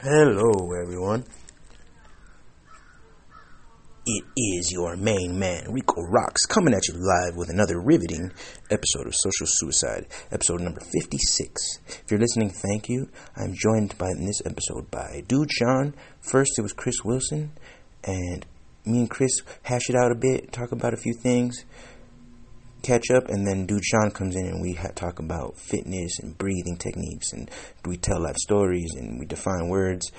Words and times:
Hello, 0.00 0.70
everyone. 0.80 1.24
It 4.06 4.24
is 4.36 4.70
your 4.70 4.94
main 4.96 5.36
man, 5.40 5.72
Rico 5.72 6.02
Rocks, 6.02 6.46
coming 6.46 6.72
at 6.72 6.86
you 6.86 6.94
live 6.94 7.34
with 7.36 7.50
another 7.50 7.80
riveting 7.80 8.30
episode 8.70 9.08
of 9.08 9.14
Social 9.16 9.48
Suicide, 9.48 10.06
episode 10.30 10.60
number 10.60 10.80
56. 10.80 11.78
If 11.88 12.04
you're 12.12 12.20
listening, 12.20 12.50
thank 12.50 12.88
you. 12.88 13.08
I'm 13.36 13.54
joined 13.54 13.98
by 13.98 14.10
in 14.10 14.24
this 14.24 14.40
episode 14.46 14.88
by 14.88 15.24
Dude 15.26 15.50
Shawn. 15.50 15.96
First, 16.20 16.52
it 16.60 16.62
was 16.62 16.72
Chris 16.72 17.02
Wilson, 17.04 17.50
and 18.04 18.46
me 18.86 19.00
and 19.00 19.10
Chris 19.10 19.40
hash 19.64 19.90
it 19.90 19.96
out 19.96 20.12
a 20.12 20.14
bit, 20.14 20.52
talk 20.52 20.70
about 20.70 20.94
a 20.94 20.98
few 20.98 21.12
things, 21.12 21.64
catch 22.82 23.10
up, 23.10 23.28
and 23.28 23.46
then 23.46 23.66
Dude 23.66 23.84
Shawn 23.84 24.10
comes 24.10 24.36
in 24.36 24.46
and 24.46 24.62
we 24.62 24.74
ha- 24.74 24.92
talk 24.94 25.18
about 25.18 25.58
fitness 25.58 26.18
and 26.20 26.36
breathing 26.36 26.76
techniques, 26.78 27.32
and 27.32 27.50
we 27.84 27.96
tell 27.96 28.20
life 28.20 28.36
stories 28.36 28.90
and 28.96 29.18
we 29.18 29.26
define 29.26 29.68
words. 29.68 30.10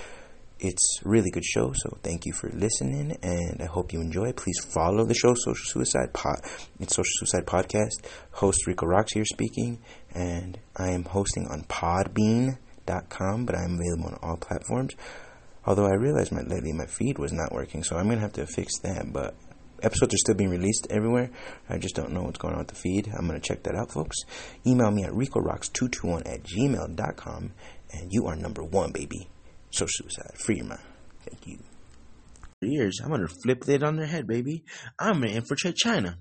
It's 0.62 1.00
really 1.06 1.30
good 1.32 1.46
show, 1.46 1.72
so 1.74 1.98
thank 2.04 2.26
you 2.26 2.34
for 2.34 2.50
listening, 2.50 3.18
and 3.24 3.62
I 3.62 3.66
hope 3.66 3.94
you 3.94 4.02
enjoy. 4.02 4.34
Please 4.34 4.60
follow 4.74 5.06
the 5.06 5.14
show, 5.14 5.34
Social 5.34 5.56
Suicide 5.56 6.12
Pod. 6.12 6.40
It's 6.82 6.96
Social 6.96 7.12
Suicide 7.20 7.46
Podcast. 7.46 8.06
Host 8.32 8.68
Rico 8.68 8.86
Rocks 8.86 9.14
here 9.14 9.24
speaking, 9.24 9.80
and 10.14 10.60
I 10.76 10.90
am 10.90 11.06
hosting 11.06 11.48
on 11.48 11.64
Podbean.com, 11.64 13.46
but 13.46 13.56
I'm 13.56 13.80
available 13.80 14.10
on 14.14 14.20
all 14.22 14.36
platforms. 14.36 14.96
Although 15.66 15.86
I 15.86 15.94
realized 15.94 16.34
my 16.34 16.42
lately 16.42 16.74
my 16.74 16.88
feed 16.88 17.20
was 17.20 17.32
not 17.32 17.54
working, 17.54 17.84
so 17.84 17.96
I'm 17.96 18.10
gonna 18.10 18.20
have 18.20 18.34
to 18.34 18.46
fix 18.46 18.80
that. 18.80 19.14
But 19.14 19.36
episodes 19.84 20.14
are 20.14 20.18
still 20.18 20.36
being 20.36 20.50
released 20.50 20.88
everywhere. 20.90 21.30
I 21.70 21.78
just 21.78 21.96
don't 21.96 22.12
know 22.12 22.24
what's 22.24 22.38
going 22.38 22.54
on 22.54 22.60
with 22.60 22.70
the 22.70 22.76
feed. 22.76 23.10
I'm 23.18 23.28
gonna 23.28 23.40
check 23.40 23.64
that 23.64 23.76
out, 23.76 23.92
folks. 23.92 24.18
Email 24.66 24.92
me 24.92 25.04
at 25.04 25.12
ricoroxx221 25.12 26.32
at 26.32 26.44
gmail.com, 26.44 27.54
and 27.92 28.12
you 28.12 28.28
are 28.28 28.36
number 28.36 28.64
one, 28.64 28.92
baby. 28.92 29.30
So 29.72 29.86
suicide, 29.88 30.38
free 30.38 30.58
your 30.58 30.66
mind. 30.66 30.82
Thank 31.30 31.48
you. 31.48 31.60
years. 32.62 33.00
I'm 33.04 33.10
gonna 33.10 33.28
flip 33.44 33.68
it 33.68 33.84
on 33.84 33.96
their 33.96 34.08
head, 34.08 34.28
baby. 34.28 34.64
I'm 34.98 35.22
gonna 35.22 35.32
infiltrate 35.34 35.76
China. 35.76 36.18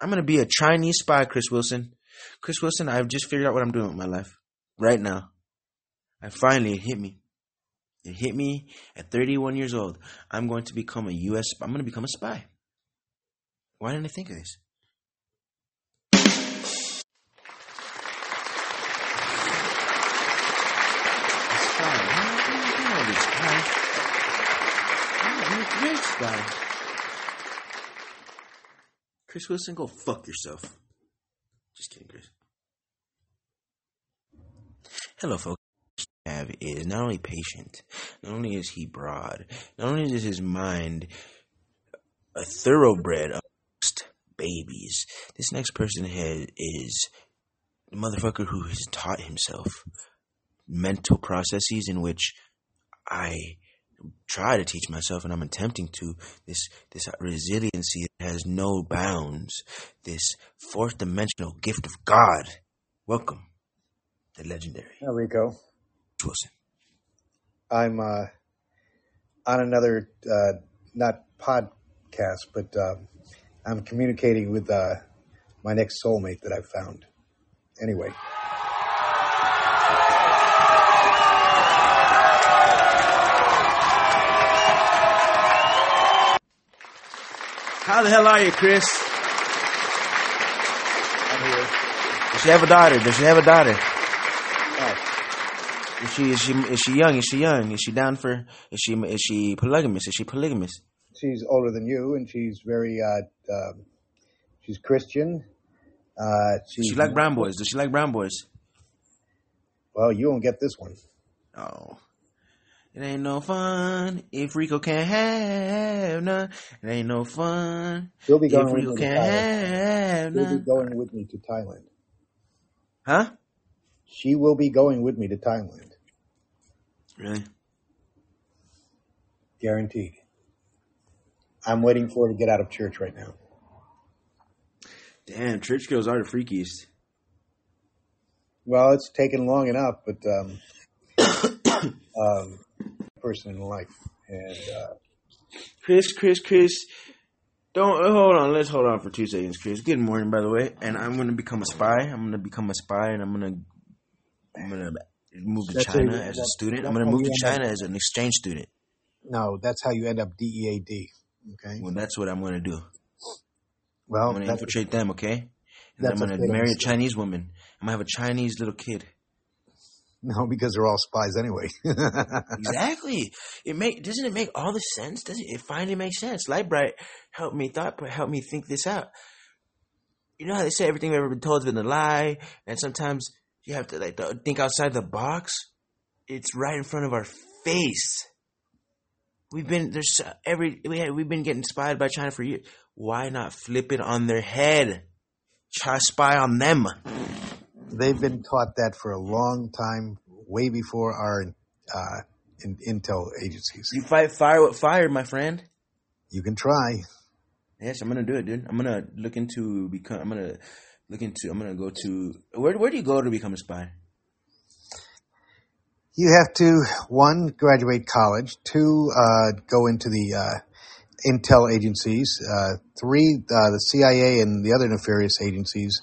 I'm 0.00 0.10
gonna 0.10 0.22
be 0.22 0.40
a 0.40 0.46
Chinese 0.46 0.98
spy, 0.98 1.24
Chris 1.24 1.50
Wilson. 1.50 1.94
Chris 2.40 2.62
Wilson, 2.62 2.88
I've 2.88 3.08
just 3.08 3.26
figured 3.26 3.46
out 3.46 3.54
what 3.54 3.62
I'm 3.62 3.72
doing 3.72 3.88
with 3.88 3.96
my 3.96 4.06
life 4.06 4.36
right 4.78 5.00
now. 5.00 5.30
I 6.22 6.28
finally 6.30 6.74
it 6.74 6.80
hit 6.80 6.98
me. 6.98 7.18
It 8.04 8.16
hit 8.16 8.34
me 8.34 8.68
at 8.96 9.10
31 9.10 9.56
years 9.56 9.74
old. 9.74 9.98
I'm 10.30 10.46
going 10.46 10.64
to 10.64 10.74
become 10.74 11.08
a 11.08 11.12
U.S. 11.12 11.46
I'm 11.60 11.70
going 11.70 11.78
to 11.78 11.84
become 11.84 12.04
a 12.04 12.08
spy. 12.08 12.44
Why 13.78 13.92
didn't 13.92 14.06
I 14.06 14.08
think 14.08 14.30
of 14.30 14.36
this? 14.36 14.56
Chris 29.34 29.48
Wilson, 29.48 29.74
go 29.74 29.88
fuck 29.88 30.26
yourself. 30.28 30.62
Just 31.76 31.90
kidding, 31.90 32.06
Chris. 32.06 32.28
Hello, 35.20 35.36
folks. 35.36 35.60
Have 36.24 36.52
is 36.60 36.86
not 36.86 37.02
only 37.02 37.18
patient, 37.18 37.82
not 38.22 38.32
only 38.32 38.54
is 38.54 38.70
he 38.70 38.86
broad, 38.86 39.46
not 39.76 39.88
only 39.88 40.12
is 40.12 40.22
his 40.22 40.40
mind 40.40 41.08
a 42.34 42.44
thoroughbred 42.44 43.32
babies. 44.36 45.06
This 45.36 45.52
next 45.52 45.72
person 45.72 46.04
has 46.04 46.46
is 46.56 47.08
the 47.90 47.96
motherfucker 47.96 48.46
who 48.46 48.64
has 48.64 48.84
taught 48.90 49.20
himself 49.20 49.84
mental 50.66 51.18
processes 51.18 51.86
in 51.88 52.00
which 52.00 52.32
I 53.08 53.36
try 54.28 54.56
to 54.56 54.64
teach 54.64 54.88
myself, 54.90 55.24
and 55.24 55.32
I'm 55.32 55.42
attempting 55.42 55.88
to 56.00 56.14
this 56.46 56.68
this 56.90 57.06
resiliency 57.20 58.06
that 58.18 58.30
has 58.30 58.46
no 58.46 58.82
bounds. 58.82 59.62
This 60.04 60.36
fourth 60.72 60.98
dimensional 60.98 61.52
gift 61.60 61.86
of 61.86 62.04
God. 62.04 62.48
Welcome, 63.06 63.46
the 64.36 64.48
legendary 64.48 64.96
Hi, 65.00 65.10
Rico. 65.10 65.56
Wilson. 66.24 66.50
I'm 67.70 68.00
uh, 68.00 68.26
on 69.46 69.60
another, 69.60 70.08
uh, 70.24 70.58
not 70.94 71.24
podcast, 71.38 72.46
but 72.54 72.74
um 72.76 73.08
I'm 73.66 73.82
communicating 73.82 74.50
with 74.50 74.70
uh, 74.70 74.96
my 75.62 75.72
next 75.74 76.02
soulmate 76.04 76.40
that 76.42 76.52
I've 76.52 76.66
found. 76.66 77.06
Anyway, 77.80 78.10
How 87.86 88.02
the 88.02 88.08
hell 88.08 88.26
are 88.26 88.40
you, 88.42 88.50
Chris? 88.50 88.84
I'm 91.30 91.44
here. 91.44 91.66
Does 92.32 92.40
she 92.42 92.48
have 92.48 92.62
a 92.62 92.66
daughter? 92.66 92.98
Does 92.98 93.16
she 93.16 93.24
have 93.24 93.36
a 93.36 93.42
daughter? 93.42 93.76
Oh, 94.80 96.04
Is 96.04 96.14
she 96.14 96.30
is 96.30 96.40
she 96.40 96.52
is 96.52 96.80
she 96.80 96.92
young? 96.94 97.16
Is 97.16 97.24
she 97.26 97.38
young? 97.38 97.72
Is 97.72 97.80
she 97.80 97.92
down 97.92 98.16
for? 98.16 98.46
Is 98.70 98.80
she 98.82 98.94
is 98.94 99.20
she 99.20 99.54
polygamous? 99.56 100.08
Is 100.08 100.14
she 100.14 100.24
polygamous? 100.24 100.72
She's 101.16 101.44
older 101.48 101.70
than 101.70 101.86
you, 101.86 102.14
and 102.14 102.28
she's 102.28 102.60
very, 102.64 103.00
uh, 103.00 103.52
um 103.52 103.84
she's 104.62 104.78
Christian. 104.78 105.44
Uh, 106.18 106.58
she's, 106.68 106.86
she 106.88 106.94
like 106.94 107.12
brown 107.12 107.34
boys? 107.34 107.56
Does 107.56 107.68
she 107.68 107.76
like 107.76 107.90
brown 107.90 108.12
boys? 108.12 108.32
Well, 109.94 110.12
you 110.12 110.30
won't 110.30 110.42
get 110.42 110.60
this 110.60 110.78
one. 110.78 110.94
Oh. 111.56 111.98
It 112.94 113.02
ain't 113.02 113.22
no 113.22 113.40
fun 113.40 114.22
if 114.30 114.54
Rico 114.54 114.78
can't 114.78 115.08
have 115.08 116.22
none. 116.22 116.50
It 116.80 116.88
ain't 116.88 117.08
no 117.08 117.24
fun 117.24 118.12
She'll 118.24 118.38
be 118.38 118.48
going 118.48 118.72
with 118.72 118.84
Rico 118.84 118.94
can't 118.96 119.18
have 119.18 120.32
She'll 120.32 120.58
be 120.58 120.64
going 120.64 120.96
with 120.96 121.12
me 121.12 121.24
to 121.24 121.38
Thailand. 121.38 121.82
Huh? 123.04 123.30
She 124.04 124.36
will 124.36 124.54
be 124.54 124.70
going 124.70 125.02
with 125.02 125.18
me 125.18 125.26
to 125.26 125.36
Thailand, 125.36 125.90
Really? 127.18 127.44
guaranteed. 129.60 130.14
I'm 131.66 131.82
waiting 131.82 132.08
for 132.08 132.26
her 132.28 132.32
to 132.32 132.38
get 132.38 132.48
out 132.48 132.60
of 132.60 132.70
church 132.70 133.00
right 133.00 133.14
now. 133.14 133.34
Damn, 135.26 135.60
church 135.60 135.88
girls 135.88 136.06
are 136.06 136.22
the 136.22 136.28
freakiest. 136.28 136.86
Well, 138.66 138.92
it's 138.92 139.10
taken 139.10 139.46
long 139.46 139.68
enough, 139.68 139.96
but 140.06 140.16
um, 140.26 140.58
um, 142.20 142.58
person 143.20 143.52
in 143.56 143.60
life, 143.60 143.94
and 144.28 144.56
uh, 144.74 144.94
Chris, 145.82 146.12
Chris, 146.12 146.40
Chris. 146.40 146.72
Don't 147.74 148.04
hold 148.04 148.36
on. 148.36 148.52
Let's 148.52 148.68
hold 148.68 148.86
on 148.86 149.00
for 149.00 149.10
two 149.10 149.26
seconds, 149.26 149.56
Chris. 149.56 149.80
Good 149.80 149.98
morning, 149.98 150.30
by 150.30 150.40
the 150.40 150.48
way. 150.48 150.74
And 150.80 150.96
I'm 150.96 151.16
gonna 151.16 151.32
become 151.32 151.60
a 151.62 151.66
spy. 151.66 152.02
I'm 152.02 152.24
gonna 152.24 152.38
become 152.38 152.70
a 152.70 152.74
spy, 152.74 153.10
and 153.10 153.20
I'm 153.22 153.32
gonna 153.32 153.54
I'm 154.56 154.70
gonna 154.70 154.92
move 155.34 155.66
to 155.68 155.74
That's 155.74 155.86
China 155.86 156.14
a- 156.14 156.22
as 156.22 156.38
a 156.38 156.44
student. 156.44 156.86
I'm 156.86 156.92
gonna 156.92 157.06
move 157.06 157.22
to 157.24 157.30
end 157.30 157.44
up- 157.44 157.50
China 157.58 157.68
as 157.72 157.80
an 157.80 157.96
exchange 157.96 158.34
student. 158.34 158.68
no, 159.24 159.58
that's 159.60 159.82
how 159.82 159.90
you 159.90 160.06
end 160.06 160.20
up 160.20 160.36
DEAD. 160.38 161.08
Okay. 161.52 161.80
Well, 161.82 161.92
that's 161.92 162.16
what 162.16 162.28
I'm 162.28 162.42
gonna 162.42 162.60
do. 162.60 162.80
Well, 164.06 164.28
I'm 164.28 164.34
gonna 164.34 164.50
infiltrate 164.50 164.90
them, 164.90 165.10
okay? 165.10 165.48
And 165.96 166.06
then 166.06 166.12
I'm 166.12 166.18
gonna 166.18 166.38
marry 166.40 166.70
a. 166.70 166.74
Chinese 166.76 167.16
woman. 167.16 167.50
I'm 167.80 167.86
gonna 167.86 167.92
have 167.92 168.00
a 168.00 168.04
Chinese 168.08 168.58
little 168.58 168.74
kid. 168.74 169.04
no, 170.22 170.46
because 170.48 170.72
they're 170.72 170.86
all 170.86 170.98
spies 170.98 171.36
anyway. 171.38 171.68
exactly. 172.58 173.32
It 173.64 173.76
make 173.76 174.02
doesn't 174.02 174.24
it 174.24 174.32
make 174.32 174.50
all 174.54 174.72
the 174.72 174.78
sense? 174.78 175.22
Does 175.22 175.38
it? 175.38 175.46
It 175.48 175.60
finally 175.60 175.94
makes 175.94 176.18
sense. 176.18 176.48
Lite 176.48 176.68
Brite 176.68 176.94
helped 177.30 177.56
me 177.56 177.68
thought, 177.68 177.96
but 177.98 178.10
help 178.10 178.30
me 178.30 178.40
think 178.40 178.66
this 178.66 178.86
out. 178.86 179.08
You 180.38 180.46
know 180.46 180.54
how 180.54 180.62
they 180.62 180.70
say 180.70 180.86
everything 180.88 181.10
we've 181.10 181.18
ever 181.18 181.28
been 181.28 181.40
told 181.40 181.62
has 181.64 181.72
been 181.72 181.84
a 181.84 181.88
lie, 181.88 182.38
and 182.66 182.78
sometimes 182.78 183.30
you 183.64 183.74
have 183.74 183.86
to 183.88 183.98
like 183.98 184.18
think 184.44 184.58
outside 184.58 184.92
the 184.92 185.02
box. 185.02 185.52
It's 186.26 186.54
right 186.56 186.76
in 186.76 186.84
front 186.84 187.06
of 187.06 187.12
our 187.12 187.26
face. 187.64 188.26
We've 189.54 189.68
been 189.68 189.92
there's 189.92 190.20
every 190.44 190.80
we 190.84 190.98
had, 190.98 191.12
we've 191.12 191.28
been 191.28 191.44
getting 191.44 191.62
spied 191.62 191.96
by 191.96 192.08
China 192.08 192.32
for 192.32 192.42
years. 192.42 192.66
Why 192.96 193.28
not 193.28 193.52
flip 193.52 193.92
it 193.92 194.00
on 194.00 194.26
their 194.26 194.40
head? 194.40 195.04
Try 195.72 195.98
spy 195.98 196.36
on 196.38 196.58
them. 196.58 196.88
They've 197.92 198.20
been 198.20 198.42
taught 198.42 198.74
that 198.78 198.96
for 199.00 199.12
a 199.12 199.20
long 199.20 199.70
time, 199.70 200.18
way 200.48 200.70
before 200.70 201.14
our 201.14 201.44
uh, 201.94 202.20
in, 202.64 202.78
intel 202.88 203.28
agencies. 203.44 203.90
You 203.92 204.02
fight 204.02 204.32
fire 204.32 204.60
with 204.60 204.76
fire, 204.76 205.08
my 205.08 205.22
friend. 205.22 205.62
You 206.30 206.42
can 206.42 206.56
try. 206.56 207.04
Yes, 207.80 208.02
I'm 208.02 208.08
gonna 208.08 208.24
do 208.24 208.34
it, 208.34 208.46
dude. 208.46 208.66
I'm 208.68 208.76
gonna 208.76 209.04
look 209.16 209.36
into 209.36 209.88
become. 209.88 210.18
I'm 210.18 210.28
gonna 210.30 210.56
look 211.08 211.22
into. 211.22 211.48
I'm 211.48 211.60
gonna 211.60 211.76
go 211.76 211.90
to 212.02 212.34
where? 212.54 212.76
Where 212.76 212.90
do 212.90 212.96
you 212.96 213.04
go 213.04 213.22
to 213.22 213.30
become 213.30 213.52
a 213.52 213.56
spy? 213.56 213.92
You 216.16 216.32
have 216.38 216.54
to 216.54 216.84
one 217.08 217.48
graduate 217.56 218.06
college, 218.06 218.56
two 218.64 219.10
uh, 219.10 219.60
go 219.68 219.86
into 219.86 220.08
the 220.08 220.34
uh, 220.34 221.30
intel 221.30 221.72
agencies, 221.74 222.38
uh, 222.40 222.76
three 223.00 223.42
uh, 223.50 223.70
the 223.70 223.80
CIA 223.90 224.40
and 224.40 224.64
the 224.64 224.74
other 224.74 224.88
nefarious 224.88 225.42
agencies. 225.42 226.00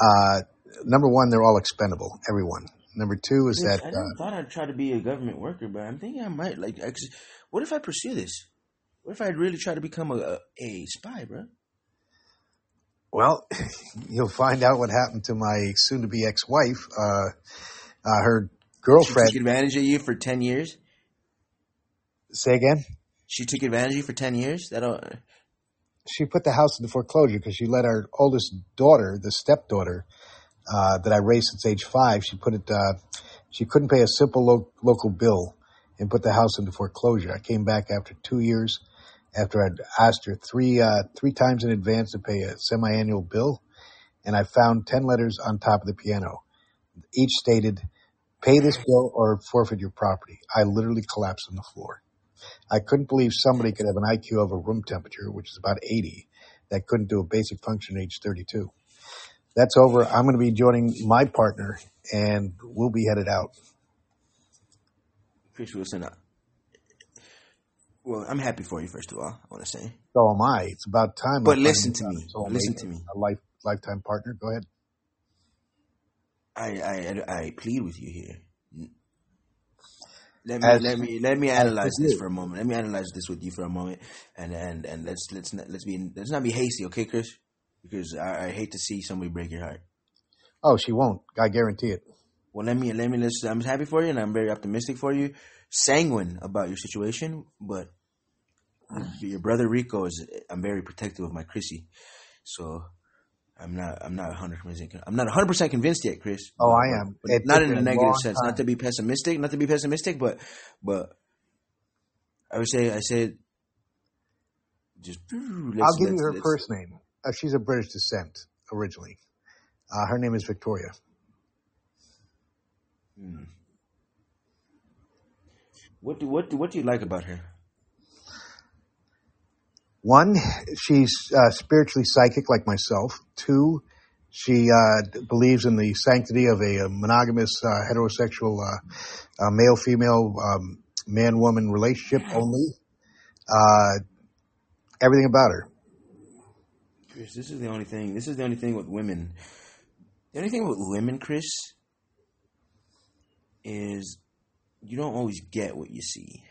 Uh, 0.00 0.42
number 0.84 1.08
one, 1.08 1.30
they're 1.30 1.42
all 1.42 1.58
expendable. 1.58 2.20
Everyone, 2.30 2.66
Number 2.98 3.14
two 3.14 3.46
is 3.48 3.58
that 3.58 3.84
I 3.84 3.90
uh, 3.90 3.92
thought 4.18 4.34
I'd 4.34 4.50
try 4.50 4.66
to 4.66 4.72
be 4.72 4.92
a 4.92 4.98
government 4.98 5.38
worker, 5.38 5.68
but 5.68 5.82
I'm 5.82 6.00
thinking 6.00 6.20
I 6.20 6.28
might. 6.28 6.58
Like, 6.58 6.80
actually, 6.80 7.10
what 7.50 7.62
if 7.62 7.72
I 7.72 7.78
pursue 7.78 8.12
this? 8.12 8.46
What 9.04 9.12
if 9.12 9.22
I 9.22 9.28
really 9.28 9.56
try 9.56 9.76
to 9.76 9.80
become 9.80 10.10
a, 10.10 10.40
a, 10.58 10.84
spy, 10.86 11.24
bro? 11.24 11.44
well, 13.12 13.46
you'll 14.10 14.28
find 14.28 14.64
out 14.64 14.80
what 14.80 14.90
happened 14.90 15.22
to 15.24 15.34
my 15.36 15.72
soon-to-be 15.76 16.26
ex-wife. 16.26 16.88
Uh, 16.98 17.28
uh, 18.04 18.20
her 18.88 18.98
She 19.02 19.06
girlfriend. 19.06 19.28
took 19.30 19.40
advantage 19.40 19.76
of 19.76 19.82
you 19.82 19.98
for 19.98 20.14
ten 20.14 20.40
years. 20.40 20.76
Say 22.32 22.54
again. 22.54 22.84
She 23.26 23.44
took 23.44 23.62
advantage 23.62 23.92
of 23.92 23.96
you 23.98 24.02
for 24.02 24.12
ten 24.12 24.34
years. 24.34 24.68
That 24.70 24.80
don't. 24.80 25.04
She 26.10 26.24
put 26.24 26.44
the 26.44 26.52
house 26.52 26.80
into 26.80 26.90
foreclosure 26.90 27.38
because 27.38 27.54
she 27.54 27.66
let 27.66 27.84
our 27.84 28.08
oldest 28.18 28.54
daughter, 28.76 29.18
the 29.22 29.30
stepdaughter, 29.30 30.06
uh, 30.72 30.98
that 30.98 31.12
I 31.12 31.18
raised 31.18 31.48
since 31.48 31.66
age 31.66 31.84
five, 31.84 32.22
she 32.24 32.36
put 32.36 32.54
it. 32.54 32.70
Uh, 32.70 32.94
she 33.50 33.64
couldn't 33.64 33.88
pay 33.88 34.00
a 34.00 34.06
simple 34.06 34.44
lo- 34.44 34.72
local 34.82 35.10
bill 35.10 35.54
and 35.98 36.10
put 36.10 36.22
the 36.22 36.32
house 36.32 36.58
into 36.58 36.72
foreclosure. 36.72 37.32
I 37.32 37.38
came 37.38 37.64
back 37.64 37.88
after 37.90 38.14
two 38.22 38.40
years, 38.40 38.78
after 39.36 39.64
I'd 39.64 39.80
asked 39.98 40.24
her 40.26 40.34
three 40.34 40.80
uh, 40.80 41.04
three 41.18 41.32
times 41.32 41.64
in 41.64 41.70
advance 41.70 42.12
to 42.12 42.18
pay 42.18 42.40
a 42.40 42.56
semi-annual 42.56 43.22
bill, 43.22 43.62
and 44.24 44.36
I 44.36 44.44
found 44.44 44.86
ten 44.86 45.02
letters 45.02 45.38
on 45.38 45.58
top 45.58 45.82
of 45.82 45.86
the 45.86 45.94
piano. 45.94 46.42
Each 47.14 47.32
stated, 47.32 47.80
"Pay 48.42 48.60
this 48.60 48.76
bill 48.76 49.10
or 49.14 49.40
forfeit 49.50 49.80
your 49.80 49.90
property." 49.90 50.40
I 50.54 50.64
literally 50.64 51.02
collapsed 51.12 51.48
on 51.50 51.56
the 51.56 51.64
floor. 51.74 52.02
I 52.70 52.80
couldn't 52.80 53.08
believe 53.08 53.32
somebody 53.34 53.72
could 53.72 53.86
have 53.86 53.96
an 53.96 54.04
IQ 54.04 54.42
of 54.44 54.52
a 54.52 54.56
room 54.56 54.82
temperature, 54.86 55.30
which 55.30 55.50
is 55.50 55.58
about 55.58 55.78
80, 55.82 56.28
that 56.70 56.86
couldn't 56.86 57.08
do 57.08 57.20
a 57.20 57.24
basic 57.24 57.64
function 57.64 57.96
at 57.96 58.02
age 58.02 58.20
32. 58.22 58.70
That's 59.56 59.76
over. 59.76 60.04
I'm 60.04 60.24
going 60.24 60.34
to 60.34 60.38
be 60.38 60.52
joining 60.52 60.94
my 61.06 61.24
partner, 61.24 61.78
and 62.12 62.52
we'll 62.62 62.90
be 62.90 63.06
headed 63.08 63.28
out. 63.28 63.50
Chris 65.54 65.74
Wilson. 65.74 66.04
uh, 66.04 66.10
Well, 68.04 68.24
I'm 68.28 68.38
happy 68.38 68.62
for 68.62 68.80
you. 68.80 68.88
First 68.88 69.12
of 69.12 69.18
all, 69.18 69.28
I 69.42 69.46
want 69.50 69.64
to 69.64 69.70
say. 69.70 69.92
So 70.14 70.30
am 70.30 70.40
I. 70.40 70.64
It's 70.70 70.86
about 70.86 71.16
time. 71.16 71.42
But 71.44 71.58
listen 71.58 71.92
to 71.94 72.04
me. 72.04 72.26
Listen 72.48 72.74
to 72.76 72.86
me. 72.86 72.96
A 73.14 73.18
life 73.18 73.38
lifetime 73.64 74.02
partner. 74.02 74.36
Go 74.40 74.50
ahead. 74.50 74.64
I 76.58 76.70
I 76.80 77.36
I, 77.38 77.50
plead 77.56 77.82
with 77.82 78.00
you 78.00 78.10
here. 78.10 78.36
Let 80.44 80.60
me 80.60 80.68
As- 80.68 80.82
let 80.82 80.98
me 80.98 81.18
let 81.20 81.38
me 81.38 81.50
analyze 81.50 81.92
this 82.00 82.14
for 82.18 82.26
a 82.26 82.30
moment. 82.30 82.58
Let 82.58 82.66
me 82.66 82.74
analyze 82.74 83.10
this 83.14 83.28
with 83.28 83.42
you 83.42 83.50
for 83.50 83.64
a 83.64 83.68
moment, 83.68 84.00
and 84.36 84.52
and 84.52 84.86
and 84.86 85.04
let's 85.04 85.26
let's 85.32 85.52
not, 85.52 85.68
let's 85.68 85.84
be 85.84 86.10
let's 86.16 86.30
not 86.30 86.42
be 86.42 86.50
hasty, 86.50 86.86
okay, 86.86 87.04
Chris? 87.04 87.28
Because 87.82 88.16
I, 88.16 88.46
I 88.46 88.50
hate 88.50 88.72
to 88.72 88.78
see 88.78 89.02
somebody 89.02 89.30
break 89.30 89.50
your 89.50 89.60
heart. 89.60 89.80
Oh, 90.64 90.76
she 90.76 90.92
won't. 90.92 91.20
I 91.38 91.48
guarantee 91.48 91.90
it. 91.90 92.02
Well, 92.52 92.66
let 92.66 92.76
me 92.76 92.92
let 92.92 93.10
me 93.10 93.18
let's. 93.18 93.44
I'm 93.44 93.60
happy 93.60 93.84
for 93.84 94.02
you, 94.02 94.10
and 94.10 94.18
I'm 94.18 94.32
very 94.32 94.50
optimistic 94.50 94.96
for 94.96 95.12
you, 95.12 95.34
sanguine 95.70 96.38
about 96.42 96.68
your 96.68 96.76
situation. 96.76 97.44
But 97.60 97.90
your 99.20 99.40
brother 99.40 99.68
Rico 99.68 100.06
is. 100.06 100.26
I'm 100.50 100.62
very 100.62 100.82
protective 100.82 101.24
of 101.24 101.32
my 101.32 101.42
Chrissy, 101.42 101.86
so 102.42 102.84
I'm 103.60 103.74
not. 103.74 103.98
I'm 104.02 104.14
not 104.14 104.28
100. 104.28 104.60
percent 104.60 104.94
I'm 105.06 105.16
not 105.16 105.26
100 105.26 105.46
percent 105.46 105.70
convinced 105.72 106.04
yet, 106.04 106.20
Chris. 106.20 106.50
Oh, 106.60 106.70
I 106.70 107.00
am. 107.00 107.16
but 107.22 107.32
It 107.32 107.42
not 107.44 107.62
in 107.62 107.76
a 107.76 107.80
negative 107.82 108.14
sense. 108.22 108.38
time. 108.40 108.50
Not 108.50 108.56
to 108.58 108.64
be 108.64 108.76
pessimistic. 108.76 109.38
Not 109.40 109.50
to 109.50 109.56
be 109.56 109.66
pessimistic, 109.66 110.18
but 110.18 110.38
but 110.82 111.10
I 112.52 112.58
would 112.58 112.68
say 112.68 112.90
I 112.92 113.00
said 113.00 113.36
just. 115.00 115.18
I'll 115.32 115.96
give 115.98 116.10
you 116.10 116.18
her 116.20 116.34
first 116.40 116.70
name. 116.70 116.98
Uh, 117.24 117.32
she's 117.32 117.52
of 117.52 117.64
British 117.64 117.92
descent 117.92 118.38
originally. 118.72 119.18
Uh, 119.92 120.06
her 120.08 120.18
name 120.18 120.34
is 120.34 120.44
Victoria. 120.44 120.90
Hmm. 123.18 123.44
What 126.00 126.20
do 126.20 126.28
what 126.28 126.48
do 126.48 126.56
what 126.56 126.70
do 126.70 126.78
you 126.78 126.84
like 126.84 127.02
about 127.02 127.24
her? 127.24 127.40
One, 130.08 130.36
she's 130.74 131.12
uh, 131.36 131.50
spiritually 131.50 132.04
psychic 132.06 132.48
like 132.48 132.66
myself. 132.66 133.20
Two, 133.36 133.82
she 134.30 134.70
uh, 134.70 135.20
believes 135.28 135.66
in 135.66 135.76
the 135.76 135.92
sanctity 135.92 136.46
of 136.46 136.62
a, 136.62 136.86
uh 136.86 136.88
monogamous 136.88 137.60
uh, 137.62 137.68
heterosexual 137.92 138.56
uh, 138.58 139.44
uh, 139.44 139.50
male 139.50 139.76
female 139.76 140.34
um, 140.42 140.78
man 141.06 141.38
woman 141.38 141.70
relationship 141.70 142.26
only. 142.34 142.68
Uh, 143.54 143.98
everything 145.02 145.26
about 145.26 145.50
her. 145.50 145.68
Chris, 147.12 147.34
this 147.34 147.50
is 147.50 147.60
the 147.60 147.68
only 147.68 147.84
thing. 147.84 148.14
This 148.14 148.28
is 148.28 148.38
the 148.38 148.44
only 148.44 148.56
thing 148.56 148.76
with 148.76 148.88
women. 148.88 149.34
The 150.32 150.38
only 150.38 150.48
thing 150.48 150.66
with 150.66 150.78
women, 150.80 151.18
Chris, 151.18 151.44
is 153.62 154.16
you 154.80 154.96
don't 154.96 155.14
always 155.14 155.42
get 155.42 155.76
what 155.76 155.90
you 155.90 156.00
see 156.00 156.44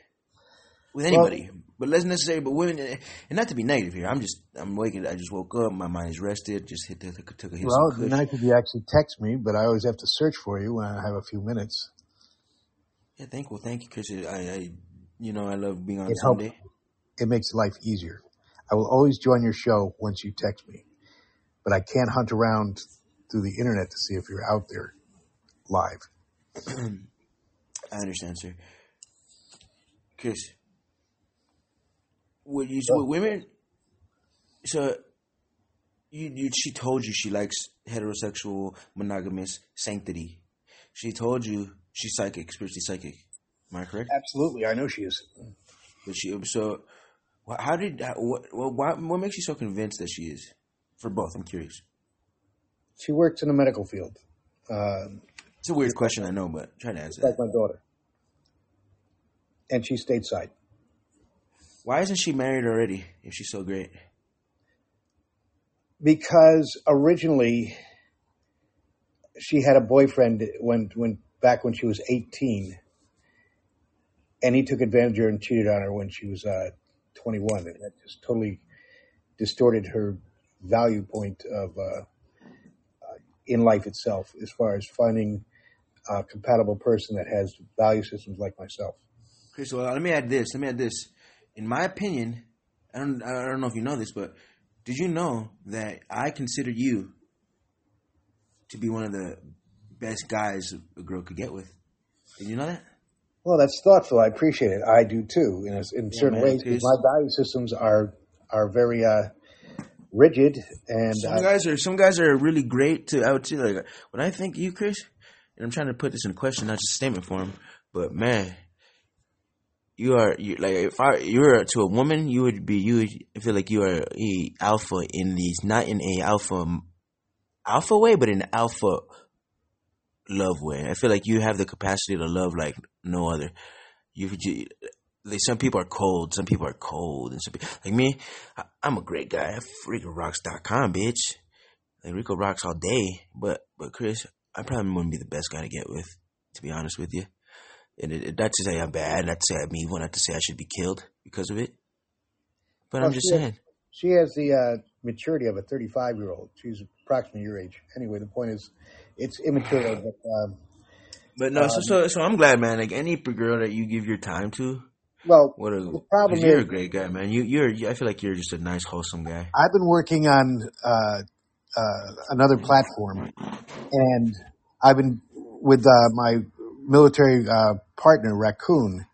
with 0.93 1.07
anybody. 1.07 1.49
But 1.79 1.89
let's 1.89 2.05
necessarily, 2.05 2.43
but 2.43 2.51
women, 2.51 2.79
and 2.79 3.37
not 3.37 3.47
to 3.49 3.55
be 3.55 3.63
negative 3.63 3.93
here. 3.93 4.07
I'm 4.07 4.19
just, 4.19 4.41
I'm 4.55 4.75
waking. 4.75 5.05
I 5.05 5.15
just 5.15 5.31
woke 5.31 5.53
up. 5.55 5.71
My 5.71 5.87
mind 5.87 6.09
is 6.09 6.19
rested. 6.19 6.67
Just 6.67 6.87
hit 6.87 6.99
the 6.99 7.11
took 7.11 7.53
a 7.53 7.57
hit 7.57 7.65
Well, 7.65 7.91
it'd 7.91 8.09
be 8.09 8.15
nice 8.15 8.33
if 8.33 8.41
you 8.41 8.55
actually 8.55 8.83
text 8.87 9.21
me, 9.21 9.35
but 9.35 9.55
I 9.55 9.65
always 9.65 9.85
have 9.85 9.97
to 9.97 10.05
search 10.07 10.35
for 10.43 10.59
you 10.59 10.75
when 10.75 10.85
I 10.85 11.01
have 11.05 11.15
a 11.15 11.21
few 11.21 11.41
minutes. 11.41 11.91
Yeah, 13.17 13.27
thank 13.31 13.51
well, 13.51 13.61
thank 13.63 13.83
you, 13.83 13.89
Chris. 13.89 14.11
I, 14.11 14.37
I, 14.37 14.71
you 15.19 15.33
know, 15.33 15.47
I 15.47 15.55
love 15.55 15.85
being 15.85 15.99
on 15.99 16.07
It 16.07 16.17
helps. 16.21 16.43
Sunday. 16.43 16.57
It 17.19 17.27
makes 17.27 17.53
life 17.53 17.73
easier. 17.83 18.21
I 18.71 18.75
will 18.75 18.87
always 18.89 19.17
join 19.17 19.41
your 19.43 19.53
show 19.53 19.95
once 19.99 20.23
you 20.23 20.33
text 20.37 20.67
me, 20.67 20.85
but 21.63 21.73
I 21.73 21.79
can't 21.79 22.09
hunt 22.13 22.31
around 22.31 22.79
through 23.31 23.41
the 23.41 23.55
internet 23.59 23.89
to 23.89 23.97
see 23.97 24.15
if 24.15 24.25
you're 24.29 24.45
out 24.51 24.67
there 24.69 24.93
live. 25.69 25.99
I 27.91 27.97
understand, 27.97 28.35
sir. 28.37 28.55
Chris, 30.17 30.37
would 32.47 32.69
you 32.69 32.81
with 32.89 33.07
women? 33.07 33.45
So, 34.65 34.95
you, 36.09 36.31
you 36.33 36.49
she 36.55 36.71
told 36.71 37.05
you 37.05 37.11
she 37.13 37.29
likes 37.29 37.55
heterosexual 37.87 38.75
monogamous 38.95 39.59
sanctity. 39.75 40.39
She 40.93 41.11
told 41.11 41.45
you 41.45 41.73
she's 41.93 42.15
psychic, 42.15 42.51
spiritually 42.51 42.81
psychic. 42.81 43.15
Am 43.71 43.79
I 43.81 43.85
correct? 43.85 44.09
Absolutely, 44.15 44.65
I 44.65 44.73
know 44.73 44.87
she 44.87 45.03
is. 45.03 45.27
But 46.05 46.15
she 46.15 46.37
so, 46.45 46.81
how 47.59 47.75
did 47.75 48.01
what 48.15 48.45
what 48.53 48.99
what 49.01 49.17
makes 49.19 49.37
you 49.37 49.43
so 49.43 49.53
convinced 49.55 49.99
that 49.99 50.07
she 50.09 50.23
is? 50.23 50.53
For 50.97 51.09
both, 51.11 51.35
I'm 51.35 51.43
curious. 51.43 51.81
She 52.99 53.11
works 53.11 53.43
in 53.43 53.49
the 53.49 53.53
medical 53.53 53.85
field. 53.85 54.17
Um, 54.71 55.21
It's 55.59 55.69
a 55.69 55.73
weird 55.75 55.93
question, 55.93 56.23
I 56.23 56.31
know, 56.31 56.47
but 56.49 56.79
try 56.79 56.91
to 56.93 56.99
answer. 56.99 57.21
like 57.21 57.37
That. 57.37 57.45
my 57.45 57.51
daughter. 57.51 57.81
And 59.69 59.85
she's 59.85 60.03
stateside. 60.05 60.49
Why 61.87 62.01
isn't 62.01 62.17
she 62.17 62.33
married 62.33 62.65
already? 62.65 63.05
If 63.23 63.33
she's 63.33 63.49
so 63.49 63.63
great, 63.63 63.91
Because 66.03 66.77
originally 66.85 67.77
she 69.39 69.61
had 69.61 69.77
a 69.77 69.79
boyfriend 69.79 70.45
when 70.59 70.89
when 70.95 71.19
back 71.41 71.63
when 71.63 71.73
she 71.73 71.85
was 71.85 72.01
18 72.09 72.77
and 74.43 74.53
he 74.53 74.63
took 74.63 74.81
advantage 74.81 75.17
of 75.17 75.23
her 75.23 75.29
and 75.29 75.41
cheated 75.41 75.69
on 75.69 75.81
her 75.81 75.93
when 75.93 76.09
she 76.09 76.27
was 76.27 76.43
uh, 76.43 76.71
21 77.23 77.59
and 77.59 77.75
that 77.75 77.91
just 78.03 78.21
totally 78.21 78.59
distorted 79.37 79.85
her 79.87 80.17
value 80.61 81.03
point 81.03 81.41
of 81.49 81.77
uh, 81.77 82.01
uh, 82.01 83.17
in 83.45 83.61
life 83.61 83.87
itself 83.87 84.33
as 84.41 84.51
far 84.51 84.75
as 84.75 84.85
finding 84.87 85.45
a 86.09 86.21
compatible 86.21 86.75
person 86.75 87.15
that 87.15 87.27
has 87.27 87.55
value 87.77 88.03
systems 88.03 88.39
like 88.39 88.59
myself 88.59 88.95
Chris, 89.57 89.73
well, 89.73 89.91
let 89.91 90.03
me 90.03 90.11
add 90.11 90.29
this. 90.29 90.53
Let 90.53 90.61
me 90.61 90.67
add 90.67 90.77
this. 90.77 91.07
In 91.57 91.67
my 91.67 91.83
opinion, 91.83 92.43
I 92.95 92.99
don't, 92.99 93.21
I 93.23 93.45
don't 93.45 93.59
know 93.59 93.67
if 93.67 93.75
you 93.75 93.81
know 93.81 93.95
this, 93.97 94.11
but 94.13 94.35
did 94.85 94.95
you 94.97 95.07
know 95.09 95.49
that 95.65 95.99
I 96.09 96.29
consider 96.29 96.71
you 96.71 97.11
to 98.69 98.77
be 98.77 98.89
one 98.89 99.03
of 99.03 99.11
the 99.11 99.37
best 99.99 100.25
guys 100.29 100.71
a 100.97 101.01
girl 101.01 101.23
could 101.23 101.35
get 101.35 101.51
with? 101.51 101.69
Did 102.37 102.47
you 102.47 102.55
know 102.55 102.67
that? 102.67 102.83
Well, 103.43 103.57
that's 103.57 103.81
thoughtful. 103.83 104.19
I 104.19 104.27
appreciate 104.27 104.69
it. 104.71 104.81
I 104.87 105.03
do 105.03 105.23
too, 105.23 105.63
in, 105.67 105.73
a, 105.73 105.81
in 105.93 106.09
Yeah, 106.13 106.19
certain 106.19 106.33
man, 106.39 106.43
ways. 106.43 106.63
'cause 106.63 106.71
please. 106.73 106.83
my 106.83 106.95
value 107.11 107.29
systems 107.29 107.73
are 107.73 108.13
are 108.49 108.69
very 108.71 109.03
uh, 109.03 109.29
rigid, 110.13 110.57
and 110.87 111.13
Some 111.17 111.33
uh, 111.33 111.41
guys 111.41 111.65
are 111.65 111.75
some 111.77 111.95
guys 111.95 112.19
are 112.19 112.37
really 112.37 112.63
great 112.63 113.07
to 113.07 113.23
out 113.25 113.45
to 113.45 113.57
like 113.57 113.85
when 114.11 114.21
I 114.21 114.29
think 114.29 114.57
you, 114.57 114.71
Chris, 114.71 114.97
and 115.57 115.65
I'm 115.65 115.71
trying 115.71 115.87
to 115.87 115.93
put 115.93 116.11
this 116.11 116.25
in 116.25 116.33
question, 116.33 116.67
not 116.67 116.73
just 116.77 116.91
a 116.91 116.95
statement 116.95 117.25
for 117.25 117.39
him, 117.41 117.53
but 117.93 118.13
man, 118.13 118.53
you 119.97 120.15
are 120.15 120.35
you 120.37 120.55
like 120.57 120.73
if 120.73 120.99
I 120.99 121.17
you 121.17 121.41
were 121.41 121.65
to 121.73 121.81
a 121.81 121.89
woman, 121.89 122.29
you 122.29 122.43
would 122.43 122.65
be 122.65 122.77
you 122.77 122.95
would 122.97 123.43
feel 123.43 123.55
like 123.55 123.71
you 123.71 123.81
are 123.81 124.01
a 124.01 124.53
alpha 124.61 125.01
in 125.11 125.35
these 125.35 125.57
not 125.63 125.87
in 125.87 126.01
a 126.01 126.21
alpha 126.21 126.65
alpha 127.65 127.97
way, 127.97 128.15
but 128.15 128.29
in 128.29 128.43
alpha 128.53 128.99
love 130.29 130.61
way. 130.61 130.87
I 130.87 130.93
feel 130.93 131.09
like 131.09 131.25
you 131.25 131.39
have 131.41 131.57
the 131.57 131.65
capacity 131.65 132.15
to 132.17 132.25
love 132.25 132.53
like 132.55 132.75
no 133.03 133.29
other. 133.29 133.51
You, 134.13 134.29
you 134.39 134.67
like 135.25 135.39
some 135.45 135.57
people 135.57 135.81
are 135.81 135.85
cold, 135.85 136.33
some 136.33 136.45
people 136.45 136.67
are 136.67 136.73
cold, 136.73 137.31
and 137.31 137.41
some 137.41 137.51
people 137.53 137.67
like 137.83 137.93
me. 137.93 138.17
I, 138.55 138.63
I'm 138.83 138.97
a 138.97 139.01
great 139.01 139.29
guy. 139.29 139.57
RicoRocks.com, 139.87 140.93
bitch. 140.93 141.35
Like 142.03 142.13
Rico 142.13 142.35
rocks 142.35 142.63
all 142.63 142.75
day, 142.75 143.21
but 143.35 143.61
but 143.77 143.91
Chris, 143.91 144.27
I 144.55 144.61
probably 144.61 144.91
wouldn't 144.91 145.11
be 145.11 145.17
the 145.17 145.25
best 145.25 145.49
guy 145.51 145.61
to 145.61 145.69
get 145.69 145.89
with. 145.89 146.07
To 146.55 146.61
be 146.61 146.71
honest 146.71 146.97
with 146.97 147.13
you, 147.13 147.25
and 148.01 148.11
it, 148.11 148.23
it, 148.23 148.39
not 148.39 148.51
to 148.51 148.63
say 148.63 148.79
I'm 148.79 148.91
bad, 148.91 149.25
not 149.25 149.39
to 149.39 149.45
say 149.53 149.55
I'm 149.61 149.75
evil, 149.75 149.99
not 149.99 150.13
to 150.13 150.19
say 150.19 150.35
I 150.35 150.39
should 150.39 150.57
be 150.57 150.67
killed 150.77 151.03
because 151.23 151.49
of 151.49 151.57
it. 151.57 151.73
But 152.91 152.99
Well, 153.01 153.07
I'm 153.07 153.13
just 153.13 153.27
she 153.27 153.33
has- 153.33 153.41
saying. 153.41 153.57
She 153.91 154.09
has 154.09 154.35
the 154.35 154.53
uh, 154.53 154.81
maturity 155.03 155.47
of 155.47 155.57
a 155.57 155.63
35 155.63 156.17
year 156.17 156.29
old. 156.29 156.49
She's 156.61 156.83
approximately 157.03 157.41
your 157.41 157.57
age. 157.57 157.81
Anyway, 157.95 158.19
the 158.19 158.27
point 158.27 158.51
is, 158.51 158.69
it's 159.17 159.39
immature. 159.39 159.81
But 159.95 160.29
um, 160.29 160.55
But 161.35 161.51
no, 161.51 161.67
so, 161.67 161.79
so 161.81 162.07
so 162.07 162.21
I'm 162.21 162.35
glad, 162.35 162.59
man. 162.59 162.77
Like 162.77 162.91
any 162.91 163.15
girl 163.15 163.59
that 163.61 163.71
you 163.71 163.87
give 163.87 164.05
your 164.05 164.17
time 164.17 164.51
to, 164.51 164.83
well, 165.25 165.55
what 165.57 165.73
a 165.73 165.79
The 165.79 165.99
problem 166.11 166.39
you're 166.39 166.59
is- 166.59 166.65
a 166.65 166.67
great 166.67 166.91
guy, 166.91 167.07
man. 167.07 167.31
You 167.31 167.41
you're 167.41 167.89
I 167.89 167.95
feel 167.95 168.07
like 168.07 168.21
you're 168.21 168.35
just 168.35 168.53
a 168.53 168.59
nice, 168.59 168.83
wholesome 168.83 169.23
guy. 169.23 169.49
I've 169.55 169.71
been 169.73 169.87
working 169.87 170.27
on 170.27 170.61
uh, 170.83 171.21
uh, 171.75 172.11
another 172.29 172.57
platform, 172.57 173.31
and 173.91 174.35
I've 174.83 174.97
been 174.97 175.21
with 175.33 175.79
uh, 175.87 176.09
my 176.13 176.35
military 176.87 177.47
uh, 177.47 177.75
partner, 178.01 178.35
Raccoon, 178.35 179.05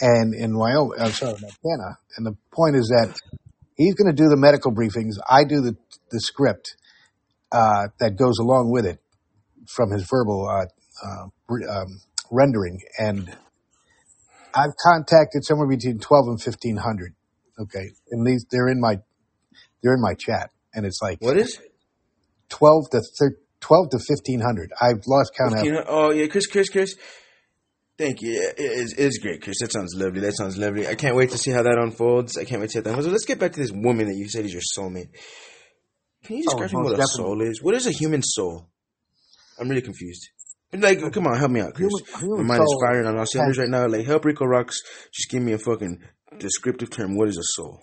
and 0.00 0.34
in 0.34 0.56
Wyoming, 0.58 0.98
uh, 0.98 1.10
sorry, 1.10 1.34
Montana. 1.34 1.98
And 2.16 2.26
the 2.26 2.36
point 2.52 2.76
is 2.76 2.88
that 2.88 3.14
he's 3.76 3.94
going 3.94 4.10
to 4.10 4.16
do 4.16 4.28
the 4.28 4.36
medical 4.36 4.72
briefings. 4.72 5.14
I 5.28 5.44
do 5.44 5.60
the 5.60 5.76
the 6.10 6.20
script 6.20 6.76
uh, 7.52 7.88
that 8.00 8.16
goes 8.16 8.38
along 8.38 8.70
with 8.72 8.86
it 8.86 8.98
from 9.68 9.90
his 9.90 10.06
verbal 10.10 10.48
uh, 10.48 10.66
uh, 11.06 11.26
um, 11.70 12.00
rendering, 12.30 12.80
and 12.98 13.36
I've 14.54 14.74
contacted 14.84 15.44
somewhere 15.44 15.68
between 15.68 15.98
twelve 15.98 16.26
and 16.28 16.42
fifteen 16.42 16.76
hundred. 16.78 17.14
Okay, 17.60 17.90
and 18.10 18.26
these 18.26 18.46
they're 18.50 18.68
in 18.68 18.80
my 18.80 18.96
they're 19.82 19.94
in 19.94 20.00
my 20.00 20.14
chat, 20.14 20.50
and 20.74 20.86
it's 20.86 21.00
like 21.02 21.18
What 21.20 21.36
is? 21.36 21.60
twelve 22.48 22.90
to 22.90 23.02
thir- 23.18 23.38
twelve 23.62 23.88
to 23.90 23.98
fifteen 23.98 24.40
hundred. 24.40 24.70
I've 24.78 25.00
lost 25.06 25.32
count. 25.38 25.54
Of, 25.66 25.84
oh 25.88 26.10
yeah, 26.10 26.26
Chris, 26.26 26.46
Chris, 26.46 26.68
Chris. 26.68 26.94
Thank 27.96 28.20
you. 28.20 28.32
It 28.32 28.58
is, 28.58 28.92
it 28.94 29.04
is 29.04 29.18
great, 29.22 29.42
Chris. 29.42 29.56
That 29.60 29.72
sounds 29.72 29.94
lovely. 29.96 30.20
That 30.20 30.36
sounds 30.36 30.58
lovely. 30.58 30.88
I 30.88 30.94
can't 30.94 31.14
wait 31.14 31.30
to 31.30 31.38
see 31.38 31.50
how 31.52 31.62
that 31.62 31.78
unfolds. 31.78 32.36
I 32.36 32.44
can't 32.44 32.60
wait 32.60 32.68
to 32.68 32.72
see 32.72 32.78
how 32.80 32.82
that 32.84 32.90
unfolds. 32.90 33.08
Let's 33.12 33.24
get 33.26 33.38
back 33.38 33.52
to 33.52 33.60
this 33.60 33.70
woman 33.72 34.06
that 34.08 34.16
you 34.16 34.28
said 34.28 34.44
is 34.44 34.52
your 34.52 34.62
soulmate. 34.76 35.08
Can 36.24 36.36
you 36.36 36.44
Oh, 36.48 36.58
describe 36.58 36.70
to 36.70 36.76
me 36.78 36.82
what 36.84 36.98
a 37.00 37.06
soul 37.06 37.42
is? 37.42 37.62
What 37.62 37.74
is 37.74 37.86
a 37.86 37.92
human 37.92 38.22
soul? 38.22 38.68
I'm 39.58 39.68
really 39.68 39.82
confused. 39.82 40.28
Like, 40.72 41.00
come 41.12 41.26
on, 41.26 41.38
help 41.38 41.50
me 41.50 41.60
out, 41.60 41.74
Chris. 41.74 41.90
Human- 41.90 42.20
human 42.20 42.46
My 42.46 42.56
mind 42.56 42.62
is 42.62 42.76
firing 42.82 43.06
on 43.06 43.18
all 43.18 43.26
cylinders 43.26 43.58
right 43.58 43.68
now. 43.68 43.86
Like, 43.86 44.06
help 44.06 44.24
Rico 44.24 44.46
Rocks. 44.46 44.80
Just 45.12 45.28
give 45.28 45.42
me 45.42 45.52
a 45.52 45.58
fucking 45.58 46.02
descriptive 46.38 46.88
term. 46.90 47.14
What 47.16 47.28
is 47.28 47.36
a 47.36 47.44
soul? 47.44 47.80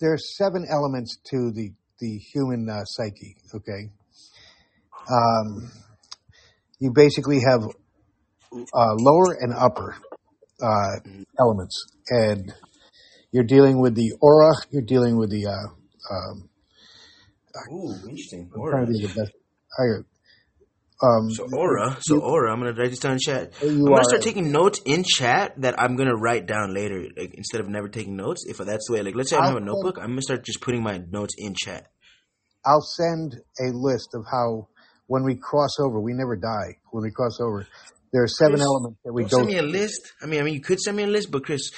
there 0.00 0.12
are 0.12 0.18
seven 0.18 0.66
elements 0.68 1.18
to 1.30 1.52
the 1.52 1.72
the 2.02 2.18
human 2.18 2.68
uh, 2.68 2.84
psyche. 2.84 3.36
Okay, 3.54 3.90
um, 5.08 5.70
you 6.80 6.92
basically 6.92 7.38
have 7.48 7.62
uh, 8.52 8.94
lower 8.98 9.38
and 9.40 9.54
upper 9.54 9.96
uh, 10.60 10.98
elements, 11.38 11.86
and 12.08 12.52
you're 13.30 13.44
dealing 13.44 13.80
with 13.80 13.94
the 13.94 14.12
aura. 14.20 14.52
You're 14.70 14.82
dealing 14.82 15.16
with 15.16 15.30
the. 15.30 15.46
Uh, 15.46 15.68
um, 16.12 16.48
Ooh, 17.72 17.94
interesting. 18.08 18.50
I'm 18.52 18.68
trying 18.68 18.86
to 18.86 18.92
be 18.92 19.06
the 19.06 19.14
best. 19.14 19.32
I, 19.78 20.02
um, 21.02 21.30
So 21.30 21.46
aura, 21.52 21.96
so 22.00 22.20
aura. 22.20 22.52
I'm 22.52 22.60
gonna 22.60 22.72
write 22.72 22.90
this 22.90 23.00
down 23.00 23.12
in 23.12 23.18
chat. 23.18 23.52
you 23.62 23.68
I'm 23.68 23.84
gonna 23.84 24.04
start 24.04 24.22
taking 24.22 24.52
notes 24.52 24.80
in 24.86 25.04
chat 25.04 25.60
that 25.60 25.74
I'm 25.78 25.96
gonna 25.96 26.16
write 26.16 26.46
down 26.46 26.72
later, 26.72 27.08
like 27.16 27.34
instead 27.34 27.60
of 27.60 27.68
never 27.68 27.88
taking 27.88 28.16
notes. 28.16 28.44
If 28.46 28.58
that's 28.58 28.86
the 28.86 28.94
way, 28.94 29.02
like 29.02 29.14
let's 29.14 29.30
say 29.30 29.36
I 29.36 29.46
have 29.46 29.56
a 29.56 29.60
notebook, 29.60 29.98
I'm 29.98 30.10
gonna 30.10 30.22
start 30.22 30.44
just 30.44 30.60
putting 30.60 30.82
my 30.82 31.02
notes 31.10 31.34
in 31.38 31.54
chat. 31.54 31.88
I'll 32.64 32.80
send 32.80 33.34
a 33.60 33.72
list 33.72 34.10
of 34.14 34.24
how 34.30 34.68
when 35.06 35.24
we 35.24 35.34
cross 35.34 35.78
over, 35.80 36.00
we 36.00 36.12
never 36.14 36.36
die. 36.36 36.78
When 36.90 37.02
we 37.02 37.10
cross 37.10 37.38
over, 37.40 37.66
there 38.12 38.22
are 38.22 38.28
seven 38.28 38.54
Chris, 38.54 38.62
elements 38.62 39.00
that 39.04 39.12
we 39.12 39.24
go. 39.24 39.28
send 39.28 39.46
me 39.46 39.58
a 39.58 39.62
list. 39.62 40.12
I 40.22 40.26
mean, 40.26 40.40
I 40.40 40.44
mean, 40.44 40.54
you 40.54 40.60
could 40.60 40.80
send 40.80 40.96
me 40.96 41.02
a 41.02 41.06
list, 41.06 41.30
but 41.30 41.44
Chris, 41.44 41.70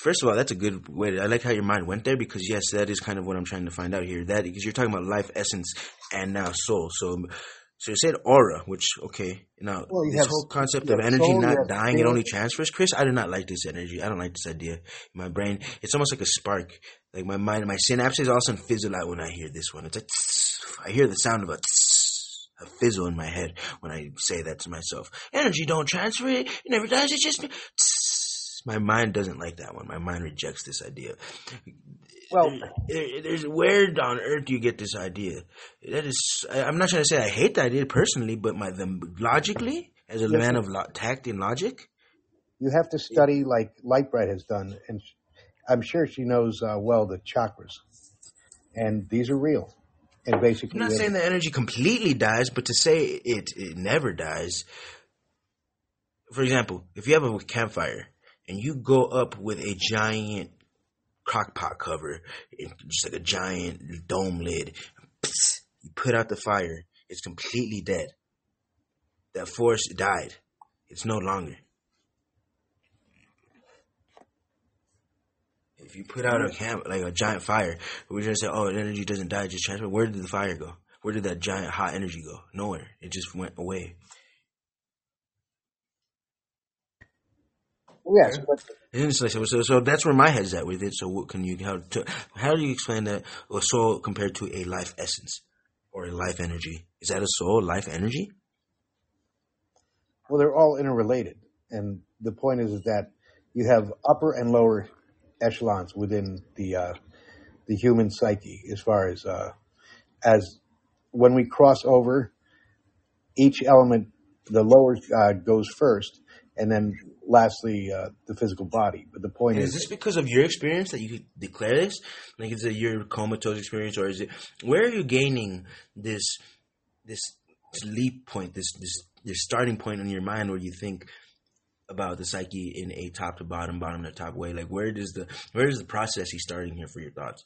first 0.00 0.22
of 0.22 0.28
all, 0.28 0.34
that's 0.34 0.52
a 0.52 0.56
good 0.56 0.88
way. 0.88 1.10
To, 1.10 1.22
I 1.22 1.26
like 1.26 1.42
how 1.42 1.50
your 1.50 1.62
mind 1.64 1.86
went 1.86 2.04
there 2.04 2.16
because 2.16 2.48
yes, 2.48 2.70
that 2.72 2.88
is 2.88 3.00
kind 3.00 3.18
of 3.18 3.26
what 3.26 3.36
I'm 3.36 3.44
trying 3.44 3.66
to 3.66 3.70
find 3.70 3.94
out 3.94 4.04
here. 4.04 4.24
That 4.24 4.44
because 4.44 4.64
you're 4.64 4.72
talking 4.72 4.92
about 4.92 5.06
life, 5.06 5.30
essence, 5.34 5.74
and 6.12 6.32
now 6.32 6.50
soul. 6.52 6.88
So, 6.92 7.16
so 7.82 7.90
you 7.90 7.96
said 8.00 8.14
aura, 8.24 8.62
which 8.66 8.84
okay. 9.06 9.46
Now 9.60 9.84
Well, 9.90 10.04
this 10.10 10.20
have- 10.20 10.28
whole 10.28 10.46
concept 10.46 10.88
of 10.90 11.00
energy 11.00 11.24
soul, 11.24 11.40
not 11.40 11.56
dying, 11.68 11.98
it 11.98 12.06
only 12.06 12.22
transfers. 12.22 12.70
Chris, 12.70 12.90
I 12.96 13.04
do 13.04 13.10
not 13.12 13.28
like 13.28 13.46
this 13.48 13.66
energy. 13.66 14.00
I 14.00 14.08
don't 14.08 14.18
like 14.20 14.34
this 14.34 14.46
idea. 14.46 14.78
My 15.14 15.28
brain, 15.28 15.58
it's 15.82 15.94
almost 15.94 16.12
like 16.12 16.20
a 16.20 16.26
spark. 16.26 16.78
Like 17.12 17.24
my 17.26 17.36
mind, 17.38 17.66
my 17.66 17.76
synapses 17.90 18.28
all 18.28 18.34
of 18.36 18.38
a 18.38 18.46
sudden 18.46 18.62
fizzle 18.68 18.94
out 18.94 19.08
when 19.08 19.20
I 19.20 19.30
hear 19.30 19.48
this 19.52 19.74
one. 19.74 19.86
It's 19.86 19.96
like 19.96 20.08
I 20.86 20.90
hear 20.90 21.06
the 21.08 21.14
sound 21.14 21.42
of 21.42 21.50
a. 21.50 21.58
A 22.60 22.66
fizzle 22.78 23.06
in 23.08 23.16
my 23.16 23.26
head 23.26 23.54
when 23.80 23.90
I 23.90 24.10
say 24.18 24.42
that 24.42 24.60
to 24.60 24.70
myself. 24.70 25.10
Energy 25.32 25.64
don't 25.66 25.84
transfer 25.88 26.28
it. 26.28 26.46
It 26.46 26.70
never 26.70 26.86
does. 26.86 27.10
It's 27.10 27.24
just 27.24 27.44
my 28.64 28.78
mind 28.78 29.14
doesn't 29.14 29.40
like 29.40 29.56
that 29.56 29.74
one. 29.74 29.88
My 29.88 29.98
mind 29.98 30.22
rejects 30.22 30.62
this 30.62 30.80
idea. 30.80 31.14
Well, 32.32 32.58
There- 32.88 33.22
there's 33.22 33.46
where 33.46 33.88
on 34.02 34.18
earth 34.20 34.44
do 34.46 34.52
you 34.52 34.60
get 34.60 34.78
this 34.78 34.94
idea? 34.96 35.42
That 35.88 36.04
is, 36.06 36.44
I'm 36.50 36.78
not 36.78 36.88
trying 36.88 37.02
to 37.02 37.08
say 37.08 37.18
I 37.18 37.28
hate 37.28 37.54
the 37.54 37.62
idea 37.62 37.86
personally, 37.86 38.36
but 38.36 38.56
my 38.56 38.70
the, 38.70 38.86
logically, 39.20 39.92
as 40.08 40.20
a 40.22 40.28
Yes, 40.28 40.40
man 40.40 40.56
of 40.56 40.66
lo- 40.68 40.86
tact 40.92 41.26
and 41.26 41.38
logic, 41.38 41.88
you 42.58 42.70
have 42.70 42.88
to 42.90 42.98
study 42.98 43.44
like 43.44 43.72
Lite 43.82 44.10
Brite 44.10 44.28
has 44.28 44.44
done, 44.44 44.76
and 44.88 45.00
I'm 45.68 45.82
sure 45.82 46.06
she 46.06 46.22
knows 46.22 46.62
uh, 46.62 46.76
well 46.78 47.06
the 47.06 47.18
chakras, 47.18 47.72
and 48.74 49.08
these 49.08 49.30
are 49.30 49.38
real. 49.38 49.74
And 50.26 50.40
basically, 50.40 50.80
I'm 50.80 50.88
not 50.88 50.96
saying 50.96 51.12
the 51.14 51.24
energy 51.24 51.50
completely 51.50 52.14
dies, 52.14 52.48
but 52.50 52.66
to 52.66 52.74
say 52.74 53.04
it 53.06 53.50
it 53.56 53.76
never 53.76 54.12
dies. 54.12 54.64
For 56.32 56.42
example, 56.42 56.84
if 56.94 57.06
you 57.08 57.14
have 57.14 57.24
a 57.24 57.38
campfire 57.40 58.06
and 58.48 58.58
you 58.58 58.76
go 58.76 59.04
up 59.06 59.38
with 59.38 59.58
a 59.60 59.74
giant 59.74 60.50
crock 61.24 61.54
pot 61.54 61.78
cover, 61.78 62.20
just 62.58 63.04
like 63.04 63.14
a 63.14 63.20
giant 63.20 64.06
dome 64.06 64.40
lid, 64.40 64.74
you 65.82 65.90
put 65.94 66.14
out 66.14 66.28
the 66.28 66.36
fire, 66.36 66.84
it's 67.08 67.20
completely 67.20 67.80
dead. 67.80 68.08
That 69.34 69.48
force 69.48 69.86
died. 69.88 70.34
It's 70.88 71.04
no 71.04 71.18
longer. 71.18 71.56
If 75.78 75.96
you 75.96 76.04
put 76.04 76.24
out 76.24 76.44
a 76.44 76.50
camp 76.50 76.84
like 76.86 77.02
a 77.02 77.10
giant 77.10 77.42
fire, 77.42 77.76
we're 78.08 78.20
gonna 78.22 78.36
say, 78.36 78.48
"Oh, 78.48 78.66
energy 78.66 79.04
doesn't 79.04 79.28
die; 79.28 79.46
just 79.46 79.64
transfer." 79.64 79.88
Where 79.88 80.06
did 80.06 80.22
the 80.22 80.28
fire 80.28 80.54
go? 80.54 80.76
Where 81.02 81.12
did 81.12 81.24
that 81.24 81.40
giant 81.40 81.70
hot 81.70 81.94
energy 81.94 82.22
go? 82.22 82.44
Nowhere. 82.54 82.88
It 83.00 83.10
just 83.10 83.34
went 83.34 83.54
away. 83.58 83.96
Yes, 88.04 88.38
but 88.38 89.12
so, 89.12 89.62
so 89.62 89.80
that's 89.80 90.04
where 90.04 90.14
my 90.14 90.28
head's 90.28 90.54
at 90.54 90.66
with 90.66 90.82
it. 90.82 90.94
So, 90.94 91.08
what 91.08 91.28
can 91.28 91.44
you 91.44 91.56
how 91.64 91.78
to, 91.90 92.04
how 92.34 92.54
do 92.54 92.62
you 92.62 92.72
explain 92.72 93.04
that 93.04 93.24
a 93.50 93.60
soul 93.60 93.98
compared 94.00 94.34
to 94.36 94.50
a 94.54 94.64
life 94.64 94.94
essence 94.98 95.42
or 95.92 96.06
a 96.06 96.12
life 96.12 96.40
energy? 96.40 96.86
Is 97.00 97.08
that 97.08 97.22
a 97.22 97.28
soul, 97.28 97.62
life 97.62 97.88
energy? 97.88 98.30
well, 100.32 100.38
they're 100.38 100.56
all 100.56 100.78
interrelated, 100.78 101.36
and 101.70 102.00
the 102.22 102.32
point 102.32 102.58
is, 102.58 102.72
is 102.72 102.80
that 102.84 103.10
you 103.52 103.68
have 103.68 103.92
upper 104.08 104.32
and 104.32 104.50
lower 104.50 104.88
echelons 105.42 105.94
within 105.94 106.38
the 106.56 106.74
uh, 106.74 106.92
the 107.66 107.76
human 107.76 108.10
psyche, 108.10 108.62
as 108.72 108.80
far 108.80 109.08
as 109.08 109.26
uh, 109.26 109.50
as 110.24 110.58
when 111.10 111.34
we 111.34 111.44
cross 111.44 111.84
over, 111.84 112.32
each 113.36 113.62
element, 113.62 114.08
the 114.46 114.62
lower 114.62 114.96
uh, 115.14 115.34
goes 115.34 115.68
first, 115.76 116.22
and 116.56 116.72
then 116.72 116.94
lastly 117.26 117.90
uh, 117.92 118.08
the 118.26 118.34
physical 118.34 118.66
body. 118.66 119.06
But 119.12 119.22
the 119.22 119.28
point 119.28 119.58
is, 119.58 119.68
is 119.68 119.74
this 119.74 119.86
because 119.86 120.16
of 120.16 120.28
your 120.28 120.44
experience 120.44 120.90
that 120.90 121.00
you 121.00 121.08
could 121.08 121.26
declare 121.38 121.74
this? 121.74 122.00
Like, 122.38 122.52
is 122.52 122.64
it 122.64 122.74
your 122.74 123.04
comatose 123.04 123.58
experience, 123.58 123.98
or 123.98 124.08
is 124.08 124.20
it 124.20 124.30
where 124.62 124.82
are 124.82 124.88
you 124.90 125.04
gaining 125.04 125.66
this 125.96 126.22
this 127.04 127.20
leap 127.84 128.26
point, 128.26 128.54
this 128.54 128.72
this 128.80 129.02
this 129.24 129.42
starting 129.42 129.76
point 129.76 130.00
in 130.00 130.08
your 130.08 130.22
mind 130.22 130.50
where 130.50 130.58
you 130.58 130.72
think 130.80 131.06
about 131.88 132.16
the 132.18 132.24
psyche 132.24 132.72
in 132.74 132.92
a 132.92 133.10
top 133.10 133.38
to 133.38 133.44
bottom, 133.44 133.78
bottom 133.78 134.02
to 134.02 134.12
top 134.12 134.34
way? 134.34 134.52
Like, 134.52 134.68
where 134.68 134.92
does 134.92 135.12
the 135.12 135.26
where 135.52 135.68
is 135.68 135.78
the 135.78 135.84
process 135.84 136.30
he's 136.30 136.42
starting 136.42 136.74
here 136.76 136.88
for 136.92 137.00
your 137.00 137.12
thoughts? 137.12 137.44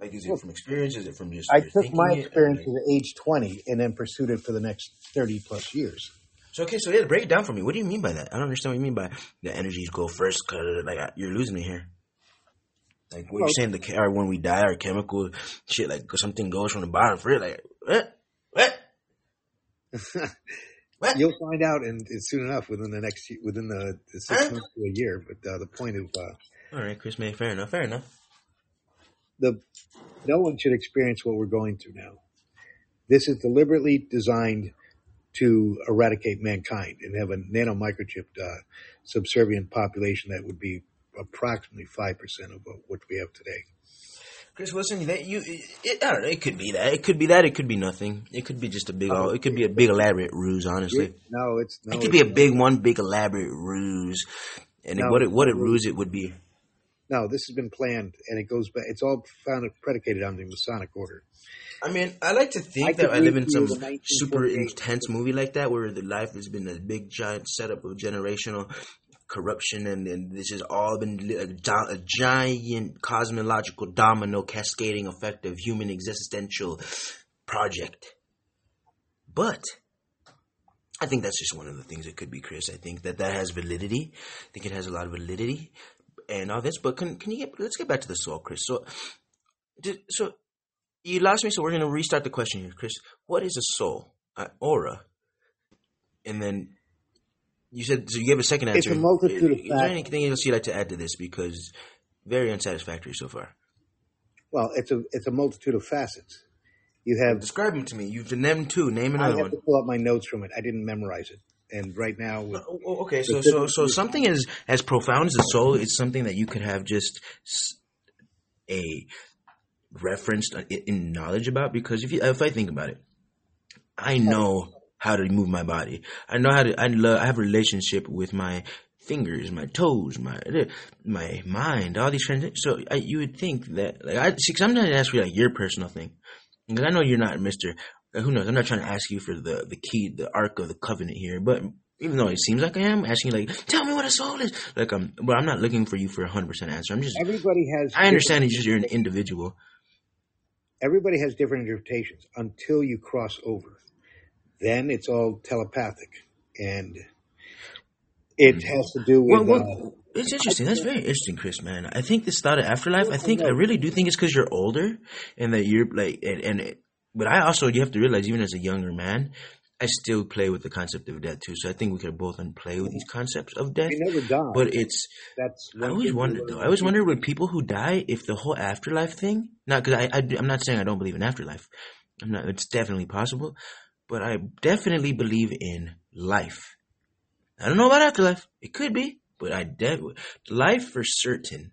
Like, 0.00 0.14
is 0.14 0.26
it 0.26 0.40
from 0.40 0.50
experience? 0.50 0.96
Is 0.96 1.06
it 1.06 1.16
from 1.16 1.30
just 1.32 1.48
I 1.52 1.60
took 1.60 1.92
my 1.92 2.12
experience 2.14 2.60
Like- 2.66 2.82
at 2.82 2.92
age 2.92 3.14
20 3.22 3.62
and 3.68 3.80
then 3.80 3.92
pursued 3.92 4.30
it 4.30 4.40
for 4.40 4.52
the 4.52 4.60
next 4.60 4.90
30 5.14 5.40
plus 5.46 5.74
years. 5.74 6.10
So 6.56 6.62
okay, 6.62 6.78
so 6.78 6.90
yeah, 6.90 7.04
break 7.04 7.24
it 7.24 7.28
down 7.28 7.44
for 7.44 7.52
me. 7.52 7.60
What 7.60 7.74
do 7.74 7.78
you 7.80 7.84
mean 7.84 8.00
by 8.00 8.12
that? 8.12 8.28
I 8.32 8.36
don't 8.36 8.44
understand 8.44 8.70
what 8.72 8.76
you 8.78 8.82
mean 8.82 8.94
by 8.94 9.10
the 9.42 9.54
energies 9.54 9.90
go 9.90 10.08
first. 10.08 10.40
Cause 10.48 10.60
like 10.86 10.96
I- 10.96 11.12
you're 11.14 11.34
losing 11.34 11.54
me 11.54 11.60
here. 11.62 11.86
Like 13.12 13.30
what 13.30 13.40
Well- 13.40 13.40
you're 13.42 13.48
saying, 13.50 13.72
the 13.72 13.98
or 13.98 14.10
when 14.10 14.26
we 14.26 14.38
die, 14.38 14.62
our 14.62 14.74
chemical 14.74 15.28
shit, 15.66 15.90
like 15.90 16.04
something 16.14 16.48
goes 16.48 16.72
from 16.72 16.80
the 16.80 16.86
bottom 16.86 17.18
for 17.18 17.32
it. 17.32 17.42
Like 17.42 17.60
what? 17.82 18.18
What? 18.52 18.78
What? 20.98 21.18
You'll 21.18 21.36
find 21.38 21.62
out 21.62 21.84
and, 21.84 22.00
soon 22.24 22.46
enough 22.46 22.70
within 22.70 22.90
the 22.90 23.02
next 23.02 23.30
within 23.44 23.68
the, 23.68 23.98
the 24.14 24.18
six 24.18 24.44
Huh? 24.44 24.50
months 24.52 24.66
to 24.76 24.80
a 24.80 24.92
year. 24.94 25.22
But 25.28 25.46
uh, 25.46 25.58
the 25.58 25.66
point 25.66 25.94
of 25.98 26.04
uh, 26.18 26.74
All 26.74 26.82
right, 26.82 26.98
Chris 26.98 27.18
May. 27.18 27.34
Fair 27.34 27.50
enough. 27.50 27.68
Fair 27.68 27.82
enough. 27.82 28.18
the 29.38 29.60
no 30.24 30.38
one 30.38 30.56
should 30.56 30.72
experience 30.72 31.22
what 31.22 31.34
we're 31.36 31.44
going 31.44 31.76
through 31.76 31.92
now. 31.96 32.12
This 33.10 33.28
is 33.28 33.36
deliberately 33.40 34.06
designed 34.10 34.70
to 35.38 35.78
eradicate 35.88 36.40
mankind 36.40 36.96
and 37.02 37.18
have 37.18 37.30
a 37.30 37.36
nanomicrochipped 37.36 38.40
uh, 38.42 38.58
subservient 39.04 39.70
population 39.70 40.30
that 40.32 40.44
would 40.44 40.58
be 40.58 40.82
approximately 41.18 41.86
five 41.86 42.18
percent 42.18 42.52
of 42.52 42.60
what 42.88 43.00
we 43.10 43.18
have 43.18 43.32
today. 43.32 43.64
Chris 44.54 44.72
Wilson, 44.72 45.04
that 45.06 45.26
you, 45.26 45.42
it, 45.44 46.02
I 46.02 46.12
don't 46.12 46.22
know. 46.22 46.28
It 46.28 46.40
could 46.40 46.56
be 46.56 46.72
that. 46.72 46.94
It 46.94 47.02
could 47.02 47.18
be 47.18 47.26
that. 47.26 47.44
It 47.44 47.54
could 47.54 47.68
be 47.68 47.76
nothing. 47.76 48.26
It 48.32 48.46
could 48.46 48.58
be 48.58 48.68
just 48.68 48.88
a 48.88 48.94
big. 48.94 49.10
Oh, 49.10 49.28
it 49.28 49.42
could 49.42 49.54
be 49.54 49.64
a 49.64 49.68
big 49.68 49.90
elaborate 49.90 50.30
ruse. 50.32 50.64
Honestly, 50.64 51.12
no, 51.28 51.58
it's 51.58 51.78
no, 51.84 51.96
it 51.96 52.00
could 52.00 52.10
be 52.10 52.20
a 52.20 52.24
big 52.24 52.56
one, 52.56 52.78
big 52.78 52.98
elaborate 52.98 53.50
ruse. 53.50 54.24
And 54.82 54.98
no, 55.00 55.10
what 55.10 55.20
it, 55.20 55.30
what 55.30 55.48
a 55.48 55.54
ruse 55.54 55.84
it 55.84 55.94
would 55.94 56.10
be. 56.10 56.32
No, 57.08 57.28
this 57.28 57.46
has 57.46 57.54
been 57.54 57.70
planned, 57.70 58.14
and 58.28 58.38
it 58.38 58.48
goes 58.48 58.68
back. 58.70 58.84
It's 58.88 59.02
all 59.02 59.24
found 59.46 59.70
predicated 59.82 60.22
on 60.22 60.36
the 60.36 60.44
Masonic 60.44 60.90
order. 60.96 61.22
I 61.82 61.90
mean, 61.90 62.14
I 62.20 62.32
like 62.32 62.52
to 62.52 62.60
think 62.60 62.88
I 62.88 62.92
that 62.92 63.12
I 63.12 63.18
live 63.18 63.36
in 63.36 63.48
some 63.48 63.68
super 64.02 64.46
intense 64.46 65.08
movie 65.08 65.32
like 65.32 65.52
that, 65.52 65.70
where 65.70 65.92
the 65.92 66.02
life 66.02 66.34
has 66.34 66.48
been 66.48 66.66
a 66.68 66.80
big 66.80 67.08
giant 67.08 67.48
setup 67.48 67.84
of 67.84 67.96
generational 67.96 68.72
corruption, 69.28 69.86
and, 69.86 70.06
and 70.08 70.32
this 70.32 70.50
has 70.50 70.62
all 70.62 70.98
been 70.98 71.30
a, 71.30 71.92
a, 71.92 71.98
giant 72.04 73.02
cosmological 73.02 73.86
domino 73.86 74.42
cascading 74.42 75.06
effect 75.06 75.46
of 75.46 75.58
human 75.58 75.90
existential 75.90 76.80
project. 77.44 78.06
But 79.32 79.62
I 81.00 81.06
think 81.06 81.22
that's 81.22 81.38
just 81.38 81.56
one 81.56 81.68
of 81.68 81.76
the 81.76 81.82
things 81.82 82.06
it 82.06 82.16
could 82.16 82.30
be, 82.30 82.40
Chris. 82.40 82.70
I 82.70 82.76
think 82.76 83.02
that 83.02 83.18
that 83.18 83.34
has 83.34 83.50
validity. 83.50 84.12
I 84.14 84.52
think 84.52 84.66
it 84.66 84.72
has 84.72 84.86
a 84.86 84.92
lot 84.92 85.06
of 85.06 85.12
validity 85.12 85.72
and 86.28 86.50
all 86.50 86.60
this. 86.60 86.78
But 86.78 86.96
can 86.96 87.16
can 87.16 87.32
you 87.32 87.38
get? 87.38 87.58
Let's 87.58 87.76
get 87.76 87.88
back 87.88 88.00
to 88.02 88.08
the 88.08 88.14
soul, 88.14 88.38
Chris. 88.38 88.60
So, 88.64 88.84
did, 89.80 89.98
so 90.10 90.32
you 91.04 91.20
lost 91.20 91.44
me. 91.44 91.50
So 91.50 91.62
we're 91.62 91.72
gonna 91.72 91.88
restart 91.88 92.24
the 92.24 92.30
question 92.30 92.62
here, 92.62 92.72
Chris. 92.76 92.94
What 93.26 93.42
is 93.42 93.56
a 93.56 93.62
soul? 93.62 94.14
Uh, 94.36 94.48
aura. 94.60 95.00
And 96.24 96.42
then 96.42 96.70
you 97.70 97.84
said 97.84 98.10
so. 98.10 98.18
You 98.18 98.26
gave 98.26 98.38
a 98.38 98.42
second 98.42 98.68
answer. 98.68 98.90
It's 98.90 98.98
a 98.98 99.00
multitude 99.00 99.52
of. 99.52 99.58
Is 99.58 99.68
there 99.68 99.88
anything 99.88 100.26
else 100.26 100.44
you'd 100.44 100.52
like 100.52 100.64
to 100.64 100.74
add 100.74 100.88
to 100.90 100.96
this? 100.96 101.16
Because 101.16 101.72
very 102.24 102.50
unsatisfactory 102.50 103.12
so 103.14 103.28
far. 103.28 103.54
Well, 104.50 104.70
it's 104.74 104.90
a 104.90 105.02
it's 105.12 105.26
a 105.26 105.30
multitude 105.30 105.74
of 105.74 105.84
facets. 105.84 106.42
You 107.04 107.22
have 107.24 107.40
describe 107.40 107.74
them 107.74 107.84
to 107.84 107.96
me. 107.96 108.06
You've 108.06 108.32
named 108.32 108.70
two. 108.70 108.90
Name 108.90 109.14
another 109.14 109.34
I 109.34 109.36
have 109.36 109.38
one. 109.38 109.50
To 109.52 109.58
pull 109.64 109.76
up 109.76 109.86
my 109.86 109.96
notes 109.96 110.26
from 110.28 110.42
it. 110.42 110.50
I 110.56 110.60
didn't 110.60 110.84
memorize 110.84 111.30
it, 111.30 111.40
and 111.70 111.96
right 111.96 112.18
now. 112.18 112.42
Oh, 112.42 112.80
oh, 112.86 112.96
okay, 113.02 113.22
so 113.22 113.40
so 113.40 113.66
so 113.66 113.86
something 113.86 114.26
as 114.26 114.46
as 114.68 114.82
profound 114.82 115.26
as 115.26 115.32
the 115.34 115.42
soul 115.42 115.74
is 115.74 115.96
something 115.96 116.24
that 116.24 116.34
you 116.34 116.46
could 116.46 116.62
have 116.62 116.84
just 116.84 117.20
a 118.70 119.06
referenced 119.92 120.54
uh, 120.54 120.62
in 120.68 121.12
knowledge 121.12 121.48
about. 121.48 121.72
Because 121.72 122.04
if 122.04 122.12
you 122.12 122.20
if 122.22 122.42
I 122.42 122.50
think 122.50 122.70
about 122.70 122.90
it, 122.90 123.02
I 123.98 124.18
know 124.18 124.72
how 124.98 125.16
to 125.16 125.24
move 125.28 125.48
my 125.48 125.62
body. 125.62 126.02
I 126.28 126.38
know 126.38 126.52
how 126.52 126.62
to. 126.62 126.80
I 126.80 126.86
love. 126.88 127.20
I 127.20 127.26
have 127.26 127.38
a 127.38 127.42
relationship 127.42 128.08
with 128.08 128.32
my 128.32 128.64
fingers, 129.06 129.52
my 129.52 129.66
toes, 129.66 130.18
my 130.18 130.36
uh, 130.36 130.64
my 131.04 131.42
mind, 131.46 131.96
all 131.96 132.10
these 132.10 132.26
things 132.26 132.50
So 132.56 132.78
I, 132.90 132.96
you 132.96 133.18
would 133.18 133.38
think 133.38 133.66
that 133.74 134.04
like 134.04 134.16
I 134.16 134.34
see. 134.36 134.54
I'm 134.60 134.74
not 134.74 134.90
asking 134.90 135.18
you 135.18 135.24
like 135.26 135.36
your 135.36 135.50
personal 135.50 135.88
thing, 135.88 136.12
because 136.66 136.84
I 136.84 136.90
know 136.90 137.02
you're 137.02 137.18
not 137.18 137.40
Mister. 137.40 137.74
Who 138.12 138.30
knows? 138.30 138.48
I'm 138.48 138.54
not 138.54 138.66
trying 138.66 138.80
to 138.80 138.86
ask 138.86 139.10
you 139.10 139.20
for 139.20 139.34
the 139.34 139.66
the 139.68 139.76
key, 139.76 140.12
the 140.16 140.30
ark 140.34 140.58
of 140.58 140.68
the 140.68 140.74
covenant 140.74 141.16
here, 141.18 141.40
but 141.40 141.62
even 142.00 142.16
though 142.16 142.28
it 142.28 142.40
seems 142.40 142.62
like 142.62 142.76
I 142.76 142.80
am 142.80 143.04
asking 143.04 143.32
you, 143.32 143.38
like, 143.38 143.66
tell 143.66 143.84
me 143.84 143.92
what 143.92 144.04
a 144.04 144.10
soul 144.10 144.40
is. 144.40 144.52
Like, 144.76 144.92
I'm, 144.92 145.14
but 145.22 145.36
I'm 145.38 145.46
not 145.46 145.60
looking 145.60 145.86
for 145.86 145.96
you 145.96 146.08
for 146.08 146.24
a 146.24 146.28
hundred 146.28 146.48
percent 146.48 146.70
answer. 146.70 146.94
I'm 146.94 147.02
just 147.02 147.16
everybody 147.20 147.66
has. 147.78 147.92
I 147.94 148.08
understand 148.08 148.44
it's 148.44 148.54
just 148.54 148.66
you're 148.66 148.76
an 148.76 148.84
individual. 148.84 149.56
Everybody 150.82 151.18
has 151.20 151.34
different 151.34 151.66
interpretations 151.66 152.26
until 152.36 152.82
you 152.82 152.98
cross 152.98 153.38
over 153.44 153.78
then 154.60 154.90
it's 154.90 155.08
all 155.08 155.40
telepathic, 155.44 156.10
and 156.58 156.96
it 158.38 158.56
mm-hmm. 158.56 158.76
has 158.76 158.90
to 158.92 159.04
do 159.04 159.22
with. 159.22 159.46
Well, 159.46 159.60
well, 159.60 159.86
uh, 159.86 159.90
it's 160.14 160.32
interesting. 160.32 160.66
That's 160.66 160.80
very 160.80 160.98
interesting, 160.98 161.36
Chris. 161.36 161.62
Man, 161.62 161.86
I 161.92 162.00
think 162.00 162.24
this 162.24 162.40
thought 162.40 162.58
of 162.58 162.64
afterlife. 162.64 163.10
I 163.10 163.18
think 163.18 163.42
I 163.42 163.48
really 163.48 163.76
do 163.76 163.90
think 163.90 164.08
it's 164.08 164.16
because 164.16 164.34
you're 164.34 164.48
older, 164.50 164.98
and 165.36 165.52
that 165.52 165.66
you're 165.66 165.86
like, 165.92 166.20
and, 166.22 166.40
and 166.40 166.60
it, 166.60 166.82
but 167.16 167.26
I 167.26 167.40
also 167.40 167.66
you 167.68 167.80
have 167.80 167.90
to 167.92 168.00
realize, 168.00 168.28
even 168.28 168.42
as 168.42 168.54
a 168.54 168.58
younger 168.58 168.92
man, 168.92 169.32
I 169.80 169.86
still 169.86 170.24
play 170.24 170.48
with 170.48 170.62
the 170.62 170.70
concept 170.70 171.08
of 171.08 171.20
death 171.20 171.40
too. 171.40 171.54
So 171.56 171.68
I 171.68 171.72
think 171.72 171.92
we 171.92 171.98
could 171.98 172.16
both 172.16 172.38
play 172.54 172.80
with 172.80 172.92
these 172.92 173.04
concepts 173.10 173.56
of 173.56 173.74
death. 173.74 173.90
never 173.92 174.20
die. 174.20 174.52
But 174.54 174.74
it's 174.74 175.08
that's. 175.36 175.70
I 175.82 175.88
always 175.88 176.12
wondered 176.12 176.44
though. 176.48 176.60
I 176.60 176.66
always 176.66 176.82
wonder 176.82 177.04
with 177.04 177.22
people 177.22 177.48
who 177.48 177.62
die 177.62 178.04
if 178.06 178.26
the 178.26 178.36
whole 178.36 178.56
afterlife 178.56 179.14
thing. 179.14 179.48
Not 179.66 179.82
because 179.82 179.98
I, 180.00 180.18
I 180.18 180.22
I'm 180.38 180.46
not 180.46 180.64
saying 180.64 180.78
I 180.78 180.84
don't 180.84 180.98
believe 180.98 181.16
in 181.16 181.22
afterlife. 181.22 181.68
I'm 182.22 182.30
not. 182.30 182.48
It's 182.48 182.66
definitely 182.66 183.06
possible 183.06 183.56
but 184.08 184.22
I 184.22 184.36
definitely 184.60 185.12
believe 185.12 185.56
in 185.60 185.96
life. 186.14 186.76
I 187.58 187.68
don't 187.68 187.76
know 187.76 187.86
about 187.86 188.02
afterlife. 188.02 188.46
It 188.60 188.72
could 188.72 188.92
be, 188.92 189.20
but 189.38 189.52
I 189.52 189.64
de- 189.64 190.14
life 190.48 190.90
for 190.90 191.02
certain. 191.04 191.72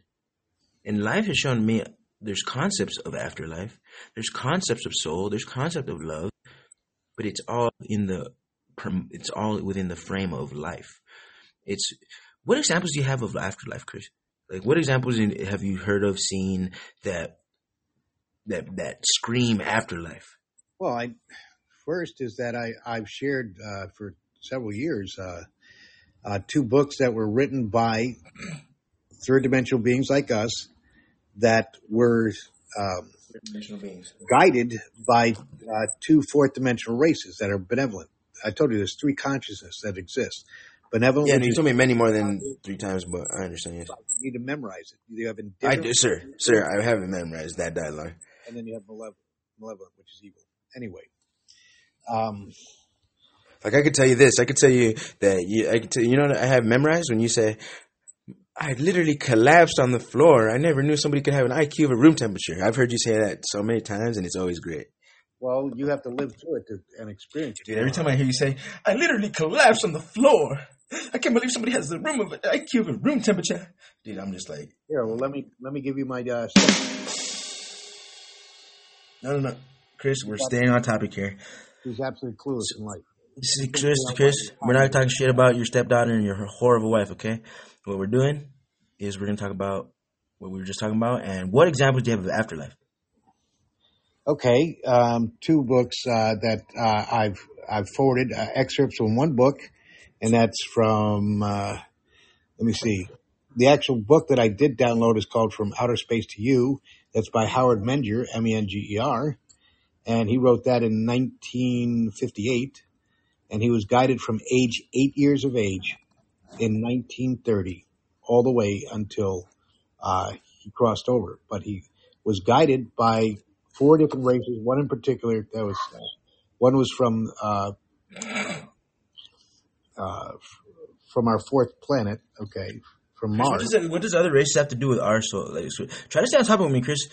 And 0.86 1.04
life 1.04 1.28
has 1.28 1.38
shown 1.38 1.66
me 1.66 1.84
there's 2.22 2.42
concepts 2.42 2.98
of 3.00 3.16
afterlife, 3.16 3.80
there's 4.16 4.30
concepts 4.30 4.86
of 4.86 4.94
soul, 4.96 5.30
there's 5.30 5.46
concept 5.46 5.90
of 5.90 6.02
love, 6.02 6.30
but 7.18 7.26
it's 7.26 7.42
all 7.48 7.72
in 7.82 8.08
the 8.08 8.32
it's 9.12 9.30
all 9.30 9.62
within 9.62 9.88
the 9.88 9.96
frame 9.96 10.34
of 10.34 10.54
life. 10.54 11.00
It's 11.66 11.92
what 12.44 12.58
examples 12.58 12.92
do 12.94 13.00
you 13.00 13.06
have 13.06 13.22
of 13.22 13.36
afterlife, 13.36 13.86
Chris? 13.86 14.10
Like 14.50 14.66
what 14.66 14.78
examples 14.78 15.18
have 15.18 15.64
you 15.64 15.78
heard 15.78 16.04
of, 16.04 16.20
seen 16.20 16.72
that 17.04 17.38
that 18.48 18.76
that 18.78 19.04
scream 19.06 19.62
afterlife? 19.62 20.38
Well, 20.80 20.94
I 20.94 21.14
First 21.86 22.22
is 22.22 22.38
that 22.38 22.56
I, 22.56 22.72
I've 22.86 23.10
shared 23.10 23.58
uh, 23.60 23.88
for 23.98 24.16
several 24.42 24.74
years 24.74 25.18
uh, 25.20 25.42
uh, 26.26 26.40
two 26.48 26.64
books 26.64 26.98
that 27.00 27.14
were 27.14 27.30
written 27.30 27.68
by 27.68 28.16
third 29.28 29.44
dimensional 29.44 29.84
beings 29.84 30.08
like 30.10 30.32
us 30.32 30.70
that 31.38 31.76
were 31.90 32.32
um, 32.80 33.12
guided 34.30 34.80
by 35.08 35.32
uh, 35.32 35.88
two 36.00 36.22
fourth 36.32 36.54
dimensional 36.54 36.98
races 36.98 37.38
that 37.40 37.50
are 37.50 37.58
benevolent. 37.58 38.10
I 38.46 38.52
told 38.52 38.72
you 38.72 38.78
there's 38.78 38.98
three 39.00 39.16
consciousness 39.16 39.82
that 39.84 39.98
exist. 39.98 40.46
Benevolent. 40.92 41.30
Yeah, 41.30 41.38
you 41.38 41.54
told 41.54 41.66
me 41.66 41.74
many 41.74 41.94
more 41.94 42.12
than 42.12 42.40
three 42.64 42.78
times, 42.78 43.06
but 43.06 43.22
I 43.36 43.46
understand. 43.46 43.78
Yes. 43.78 43.88
You 44.20 44.32
need 44.32 44.38
to 44.38 44.44
memorize 44.46 44.94
it. 44.94 45.00
You 45.10 45.28
have 45.28 45.40
I 45.64 45.76
do, 45.76 45.92
sir, 45.94 46.22
sir. 46.38 46.64
I 46.64 46.84
haven't 46.84 47.10
memorized 47.10 47.58
that 47.58 47.74
dialogue. 47.74 48.14
And 48.48 48.56
then 48.56 48.68
you 48.68 48.76
have 48.76 48.84
malevolent, 48.88 49.16
malevolent, 49.60 49.92
which 49.98 50.08
is 50.16 50.22
evil. 50.24 50.42
Anyway, 50.76 51.02
um, 52.12 52.52
like 53.64 53.74
I 53.76 53.82
could 53.82 53.94
tell 53.94 54.06
you 54.06 54.16
this, 54.16 54.40
I 54.40 54.46
could 54.46 54.58
tell 54.58 54.70
you 54.70 54.96
that 55.20 55.46
you, 55.48 55.70
I 55.70 55.80
could 55.80 55.92
tell, 55.92 56.04
you 56.04 56.18
know 56.18 56.28
what 56.28 56.38
I 56.38 56.46
have 56.46 56.66
memorized 56.66 57.10
when 57.10 57.20
you 57.20 57.30
say, 57.30 57.58
I 58.56 58.74
literally 58.74 59.16
collapsed 59.16 59.80
on 59.80 59.92
the 59.92 60.00
floor. 60.00 60.50
I 60.50 60.58
never 60.58 60.84
knew 60.84 60.96
somebody 60.96 61.22
could 61.22 61.34
have 61.34 61.46
an 61.46 61.52
IQ 61.52 61.86
of 61.86 61.92
a 61.92 61.96
room 61.96 62.16
temperature. 62.16 62.64
I've 62.64 62.76
heard 62.76 62.92
you 62.92 63.00
say 63.00 63.18
that 63.18 63.44
so 63.46 63.64
many 63.64 63.82
times, 63.82 64.18
and 64.18 64.26
it's 64.26 64.36
always 64.36 64.60
great. 64.60 64.88
Well, 65.40 65.72
you 65.76 65.88
have 65.88 66.04
to 66.04 66.10
live 66.10 66.32
through 66.40 66.58
it 66.58 66.68
to, 66.68 66.78
and 67.00 67.10
experience 67.10 67.58
it. 67.62 67.72
Dude, 67.72 67.80
every 67.80 67.92
time 67.92 68.08
I 68.08 68.16
hear 68.16 68.26
you 68.26 68.34
say, 68.34 68.58
I 68.86 68.94
literally 68.94 69.30
collapsed 69.30 69.84
on 69.84 69.92
the 69.92 70.00
floor. 70.00 70.58
I 71.14 71.18
can't 71.18 71.34
believe 71.34 71.52
somebody 71.52 71.72
has 71.74 71.90
the 71.90 72.00
room 72.00 72.22
of 72.22 72.32
an 72.32 72.40
IQ 72.46 72.82
of 72.82 72.90
a 72.90 72.94
room 72.94 73.20
temperature. 73.22 73.74
Dude, 74.06 74.20
I'm 74.20 74.32
just 74.32 74.48
like, 74.50 74.70
here. 74.88 75.06
Well, 75.06 75.18
let 75.18 75.32
me 75.32 75.48
let 75.60 75.74
me 75.74 75.82
give 75.82 75.98
you 75.98 76.06
my. 76.06 76.22
Uh, 76.22 76.48
no, 79.24 79.34
no, 79.34 79.40
no, 79.40 79.56
Chris. 79.98 80.20
We're 80.26 80.38
staying 80.38 80.70
on 80.70 80.82
topic 80.84 81.14
here. 81.14 81.38
He's 81.84 82.00
absolutely 82.00 82.38
clueless 82.38 82.78
in 82.78 82.86
life. 82.86 83.02
See, 83.42 83.68
Chris, 83.68 83.98
Chris, 84.16 84.36
we're 84.62 84.74
not 84.74 84.92
talking 84.92 85.10
shit 85.10 85.30
about 85.30 85.56
your 85.56 85.66
stepdaughter 85.66 86.14
and 86.14 86.24
your 86.24 86.46
horrible 86.46 86.92
wife, 86.92 87.12
okay? 87.12 87.42
What 87.86 87.98
we're 87.98 88.08
doing 88.08 88.50
is 89.00 89.20
we're 89.20 89.26
going 89.26 89.38
to 89.38 89.44
talk 89.44 89.52
about 89.52 89.90
what 90.40 90.52
we 90.52 90.60
were 90.60 90.66
just 90.66 90.80
talking 90.80 90.98
about 90.98 91.24
and 91.24 91.52
what 91.52 91.68
examples 91.68 92.04
do 92.04 92.12
you 92.12 92.18
have 92.18 92.26
of 92.26 92.32
afterlife? 92.32 92.76
Okay, 94.28 94.78
um, 94.86 95.34
two 95.42 95.64
books 95.64 95.98
uh, 96.08 96.36
that 96.42 96.62
uh, 96.80 97.06
I've 97.12 97.40
I've 97.70 97.90
forwarded 97.90 98.32
uh, 98.32 98.46
excerpts 98.56 98.98
from 98.98 99.16
one 99.18 99.36
book, 99.36 99.58
and 100.22 100.34
that's 100.34 100.64
from 100.74 101.44
uh, 101.44 101.74
let 102.60 102.66
me 102.66 102.74
see. 102.74 103.08
The 103.56 103.68
actual 103.68 104.02
book 104.02 104.30
that 104.30 104.40
I 104.40 104.48
did 104.48 104.78
download 104.78 105.18
is 105.18 105.26
called 105.26 105.54
From 105.54 105.74
Outer 105.80 105.98
Space 105.98 106.26
to 106.28 106.42
You. 106.42 106.82
That's 107.14 107.30
by 107.30 107.46
Howard 107.46 107.84
Menger, 107.84 108.26
M 108.34 108.48
E 108.48 108.56
N 108.56 108.66
G 108.68 108.96
E 108.96 108.98
R 108.98 109.38
and 110.06 110.30
he 110.30 110.38
wrote 110.38 110.66
that 110.66 110.84
in 110.84 111.06
1958. 111.06 112.84
And 113.50 113.62
he 113.62 113.70
was 113.70 113.86
guided 113.86 114.20
from 114.20 114.40
age 114.52 114.82
eight 114.94 115.14
years 115.16 115.46
of 115.46 115.56
age 115.56 115.96
in 116.60 116.82
1930 116.82 117.86
all 118.24 118.44
the 118.44 118.52
way 118.52 118.84
until 118.92 119.50
uh, 120.02 120.34
he 120.60 120.72
crossed 120.72 121.10
over. 121.10 121.40
But 121.50 121.64
he 121.64 121.84
was 122.24 122.40
guided 122.40 122.96
by 122.96 123.38
four 123.74 123.98
different 123.98 124.26
races. 124.26 124.60
One 124.62 124.80
in 124.80 124.88
particular 124.88 125.48
that 125.54 125.66
was 125.66 125.78
uh, 125.94 126.00
one 126.58 126.78
was 126.78 126.92
from 126.96 127.28
uh, 127.42 127.72
uh 129.98 130.32
from 131.14 131.28
our 131.28 131.40
fourth 131.40 131.80
planet. 131.82 132.20
Okay, 132.40 132.82
from 133.20 133.38
Mars. 133.38 133.50
What 133.50 133.60
does, 133.60 133.70
that, 133.70 133.90
what 133.90 134.02
does 134.02 134.16
other 134.16 134.32
races 134.32 134.56
have 134.56 134.70
to 134.70 134.76
do 134.76 134.88
with 134.90 135.00
our 135.00 135.22
soul? 135.22 135.54
Like, 135.54 135.66
so 135.70 135.86
try 136.10 136.22
to 136.22 136.28
stay 136.28 136.38
on 136.38 136.46
top 136.46 136.60
of 136.60 136.72
me, 136.72 136.82
Chris. 136.82 137.08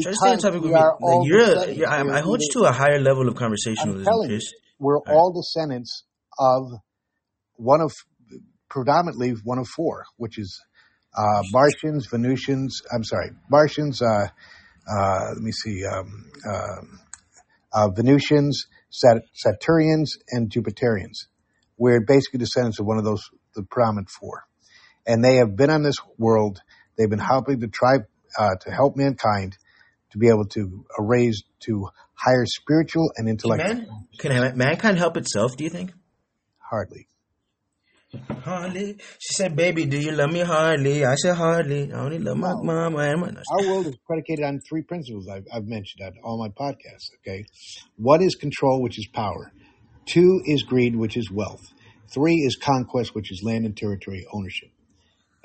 Try 0.00 0.10
to 0.10 0.16
stay 0.16 0.32
on 0.32 0.38
topic 0.38 0.62
with 0.62 0.72
me. 0.72 0.78
Like 0.78 1.26
you're, 1.26 1.40
a, 1.40 1.72
you're 1.72 1.88
I, 1.88 2.00
I, 2.00 2.20
hold 2.20 2.40
you 2.40 2.48
to 2.54 2.64
a 2.64 2.72
higher 2.72 2.98
level 2.98 3.28
of 3.28 3.34
conversation 3.34 3.94
with 3.94 4.06
Chris. 4.26 4.52
we're 4.78 4.96
right. 4.96 5.14
all 5.14 5.32
descendants 5.32 6.04
of 6.38 6.80
one 7.56 7.82
of 7.82 7.92
predominantly 8.72 9.32
one 9.44 9.58
of 9.58 9.68
four, 9.68 10.06
which 10.16 10.38
is 10.38 10.58
uh, 11.14 11.42
Martians, 11.52 12.06
Venusians. 12.06 12.80
I'm 12.92 13.04
sorry, 13.04 13.30
Martians. 13.50 14.00
Uh, 14.00 14.28
uh, 14.90 15.28
let 15.34 15.42
me 15.42 15.52
see. 15.52 15.84
Um, 15.84 16.30
um 16.50 16.98
uh, 17.74 17.88
Venusians, 17.88 18.66
Sat- 18.90 19.24
Saturnians, 19.32 20.16
and 20.28 20.50
Jupiterians. 20.50 21.26
We're 21.78 22.00
basically 22.00 22.38
descendants 22.38 22.80
of 22.80 22.86
one 22.86 22.98
of 22.98 23.04
those, 23.04 23.22
the 23.54 23.62
predominant 23.62 24.10
four, 24.10 24.44
and 25.06 25.24
they 25.24 25.36
have 25.36 25.56
been 25.56 25.70
on 25.70 25.82
this 25.82 25.96
world. 26.18 26.60
They've 26.96 27.08
been 27.08 27.18
helping 27.18 27.60
to 27.60 27.68
try 27.68 27.96
uh, 28.38 28.56
to 28.60 28.70
help 28.70 28.96
mankind 28.96 29.56
to 30.12 30.18
be 30.18 30.28
able 30.28 30.46
to 30.46 30.84
raise 30.98 31.42
to 31.60 31.88
higher 32.14 32.44
spiritual 32.46 33.10
and 33.16 33.28
intellectual. 33.28 34.06
Can, 34.18 34.32
man, 34.32 34.50
can 34.50 34.58
mankind 34.58 34.98
help 34.98 35.16
itself? 35.16 35.56
Do 35.56 35.64
you 35.64 35.70
think? 35.70 35.92
Hardly. 36.58 37.06
Hardly. 38.42 38.96
She 39.18 39.34
said, 39.34 39.56
"Baby, 39.56 39.86
do 39.86 39.98
you 39.98 40.12
love 40.12 40.32
me 40.32 40.40
hardly?" 40.40 41.04
I 41.04 41.14
said, 41.14 41.36
"Hardly. 41.36 41.92
I 41.92 41.96
only 41.98 42.18
love 42.18 42.36
my 42.36 42.50
No. 42.52 42.62
mama 42.62 42.98
and 42.98 43.20
my." 43.20 43.28
Our 43.28 43.66
world 43.68 43.86
is 43.86 43.96
predicated 44.06 44.44
on 44.44 44.60
three 44.68 44.82
principles 44.82 45.28
I've, 45.28 45.46
I've 45.52 45.66
mentioned 45.66 46.04
on 46.04 46.12
all 46.22 46.38
my 46.38 46.48
podcasts. 46.48 47.10
Okay, 47.20 47.44
one 47.96 48.22
is 48.22 48.34
control, 48.34 48.82
which 48.82 48.98
is 48.98 49.06
power. 49.06 49.52
Two 50.06 50.42
is 50.44 50.62
greed, 50.62 50.96
which 50.96 51.16
is 51.16 51.30
wealth. 51.30 51.62
Three 52.12 52.36
is 52.36 52.56
conquest, 52.56 53.14
which 53.14 53.30
is 53.32 53.42
land 53.42 53.64
and 53.64 53.76
territory 53.76 54.26
ownership. 54.32 54.70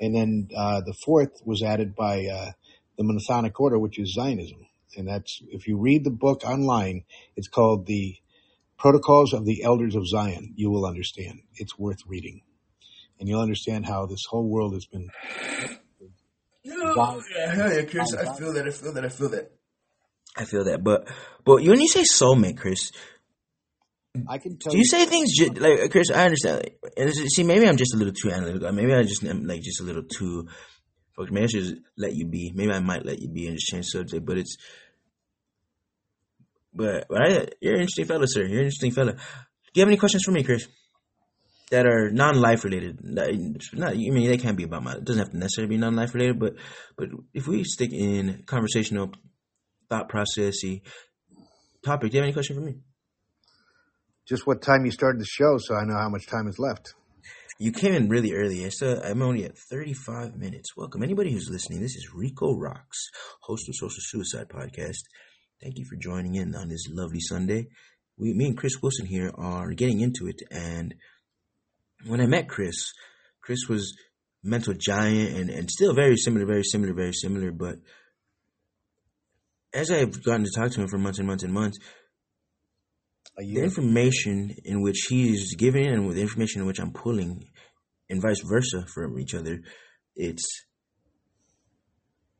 And 0.00 0.14
then 0.14 0.48
uh, 0.56 0.80
the 0.84 0.94
fourth 1.04 1.32
was 1.44 1.62
added 1.62 1.94
by 1.94 2.26
uh, 2.26 2.50
the 2.96 3.04
Masonic 3.04 3.58
Order, 3.58 3.78
which 3.78 3.98
is 3.98 4.12
Zionism. 4.14 4.66
And 4.96 5.08
that's 5.08 5.40
if 5.50 5.66
you 5.66 5.78
read 5.78 6.04
the 6.04 6.10
book 6.10 6.42
online, 6.44 7.04
it's 7.36 7.48
called 7.48 7.86
the 7.86 8.16
Protocols 8.78 9.32
of 9.32 9.44
the 9.44 9.62
Elders 9.62 9.94
of 9.94 10.06
Zion. 10.06 10.52
You 10.56 10.70
will 10.70 10.86
understand. 10.86 11.40
It's 11.56 11.78
worth 11.78 11.98
reading, 12.06 12.42
and 13.20 13.28
you'll 13.28 13.40
understand 13.40 13.86
how 13.86 14.06
this 14.06 14.22
whole 14.28 14.48
world 14.48 14.74
has 14.74 14.86
been. 14.86 15.08
Yeah, 16.64 17.54
hell 17.54 17.72
yeah, 17.72 17.82
Chris. 17.82 18.14
I 18.14 18.34
feel 18.36 18.52
that. 18.52 18.66
I 18.66 18.70
feel 18.70 18.92
that. 18.92 19.04
I 19.04 19.08
feel 19.08 19.28
that. 19.30 19.50
I 20.36 20.44
feel 20.44 20.64
that. 20.64 20.84
But 20.84 21.08
but 21.44 21.62
when 21.62 21.80
you 21.80 21.88
say 21.88 22.02
soulmate, 22.02 22.58
Chris, 22.58 22.92
I 24.28 24.38
can 24.38 24.58
tell 24.58 24.72
do 24.72 24.78
you 24.78 24.84
say 24.84 25.06
things 25.06 25.30
ju- 25.36 25.50
like 25.54 25.90
Chris? 25.90 26.10
I 26.10 26.24
understand. 26.24 26.56
Like, 26.62 26.78
and 26.96 27.08
this 27.08 27.18
is- 27.18 27.34
see, 27.34 27.44
maybe 27.44 27.66
I'm 27.66 27.76
just 27.76 27.94
a 27.94 27.96
little 27.96 28.12
too 28.12 28.30
analytical. 28.30 28.70
Maybe 28.72 28.92
I 28.94 29.02
just 29.02 29.24
am 29.24 29.46
like 29.46 29.62
just 29.62 29.80
a 29.80 29.84
little 29.84 30.02
too. 30.02 30.48
Fuck, 31.16 31.30
maybe 31.32 31.44
I 31.44 31.48
should 31.48 31.62
just 31.64 31.74
let 31.96 32.14
you 32.14 32.26
be. 32.26 32.52
Maybe 32.54 32.72
I 32.72 32.80
might 32.80 33.04
let 33.04 33.18
you 33.20 33.28
be 33.28 33.46
and 33.46 33.56
just 33.56 33.66
change 33.68 33.86
subject. 33.86 34.24
But 34.26 34.38
it's. 34.38 34.56
But 36.74 37.06
but 37.08 37.22
I, 37.22 37.48
you're 37.60 37.74
an 37.74 37.80
interesting 37.80 38.04
fella, 38.06 38.26
sir. 38.26 38.42
You're 38.42 38.60
an 38.60 38.66
interesting 38.66 38.92
fella. 38.92 39.12
Do 39.14 39.18
you 39.74 39.80
have 39.82 39.88
any 39.88 39.96
questions 39.96 40.22
for 40.24 40.32
me, 40.32 40.42
Chris? 40.44 40.66
That 41.70 41.86
are 41.86 42.10
non-life 42.10 42.64
related. 42.64 43.00
Not, 43.02 43.28
I 43.28 43.94
mean, 43.94 44.28
they 44.28 44.38
can't 44.38 44.56
be 44.56 44.64
about 44.64 44.82
my. 44.82 44.94
It 44.94 45.04
doesn't 45.04 45.22
have 45.22 45.32
to 45.32 45.38
necessarily 45.38 45.74
be 45.74 45.80
non-life 45.80 46.14
related. 46.14 46.38
But 46.38 46.54
but 46.96 47.08
if 47.34 47.46
we 47.46 47.62
stick 47.64 47.92
in 47.92 48.44
conversational, 48.46 49.12
thought 49.90 50.10
processy 50.10 50.80
topic, 51.84 52.10
do 52.10 52.16
you 52.16 52.22
have 52.22 52.26
any 52.26 52.32
question 52.32 52.56
for 52.56 52.62
me? 52.62 52.76
just 54.28 54.46
what 54.46 54.60
time 54.60 54.84
you 54.84 54.90
started 54.90 55.20
the 55.20 55.26
show, 55.26 55.56
so 55.56 55.74
I 55.74 55.84
know 55.84 55.96
how 55.96 56.10
much 56.10 56.26
time 56.26 56.48
is 56.48 56.58
left. 56.58 56.92
You 57.58 57.72
came 57.72 57.94
in 57.94 58.10
really 58.10 58.34
early. 58.34 58.64
I 58.64 58.68
said 58.68 59.02
I'm 59.02 59.22
only 59.22 59.44
at 59.44 59.56
35 59.56 60.36
minutes. 60.36 60.76
Welcome. 60.76 61.02
Anybody 61.02 61.32
who's 61.32 61.48
listening, 61.50 61.80
this 61.80 61.96
is 61.96 62.10
Rico 62.14 62.54
Rocks, 62.54 63.08
host 63.40 63.68
of 63.68 63.74
Social 63.74 64.02
Suicide 64.02 64.48
Podcast. 64.48 65.00
Thank 65.62 65.78
you 65.78 65.86
for 65.86 65.96
joining 65.96 66.34
in 66.34 66.54
on 66.54 66.68
this 66.68 66.86
lovely 66.90 67.20
Sunday. 67.20 67.68
We, 68.18 68.34
me 68.34 68.48
and 68.48 68.56
Chris 68.56 68.80
Wilson 68.82 69.06
here 69.06 69.32
are 69.34 69.72
getting 69.72 70.00
into 70.00 70.26
it. 70.26 70.42
And 70.50 70.94
when 72.06 72.20
I 72.20 72.26
met 72.26 72.48
Chris, 72.48 72.92
Chris 73.40 73.68
was 73.68 73.96
mental 74.42 74.74
giant 74.74 75.36
and, 75.36 75.50
and 75.50 75.70
still 75.70 75.94
very 75.94 76.16
similar, 76.16 76.46
very 76.46 76.64
similar, 76.64 76.94
very 76.94 77.12
similar. 77.12 77.50
But 77.50 77.76
as 79.74 79.90
I've 79.90 80.22
gotten 80.22 80.44
to 80.44 80.50
talk 80.54 80.70
to 80.72 80.80
him 80.80 80.88
for 80.88 80.98
months 80.98 81.18
and 81.18 81.26
months 81.26 81.44
and 81.44 81.52
months, 81.52 81.78
the 83.36 83.62
information 83.62 84.56
in 84.64 84.82
which 84.82 85.06
he's 85.08 85.54
giving 85.54 85.86
and 85.86 86.06
with 86.06 86.16
the 86.16 86.22
information 86.22 86.60
in 86.60 86.66
which 86.66 86.80
I'm 86.80 86.92
pulling, 86.92 87.44
and 88.10 88.22
vice 88.22 88.40
versa 88.40 88.86
from 88.92 89.18
each 89.18 89.34
other, 89.34 89.60
it's 90.16 90.46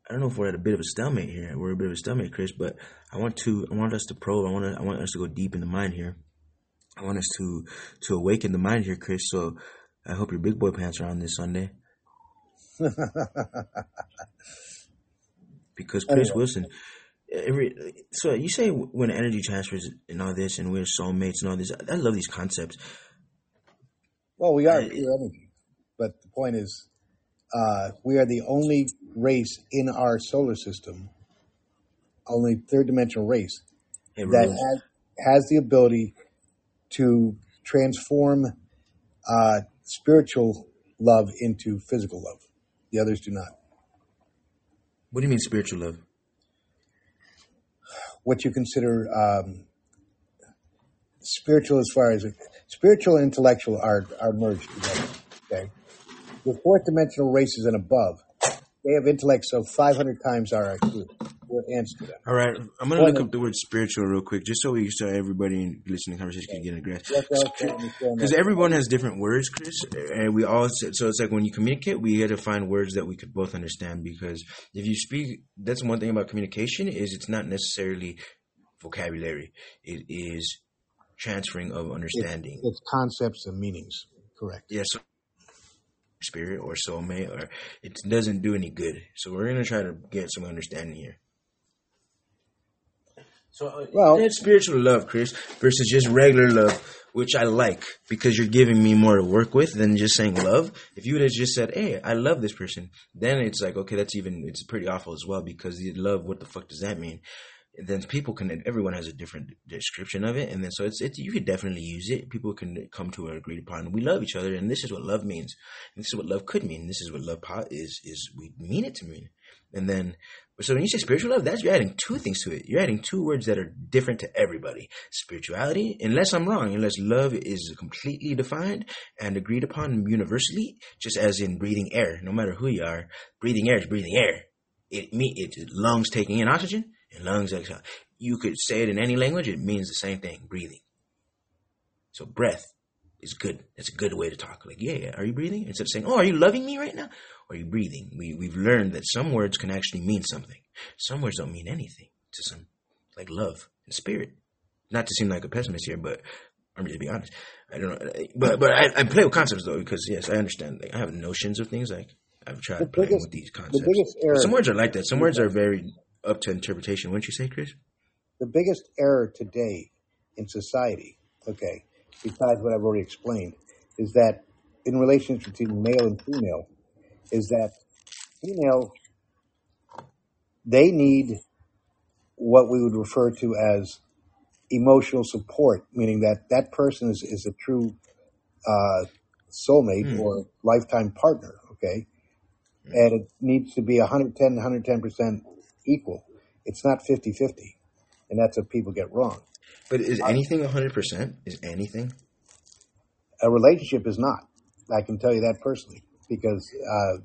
I 0.09 0.13
don't 0.13 0.21
know 0.21 0.27
if 0.27 0.37
we're 0.37 0.49
at 0.49 0.55
a 0.55 0.59
bit 0.59 0.73
of 0.73 0.79
a 0.79 0.83
stalemate 0.83 1.29
here. 1.29 1.55
We're 1.55 1.73
a 1.73 1.75
bit 1.75 1.85
of 1.85 1.93
a 1.93 1.97
stalemate, 1.97 2.33
Chris, 2.33 2.51
but 2.51 2.75
I 3.13 3.17
want 3.17 3.37
to 3.37 3.67
I 3.71 3.75
want 3.75 3.93
us 3.93 4.05
to 4.07 4.15
probe. 4.15 4.47
I 4.47 4.51
want 4.51 4.65
to 4.65 4.79
I 4.79 4.83
want 4.83 5.01
us 5.01 5.11
to 5.11 5.19
go 5.19 5.27
deep 5.27 5.53
in 5.53 5.61
the 5.61 5.67
mind 5.67 5.93
here. 5.93 6.17
I 6.99 7.03
want 7.03 7.17
us 7.17 7.27
to 7.37 7.65
to 8.07 8.15
awaken 8.15 8.51
the 8.51 8.57
mind 8.57 8.85
here, 8.85 8.97
Chris. 8.97 9.21
So 9.29 9.55
I 10.05 10.13
hope 10.13 10.31
your 10.31 10.39
big 10.39 10.59
boy 10.59 10.71
pants 10.71 10.99
are 10.99 11.05
on 11.05 11.19
this 11.19 11.35
Sunday 11.35 11.71
because 15.75 16.03
Chris 16.03 16.33
Wilson. 16.33 16.65
Every, 17.31 17.75
so 18.11 18.33
you 18.33 18.49
say 18.49 18.69
when 18.69 19.11
energy 19.11 19.41
transfers 19.43 19.87
and 20.09 20.19
all 20.19 20.33
this, 20.33 20.57
and 20.57 20.71
we're 20.71 20.85
soulmates 20.99 21.41
and 21.41 21.51
all 21.51 21.57
this. 21.57 21.71
I 21.71 21.95
love 21.95 22.15
these 22.15 22.27
concepts. 22.27 22.75
Well, 24.37 24.55
we 24.55 24.65
are 24.65 24.79
Uh, 24.79 24.89
pure 24.89 25.13
energy, 25.19 25.51
but 25.97 26.19
the 26.23 26.29
point 26.29 26.55
is, 26.55 26.87
uh, 27.53 27.91
we 28.03 28.17
are 28.17 28.25
the 28.25 28.41
only 28.47 28.87
race 29.15 29.59
in 29.71 29.89
our 29.89 30.17
solar 30.17 30.55
system, 30.55 31.11
only 32.25 32.55
third 32.71 32.87
dimensional 32.87 33.27
race 33.27 33.61
that 34.15 34.47
has, 34.49 34.81
has 35.19 35.47
the 35.49 35.57
ability 35.57 36.15
to 36.91 37.35
transform 37.63 38.45
uh, 39.27 39.59
spiritual 39.83 40.67
love 40.99 41.29
into 41.39 41.79
physical 41.89 42.21
love. 42.21 42.39
The 42.91 42.99
others 42.99 43.21
do 43.21 43.31
not. 43.31 43.47
What 45.11 45.21
do 45.21 45.25
you 45.25 45.29
mean 45.29 45.39
spiritual 45.39 45.79
love? 45.79 45.97
What 48.23 48.43
you 48.43 48.51
consider 48.51 49.07
um, 49.11 49.65
spiritual, 51.21 51.79
as 51.79 51.89
far 51.93 52.11
as 52.11 52.25
spiritual 52.67 53.15
and 53.15 53.25
intellectual, 53.25 53.79
are 53.81 54.05
are 54.21 54.33
merged 54.33 54.69
together. 54.73 55.07
Okay, 55.51 55.71
the 56.45 56.59
fourth 56.63 56.83
dimensional 56.85 57.31
races 57.31 57.65
and 57.65 57.75
above, 57.75 58.19
they 58.83 58.93
have 58.93 59.07
intellects 59.07 59.51
of 59.53 59.67
500 59.67 60.19
times 60.23 60.53
our 60.53 60.77
IQ. 60.77 61.07
We're 61.49 61.63
to 61.63 62.05
them. 62.05 62.15
All 62.27 62.33
right, 62.33 62.55
I'm 62.79 62.89
gonna 62.89 63.01
Go 63.01 63.05
look 63.07 63.15
ahead. 63.15 63.25
up 63.25 63.31
the 63.31 63.39
word 63.39 63.55
spiritual 63.55 64.05
real 64.05 64.21
quick, 64.21 64.45
just 64.45 64.61
so 64.61 64.71
we 64.71 64.89
so 64.91 65.07
everybody 65.07 65.63
in 65.63 65.83
listening 65.87 66.17
to 66.17 66.23
the 66.23 66.29
conversation 66.29 66.47
can 66.53 66.63
get 66.63 66.73
a 66.77 66.81
grasp. 66.81 67.09
Yes, 67.09 67.25
I'll 67.33 67.51
try 67.51 67.67
to 67.67 67.73
understand 67.75 68.17
Because 68.17 68.33
everyone 68.33 68.71
has 68.71 68.87
different 68.87 69.19
words, 69.19 69.49
Chris, 69.49 69.75
and 70.13 70.35
we 70.35 70.43
all 70.43 70.69
so 70.69 71.07
it's 71.07 71.19
like 71.19 71.31
when 71.31 71.45
you 71.45 71.51
communicate, 71.51 71.99
we 71.99 72.19
had 72.19 72.29
to 72.29 72.37
find 72.37 72.69
words 72.69 72.93
that 72.93 73.07
we 73.07 73.15
could 73.15 73.33
both 73.33 73.55
understand. 73.55 74.03
Because 74.03 74.43
if 74.73 74.85
you 74.85 74.95
speak, 74.95 75.41
that's 75.57 75.83
one 75.83 75.99
thing 75.99 76.11
about 76.11 76.27
communication 76.27 76.87
is 76.87 77.13
it's 77.13 77.29
not 77.29 77.47
necessarily 77.47 78.17
vocabulary; 78.81 79.51
it 79.83 80.05
is 80.07 80.59
transferring 81.17 81.71
of 81.71 81.91
understanding. 81.91 82.61
It's 82.63 82.79
concepts 82.91 83.45
and 83.47 83.57
meanings. 83.57 84.05
Correct. 84.39 84.65
Yes, 84.69 84.87
spirit 86.21 86.59
or 86.59 86.75
soulmate, 86.75 87.29
or 87.29 87.49
it 87.81 87.93
doesn't 88.07 88.41
do 88.41 88.53
any 88.55 88.69
good. 88.69 89.01
So 89.15 89.33
we're 89.33 89.47
gonna 89.47 89.63
try 89.63 89.81
to 89.81 89.95
get 90.11 90.29
some 90.31 90.45
understanding 90.45 90.95
here. 90.95 91.17
So, 93.59 93.67
uh, 93.67 93.87
Well- 93.91 94.29
spiritual 94.29 94.79
love, 94.79 95.05
Chris, 95.07 95.33
versus 95.59 95.89
just 95.91 96.07
regular 96.07 96.49
love, 96.49 96.81
which 97.11 97.35
I 97.35 97.43
like 97.43 97.83
because 98.07 98.37
you're 98.37 98.47
giving 98.47 98.81
me 98.81 98.93
more 98.93 99.17
to 99.17 99.21
work 99.23 99.53
with 99.53 99.73
than 99.73 99.97
just 99.97 100.15
saying 100.15 100.35
love. 100.35 100.71
If 100.95 101.05
you 101.05 101.15
would 101.15 101.23
have 101.23 101.31
just 101.31 101.55
said, 101.55 101.73
"Hey, 101.73 101.99
I 102.01 102.13
love 102.13 102.41
this 102.41 102.53
person," 102.53 102.89
then 103.13 103.39
it's 103.39 103.59
like, 103.59 103.75
okay, 103.75 103.97
that's 103.97 104.15
even 104.15 104.45
it's 104.47 104.63
pretty 104.63 104.87
awful 104.87 105.11
as 105.11 105.25
well 105.27 105.41
because 105.41 105.77
love. 105.97 106.23
What 106.23 106.39
the 106.39 106.45
fuck 106.45 106.69
does 106.69 106.79
that 106.79 107.01
mean? 107.01 107.19
Then 107.85 108.01
people 108.03 108.33
can 108.33 108.63
everyone 108.65 108.93
has 108.93 109.07
a 109.07 109.13
different 109.13 109.49
description 109.67 110.23
of 110.23 110.37
it, 110.37 110.47
and 110.53 110.63
then 110.63 110.71
so 110.71 110.85
it's 110.85 111.01
it's 111.01 111.17
you 111.17 111.33
could 111.33 111.43
definitely 111.43 111.81
use 111.81 112.09
it. 112.09 112.29
People 112.29 112.53
can 112.53 112.87
come 112.93 113.11
to 113.11 113.27
an 113.27 113.35
agreed 113.35 113.59
upon. 113.59 113.91
We 113.91 113.99
love 113.99 114.23
each 114.23 114.37
other, 114.37 114.55
and 114.55 114.71
this 114.71 114.85
is 114.85 114.91
what 114.93 115.03
love 115.03 115.25
means. 115.25 115.53
And 115.95 116.01
this 116.01 116.13
is 116.13 116.15
what 116.15 116.27
love 116.27 116.45
could 116.45 116.63
mean. 116.63 116.87
This 116.87 117.01
is 117.01 117.11
what 117.11 117.23
love 117.23 117.41
po- 117.41 117.67
is 117.69 117.99
is 118.05 118.31
we 118.37 118.53
mean 118.57 118.85
it 118.85 118.95
to 118.95 119.05
mean. 119.05 119.31
And 119.73 119.87
then, 119.89 120.15
so 120.61 120.73
when 120.73 120.83
you 120.83 120.89
say 120.89 120.97
spiritual 120.97 121.31
love, 121.31 121.45
that's 121.45 121.63
you're 121.63 121.73
adding 121.73 121.95
two 121.95 122.17
things 122.17 122.43
to 122.43 122.51
it. 122.51 122.63
You're 122.65 122.81
adding 122.81 122.99
two 122.99 123.23
words 123.23 123.45
that 123.45 123.57
are 123.57 123.73
different 123.89 124.19
to 124.21 124.39
everybody. 124.39 124.89
Spirituality, 125.11 125.97
unless 126.01 126.33
I'm 126.33 126.47
wrong, 126.47 126.73
unless 126.73 126.99
love 126.99 127.33
is 127.33 127.73
completely 127.77 128.35
defined 128.35 128.85
and 129.19 129.37
agreed 129.37 129.63
upon 129.63 130.05
universally, 130.07 130.77
just 130.99 131.17
as 131.17 131.39
in 131.39 131.57
breathing 131.57 131.91
air, 131.93 132.19
no 132.21 132.31
matter 132.31 132.53
who 132.53 132.67
you 132.67 132.83
are, 132.83 133.07
breathing 133.39 133.69
air 133.69 133.77
is 133.77 133.85
breathing 133.85 134.17
air. 134.17 134.45
It 134.89 135.13
me 135.13 135.33
it's 135.35 135.57
lungs 135.71 136.09
taking 136.09 136.39
in 136.39 136.49
oxygen 136.49 136.91
and 137.15 137.23
lungs 137.23 137.53
exhale. 137.53 137.81
You 138.17 138.37
could 138.37 138.59
say 138.59 138.81
it 138.81 138.89
in 138.89 138.99
any 138.99 139.15
language, 139.15 139.47
it 139.47 139.59
means 139.59 139.87
the 139.87 139.93
same 139.93 140.19
thing, 140.19 140.41
breathing. 140.49 140.79
So 142.11 142.25
breath 142.25 142.65
is 143.21 143.33
good. 143.33 143.63
That's 143.77 143.89
a 143.89 143.95
good 143.95 144.13
way 144.13 144.29
to 144.29 144.35
talk. 144.35 144.65
Like, 144.65 144.77
yeah, 144.81 144.93
yeah, 144.93 145.11
are 145.17 145.25
you 145.25 145.33
breathing? 145.33 145.65
Instead 145.67 145.83
of 145.83 145.89
saying, 145.91 146.05
oh, 146.05 146.15
are 146.17 146.23
you 146.23 146.33
loving 146.33 146.65
me 146.65 146.77
right 146.77 146.95
now? 146.95 147.09
Are 147.49 147.55
you 147.55 147.65
breathing? 147.65 148.11
We, 148.17 148.33
we've 148.35 148.55
learned 148.55 148.93
that 148.93 149.03
some 149.05 149.31
words 149.33 149.57
can 149.57 149.71
actually 149.71 150.01
mean 150.01 150.23
something. 150.23 150.59
Some 150.97 151.21
words 151.21 151.37
don't 151.37 151.51
mean 151.51 151.67
anything 151.67 152.07
to 152.33 152.43
some, 152.43 152.67
like 153.17 153.29
love 153.29 153.67
and 153.85 153.93
spirit. 153.93 154.31
Not 154.91 155.07
to 155.07 155.13
seem 155.13 155.29
like 155.29 155.43
a 155.45 155.49
pessimist 155.49 155.85
here, 155.85 155.97
but 155.97 156.21
I'm 156.77 156.85
just 156.87 156.99
be 156.99 157.09
honest. 157.09 157.33
I 157.73 157.77
don't 157.77 157.89
know, 157.89 158.11
but 158.35 158.59
but 158.59 158.71
I, 158.71 158.85
I 158.97 159.03
play 159.03 159.23
with 159.23 159.33
concepts 159.33 159.65
though 159.65 159.77
because 159.77 160.05
yes, 160.09 160.29
I 160.29 160.35
understand. 160.35 160.79
Like, 160.81 160.95
I 160.95 160.97
have 160.99 161.13
notions 161.13 161.59
of 161.59 161.67
things. 161.67 161.91
Like 161.91 162.15
I've 162.47 162.61
tried 162.61 162.79
The 162.79 162.85
playing 162.87 163.09
biggest- 163.09 163.25
with 163.27 163.31
these 163.31 163.51
concepts. 163.51 163.79
But 163.85 164.25
error, 164.27 164.39
some 164.39 164.51
words 164.51 164.69
are 164.69 164.73
like 164.73 164.93
that. 164.93 165.07
Some 165.07 165.19
words 165.19 165.37
are 165.37 165.49
very 165.49 165.93
up 166.23 166.39
to 166.41 166.51
interpretation. 166.51 167.11
Wouldn't 167.11 167.27
you 167.27 167.33
say, 167.33 167.47
Chris? 167.47 167.73
the 168.39 168.45
biggest 168.47 168.89
error 168.97 169.31
today 169.35 169.91
in 170.37 170.47
society, 170.47 171.17
okay, 171.47 171.83
besides 172.23 172.61
what 172.61 172.73
I've 172.73 172.83
already 172.83 173.03
explained, 173.03 173.53
is 173.97 174.13
that 174.13 174.43
in 174.85 174.99
relations 174.99 175.43
between 175.43 175.83
male 175.83 176.07
and 176.07 176.21
female, 176.21 176.67
is 177.31 177.47
that 177.49 177.71
female 178.43 178.93
they 180.65 180.91
need 180.91 181.39
what 182.35 182.69
we 182.69 182.81
would 182.83 182.95
refer 182.95 183.31
to 183.31 183.55
as 183.55 183.99
emotional 184.71 185.23
support, 185.23 185.85
meaning 185.93 186.21
that 186.21 186.43
that 186.49 186.71
person 186.71 187.09
is, 187.09 187.23
is 187.23 187.45
a 187.45 187.53
true 187.63 187.95
uh, 188.67 189.05
soulmate 189.51 190.09
Hmm. 190.09 190.19
or 190.19 190.45
lifetime 190.63 191.11
partner, 191.11 191.55
okay? 191.71 192.07
And 192.93 193.21
it 193.21 193.31
needs 193.41 193.73
to 193.75 193.81
be 193.81 193.99
110, 193.99 194.57
110% 194.57 195.41
equal. 195.87 196.23
It's 196.65 196.85
not 196.85 197.05
50 197.05 197.33
50. 197.33 197.77
And 198.29 198.39
that's 198.39 198.57
what 198.57 198.69
people 198.69 198.91
get 198.91 199.11
wrong. 199.11 199.41
But 199.89 200.01
is 200.01 200.21
anything 200.21 200.59
100%? 200.61 201.35
Is 201.45 201.59
anything? 201.63 202.13
A 203.41 203.49
relationship 203.49 204.05
is 204.07 204.17
not. 204.19 204.39
I 204.95 205.01
can 205.01 205.17
tell 205.19 205.33
you 205.33 205.41
that 205.41 205.59
personally 205.61 206.03
because 206.29 206.69
uh, 206.83 207.21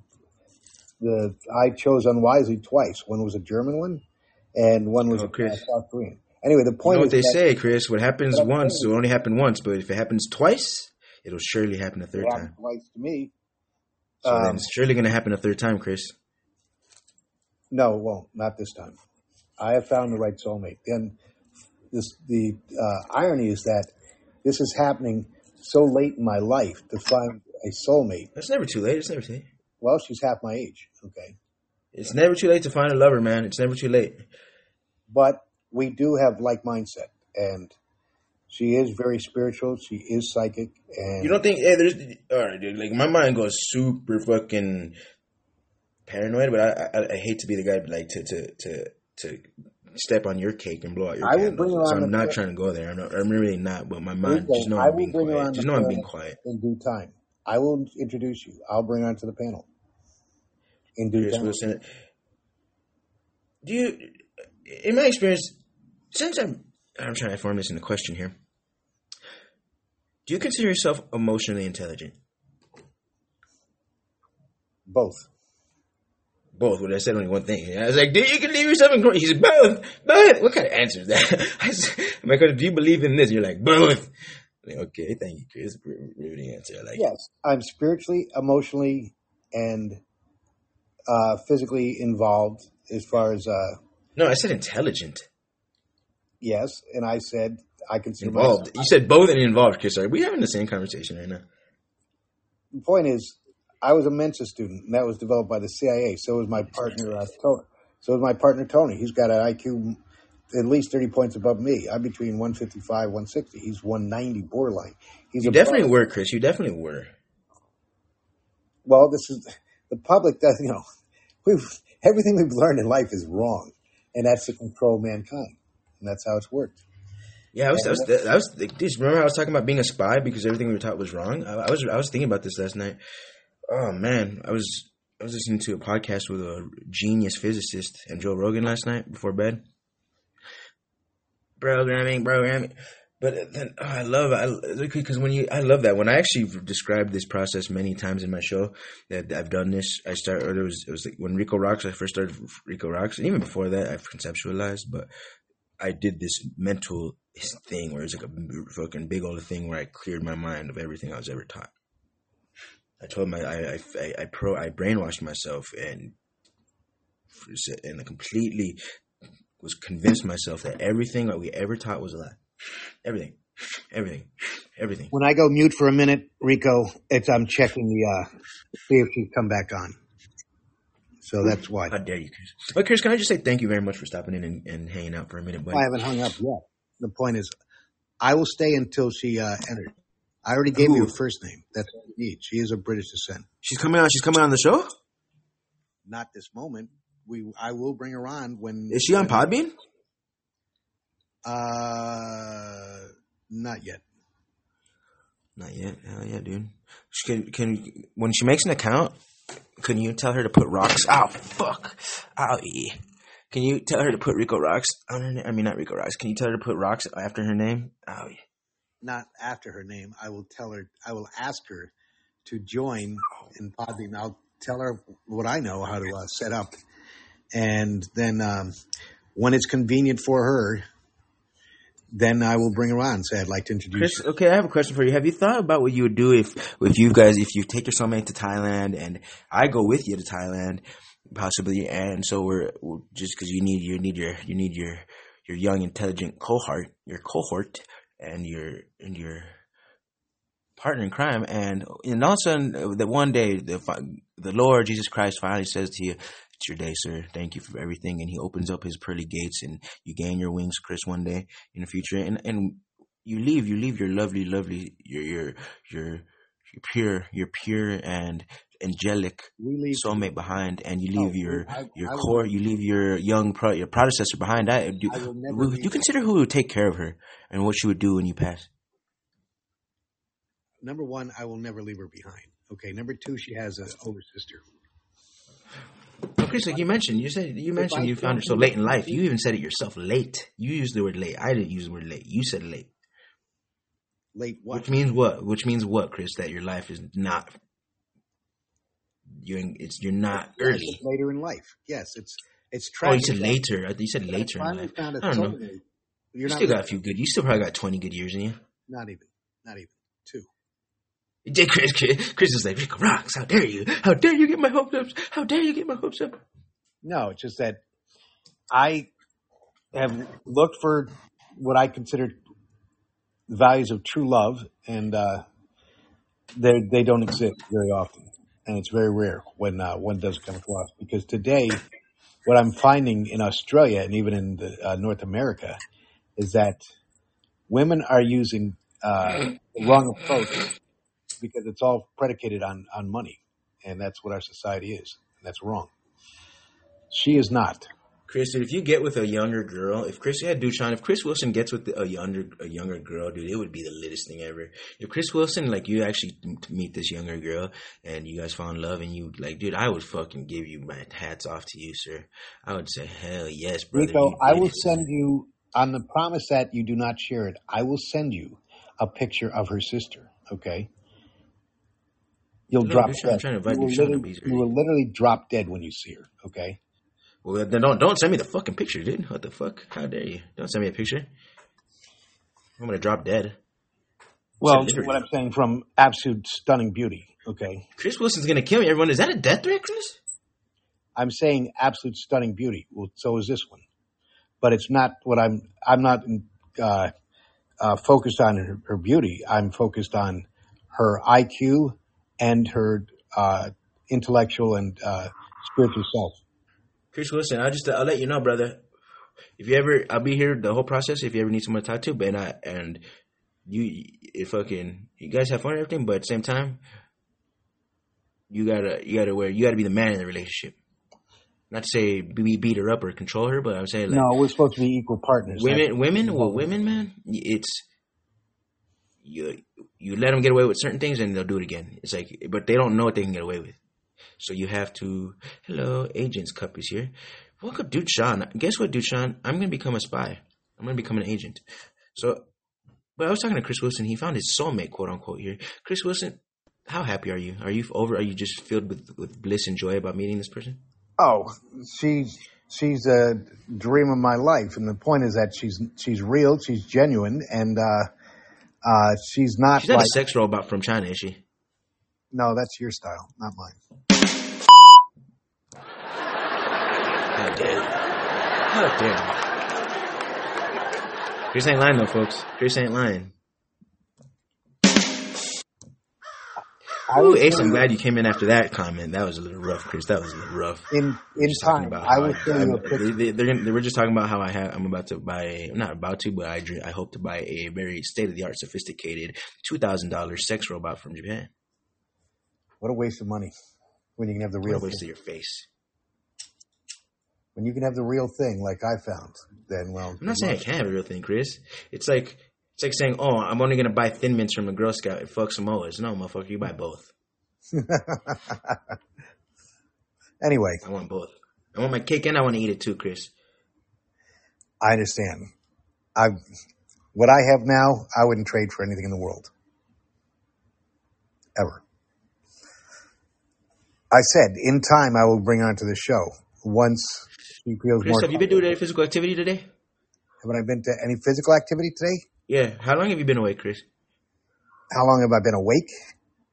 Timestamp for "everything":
122.03-122.37, 130.45-130.67, 160.77-161.13, 170.81-171.27, 173.05-173.35, 173.93-174.25, 174.79-175.09, 257.79-258.21, 415.81-416.07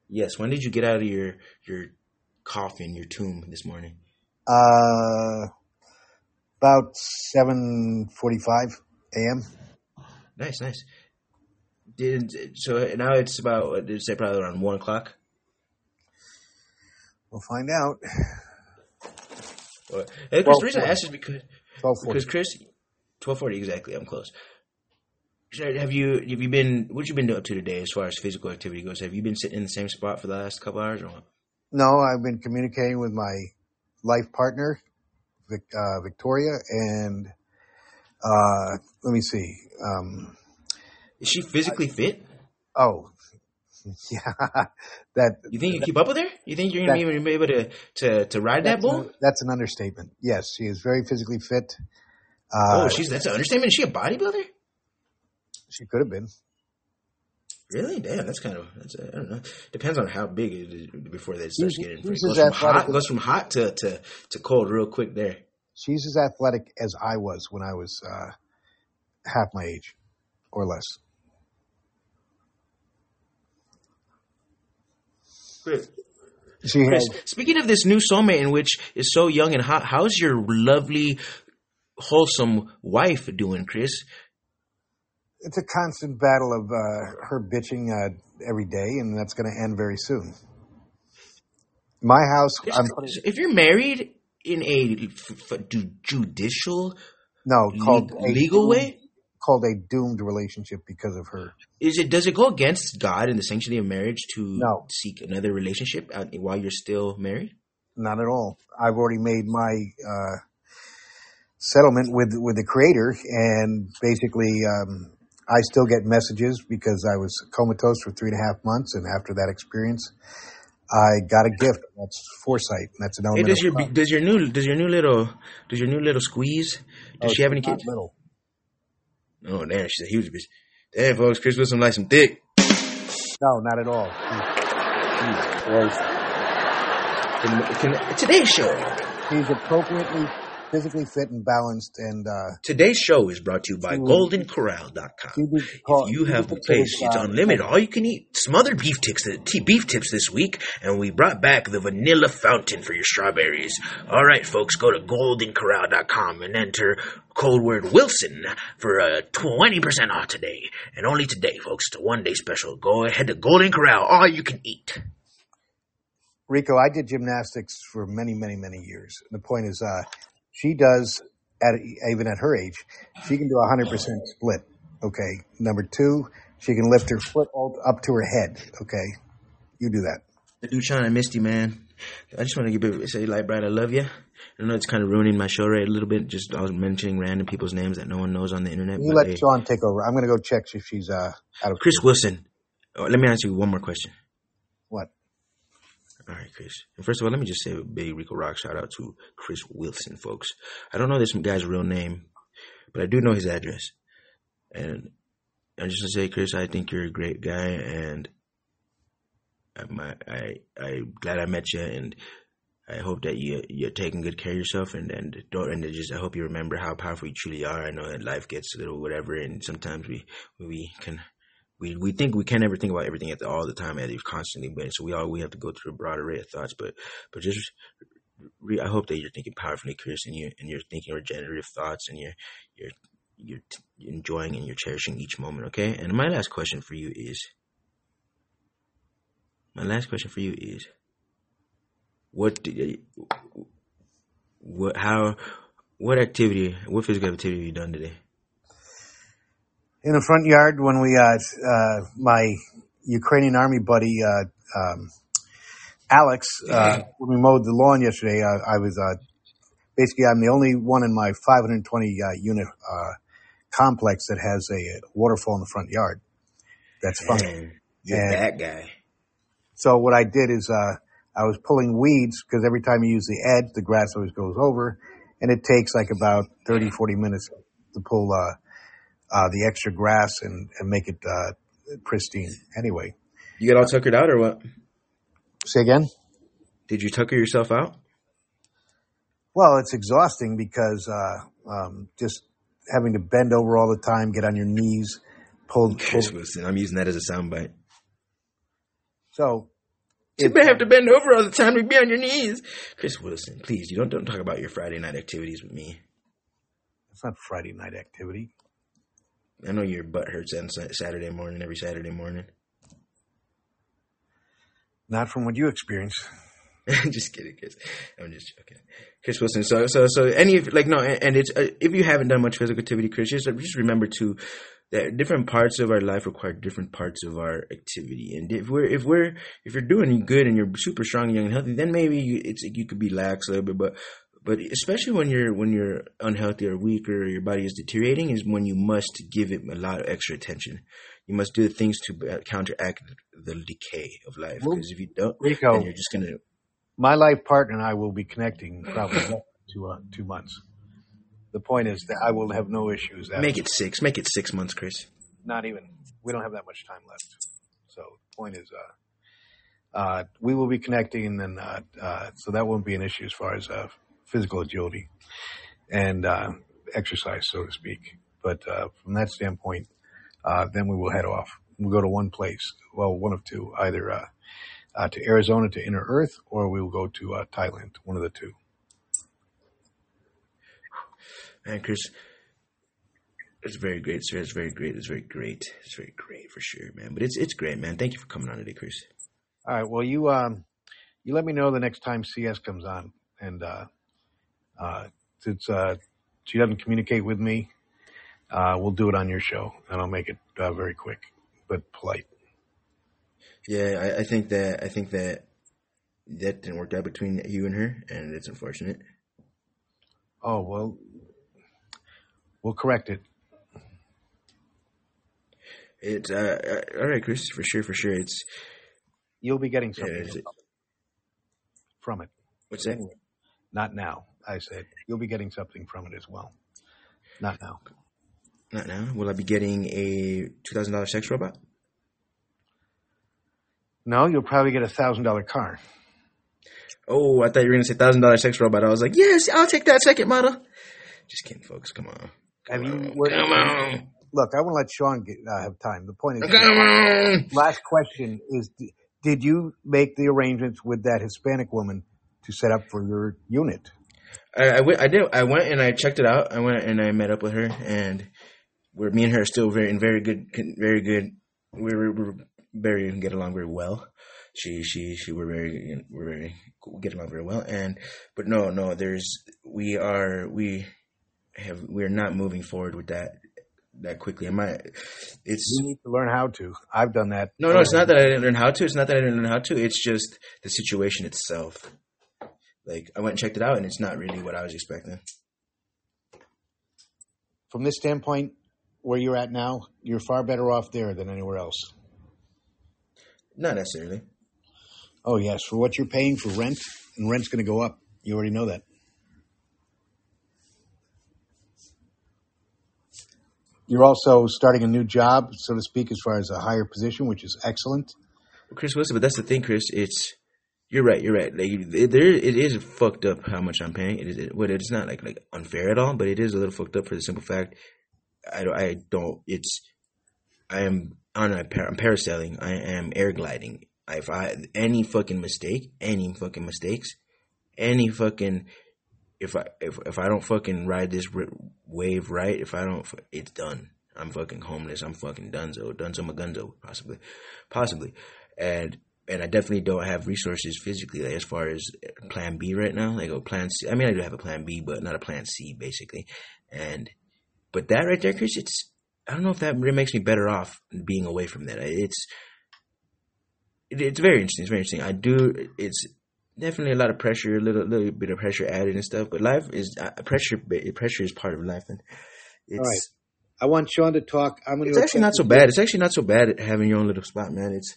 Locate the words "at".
108.20-108.26, 133.80-133.88, 171.60-171.74, 172.26-172.38, 223.32-223.40, 489.36-489.50, 515.90-515.98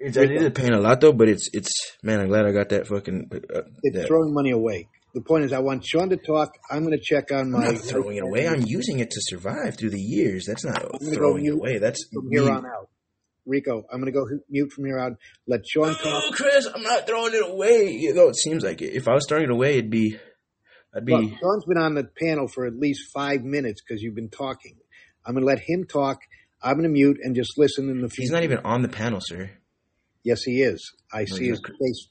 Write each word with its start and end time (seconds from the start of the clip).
it's 0.00 0.16
I 0.16 0.26
did 0.26 0.54
paying 0.54 0.72
a 0.72 0.80
lot 0.80 1.00
though, 1.00 1.12
but 1.12 1.28
it's 1.28 1.48
it's 1.52 1.70
man. 2.02 2.20
I'm 2.20 2.28
glad 2.28 2.46
I 2.46 2.52
got 2.52 2.70
that 2.70 2.86
fucking. 2.86 3.30
Uh, 3.32 3.60
It's 3.82 3.96
that. 3.96 4.06
throwing 4.08 4.32
money 4.34 4.50
away. 4.50 4.88
The 5.14 5.20
point 5.22 5.44
is, 5.44 5.52
I 5.52 5.58
want 5.58 5.84
Shawn 5.84 6.08
to 6.10 6.16
talk. 6.16 6.52
I'm 6.70 6.84
going 6.84 6.96
to 6.96 7.02
check 7.02 7.32
on 7.32 7.40
I'm 7.40 7.50
my. 7.50 7.66
not 7.72 7.78
throwing 7.78 8.16
it 8.16 8.22
away. 8.22 8.46
I'm 8.48 8.62
using 8.64 9.00
it 9.00 9.10
to 9.10 9.20
survive 9.22 9.76
through 9.76 9.90
the 9.90 10.00
years. 10.00 10.44
That's 10.46 10.64
not 10.64 10.84
throwing 11.12 11.46
it 11.46 11.52
away. 11.52 11.78
That's 11.78 12.06
from 12.12 12.28
here 12.30 12.48
on 12.48 12.64
out. 12.64 12.88
Rico, 13.44 13.82
I'm 13.92 14.00
going 14.00 14.12
to 14.12 14.18
go 14.18 14.24
mute 14.48 14.70
from 14.70 14.84
here 14.84 14.98
on. 15.00 15.16
Let 15.48 15.66
Shawn 15.66 15.94
talk. 15.94 16.04
Oh, 16.06 16.30
Chris, 16.32 16.66
I'm 16.72 16.82
not 16.82 17.08
throwing 17.08 17.34
it 17.34 17.42
away. 17.44 17.90
You 17.90 18.14
know, 18.14 18.28
it 18.28 18.36
seems 18.36 18.62
like 18.62 18.80
it. 18.82 18.92
If 18.94 19.08
I 19.08 19.14
was 19.14 19.26
throwing 19.28 19.44
it 19.44 19.50
away, 19.50 19.78
it'd 19.78 19.90
be, 19.90 20.16
I'd 20.94 21.04
be. 21.04 21.12
Look, 21.12 21.32
Shawn's 21.40 21.64
been 21.66 21.78
on 21.78 21.94
the 21.94 22.04
panel 22.04 22.46
for 22.46 22.64
at 22.66 22.76
least 22.76 23.10
five 23.12 23.42
minutes 23.42 23.82
because 23.82 24.02
you've 24.02 24.14
been 24.14 24.30
talking. 24.30 24.76
I'm 25.26 25.34
going 25.34 25.42
to 25.42 25.46
let 25.48 25.58
him 25.58 25.86
talk. 25.86 26.20
I'm 26.62 26.74
going 26.74 26.84
to 26.84 26.88
mute 26.90 27.18
and 27.22 27.34
just 27.34 27.58
listen 27.58 27.88
in 27.88 28.00
the 28.00 28.08
future. 28.08 28.22
He's 28.22 28.30
not 28.30 28.44
even 28.44 28.58
on 28.58 28.82
the 28.82 28.88
panel, 28.88 29.18
sir. 29.20 29.50
Yes, 30.22 30.42
he 30.42 30.62
is. 30.62 30.92
I 31.12 31.24
see 31.24 31.48
his 31.48 31.60
not. 31.62 31.72
face. 31.80 32.08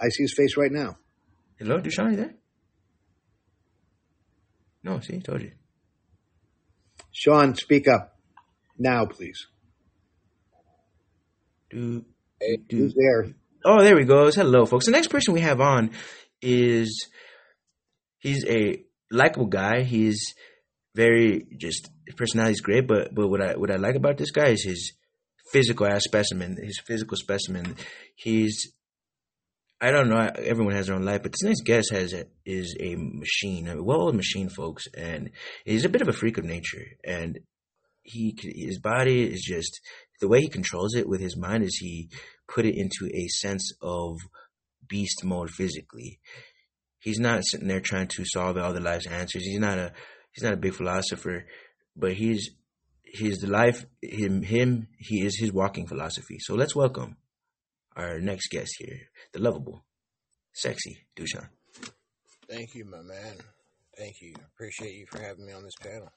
I 0.00 0.08
see 0.08 0.24
his 0.24 0.34
face 0.34 0.56
right 0.56 0.72
now. 0.72 0.96
Hello, 1.58 1.78
Dude 1.78 1.92
Shawn, 1.92 2.08
are 2.08 2.10
you 2.10 2.16
there? 2.16 2.34
No, 4.82 4.98
see, 5.00 5.20
told 5.20 5.42
you. 5.42 5.52
Shawn, 7.12 7.54
speak 7.54 7.86
up 7.86 8.16
now, 8.78 9.06
please. 9.06 9.46
Hey, 11.70 11.78
dude. 11.78 12.04
who's 12.70 12.94
there? 12.94 13.32
Oh, 13.64 13.82
there 13.82 13.94
we 13.94 14.04
go. 14.04 14.30
Hello, 14.30 14.66
folks. 14.66 14.86
The 14.86 14.92
next 14.92 15.08
person 15.08 15.34
we 15.34 15.40
have 15.40 15.60
on 15.60 15.92
is 16.40 17.08
he's 18.18 18.44
a 18.46 18.82
likable 19.10 19.46
guy. 19.46 19.82
He's 19.82 20.34
very 20.94 21.46
just 21.56 21.88
his 22.04 22.14
personality's 22.16 22.60
great, 22.60 22.86
but 22.86 23.14
but 23.14 23.28
what 23.28 23.40
I 23.40 23.56
what 23.56 23.70
I 23.70 23.76
like 23.76 23.94
about 23.94 24.18
this 24.18 24.32
guy 24.32 24.48
is 24.48 24.64
his 24.64 24.92
physical 25.52 25.86
ass 25.86 26.04
specimen. 26.04 26.56
His 26.56 26.80
physical 26.84 27.16
specimen. 27.16 27.76
He's 28.16 28.72
I 29.80 29.90
don't 29.90 30.08
know. 30.08 30.30
Everyone 30.36 30.74
has 30.74 30.86
their 30.86 30.94
own 30.94 31.04
life, 31.04 31.24
but 31.24 31.32
this 31.32 31.42
next 31.42 31.64
guest 31.64 31.90
has 31.90 32.12
a, 32.12 32.26
is 32.46 32.76
a 32.78 32.94
machine, 32.94 33.66
a 33.66 33.82
well-oiled 33.82 34.14
machine, 34.14 34.48
folks, 34.48 34.84
and 34.96 35.30
he's 35.64 35.84
a 35.84 35.88
bit 35.88 36.02
of 36.02 36.06
a 36.06 36.12
freak 36.12 36.38
of 36.38 36.44
nature. 36.44 36.86
And 37.02 37.40
he 38.04 38.36
his 38.40 38.78
body 38.78 39.24
is 39.24 39.42
just 39.42 39.80
the 40.20 40.28
way 40.28 40.40
he 40.40 40.48
controls 40.48 40.94
it 40.94 41.08
with 41.08 41.20
his 41.20 41.36
mind 41.36 41.64
is 41.64 41.76
he 41.78 42.10
put 42.46 42.64
it 42.64 42.76
into 42.76 43.10
a 43.12 43.26
sense 43.26 43.72
of 43.82 44.18
beast 44.88 45.24
mode 45.24 45.50
physically. 45.50 46.20
He's 47.00 47.18
not 47.18 47.44
sitting 47.44 47.66
there 47.66 47.80
trying 47.80 48.06
to 48.08 48.24
solve 48.24 48.56
all 48.56 48.72
the 48.72 48.80
life's 48.80 49.08
answers. 49.08 49.44
He's 49.44 49.58
not 49.58 49.78
a 49.78 49.92
he's 50.30 50.44
not 50.44 50.52
a 50.52 50.58
big 50.58 50.74
philosopher, 50.74 51.46
but 51.96 52.12
he's 52.12 52.50
he's 53.12 53.38
the 53.38 53.46
life 53.46 53.84
him 54.00 54.42
him 54.42 54.88
he 54.98 55.24
is 55.24 55.38
his 55.38 55.52
walking 55.52 55.86
philosophy. 55.86 56.38
So 56.40 56.54
let's 56.54 56.74
welcome 56.74 57.16
our 57.94 58.18
next 58.18 58.48
guest 58.48 58.74
here, 58.78 59.00
the 59.32 59.40
lovable, 59.40 59.84
sexy 60.52 60.98
Dude 61.14 61.28
Shawn. 61.28 61.48
Thank 62.48 62.74
you, 62.74 62.84
my 62.84 63.02
man. 63.02 63.36
Thank 63.96 64.20
you. 64.22 64.34
Appreciate 64.54 64.94
you 64.94 65.06
for 65.06 65.20
having 65.20 65.46
me 65.46 65.52
on 65.52 65.62
this 65.62 65.74
panel. 65.80 66.10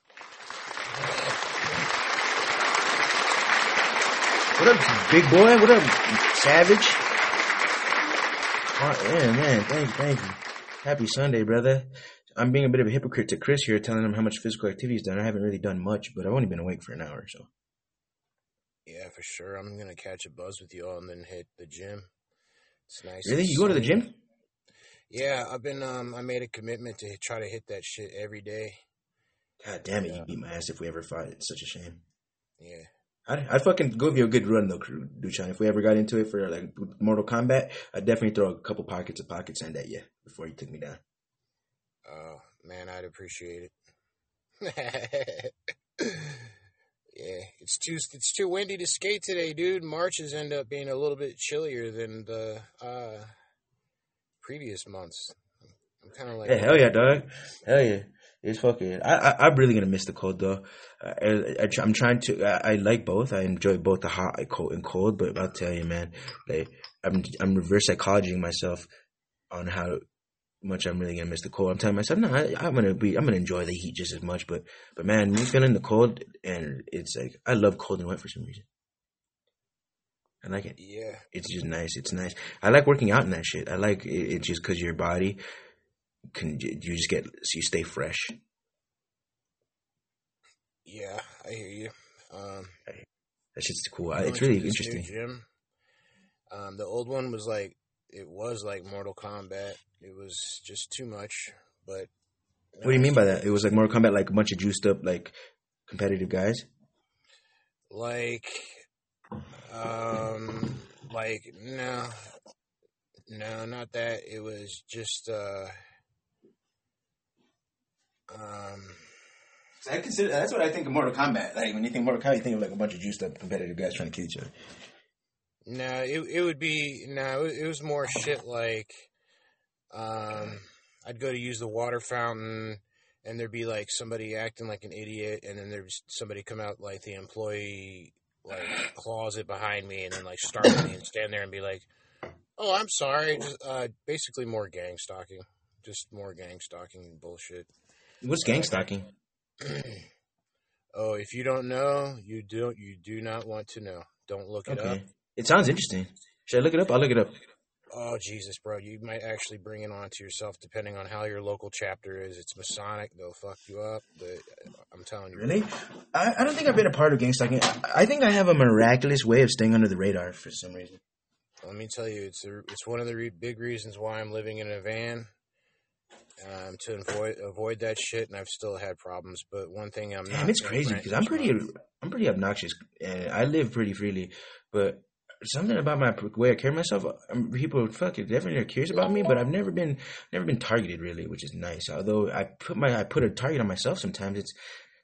What 4.58 4.70
up, 4.70 5.12
big 5.12 5.30
boy? 5.30 5.58
What 5.58 5.72
up, 5.72 5.84
savage? 6.36 6.88
Oh, 8.78 9.14
yeah, 9.14 9.32
man. 9.32 9.62
Thank 9.64 9.88
you, 9.88 9.94
thank 9.94 10.20
you. 10.22 10.30
Happy 10.84 11.08
Sunday, 11.08 11.44
brother. 11.44 11.84
I'm 12.36 12.52
being 12.52 12.66
a 12.66 12.70
bit 12.70 12.82
of 12.82 12.88
a 12.88 12.92
hypocrite 12.92 13.30
to 13.30 13.38
Chris 13.38 13.62
here, 13.64 13.80
telling 13.80 14.04
him 14.04 14.14
how 14.14 14.22
much 14.22 14.40
physical 14.44 14.70
activity 14.70 14.96
he's 14.96 15.04
done. 15.04 15.20
I 15.20 15.24
haven't 15.24 15.42
really 15.42 15.58
done 15.58 15.82
much, 15.82 16.08
but 16.16 16.26
I've 16.26 16.34
only 16.34 16.48
been 16.48 16.60
awake 16.60 16.84
for 16.84 16.94
an 16.94 17.02
hour, 17.02 17.20
or 17.20 17.28
so. 17.28 17.48
Yeah, 18.86 19.10
for 19.10 19.22
sure. 19.22 19.56
I'm 19.56 19.78
gonna 19.78 19.96
catch 19.96 20.26
a 20.26 20.30
buzz 20.30 20.60
with 20.62 20.74
you 20.74 20.88
all 20.88 20.98
and 20.98 21.10
then 21.10 21.26
hit 21.28 21.48
the 21.58 21.66
gym. 21.66 22.04
It's 22.88 23.04
nice. 23.04 23.30
Really? 23.30 23.46
You 23.46 23.58
go 23.58 23.68
to 23.68 23.74
the 23.74 23.82
gym? 23.82 24.14
Yeah, 25.10 25.46
I've 25.50 25.64
been. 25.64 25.82
Um, 25.82 26.14
I 26.14 26.22
made 26.22 26.42
a 26.42 26.48
commitment 26.48 26.98
to 27.00 27.18
try 27.22 27.40
to 27.40 27.48
hit 27.48 27.64
that 27.70 27.84
shit 27.84 28.12
every 28.18 28.42
day. 28.42 28.74
God 29.66 29.82
damn 29.84 30.06
it, 30.06 30.14
you 30.14 30.26
beat 30.26 30.40
my 30.40 30.52
ass 30.52 30.70
if 30.70 30.80
we 30.80 30.88
ever 30.88 31.02
fought. 31.02 31.28
It's 31.30 31.48
such 31.48 31.62
a 31.62 31.66
shame. 31.66 32.02
Yeah. 32.60 32.84
I'd, 33.28 33.48
I'd 33.50 33.64
fucking 33.64 33.92
give 33.92 34.18
you 34.18 34.26
a 34.26 34.30
good 34.30 34.46
run 34.46 34.68
though, 34.68 34.78
Dude 34.78 35.34
Shawn. 35.34 35.50
If 35.50 35.60
we 35.60 35.68
ever 35.68 35.82
got 35.82 35.98
into 35.98 36.20
it 36.20 36.30
for 36.30 36.48
like 36.50 36.74
Mortal 37.00 37.24
Kombat, 37.24 37.72
I'd 37.94 38.06
definitely 38.06 38.32
throw 38.32 38.50
a 38.50 38.60
couple 38.60 38.84
pockets 38.84 39.20
of 39.20 39.28
pockets 39.28 39.62
sand 39.62 39.78
at 39.78 39.88
you 39.88 40.02
before 40.24 40.48
you 40.48 40.54
took 40.54 40.70
me 40.70 40.80
down. 40.80 40.98
Oh 42.12 42.42
man, 42.64 42.90
I'd 42.90 43.06
appreciate 43.06 43.64
it. 43.64 43.72
yeah, 47.16 47.42
it's 47.60 47.78
too 47.78 47.98
it's 48.14 48.34
too 48.34 48.48
windy 48.48 48.78
to 48.78 48.86
skate 48.86 49.24
today, 49.24 49.54
dude. 49.54 49.84
Marches 49.84 50.34
end 50.34 50.54
up 50.54 50.70
being 50.70 50.90
a 50.90 50.96
little 50.96 51.18
bit 51.18 51.38
chillier 51.38 51.92
than 51.92 52.26
the 52.26 52.62
uh, 52.82 53.24
previous 54.42 54.88
months. 54.88 55.32
I'm 56.04 56.12
kind 56.12 56.30
of 56.30 56.38
like, 56.38 56.50
Yeah, 56.50 56.58
hell 56.58 56.78
yeah, 56.78 56.90
dog. 56.90 57.24
Hell 57.66 57.82
yeah. 57.82 58.04
It's 58.46 58.60
fucking. 58.60 59.02
I, 59.04 59.16
I 59.16 59.48
I'm 59.48 59.56
really 59.56 59.74
gonna 59.74 59.88
miss 59.88 60.06
the 60.06 60.14
cold 60.14 60.38
though. 60.40 60.64
I, 61.02 61.64
I 61.64 61.68
I'm 61.82 61.94
trying 61.94 62.20
to. 62.22 62.46
I, 62.46 62.74
I 62.74 62.76
like 62.76 63.04
both. 63.04 63.34
I 63.34 63.42
enjoy 63.42 63.78
both 63.78 64.02
the 64.02 64.08
hot 64.08 64.36
and 64.38 64.48
cold 64.48 64.72
and 64.72 64.84
cold. 64.84 65.18
But 65.18 65.36
I'll 65.40 65.52
tell 65.52 65.74
you, 65.74 65.84
man, 65.84 66.12
like 66.48 66.70
I'm 67.04 67.24
I'm 67.42 67.56
reverse 67.56 67.90
psychologizing 67.90 68.38
myself 68.38 68.86
on 69.50 69.66
how 69.66 69.98
much 70.66 70.86
I'm 70.86 71.00
really 71.00 71.16
gonna 71.16 71.30
miss 71.30 71.42
the 71.42 71.50
cold. 71.50 71.72
I'm 71.72 71.78
telling 71.78 71.96
myself, 71.96 72.20
no, 72.20 72.34
I, 72.34 72.54
I'm 72.58 72.76
gonna 72.76 72.94
be. 72.94 73.16
I'm 73.16 73.26
gonna 73.26 73.38
enjoy 73.38 73.66
the 73.66 73.74
heat 73.74 73.96
just 73.96 74.14
as 74.14 74.22
much. 74.22 74.48
But 74.48 74.64
but 74.96 75.06
man, 75.06 75.32
me 75.32 75.42
feeling 75.44 75.74
the 75.74 75.80
cold 75.80 76.24
and 76.44 76.84
it's 76.92 77.16
like 77.16 77.40
I 77.46 77.54
love 77.54 77.78
cold 77.78 78.00
and 78.00 78.10
wet 78.10 78.20
for 78.20 78.28
some 78.28 78.44
reason. 78.44 78.64
I 80.44 80.50
like 80.50 80.66
it. 80.66 80.76
yeah, 80.78 81.16
It's 81.34 81.52
just 81.52 81.66
nice. 81.66 81.98
It's 81.98 82.14
nice. 82.14 82.36
I 82.62 82.70
like 82.70 82.86
working 82.86 83.12
out 83.12 83.24
in 83.24 83.32
that 83.32 83.46
shit. 83.46 83.68
I 83.70 83.76
like 83.78 84.06
it, 84.06 84.34
it 84.36 84.44
just 84.44 84.62
because 84.62 84.80
your 84.80 84.94
body 84.94 85.38
can 86.34 86.58
you 86.60 86.96
just 86.96 87.10
get 87.10 87.24
so 87.26 87.56
you 87.56 87.62
stay 87.64 87.84
fresh. 87.84 88.18
yeah, 90.86 91.20
I 91.46 91.52
hear 91.52 91.68
you. 91.70 91.90
Um, 92.34 92.66
That 93.56 93.64
shit's 93.64 93.88
cool. 93.92 94.12
I, 94.12 94.24
it's 94.24 94.42
really 94.42 94.60
to 94.60 94.64
this 94.66 94.74
new 94.82 94.98
interesting. 94.98 95.16
Gym. 95.16 95.44
Um, 96.52 96.78
the 96.78 96.86
old 96.86 97.08
one 97.08 97.32
was 97.32 97.46
like 97.48 97.76
it 98.16 98.30
was 98.30 98.64
like 98.64 98.86
Mortal 98.86 99.14
Kombat. 99.14 99.74
It 100.02 100.16
was 100.16 100.62
just 100.64 100.92
too 100.96 101.06
much. 101.06 101.50
But 101.86 102.08
What 102.72 102.86
do 102.86 102.94
you 102.94 103.00
mean 103.00 103.14
by 103.14 103.26
that? 103.26 103.44
It 103.44 103.52
was 103.52 103.64
like 103.64 103.74
Mortal 103.74 103.94
Kombat, 103.94 104.14
like 104.14 104.30
a 104.30 104.34
bunch 104.34 104.54
of 104.54 104.58
juiced 104.58 104.86
up, 104.86 105.04
like 105.04 105.34
competitive 105.90 106.30
guys. 106.30 106.64
Like, 107.92 108.48
um, 109.74 110.76
like 111.14 111.42
no, 111.62 112.06
no, 113.30 113.66
not 113.66 113.92
that. 113.92 114.22
It 114.26 114.42
was 114.42 114.82
just 114.90 115.30
uh, 115.30 115.66
um, 118.34 118.82
I 119.92 120.00
consider 120.00 120.30
that's 120.30 120.54
what 120.54 120.62
I 120.62 120.70
think 120.70 120.88
of 120.88 120.94
Mortal 120.94 121.14
Kombat. 121.14 121.56
Like 121.56 121.74
when 121.74 121.84
you 121.84 121.90
think 121.90 122.06
Mortal 122.06 122.22
Kombat, 122.22 122.38
you 122.38 122.44
think 122.44 122.56
of 122.56 122.62
like 122.62 122.72
a 122.72 122.78
bunch 122.78 122.94
of 122.94 123.02
juiced 123.02 123.24
up 123.24 123.38
competitive 123.38 123.76
guys 123.78 123.94
trying 123.94 124.10
to 124.10 124.16
kill 124.16 124.26
each 124.26 124.38
other. 124.38 124.52
No. 125.66 126.04
It 126.04 126.20
it 126.30 126.42
would 126.42 126.60
be 126.60 127.06
no. 127.08 127.46
It, 127.46 127.58
it 127.58 127.68
was 127.68 127.82
more 127.84 128.08
shit 128.08 128.46
like, 128.46 128.94
um, 129.94 130.60
I'd 131.06 131.20
go 131.20 131.32
to 131.32 131.38
use 131.38 131.60
the 131.60 131.68
water 131.68 132.00
fountain. 132.00 132.78
And 133.28 133.40
there'd 133.40 133.52
be 133.52 133.66
like 133.66 133.88
somebody 133.90 134.36
acting 134.36 134.68
like 134.68 134.84
an 134.84 134.92
idiot, 134.94 135.46
and 135.48 135.58
then 135.58 135.72
there's 135.72 136.04
somebody 136.06 136.44
come 136.44 136.60
out 136.60 136.80
like 136.80 137.02
the 137.02 137.16
employee 137.16 138.14
like 138.48 138.94
closet 138.96 139.48
behind 139.48 139.88
me, 139.88 140.04
and 140.04 140.14
then 140.14 140.24
like 140.24 140.40
start 140.40 140.68
me 140.86 140.94
and 140.94 141.04
stand 141.04 141.34
there 141.34 141.42
and 141.42 141.52
be 141.52 141.62
like, 141.62 141.82
"Oh, 142.58 142.76
I'm 142.76 142.90
sorry." 142.90 143.38
Just 143.38 143.58
uh, 143.66 143.88
basically 144.06 144.46
more 144.46 144.68
gang 144.68 144.98
stalking, 145.00 145.40
just 145.84 146.08
more 146.12 146.34
gang 146.34 146.60
stalking 146.60 147.18
bullshit. 147.22 147.66
What's 148.22 148.44
gang 148.44 148.64
stalking? 148.64 149.04
oh, 150.96 151.14
if 151.14 151.34
you 151.34 151.44
don't 151.44 151.68
know, 151.68 152.18
you 152.24 152.44
don't. 152.44 152.78
You 152.78 152.96
do 152.96 153.22
not 153.22 153.48
want 153.48 153.68
to 153.70 153.82
know. 153.82 154.04
Don't 154.28 154.50
look 154.50 154.68
it 154.68 154.80
up. 154.80 155.00
Okay, 155.38 155.42
it 155.42 155.48
sounds 155.48 155.70
interesting. 155.70 156.08
Should 156.46 156.60
I 156.60 156.64
look 156.64 156.74
it 156.74 156.80
up? 156.80 156.92
I'll 156.92 157.00
look 157.00 157.12
it 157.12 157.18
up. 157.18 157.30
Oh 157.98 158.18
Jesus, 158.22 158.56
bro! 158.64 158.78
You 158.78 159.00
might 159.02 159.22
actually 159.22 159.58
bring 159.58 159.84
it 159.84 159.92
on 159.92 160.10
to 160.12 160.24
yourself, 160.24 160.56
depending 160.62 160.98
on 160.98 161.06
how 161.06 161.24
your 161.26 161.42
local 161.42 161.70
chapter 161.72 162.22
is. 162.22 162.38
It's 162.38 162.56
Masonic; 162.58 163.12
they'll 163.18 163.32
fuck 163.42 163.58
you 163.70 163.80
up. 163.80 164.02
But 164.20 164.38
I'm 164.94 165.04
telling 165.06 165.32
you, 165.32 165.40
Really? 165.40 165.64
I, 166.14 166.34
I 166.40 166.44
don't 166.44 166.56
think 166.56 166.68
I've 166.68 166.76
been 166.76 166.88
a 166.88 166.92
part 166.92 167.14
of 167.14 167.20
gang 167.20 167.32
stalking. 167.32 167.64
I, 167.64 167.76
I 167.96 168.06
think 168.06 168.24
I 168.24 168.32
have 168.32 168.50
a 168.50 168.54
miraculous 168.54 169.24
way 169.24 169.44
of 169.44 169.50
staying 169.50 169.74
under 169.74 169.88
the 169.88 169.96
radar 169.96 170.34
for 170.34 170.52
some 170.52 170.74
reason. 170.74 170.98
Let 171.66 171.76
me 171.76 171.88
tell 171.94 172.08
you, 172.10 172.24
it's 172.24 172.44
a, 172.46 172.60
it's 172.70 172.86
one 172.86 173.00
of 173.00 173.08
the 173.08 173.16
re- 173.16 173.30
big 173.32 173.60
reasons 173.60 173.98
why 173.98 174.20
I'm 174.20 174.32
living 174.32 174.58
in 174.58 174.70
a 174.70 174.82
van 174.82 175.28
um, 176.46 176.76
to 176.82 176.96
avoid 177.08 177.36
avoid 177.42 177.80
that 177.80 177.98
shit, 177.98 178.28
and 178.30 178.38
I've 178.38 178.48
still 178.48 178.76
had 178.78 178.98
problems. 178.98 179.42
But 179.50 179.72
one 179.72 179.92
thing 179.92 180.14
I'm 180.16 180.26
Damn, 180.26 180.42
not 180.42 180.50
it's 180.50 180.60
crazy 180.62 180.94
because 180.94 181.14
I'm 181.14 181.26
pretty, 181.26 181.54
my- 181.54 181.66
I'm 182.02 182.10
pretty 182.10 182.28
obnoxious, 182.28 182.74
and 183.00 183.30
I 183.30 183.46
live 183.46 183.72
pretty 183.72 183.94
freely. 183.94 184.32
But 184.74 185.02
something 185.46 185.78
about 185.78 186.00
my 186.00 186.14
way 186.36 186.52
I 186.52 186.56
carry 186.56 186.74
myself, 186.74 187.06
um, 187.30 187.52
people 187.52 187.88
fuck 187.88 188.20
it, 188.20 188.30
definitely 188.30 188.60
are 188.60 188.66
curious 188.66 188.92
about 188.92 189.12
me. 189.12 189.24
But 189.24 189.38
I've 189.38 189.50
never 189.50 189.72
been, 189.72 189.98
never 190.32 190.46
been 190.46 190.60
targeted 190.60 191.02
really, 191.02 191.28
which 191.28 191.44
is 191.44 191.54
nice. 191.54 191.90
Although 191.90 192.30
I 192.30 192.46
put 192.46 192.78
my, 192.78 193.00
I 193.00 193.04
put 193.04 193.24
a 193.24 193.30
target 193.30 193.62
on 193.62 193.68
myself 193.68 194.00
sometimes. 194.00 194.40
It's, 194.40 194.54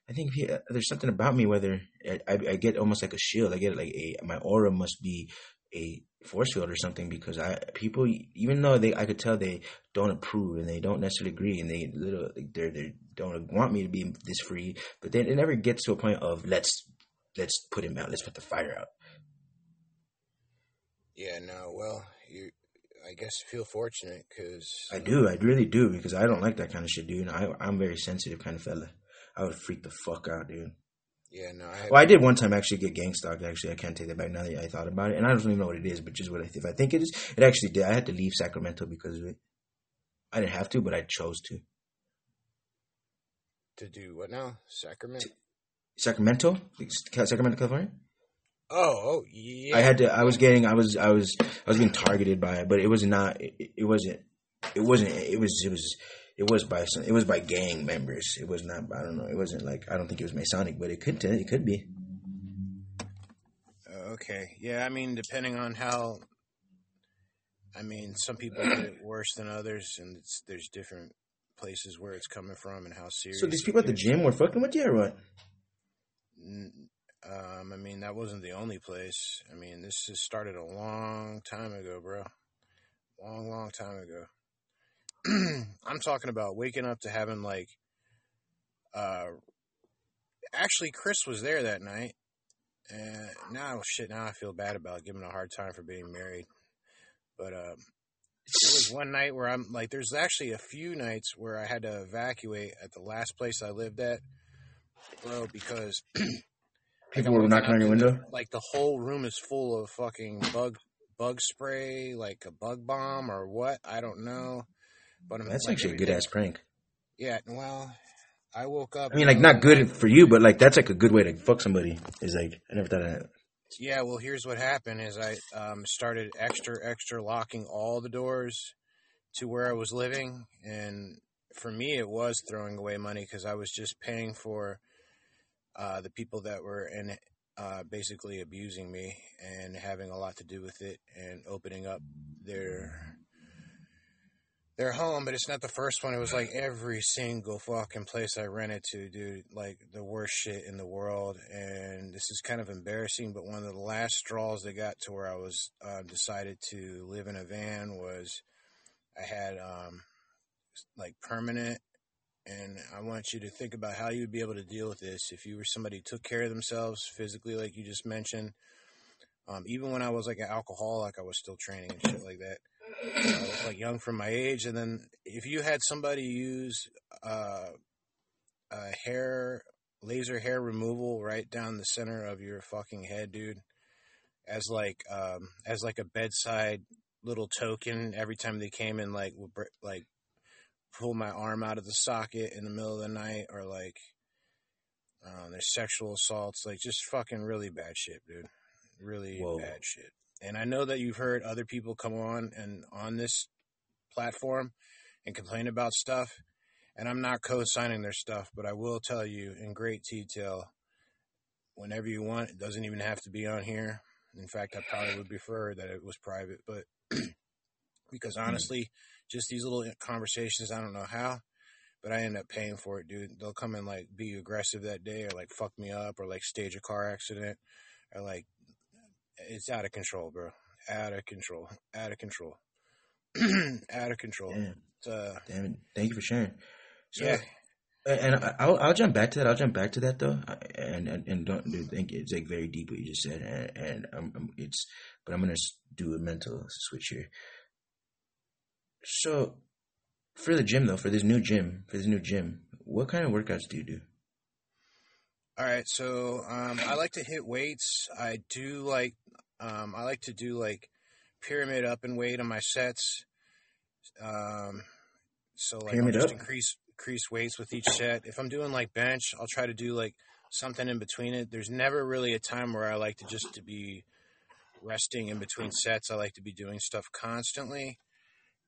I 0.09 0.13
think 0.13 0.31
yeah, 0.35 0.57
there's 0.69 0.87
something 0.89 1.09
about 1.09 1.35
me 1.35 1.45
whether 1.45 1.81
I, 2.09 2.19
I, 2.27 2.33
I 2.49 2.55
get 2.57 2.77
almost 2.77 3.01
like 3.01 3.13
a 3.13 3.19
shield. 3.19 3.53
I 3.53 3.57
get 3.57 3.77
like 3.77 3.89
a, 3.89 4.17
my 4.23 4.37
aura 4.37 4.71
must 4.71 5.01
be 5.01 5.29
a 5.73 6.03
force 6.25 6.53
field 6.53 6.69
or 6.69 6.75
something 6.75 7.09
because 7.09 7.39
I 7.39 7.57
people 7.73 8.07
even 8.35 8.61
though 8.61 8.77
they 8.77 8.93
I 8.93 9.05
could 9.05 9.19
tell 9.19 9.37
they 9.37 9.61
don't 9.93 10.11
approve 10.11 10.57
and 10.57 10.69
they 10.69 10.79
don't 10.79 10.99
necessarily 10.99 11.33
agree 11.33 11.59
and 11.59 11.69
they 11.69 11.91
little 11.93 12.29
they 12.35 12.69
they 12.69 12.93
don't 13.15 13.51
want 13.51 13.73
me 13.73 13.83
to 13.83 13.89
be 13.89 14.13
this 14.25 14.39
free, 14.45 14.75
but 15.01 15.11
then 15.11 15.27
it 15.27 15.35
never 15.35 15.55
gets 15.55 15.83
to 15.85 15.93
a 15.93 15.95
point 15.95 16.21
of 16.21 16.45
let's 16.45 16.85
let's 17.37 17.65
put 17.71 17.83
him 17.83 17.97
out, 17.97 18.09
let's 18.09 18.23
put 18.23 18.35
the 18.35 18.41
fire 18.41 18.75
out. 18.77 18.87
Yeah, 21.16 21.39
no. 21.39 21.74
Well, 21.74 22.03
you, 22.30 22.51
I 23.09 23.14
guess 23.14 23.34
feel 23.49 23.66
fortunate 23.66 24.26
because 24.30 24.88
I 24.91 24.97
uh, 24.97 24.99
do, 24.99 25.28
I 25.28 25.34
really 25.36 25.66
do 25.66 25.89
because 25.89 26.14
I 26.14 26.26
don't 26.26 26.41
like 26.41 26.57
that 26.57 26.72
kind 26.72 26.84
of 26.84 26.89
shit, 26.89 27.07
dude. 27.07 27.28
I 27.30 27.47
I'm 27.59 27.78
very 27.78 27.97
sensitive 27.97 28.39
kind 28.39 28.55
of 28.55 28.62
fella. 28.62 28.89
I 29.36 29.43
would 29.43 29.55
freak 29.55 29.84
the 29.84 29.91
fuck 30.05 30.28
out, 30.32 30.47
dude. 30.47 30.72
yeah, 31.32 31.51
no. 31.53 31.66
I 31.66 31.88
Well, 31.89 32.01
I 32.01 32.05
did 32.05 32.22
one 32.22 32.36
time 32.36 32.53
actually 32.53 32.80
get 32.80 32.95
gang 32.95 33.14
stalked. 33.14 33.43
Actually, 33.43 33.74
I 33.74 33.76
can't 33.76 33.95
take 33.95 34.07
that 34.07 34.18
back 34.18 34.32
now 34.32 34.43
that 34.43 34.57
I 34.57 34.68
thought 34.68 34.88
about 34.88 35.12
it, 35.12 35.18
and 35.18 35.26
I 35.26 35.30
don't 35.30 35.39
even 35.41 35.57
know 35.57 35.68
what 35.68 35.78
it 35.78 35.86
is, 35.86 36.01
but 36.01 36.14
just 36.14 36.32
what 36.32 36.41
I, 36.41 36.49
if 36.53 36.66
I 36.66 36.74
think 36.74 36.93
it 36.93 37.01
is, 37.01 37.12
it 37.38 37.43
actually 37.43 37.70
did. 37.70 37.84
I 37.84 37.93
had 37.93 38.05
to 38.07 38.14
leave 38.14 38.34
Sacramento 38.34 38.86
because 38.86 39.18
of 39.18 39.26
it. 39.26 39.38
I 40.32 40.39
didn't 40.39 40.53
have 40.53 40.70
to, 40.70 40.82
but 40.82 40.93
I 40.93 41.05
chose 41.07 41.41
to. 41.41 41.59
to 43.78 43.89
do 43.89 44.16
what 44.16 44.30
now? 44.30 44.57
Sacramento. 44.68 45.28
Sacramento, 45.97 46.57
Sacramento, 47.12 47.57
California. 47.57 47.91
Oh, 48.74 49.01
oh, 49.03 49.24
yeah. 49.32 49.76
I 49.76 49.82
had 49.82 49.97
to. 49.97 50.11
I 50.11 50.24
was 50.24 50.38
getting. 50.38 50.65
I 50.65 50.74
was. 50.74 50.95
I 50.95 51.11
was. 51.11 51.36
I 51.39 51.69
was 51.69 51.78
being 51.78 51.91
targeted 51.91 52.39
by 52.39 52.55
it, 52.57 52.69
but 52.69 52.80
it 52.80 52.88
was 52.88 53.03
not. 53.03 53.41
It, 53.41 53.72
it 53.76 53.84
wasn't. 53.84 54.22
It 54.76 54.82
wasn't. 54.82 55.11
It 55.11 55.39
was. 55.39 55.61
It 55.65 55.69
was. 55.69 55.97
It 56.38 56.49
was 56.49 56.63
by 56.63 56.86
some. 56.86 57.03
It 57.03 57.11
was 57.11 57.26
by 57.26 57.39
gang 57.39 57.86
members. 57.86 58.38
It 58.39 58.47
was 58.47 58.63
not. 58.63 58.84
I 58.95 59.03
don't 59.03 59.17
know. 59.17 59.26
It 59.26 59.36
wasn't 59.36 59.63
like. 59.65 59.91
I 59.91 59.97
don't 59.97 60.07
think 60.07 60.22
it 60.22 60.24
was 60.24 60.34
Masonic, 60.34 60.80
but 60.80 60.89
it 60.89 61.01
could. 61.01 61.24
Uh, 61.24 61.30
it 61.30 61.47
could 61.49 61.65
be. 61.65 61.86
Okay. 64.13 64.55
Yeah, 64.59 64.86
I 64.86 64.89
mean, 64.89 65.15
depending 65.15 65.57
on 65.57 65.74
how. 65.74 66.19
I 67.76 67.84
mean, 67.84 68.15
some 68.15 68.36
people 68.36 68.63
get 68.63 68.80
it 68.80 69.03
worse 69.03 69.34
than 69.36 69.47
others, 69.49 69.95
and 69.99 70.17
it's, 70.17 70.43
there's 70.47 70.67
different 70.74 71.13
places 71.57 71.97
where 71.99 72.13
it's 72.13 72.28
coming 72.28 72.55
from 72.61 72.86
and 72.86 72.93
how 72.93 73.07
serious. 73.09 73.39
So 73.39 73.47
these 73.47 73.63
people 73.63 73.80
at 73.80 73.88
the 73.88 73.93
gym 73.93 74.24
were 74.24 74.32
fucking 74.34 74.61
with 74.61 74.76
you, 74.76 74.86
or 74.86 74.95
what? 74.95 75.17
N- 76.43 76.89
Um, 77.24 77.72
I 77.72 77.78
mean, 77.78 77.99
that 77.99 78.15
wasn't 78.15 78.41
the 78.41 78.53
only 78.53 78.80
place. 78.80 79.41
I 79.51 79.55
mean, 79.55 79.82
this 79.82 80.05
has 80.07 80.24
started 80.24 80.55
a 80.55 80.63
long 80.63 81.41
time 81.49 81.74
ago, 81.74 81.99
bro. 82.01 82.24
Long, 83.22 83.49
long 83.49 83.69
time 83.69 83.97
ago. 83.97 84.26
I'm 85.86 85.99
talking 85.99 86.32
about 86.32 86.55
waking 86.55 86.86
up 86.86 86.99
to 87.01 87.09
having 87.09 87.43
like, 87.43 87.69
uh, 88.95 89.26
actually, 90.53 90.91
Chris 90.91 91.28
was 91.28 91.43
there 91.43 91.63
that 91.63 91.84
night, 91.84 92.15
and 92.89 93.30
now 93.51 93.82
shit. 93.86 94.09
Now 94.09 94.26
I 94.26 94.32
feel 94.32 94.53
bad 94.53 94.76
about 94.76 95.05
giving 95.05 95.22
a 95.22 95.30
hard 95.30 95.51
time 95.55 95.74
for 95.74 95.84
being 95.84 96.11
married, 96.11 96.45
but 97.38 97.53
um, 97.53 97.76
there 98.63 98.74
was 98.74 98.89
one 98.93 99.11
night 99.11 99.36
where 99.36 99.47
I'm 99.47 99.67
like, 99.72 99.91
there's 99.91 100.13
actually 100.13 100.53
a 100.53 100.57
few 100.57 100.95
nights 100.95 101.34
where 101.38 101.59
I 101.59 101.67
had 101.67 101.84
to 101.84 102.01
evacuate 102.01 102.74
at 102.84 102.91
the 102.93 103.01
last 103.01 103.38
place 103.38 103.61
I 103.61 103.69
lived 103.69 103.99
at, 103.99 104.19
bro, 105.24 105.47
because 105.53 106.01
People 107.12 107.34
were 107.34 107.47
knocking 107.47 107.74
on 107.74 107.82
your 107.82 107.89
window. 107.89 108.20
like 108.32 108.49
the 108.51 108.62
whole 108.72 108.99
room 108.99 109.26
is 109.26 109.38
full 109.38 109.84
of 109.84 109.89
fucking 109.89 110.41
bug 110.53 110.78
bug 111.18 111.39
spray, 111.41 112.14
like 112.16 112.43
a 112.47 112.51
bug 112.51 112.86
bomb 112.86 113.30
or 113.30 113.47
what? 113.47 113.80
I 113.84 114.01
don't 114.01 114.24
know. 114.24 114.64
But 115.28 115.41
I'm 115.41 115.49
That's 115.49 115.68
like, 115.68 115.74
actually 115.74 115.93
a 115.93 115.97
good 115.97 116.09
ass 116.09 116.26
prank. 116.26 116.59
Yeah, 117.18 117.39
well, 117.47 117.95
I 118.55 118.66
woke 118.66 118.95
up. 118.95 119.12
I 119.14 119.18
mean, 119.18 119.28
like 119.28 119.39
not 119.39 119.62
good 119.62 119.91
for 119.91 120.07
you, 120.07 120.28
but 120.28 120.41
like 120.41 120.57
that's 120.57 120.78
like 120.78 120.89
a 120.89 120.95
good 120.95 121.12
way 121.12 121.24
to 121.24 121.38
fuck 121.38 121.62
somebody. 121.62 121.99
Is 122.22 122.34
like 122.34 122.59
I 122.72 122.76
never 122.76 122.88
thought 122.88 123.01
of 123.01 123.07
that. 123.07 123.30
Yeah, 123.80 124.01
well, 124.01 124.18
here's 124.18 124.45
what 124.45 124.57
happened: 124.57 125.01
is 125.01 125.18
I 125.18 125.38
um, 125.55 125.86
started 125.86 126.32
extra, 126.38 126.78
extra 126.84 127.24
locking 127.24 127.66
all 127.66 128.01
the 128.01 128.09
doors 128.09 128.74
to 129.36 129.47
where 129.47 129.70
I 129.70 129.74
was 129.74 129.93
living, 129.93 130.45
and 130.64 131.18
for 131.55 131.72
me, 131.72 131.97
it 131.97 132.09
was 132.09 132.41
throwing 132.49 132.78
away 132.78 132.97
money 132.97 133.22
because 133.22 133.45
I 133.45 133.53
was 133.53 133.70
just 133.72 133.99
paying 134.01 134.34
for 134.34 134.80
uh, 135.76 136.01
the 136.01 136.09
people 136.09 136.41
that 136.41 136.63
were 136.63 136.88
in 136.88 137.17
uh, 137.57 137.84
basically 137.89 138.41
abusing 138.41 138.91
me 138.91 139.15
and 139.39 139.76
having 139.76 140.09
a 140.09 140.17
lot 140.17 140.36
to 140.38 140.43
do 140.43 140.61
with 140.61 140.82
it, 140.82 140.99
and 141.15 141.43
opening 141.47 141.86
up 141.86 142.01
their 142.43 143.17
their 144.78 144.91
home. 144.91 145.26
But 145.26 145.34
it's 145.34 145.49
not 145.49 145.61
the 145.61 145.67
first 145.67 146.03
one. 146.03 146.13
It 146.13 146.19
was 146.19 146.34
like 146.34 146.49
every 146.53 147.01
single 147.01 147.59
fucking 147.59 148.05
place 148.05 148.38
I 148.38 148.45
rented 148.45 148.84
to, 148.91 149.09
dude. 149.09 149.43
Like 149.53 149.78
the 149.93 150.03
worst 150.03 150.34
shit 150.34 150.63
in 150.65 150.78
the 150.78 150.88
world, 150.88 151.38
and 151.51 152.13
this 152.13 152.32
is 152.32 152.41
kind 152.43 152.61
of 152.61 152.69
embarrassing. 152.69 153.34
But 153.34 153.45
one 153.45 153.63
of 153.63 153.74
the 153.74 153.80
last 153.80 154.15
straws 154.15 154.63
that 154.63 154.74
got 154.74 154.95
to 155.01 155.11
where 155.11 155.32
I 155.32 155.36
was 155.36 155.72
uh, 155.86 156.01
decided 156.03 156.57
to 156.72 157.05
live 157.09 157.28
in 157.28 157.36
a 157.36 157.43
van 157.43 157.95
was 157.97 158.41
I 159.17 159.24
had 159.24 159.57
um, 159.57 160.01
like 160.97 161.15
permanent 161.22 161.80
and 162.45 162.77
I 162.95 163.01
want 163.01 163.33
you 163.33 163.39
to 163.41 163.49
think 163.49 163.73
about 163.73 163.95
how 163.95 164.09
you 164.09 164.21
would 164.21 164.31
be 164.31 164.41
able 164.41 164.55
to 164.55 164.63
deal 164.63 164.89
with 164.89 164.99
this 164.99 165.31
if 165.31 165.45
you 165.45 165.57
were 165.57 165.63
somebody 165.63 165.97
who 165.97 166.03
took 166.05 166.23
care 166.23 166.43
of 166.43 166.49
themselves 166.49 167.01
physically, 167.15 167.55
like 167.55 167.75
you 167.75 167.83
just 167.83 168.05
mentioned. 168.05 168.51
Um, 169.47 169.63
even 169.67 169.91
when 169.91 170.01
I 170.01 170.09
was 170.09 170.27
like 170.27 170.39
an 170.39 170.49
alcoholic, 170.49 171.15
I 171.19 171.23
was 171.23 171.37
still 171.37 171.57
training 171.59 171.91
and 171.91 172.01
shit 172.01 172.23
like 172.23 172.39
that. 172.39 172.57
Like 173.65 173.79
young 173.79 173.99
for 173.99 174.11
my 174.11 174.29
age, 174.29 174.65
and 174.65 174.77
then 174.77 175.05
if 175.25 175.45
you 175.45 175.61
had 175.61 175.79
somebody 175.81 176.23
use 176.23 176.87
uh, 177.23 177.67
a 178.71 178.95
hair 179.05 179.61
laser 180.03 180.39
hair 180.39 180.61
removal 180.61 181.21
right 181.21 181.49
down 181.49 181.77
the 181.77 181.83
center 181.83 182.25
of 182.25 182.41
your 182.41 182.61
fucking 182.61 183.03
head, 183.03 183.31
dude, 183.31 183.57
as 184.47 184.67
like 184.69 185.03
um, 185.11 185.49
as 185.65 185.83
like 185.83 185.99
a 185.99 186.05
bedside 186.05 186.81
little 187.23 187.47
token 187.47 188.13
every 188.15 188.35
time 188.35 188.59
they 188.59 188.69
came 188.69 188.99
and 188.99 189.13
like 189.13 189.33
like 189.83 190.03
pull 190.97 191.13
my 191.13 191.29
arm 191.29 191.63
out 191.63 191.77
of 191.77 191.85
the 191.85 191.91
socket 191.91 192.53
in 192.53 192.63
the 192.63 192.69
middle 192.69 192.95
of 192.95 193.01
the 193.01 193.07
night 193.07 193.45
or 193.51 193.63
like 193.63 193.97
uh, 195.25 195.49
there's 195.49 195.73
sexual 195.73 196.13
assaults 196.13 196.63
like 196.65 196.79
just 196.79 197.05
fucking 197.05 197.43
really 197.43 197.69
bad 197.69 197.95
shit 197.95 198.21
dude. 198.27 198.47
Really 198.99 199.39
Whoa. 199.39 199.57
bad 199.57 199.79
shit. 199.81 200.11
And 200.41 200.57
i 200.57 200.63
know 200.63 200.85
that 200.85 200.99
you've 200.99 201.17
heard 201.17 201.43
other 201.43 201.65
people 201.65 201.95
come 201.95 202.13
on 202.13 202.51
and 202.55 202.83
on 202.91 203.17
this 203.17 203.47
platform 204.13 204.71
and 205.25 205.35
complain 205.35 205.67
about 205.67 205.93
stuff 205.93 206.29
and 206.97 207.07
i'm 207.07 207.21
not 207.21 207.41
co-signing 207.41 208.01
their 208.01 208.11
stuff 208.11 208.49
but 208.55 208.65
i 208.65 208.73
will 208.73 208.99
tell 208.99 209.25
you 209.25 209.53
in 209.59 209.73
great 209.73 210.03
detail 210.03 210.65
whenever 211.75 212.07
you 212.07 212.21
want 212.21 212.49
it 212.49 212.57
doesn't 212.57 212.85
even 212.85 212.99
have 212.99 213.21
to 213.21 213.29
be 213.29 213.47
on 213.47 213.63
here. 213.63 214.01
In 214.35 214.47
fact 214.47 214.75
i 214.75 214.81
probably 214.89 215.17
would 215.17 215.29
prefer 215.29 215.73
that 215.73 215.89
it 215.89 216.03
was 216.03 216.17
private 216.17 216.59
but 216.67 216.83
because 218.11 218.35
honestly 218.35 218.89
just 219.32 219.49
these 219.49 219.63
little 219.63 219.89
conversations. 219.99 220.71
I 220.71 220.82
don't 220.82 220.93
know 220.93 221.05
how, 221.09 221.39
but 222.03 222.11
I 222.11 222.21
end 222.21 222.38
up 222.38 222.47
paying 222.49 222.77
for 222.77 222.99
it, 222.99 223.07
dude. 223.07 223.39
They'll 223.39 223.53
come 223.53 223.75
and 223.75 223.86
like 223.86 224.07
be 224.15 224.34
aggressive 224.34 224.84
that 224.84 225.03
day, 225.03 225.23
or 225.23 225.29
like 225.36 225.49
fuck 225.57 225.71
me 225.77 225.91
up, 225.91 226.19
or 226.19 226.27
like 226.27 226.43
stage 226.43 226.75
a 226.75 226.82
car 226.82 227.11
accident, 227.11 227.57
or 228.13 228.21
like 228.21 228.45
it's 229.49 229.69
out 229.69 229.86
of 229.86 229.91
control, 229.91 230.32
bro. 230.32 230.49
Out 230.89 231.13
of 231.13 231.25
control. 231.25 231.69
Out 231.95 232.11
of 232.11 232.17
control. 232.17 232.57
out 233.93 234.11
of 234.11 234.17
control. 234.17 234.51
Damn, 234.51 234.75
uh, 235.11 235.34
damn 235.47 235.65
it. 235.65 235.71
Thank 235.95 236.09
you 236.09 236.15
for 236.15 236.21
sharing. 236.21 236.51
So, 237.11 237.25
yeah. 237.25 237.38
and 238.05 238.36
I- 238.36 238.55
I'll 238.59 238.77
I'll 238.77 238.93
jump 238.93 239.13
back 239.13 239.32
to 239.32 239.39
that. 239.39 239.47
I'll 239.47 239.55
jump 239.55 239.73
back 239.73 239.93
to 239.93 240.01
that 240.01 240.19
though, 240.19 240.39
and 240.75 241.07
and, 241.07 241.27
and 241.27 241.45
don't 241.45 241.71
do 241.71 241.84
think 241.84 242.11
it's 242.11 242.34
like 242.34 242.47
very 242.47 242.67
deep 242.67 242.89
what 242.89 242.99
you 242.99 243.05
just 243.05 243.21
said, 243.21 243.41
and, 243.41 243.77
and 243.77 244.07
um, 244.13 244.34
um, 244.36 244.49
it's 244.57 244.86
but 245.25 245.34
I'm 245.34 245.41
gonna 245.41 245.55
do 245.95 246.13
a 246.15 246.19
mental 246.19 246.65
switch 246.67 247.07
here. 247.07 247.29
So, 249.04 249.56
for 250.36 250.56
the 250.56 250.64
gym 250.64 250.86
though, 250.86 250.97
for 250.97 251.10
this 251.10 251.24
new 251.24 251.39
gym, 251.39 251.84
for 251.88 251.97
this 251.97 252.08
new 252.08 252.20
gym, 252.20 252.62
what 252.86 253.08
kind 253.08 253.26
of 253.26 253.32
workouts 253.32 253.68
do 253.70 253.78
you 253.78 253.84
do? 253.84 254.02
All 255.58 255.66
right, 255.66 255.88
so 255.88 256.43
um, 256.47 256.80
I 256.88 256.95
like 256.95 257.12
to 257.12 257.24
hit 257.24 257.45
weights. 257.45 258.08
I 258.18 258.39
do 258.49 258.84
like 258.84 259.16
um, 259.60 259.93
I 259.95 260.04
like 260.04 260.22
to 260.22 260.34
do 260.34 260.58
like 260.58 260.89
pyramid 261.41 261.86
up 261.86 262.04
and 262.04 262.18
weight 262.18 262.39
on 262.39 262.47
my 262.47 262.60
sets. 262.60 263.26
Um, 264.22 264.84
so 265.56 265.78
like 265.80 265.93
Pyramid 265.93 266.16
I'll 266.16 266.22
just 266.22 266.34
up? 266.34 266.39
increase 266.39 266.78
increase 266.97 267.30
weights 267.32 267.60
with 267.60 267.74
each 267.74 267.86
set. 267.86 268.26
If 268.26 268.39
I'm 268.39 268.49
doing 268.49 268.72
like 268.72 268.93
bench, 268.93 269.34
I'll 269.39 269.47
try 269.49 269.66
to 269.66 269.74
do 269.74 269.93
like 269.93 270.16
something 270.52 270.88
in 270.88 270.99
between 270.99 271.34
it. 271.34 271.52
There's 271.52 271.70
never 271.70 272.06
really 272.06 272.34
a 272.34 272.39
time 272.39 272.74
where 272.74 272.91
I 272.91 272.95
like 272.95 273.18
to 273.18 273.26
just 273.26 273.54
to 273.54 273.62
be 273.62 274.04
resting 274.82 275.28
in 275.28 275.38
between 275.38 275.72
sets. 275.72 276.10
I 276.12 276.16
like 276.16 276.34
to 276.34 276.41
be 276.41 276.52
doing 276.52 276.80
stuff 276.80 277.06
constantly. 277.12 277.99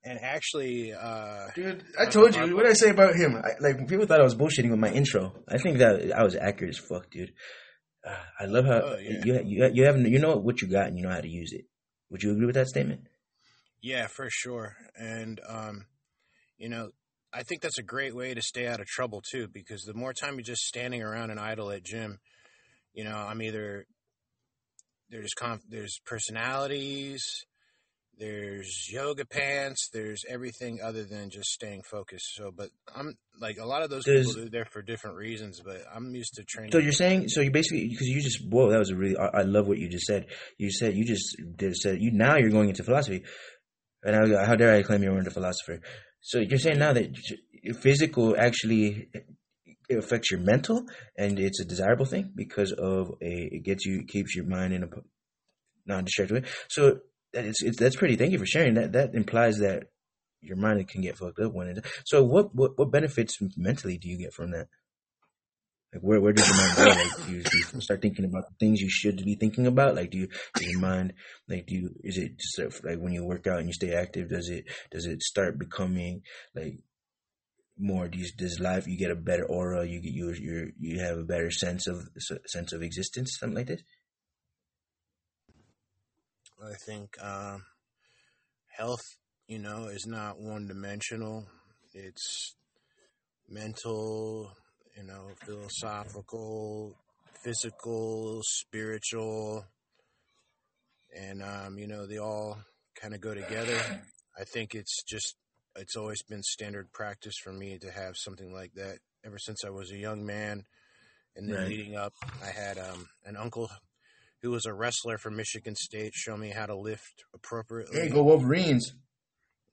And 0.06 0.20
actually, 0.22 0.92
uh, 0.94 1.48
Dude, 1.56 1.84
I 1.98 2.06
told 2.08 2.36
you 2.36 2.56
what 2.56 2.64
did 2.64 2.72
I 2.72 2.74
say 2.74 2.90
about 2.90 3.16
him. 3.16 3.38
I, 3.38 3.52
like 3.62 3.88
people 3.88 4.06
thought 4.06 4.20
I 4.20 4.24
was 4.24 4.36
bullshitting 4.36 4.70
with 4.70 4.80
my 4.80 4.92
intro. 4.92 5.34
I 5.48 5.58
think 5.58 5.78
that 5.78 6.12
I 6.12 6.24
was 6.24 6.36
accurate 6.36 6.72
as 6.72 6.78
fuck, 6.78 7.10
dude. 7.10 7.32
Uh, 8.06 8.16
I 8.40 8.46
love 8.46 8.66
how 8.66 8.82
Oh, 8.84 8.98
yeah. 8.98 9.22
you 9.24 9.42
you 9.46 9.70
you 9.74 9.86
have 9.86 9.98
you 9.98 10.20
know 10.20 10.36
what 10.36 10.62
you 10.62 10.68
got 10.68 10.88
and 10.88 10.98
you 10.98 11.04
know 11.04 11.10
how 11.12 11.22
to 11.22 11.30
use 11.30 11.54
it. 11.54 11.66
Would 12.10 12.22
you 12.22 12.32
agree 12.34 12.46
with 12.46 12.56
that 12.56 12.68
statement? 12.68 13.08
Yeah, 13.82 14.08
for 14.08 14.28
sure. 14.30 14.76
And 14.98 15.40
um, 15.48 15.86
you 16.58 16.68
know, 16.68 16.90
I 17.32 17.44
think 17.44 17.62
that's 17.62 17.80
a 17.80 17.84
great 17.84 18.14
way 18.14 18.34
to 18.34 18.42
stay 18.42 18.68
out 18.68 18.82
of 18.82 18.88
trouble 18.88 19.22
too, 19.32 19.48
because 19.54 19.84
the 19.84 19.94
more 19.94 20.12
time 20.14 20.34
you're 20.34 20.42
just 20.44 20.64
standing 20.66 21.02
around 21.02 21.32
and 21.32 21.40
idle 21.40 21.72
at 21.72 21.84
gym, 21.86 22.20
you 22.94 23.06
know, 23.06 23.16
I'm 23.16 23.42
either 23.42 23.86
there's 25.10 25.34
conf- 25.34 25.64
there's 25.70 26.00
personalities, 26.06 27.24
there's 28.20 28.90
yoga 28.92 29.26
pants, 29.26 29.90
there's 29.92 30.24
everything 30.30 30.80
other 30.84 31.04
than 31.04 31.30
just 31.30 31.50
staying 31.50 31.82
focused. 31.84 32.36
So, 32.36 32.52
but 32.56 32.70
I'm 32.96 33.18
like 33.40 33.58
a 33.58 33.66
lot 33.66 33.82
of 33.82 33.90
those 33.90 34.06
Does- 34.06 34.28
people 34.28 34.44
are 34.48 34.50
there 34.50 34.66
for 34.66 34.82
different 34.82 35.18
reasons, 35.18 35.62
but 35.64 35.84
I'm 35.94 36.14
used 36.14 36.36
to 36.36 36.44
training. 36.44 36.72
So 36.72 36.78
you're 36.78 36.92
saying 36.92 37.30
so 37.30 37.42
you 37.42 37.52
basically 37.52 37.88
because 37.90 38.08
you 38.08 38.22
just 38.22 38.46
whoa 38.48 38.70
that 38.70 38.80
was 38.80 38.92
a 38.92 38.96
really 38.96 39.18
I, 39.18 39.40
I 39.40 39.42
love 39.42 39.68
what 39.68 39.78
you 39.78 39.90
just 39.90 40.06
said. 40.06 40.28
You 40.58 40.72
said 40.72 40.96
you 40.96 41.06
just 41.06 41.36
did 41.56 41.76
said 41.76 42.02
you 42.02 42.12
now 42.12 42.38
you're 42.38 42.50
going 42.50 42.70
into 42.70 42.84
philosophy, 42.84 43.24
and 44.04 44.16
I 44.16 44.46
how 44.46 44.56
dare 44.56 44.76
I 44.76 44.84
claim 44.84 45.04
you're 45.04 45.18
a 45.18 45.32
philosopher? 45.32 45.82
So 46.22 46.40
you're 46.40 46.60
saying 46.60 46.80
now 46.80 46.94
that 46.94 47.10
your 47.64 47.76
physical 47.76 48.36
actually 48.38 49.10
it 49.90 49.98
affects 49.98 50.32
your 50.32 50.40
mental 50.40 50.86
and 51.18 51.40
it's 51.40 51.60
a 51.60 51.66
desirable 51.66 52.06
thing 52.06 52.32
because 52.36 52.72
of 52.72 53.10
a 53.22 53.56
it 53.56 53.64
gets 53.64 53.86
you 53.86 54.04
keeps 54.04 54.36
your 54.36 54.46
mind 54.46 54.74
in 54.74 54.84
a 54.84 54.88
non-distracted 55.86 56.44
way. 56.44 56.50
So 56.70 57.00
it's, 57.34 57.64
it's 57.64 57.80
that's 57.80 57.96
pretty. 57.96 58.16
Thank 58.16 58.32
you 58.32 58.40
for 58.40 58.46
sharing 58.46 58.76
that. 58.76 58.94
That 58.94 59.16
implies 59.16 59.58
that 59.58 59.86
your 60.42 60.58
mind 60.58 60.88
can 60.88 61.02
get 61.02 61.18
fucked 61.18 61.40
up 61.40 61.54
when 61.54 61.68
it. 61.68 61.86
So 62.06 62.24
what 62.24 62.54
what 62.54 62.78
what 62.78 62.92
benefits 62.92 63.38
mentally 63.58 63.98
do 63.98 64.10
you 64.10 64.18
get 64.18 64.34
from 64.34 64.52
that? 64.52 64.68
Like 65.94 66.02
where 66.02 66.20
where 66.20 66.34
does 66.34 66.48
your 66.48 66.58
mind 66.58 66.76
go? 66.76 66.86
Like 66.86 67.28
do 67.28 67.34
you, 67.34 67.44
do 67.44 67.50
you 67.74 67.82
start 67.82 68.02
thinking 68.02 68.26
about 68.26 68.46
the 68.50 68.56
things 68.60 68.82
you 68.82 68.90
should 68.90 69.18
be 69.24 69.36
thinking 69.36 69.68
about? 69.68 69.96
Like 69.96 70.12
do 70.12 70.18
you 70.18 70.28
your 70.60 70.80
mind 70.80 71.14
like 71.48 71.68
do 71.68 71.76
you 71.76 71.90
is 72.04 72.18
it 72.18 72.38
just 72.38 72.84
like 72.84 72.98
when 72.98 73.14
you 73.14 73.24
work 73.24 73.48
out 73.48 73.60
and 73.60 73.68
you 73.68 73.74
stay 73.74 73.94
active? 73.94 74.30
Does 74.30 74.50
it 74.50 74.66
does 74.92 75.06
it 75.06 75.22
start 75.22 75.60
becoming 75.60 76.22
like 76.56 76.80
more? 77.78 78.08
Do 78.08 78.18
you, 78.18 78.28
does 78.38 78.60
life 78.60 78.88
you 78.88 78.98
get 78.98 79.12
a 79.12 79.16
better 79.16 79.46
aura? 79.46 79.86
You 79.86 80.02
get 80.02 80.14
you 80.14 80.34
you 80.34 80.72
you 80.80 81.00
have 81.00 81.18
a 81.18 81.24
better 81.24 81.52
sense 81.52 81.88
of 81.88 82.10
sense 82.48 82.74
of 82.74 82.82
existence, 82.82 83.38
something 83.40 83.56
like 83.56 83.68
this. 83.68 83.84
I 86.72 86.76
think 86.86 87.10
um, 87.22 87.64
health, 88.78 89.04
you 89.48 89.60
know, 89.60 89.88
is 89.88 90.06
not 90.08 90.40
one 90.40 90.68
dimensional. 90.68 91.46
It's 91.94 92.56
mental, 93.48 94.52
you 94.98 95.04
know, 95.04 95.34
philosophical, 95.46 96.96
physical, 97.44 98.42
spiritual, 98.44 99.66
and 101.16 101.44
um, 101.44 101.78
you 101.78 101.88
know 101.88 102.06
they 102.08 102.18
all 102.18 102.58
kind 103.00 103.14
of 103.14 103.22
go 103.22 103.34
together. 103.34 103.84
I 104.40 104.44
think 104.44 104.74
it's 104.74 105.04
just 105.04 105.36
it's 105.76 105.96
always 105.96 106.22
been 106.24 106.44
standard 106.44 106.92
practice 106.92 107.36
for 107.44 107.52
me 107.52 107.78
to 107.80 107.92
have 107.92 108.14
something 108.16 108.54
like 108.54 108.74
that 108.76 108.98
ever 109.26 109.38
since 109.40 109.64
I 109.66 109.70
was 109.70 109.92
a 109.92 109.98
young 109.98 110.26
man. 110.26 110.64
And 111.36 111.50
then 111.50 111.56
Right. 111.58 111.68
leading 111.68 111.96
up, 111.96 112.14
I 112.44 112.50
had 112.52 112.78
um, 112.78 113.08
an 113.26 113.36
uncle 113.36 113.70
who 114.44 114.52
was 114.52 114.66
a 114.66 114.74
wrestler 114.74 115.18
from 115.18 115.36
Michigan 115.36 115.74
State 115.76 116.14
show 116.14 116.38
me 116.38 116.52
how 116.52 116.68
to 116.68 116.76
lift 116.76 117.24
appropriately. 117.34 118.02
Hey, 118.02 118.10
go 118.10 118.22
Wolverines! 118.22 118.94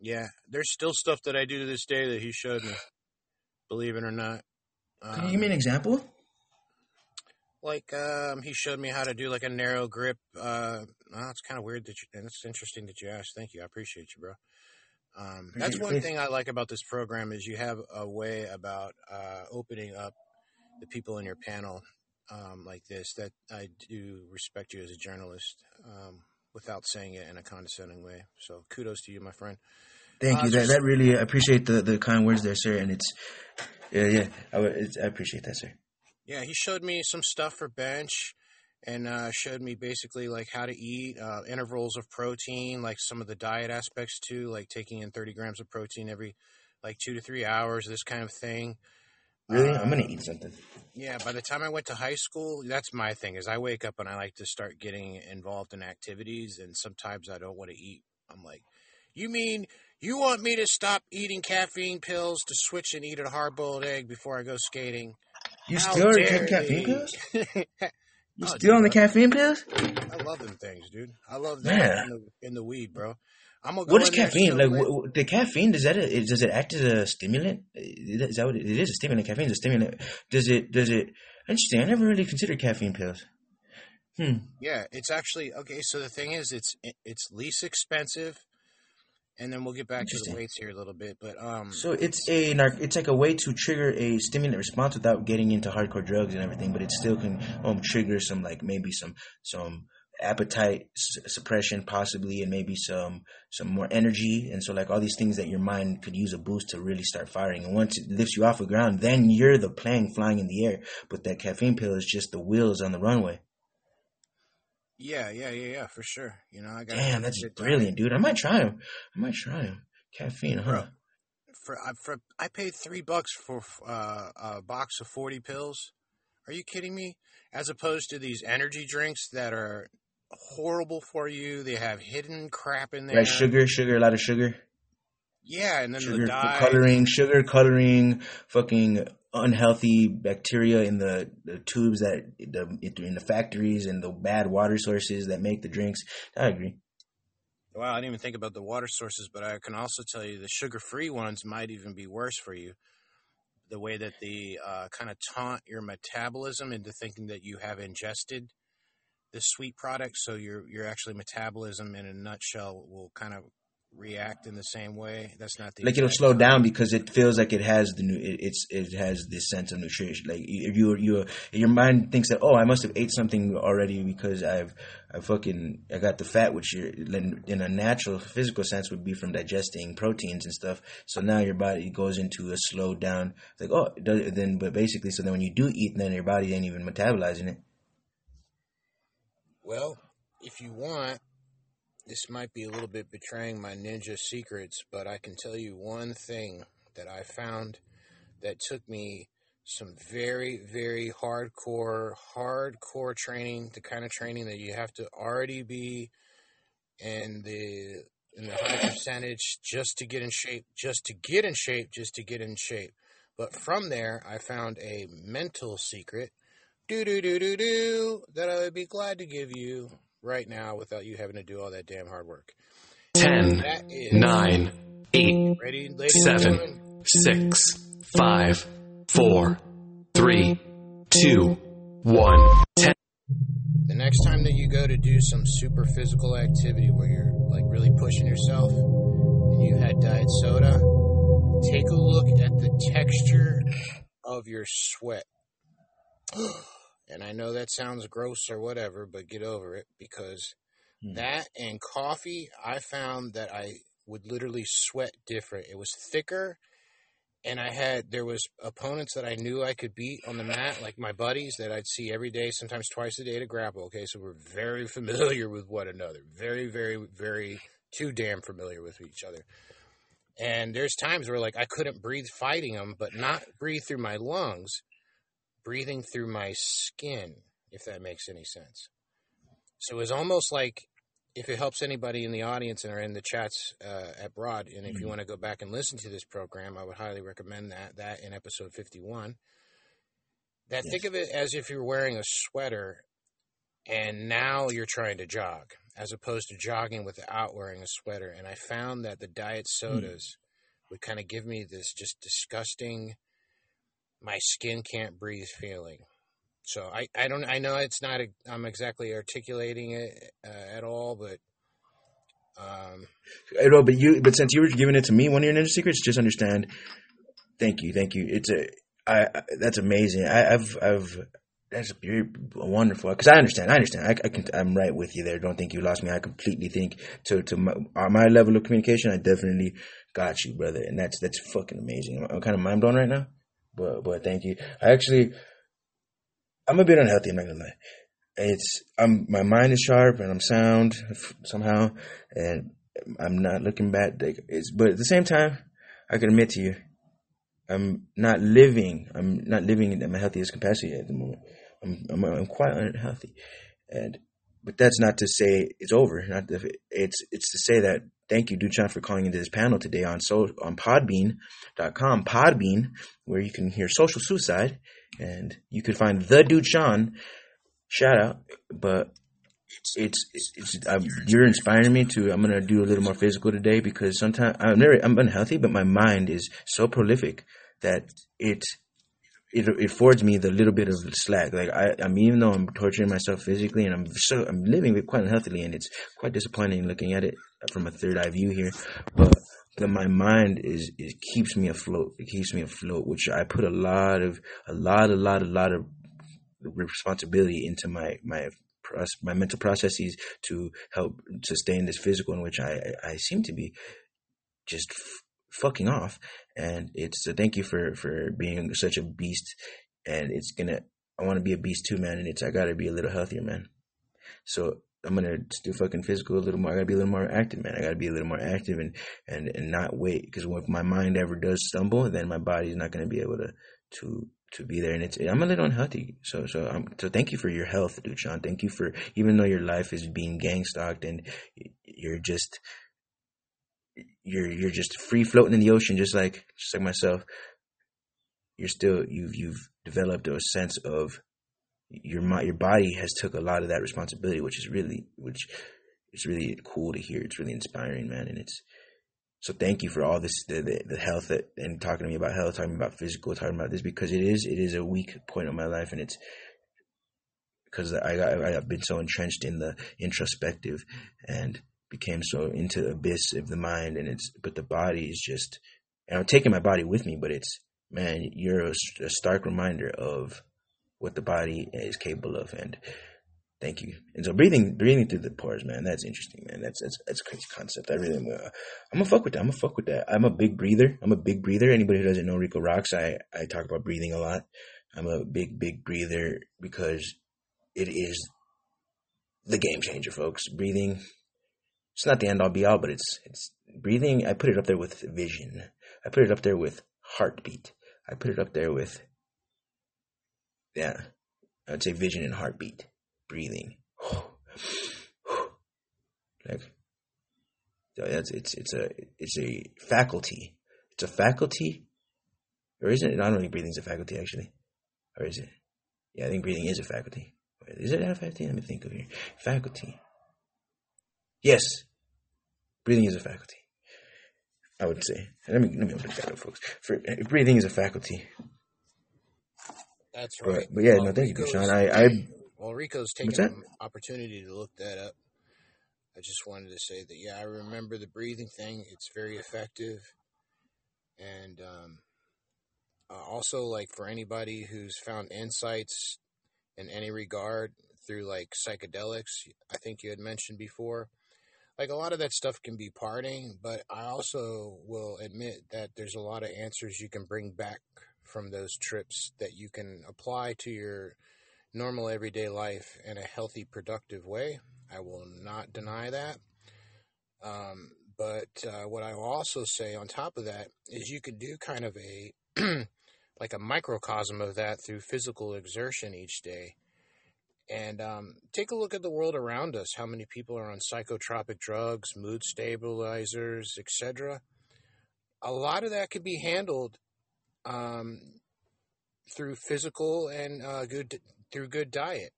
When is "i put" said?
393.32-393.64, 494.26-494.48, 496.03-496.22, 498.09-498.30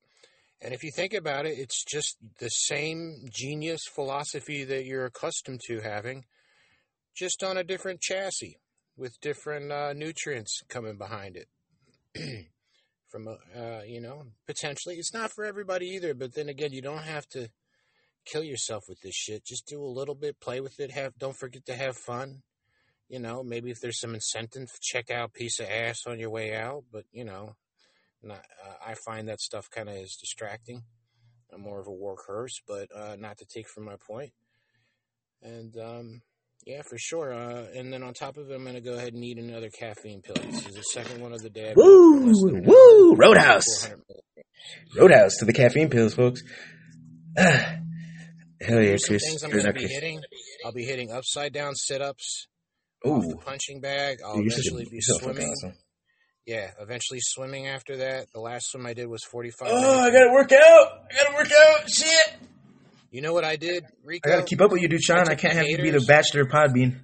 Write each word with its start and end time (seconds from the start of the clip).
And 0.61 0.73
if 0.73 0.83
you 0.83 0.91
think 0.95 1.13
about 1.13 1.45
it, 1.45 1.57
it's 1.57 1.83
just 1.83 2.17
the 2.39 2.47
same 2.47 3.25
genius 3.29 3.81
philosophy 3.93 4.63
that 4.63 4.85
you're 4.85 5.05
accustomed 5.05 5.59
to 5.67 5.81
having, 5.81 6.23
just 7.15 7.43
on 7.43 7.57
a 7.57 7.65
different 7.65 7.99
chassis 7.99 8.57
with 8.95 9.19
different 9.21 9.71
uh, 9.71 9.93
nutrients 9.93 10.61
coming 10.69 10.97
behind 10.97 11.35
it. 11.35 12.45
From 13.13 13.27
uh, 13.27 13.81
you 13.85 14.01
know, 14.01 14.23
potentially 14.47 14.95
it's 14.95 15.13
not 15.13 15.29
for 15.29 15.45
everybody 15.45 15.85
either. 15.89 16.15
But 16.15 16.33
then 16.33 16.49
again, 16.49 16.71
you 16.71 16.81
don't 16.81 17.03
have 17.03 17.27
to 17.29 17.51
kill 18.25 18.41
yourself 18.41 18.85
with 18.89 19.01
this 19.01 19.13
shit. 19.13 19.45
Just 19.45 19.67
do 19.67 19.83
a 19.83 19.85
little 19.85 20.15
bit, 20.15 20.39
play 20.39 20.61
with 20.61 20.79
it. 20.79 20.89
Have 20.89 21.15
don't 21.19 21.37
forget 21.37 21.63
to 21.67 21.75
have 21.75 21.95
fun. 21.95 22.41
You 23.07 23.19
know, 23.19 23.43
maybe 23.43 23.69
if 23.69 23.79
there's 23.79 23.99
some 23.99 24.15
incentive, 24.15 24.71
check 24.81 25.11
out 25.11 25.33
piece 25.33 25.59
of 25.59 25.67
ass 25.67 26.07
on 26.07 26.19
your 26.19 26.31
way 26.31 26.55
out. 26.55 26.85
But 26.91 27.03
you 27.11 27.23
know, 27.23 27.55
not, 28.23 28.43
uh, 28.65 28.73
I 28.83 28.95
find 28.95 29.27
that 29.27 29.41
stuff 29.41 29.69
kind 29.69 29.89
of 29.89 29.95
is 29.95 30.17
distracting. 30.19 30.81
I'm 31.53 31.61
more 31.61 31.79
of 31.79 31.85
a 31.85 31.91
workhorse, 31.91 32.61
but 32.67 32.87
uh, 32.95 33.15
not 33.19 33.37
to 33.37 33.45
take 33.45 33.67
from 33.67 33.85
my. 33.85 34.31
And 35.43 35.77
um, 35.77 36.21
yeah, 36.65 36.81
for 36.81 36.97
sure. 36.97 37.33
Uh, 37.33 37.65
and 37.75 37.91
then 37.91 38.03
on 38.03 38.13
top 38.13 38.37
of 38.37 38.49
it, 38.49 38.53
I'm 38.53 38.63
going 38.63 38.75
to 38.75 38.81
go 38.81 38.93
ahead 38.93 39.13
and 39.13 39.23
eat 39.23 39.37
another 39.37 39.69
caffeine 39.69 40.21
pill. 40.21 40.35
This 40.35 40.67
is 40.67 40.75
the 40.75 40.83
second 40.83 41.21
one 41.21 41.33
of 41.33 41.41
the 41.41 41.49
day. 41.49 41.71
I've 41.71 41.75
Woo! 41.75 42.21
for 42.21 42.27
less 42.27 42.41
than 42.43 42.55
an 42.57 42.63
Woo! 42.65 43.15
Roadhouse. 43.15 43.89
Roadhouse 44.97 45.37
to 45.39 45.45
the 45.45 45.53
caffeine 45.53 45.89
pills, 45.89 46.13
folks. 46.13 46.41
Ah. 47.37 47.77
Hell 48.61 48.81
yeah, 48.81 48.95
Chris. 49.05 49.23
things 49.27 49.43
I'm 49.43 49.51
going 49.51 49.65
to 49.65 49.73
be 49.73 49.87
hitting. 49.87 50.21
I'll 50.65 50.71
be 50.71 50.85
hitting 50.85 51.11
upside 51.11 51.51
down 51.51 51.75
sit 51.75 52.01
ups 52.01 52.47
the 53.03 53.09
Ooh. 53.09 53.35
punching 53.43 53.81
bag. 53.81 54.19
I'll 54.25 54.35
Dude, 54.35 54.45
you're 54.45 54.51
such 54.51 54.67
a, 54.67 54.69
eventually 54.69 54.83
be 54.85 54.89
you're 54.93 55.01
so 55.01 55.17
fucking 55.19 55.33
swimming. 55.35 55.51
awesome. 55.51 55.73
Yeah, 56.45 56.71
eventually 56.79 57.19
swimming 57.21 57.67
after 57.67 57.97
that. 57.97 58.27
The 58.33 58.39
last 58.39 58.67
swim 58.69 58.85
I 58.85 58.93
did 58.93 59.07
was 59.07 59.23
45 59.25 59.67
Oh, 59.69 59.75
minutes. 59.75 59.97
I 59.99 60.09
gotta 60.11 60.31
work 60.31 60.51
out. 60.53 60.87
I 61.11 61.23
gotta 61.23 61.35
work 61.35 61.51
out. 61.51 61.89
Shit. 61.89 62.33
You 63.13 63.21
know 63.21 63.31
what 63.31 63.43
I 63.45 63.57
did, 63.57 63.83
Rico? 64.03 64.27
I 64.27 64.33
gotta 64.37 64.45
keep 64.47 64.59
up 64.59 64.71
with 64.71 64.81
you, 64.81 64.87
dude, 64.87 64.99
Shawn. 65.03 65.19
I 65.19 65.35
took 65.35 65.37
can't 65.37 65.53
the 65.53 65.59
have 65.59 65.67
you 65.67 65.77
be 65.77 65.83
the 65.91 65.99
haters. 65.99 66.07
bachelor 66.07 66.45
podbean. 66.45 66.99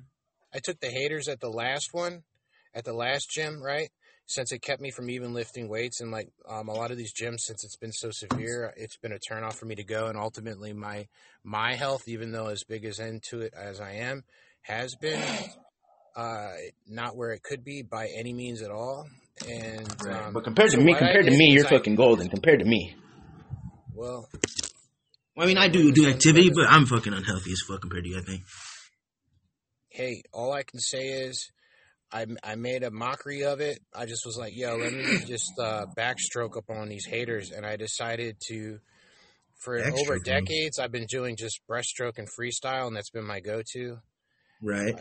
I 0.51 0.57
took 0.57 0.79
the 0.79 0.87
haters 0.89 1.27
at 1.27 1.39
the 1.39 1.49
last 1.51 1.89
one, 1.91 2.23
at 2.73 2.83
the 2.83 2.93
last 2.93 3.29
gym, 3.29 3.61
right? 3.61 3.89
Since 4.25 4.51
it 4.51 4.63
kept 4.63 4.81
me 4.81 4.89
from 4.89 5.11
even 5.11 5.33
lifting 5.35 5.69
weights, 5.69 6.01
and 6.01 6.09
like 6.11 6.27
um, 6.49 6.67
a 6.67 6.73
lot 6.73 6.89
of 6.89 6.97
these 6.97 7.13
gyms, 7.13 7.41
since 7.41 7.63
it's 7.63 7.75
been 7.77 7.91
so 7.91 8.09
severe, 8.09 8.73
it's 8.75 8.97
been 8.97 9.11
a 9.11 9.19
turnoff 9.19 9.53
for 9.53 9.67
me 9.67 9.75
to 9.75 9.83
go. 9.83 10.07
And 10.07 10.17
ultimately, 10.17 10.73
my 10.73 11.07
my 11.43 11.75
health, 11.75 12.07
even 12.07 12.31
though 12.31 12.47
as 12.47 12.63
big 12.63 12.85
as 12.85 12.97
into 12.97 13.41
it 13.41 13.53
as 13.55 13.79
I 13.79 13.91
am, 13.93 14.23
has 14.63 14.95
been 14.95 15.21
uh, 16.15 16.47
not 16.87 17.17
where 17.17 17.33
it 17.33 17.43
could 17.43 17.63
be 17.63 17.83
by 17.83 18.07
any 18.17 18.33
means 18.33 18.63
at 18.63 18.71
all. 18.71 19.05
And 19.47 19.95
um, 20.07 20.33
But 20.33 20.43
compared 20.43 20.71
to 20.71 20.77
so 20.77 20.83
me, 20.83 20.95
compared 20.95 21.25
to 21.27 21.31
me, 21.37 21.51
you're 21.51 21.67
I- 21.67 21.69
fucking 21.69 21.95
golden. 21.95 22.29
Compared 22.29 22.59
to 22.61 22.65
me. 22.65 22.95
well. 23.93 24.27
I 25.39 25.45
mean, 25.45 25.57
I 25.57 25.69
do 25.69 25.91
do 25.91 26.07
activity, 26.09 26.49
but 26.53 26.67
I'm 26.69 26.85
fucking 26.85 27.13
unhealthy 27.13 27.51
as 27.51 27.61
fuck 27.67 27.81
compared 27.81 28.03
to 28.03 28.09
you. 28.09 28.19
I 28.19 28.21
think. 28.21 28.43
hey, 29.89 30.21
all 30.33 30.53
I 30.53 30.63
can 30.63 30.79
say 30.79 31.07
is 31.07 31.51
I, 32.11 32.25
I 32.43 32.55
made 32.55 32.83
a 32.83 32.91
mockery 32.91 33.43
of 33.43 33.59
it. 33.59 33.79
I 33.93 34.05
just 34.05 34.25
was 34.25 34.37
like, 34.37 34.53
yo, 34.55 34.75
let 34.75 34.93
me 34.93 35.03
just 35.27 35.51
uh, 35.59 35.85
backstroke 35.97 36.57
up 36.57 36.69
on 36.69 36.89
these 36.89 37.05
haters. 37.05 37.51
And 37.51 37.65
I 37.65 37.75
decided 37.75 38.37
to, 38.47 38.79
for 39.63 39.77
over 39.77 39.91
Backstroke 39.91 40.23
decades, 40.23 40.79
I've 40.79 40.91
been 40.91 41.07
doing 41.07 41.35
just 41.37 41.61
breaststroke 41.69 42.17
and 42.17 42.27
freestyle, 42.27 42.87
and 42.87 42.95
that's 42.95 43.11
been 43.11 43.25
my 43.25 43.39
go 43.39 43.61
to. 43.73 43.97
Right. 44.61 44.95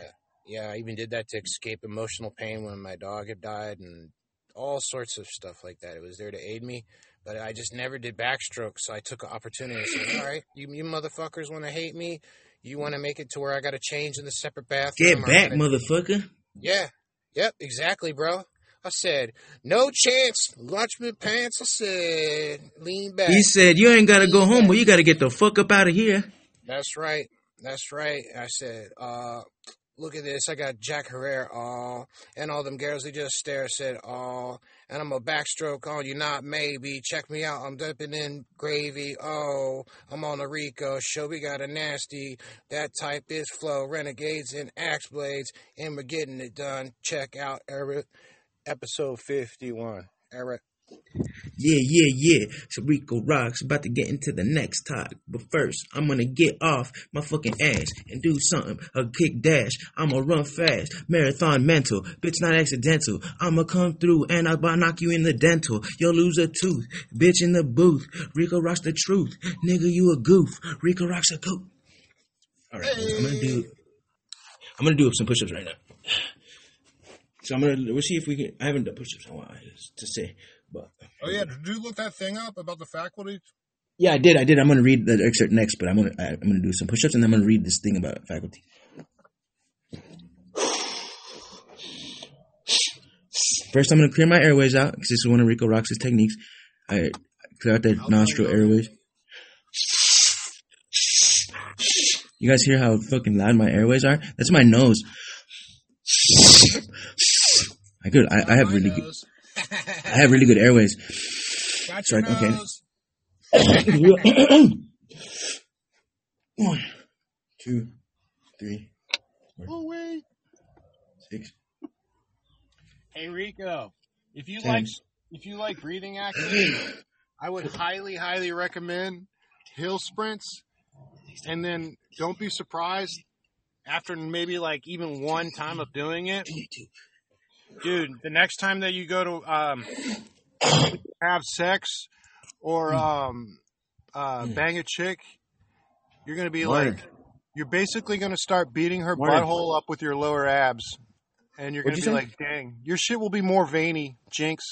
Yeah, 0.45 0.71
I 0.71 0.77
even 0.77 0.95
did 0.95 1.11
that 1.11 1.27
to 1.29 1.37
escape 1.37 1.81
emotional 1.83 2.33
pain 2.35 2.63
when 2.63 2.81
my 2.81 2.95
dog 2.95 3.27
had 3.29 3.41
died 3.41 3.79
and 3.79 4.09
all 4.55 4.79
sorts 4.81 5.17
of 5.17 5.27
stuff 5.27 5.57
like 5.63 5.79
that. 5.81 5.95
It 5.95 6.01
was 6.01 6.17
there 6.17 6.31
to 6.31 6.37
aid 6.37 6.63
me. 6.63 6.85
But 7.25 7.37
I 7.37 7.53
just 7.53 7.73
never 7.73 7.97
did 7.97 8.17
backstroke, 8.17 8.77
so 8.77 8.93
I 8.93 9.01
took 9.01 9.23
an 9.23 9.29
opportunity 9.29 9.79
and 9.79 9.87
said, 9.87 10.19
all 10.19 10.25
right, 10.25 10.43
you, 10.55 10.67
you 10.71 10.83
motherfuckers 10.83 11.51
want 11.51 11.63
to 11.65 11.69
hate 11.69 11.95
me? 11.95 12.21
You 12.63 12.79
want 12.79 12.93
to 12.93 12.99
make 12.99 13.19
it 13.19 13.29
to 13.31 13.39
where 13.39 13.53
I 13.55 13.59
got 13.61 13.71
to 13.71 13.79
change 13.81 14.17
in 14.17 14.25
the 14.25 14.31
separate 14.31 14.67
bathroom? 14.67 15.21
Get 15.21 15.25
back, 15.25 15.49
gonna 15.49 15.63
motherfucker. 15.63 16.29
yeah. 16.59 16.87
Yep, 17.35 17.53
exactly, 17.59 18.11
bro. 18.11 18.43
I 18.83 18.89
said, 18.89 19.31
no 19.63 19.91
chance. 19.93 20.53
Watch 20.57 20.93
my 20.99 21.11
pants. 21.19 21.61
I 21.61 21.65
said, 21.65 22.71
lean 22.79 23.15
back. 23.15 23.29
He 23.29 23.43
said, 23.43 23.77
"You 23.77 23.91
ain't 23.91 24.07
gotta 24.07 24.27
go 24.27 24.45
home, 24.45 24.67
but 24.67 24.77
you 24.77 24.85
gotta 24.85 25.03
get 25.03 25.19
the 25.19 25.29
fuck 25.29 25.59
up 25.59 25.71
out 25.71 25.87
of 25.87 25.93
here." 25.93 26.23
That's 26.65 26.97
right. 26.97 27.27
That's 27.61 27.91
right. 27.91 28.23
I 28.37 28.47
said, 28.47 28.87
uh, 28.99 29.41
look 29.97 30.15
at 30.15 30.23
this. 30.23 30.47
I 30.49 30.55
got 30.55 30.79
Jack 30.79 31.09
Herrera, 31.09 31.49
oh, 31.53 32.05
and 32.37 32.49
all 32.49 32.63
them 32.63 32.77
girls, 32.77 33.03
they 33.03 33.11
just 33.11 33.35
stare, 33.35 33.67
said, 33.67 33.97
oh, 34.03 34.59
and 34.89 35.01
I'm 35.01 35.11
a 35.11 35.19
backstroke 35.19 35.87
on 35.87 36.05
you, 36.05 36.15
not 36.15 36.43
maybe. 36.43 37.01
Check 37.03 37.29
me 37.29 37.43
out. 37.43 37.61
I'm 37.63 37.77
dipping 37.77 38.13
in 38.13 38.45
gravy. 38.57 39.15
Oh, 39.21 39.83
I'm 40.11 40.23
on 40.23 40.41
a 40.41 40.47
Rico 40.47 40.99
show. 40.99 41.27
We 41.27 41.39
got 41.39 41.61
a 41.61 41.67
nasty. 41.67 42.37
That 42.69 42.91
type 42.99 43.25
is 43.29 43.49
flow. 43.49 43.85
Renegades 43.87 44.53
and 44.53 44.71
axe 44.75 45.07
blades. 45.07 45.51
And 45.77 45.95
we're 45.95 46.03
getting 46.03 46.39
it 46.39 46.55
done. 46.55 46.93
Check 47.03 47.35
out 47.35 47.61
Eric, 47.69 48.07
episode 48.65 49.19
51. 49.19 50.09
Eric. 50.33 50.61
Yeah, 51.57 51.79
yeah, 51.81 52.11
yeah. 52.15 52.45
So 52.69 52.83
Rico 52.83 53.19
Roxx 53.21 53.63
about 53.65 53.83
to 53.83 53.89
get 53.89 54.07
into 54.07 54.31
the 54.31 54.43
next 54.43 54.83
talk. 54.83 55.13
But 55.27 55.41
first, 55.51 55.87
I'm 55.93 56.07
gonna 56.07 56.25
get 56.25 56.55
off 56.61 56.91
my 57.11 57.21
fucking 57.21 57.55
ass 57.61 57.87
and 58.07 58.21
do 58.21 58.37
something. 58.39 58.79
A 58.95 59.05
kick 59.05 59.41
dash. 59.41 59.71
I'ma 59.97 60.19
run 60.19 60.43
fast. 60.43 60.95
Marathon 61.07 61.65
mental. 61.65 62.01
Bitch, 62.21 62.35
not 62.41 62.53
accidental. 62.53 63.19
I'ma 63.41 63.63
come 63.63 63.93
through 63.93 64.25
and 64.29 64.47
I'll 64.47 64.57
knock 64.77 65.01
you 65.01 65.11
in 65.11 65.23
the 65.23 65.33
dental. 65.33 65.83
You'll 65.99 66.13
lose 66.13 66.37
a 66.37 66.47
tooth. 66.47 66.85
Bitch 67.13 67.41
in 67.41 67.53
the 67.53 67.63
booth. 67.63 68.07
Rico 68.35 68.59
Roxx 68.59 68.83
the 68.83 68.93
truth. 68.93 69.35
Nigga, 69.67 69.91
you 69.91 70.13
a 70.13 70.17
goof. 70.17 70.49
Rico 70.81 71.05
Roxx 71.05 71.33
a 71.33 71.37
goof. 71.37 71.63
Alright, 72.73 72.95
I'm 72.97 73.23
gonna 73.23 73.39
do 73.41 73.65
I'm 74.79 74.85
gonna 74.85 74.95
do 74.95 75.09
some 75.13 75.25
push 75.27 75.41
ups 75.41 75.51
right 75.51 75.65
now. 75.65 75.71
So 77.43 77.55
I'm 77.55 77.61
gonna 77.61 77.75
we'll 77.79 78.01
see 78.01 78.15
if 78.15 78.27
we 78.27 78.35
can 78.35 78.55
I 78.61 78.67
haven't 78.67 78.83
done 78.83 78.95
push 78.95 79.07
ups 79.15 79.25
in 79.25 79.33
a 79.33 79.35
while 79.35 79.47
to 79.97 80.07
say. 80.07 80.35
But 80.71 80.89
Oh 81.23 81.29
yeah, 81.29 81.45
did 81.45 81.67
you 81.67 81.81
look 81.81 81.95
that 81.95 82.15
thing 82.15 82.37
up 82.37 82.57
about 82.57 82.79
the 82.79 82.85
faculty? 82.85 83.39
Yeah, 83.97 84.13
I 84.13 84.17
did. 84.17 84.37
I 84.37 84.45
did. 84.45 84.59
I'm 84.59 84.67
gonna 84.67 84.81
read 84.81 85.05
the 85.05 85.21
excerpt 85.25 85.51
next, 85.51 85.75
but 85.75 85.89
I'm 85.89 85.97
gonna 85.97 86.11
I, 86.17 86.27
I'm 86.29 86.39
gonna 86.39 86.61
do 86.61 86.71
some 86.73 86.87
push-ups 86.87 87.13
and 87.15 87.23
then 87.23 87.29
I'm 87.33 87.39
gonna 87.39 87.47
read 87.47 87.65
this 87.65 87.79
thing 87.83 87.97
about 87.97 88.25
faculty. 88.27 88.63
First, 93.73 93.91
I'm 93.91 93.99
gonna 93.99 94.11
clear 94.11 94.27
my 94.27 94.39
airways 94.41 94.75
out 94.75 94.91
because 94.91 95.09
this 95.09 95.25
is 95.25 95.27
one 95.27 95.39
of 95.39 95.47
Rico 95.47 95.67
Roxx's 95.67 95.97
techniques. 95.97 96.35
I 96.89 97.09
clear 97.61 97.75
out 97.75 97.83
the 97.83 97.95
nostril 98.07 98.47
airways. 98.47 98.89
You 102.39 102.49
guys 102.49 102.61
hear 102.63 102.79
how 102.79 102.97
fucking 103.09 103.37
loud 103.37 103.55
my 103.55 103.69
airways 103.69 104.05
are? 104.05 104.17
That's 104.37 104.51
my 104.51 104.63
nose. 104.63 105.01
I 108.05 108.09
could. 108.09 108.31
I, 108.31 108.53
I 108.53 108.55
have 108.55 108.73
really 108.73 108.89
good. 108.89 109.13
I 109.71 110.21
have 110.21 110.31
really 110.31 110.45
good 110.45 110.57
airways. 110.57 110.95
Sorry, 112.03 112.23
your 112.23 112.31
okay. 112.31 112.51
One, 116.55 116.83
two, 117.61 117.87
three, 118.59 118.91
Oh 119.67 119.85
wait. 119.87 120.23
six. 121.29 121.51
Hey 123.13 123.27
Rico, 123.27 123.93
if 124.33 124.47
you 124.47 124.61
Ten. 124.61 124.71
like 124.73 124.85
if 125.31 125.45
you 125.45 125.57
like 125.57 125.81
breathing 125.81 126.19
activity, 126.19 126.75
I 127.41 127.49
would 127.49 127.65
highly, 127.65 128.15
highly 128.15 128.51
recommend 128.51 129.27
hill 129.75 129.99
sprints, 129.99 130.63
and 131.45 131.63
then 131.63 131.95
don't 132.17 132.37
be 132.37 132.49
surprised 132.49 133.19
after 133.87 134.15
maybe 134.15 134.59
like 134.59 134.81
even 134.85 135.21
one 135.21 135.49
time 135.51 135.79
of 135.79 135.91
doing 135.93 136.27
it. 136.27 136.47
Dude, 137.81 138.09
the 138.23 138.29
next 138.29 138.57
time 138.57 138.81
that 138.81 138.93
you 138.93 139.05
go 139.05 139.23
to 139.23 139.51
um, 139.51 139.85
have 141.21 141.41
sex 141.43 142.07
or 142.61 142.93
um, 142.93 143.59
uh, 144.13 144.45
Mm. 144.45 144.55
bang 144.55 144.77
a 144.79 144.83
chick, 144.85 145.19
you're 146.25 146.35
gonna 146.35 146.49
be 146.49 146.65
Word. 146.65 146.95
like, 146.97 147.09
you're 147.55 147.65
basically 147.67 148.17
gonna 148.17 148.37
start 148.37 148.73
beating 148.73 149.01
her 149.01 149.15
Word. 149.15 149.29
butthole 149.29 149.75
up 149.77 149.83
with 149.87 150.01
your 150.01 150.15
lower 150.15 150.47
abs, 150.47 150.85
and 151.57 151.73
you're 151.75 151.83
gonna 151.83 151.93
What'd 151.93 152.05
be 152.05 152.09
you 152.11 152.15
like, 152.15 152.37
dang, 152.37 152.77
your 152.83 152.97
shit 152.97 153.19
will 153.19 153.29
be 153.29 153.41
more 153.41 153.65
veiny, 153.65 154.17
Jinx. 154.31 154.63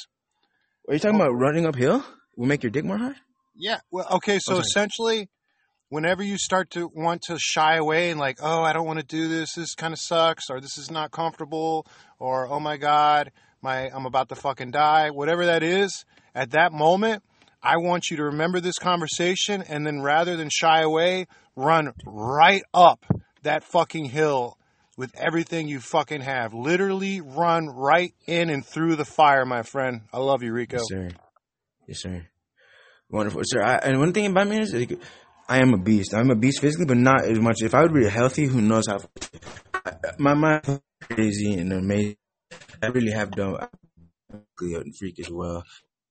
Are 0.87 0.93
you 0.93 0.99
talking 0.99 1.15
about 1.19 1.31
running 1.33 1.65
uphill? 1.65 2.03
Will 2.35 2.45
make 2.47 2.63
your 2.63 2.69
dick 2.69 2.85
more 2.85 2.97
hard? 2.97 3.15
Yeah. 3.55 3.79
Well, 3.91 4.07
okay. 4.11 4.39
So 4.39 4.53
Okay. 4.53 4.61
essentially, 4.61 5.29
whenever 5.89 6.23
you 6.23 6.37
start 6.37 6.71
to 6.71 6.89
want 6.93 7.21
to 7.23 7.37
shy 7.39 7.75
away 7.75 8.09
and 8.09 8.19
like, 8.19 8.39
oh, 8.41 8.61
I 8.61 8.73
don't 8.73 8.85
want 8.85 8.99
to 8.99 9.05
do 9.05 9.27
this. 9.27 9.53
This 9.53 9.75
kind 9.75 9.93
of 9.93 9.99
sucks, 9.99 10.49
or 10.49 10.59
this 10.59 10.77
is 10.77 10.91
not 10.91 11.11
comfortable, 11.11 11.85
or 12.19 12.47
oh 12.47 12.59
my 12.59 12.77
god, 12.77 13.31
my 13.61 13.89
I'm 13.89 14.05
about 14.05 14.29
to 14.29 14.35
fucking 14.35 14.71
die. 14.71 15.09
Whatever 15.11 15.45
that 15.45 15.63
is, 15.63 16.05
at 16.35 16.51
that 16.51 16.71
moment, 16.71 17.23
I 17.61 17.77
want 17.77 18.11
you 18.11 18.17
to 18.17 18.23
remember 18.25 18.59
this 18.59 18.77
conversation, 18.77 19.63
and 19.63 19.85
then 19.85 20.01
rather 20.01 20.35
than 20.35 20.49
shy 20.49 20.81
away, 20.81 21.27
run 21.55 21.93
right 22.05 22.63
up 22.73 23.05
that 23.43 23.63
fucking 23.63 24.05
hill 24.05 24.57
with 24.97 25.13
everything 25.15 25.67
you 25.67 25.79
fucking 25.79 26.21
have. 26.21 26.53
Literally 26.53 27.21
run 27.21 27.67
right 27.67 28.13
in 28.25 28.49
and 28.49 28.65
through 28.65 28.95
the 28.95 29.05
fire, 29.05 29.45
my 29.45 29.63
friend. 29.63 30.01
I 30.11 30.19
love 30.19 30.43
you, 30.43 30.51
Rico. 30.51 30.77
Yes, 30.77 30.85
sir. 30.87 31.09
Yes, 31.87 32.01
sir. 32.01 32.27
Wonderful, 33.09 33.41
sir. 33.45 33.61
I, 33.61 33.75
and 33.75 33.99
one 33.99 34.11
thing 34.11 34.25
about 34.25 34.47
me 34.47 34.59
is, 34.59 34.73
I 35.49 35.59
am 35.61 35.73
a 35.73 35.77
beast. 35.77 36.13
I'm 36.13 36.29
a 36.31 36.35
beast 36.35 36.61
physically, 36.61 36.85
but 36.85 36.97
not 36.97 37.25
as 37.25 37.39
much. 37.39 37.61
If 37.61 37.73
I 37.73 37.83
would 37.83 37.93
be 37.93 38.07
healthy, 38.09 38.45
who 38.45 38.61
knows 38.61 38.87
how? 38.87 38.99
My 40.17 40.33
mind 40.33 40.81
crazy 41.01 41.53
and 41.55 41.71
amazing. 41.73 42.17
I 42.81 42.87
really 42.87 43.11
have 43.11 43.31
done 43.31 43.55
a 43.55 43.69
freak 44.99 45.19
as 45.19 45.29
well. 45.29 45.63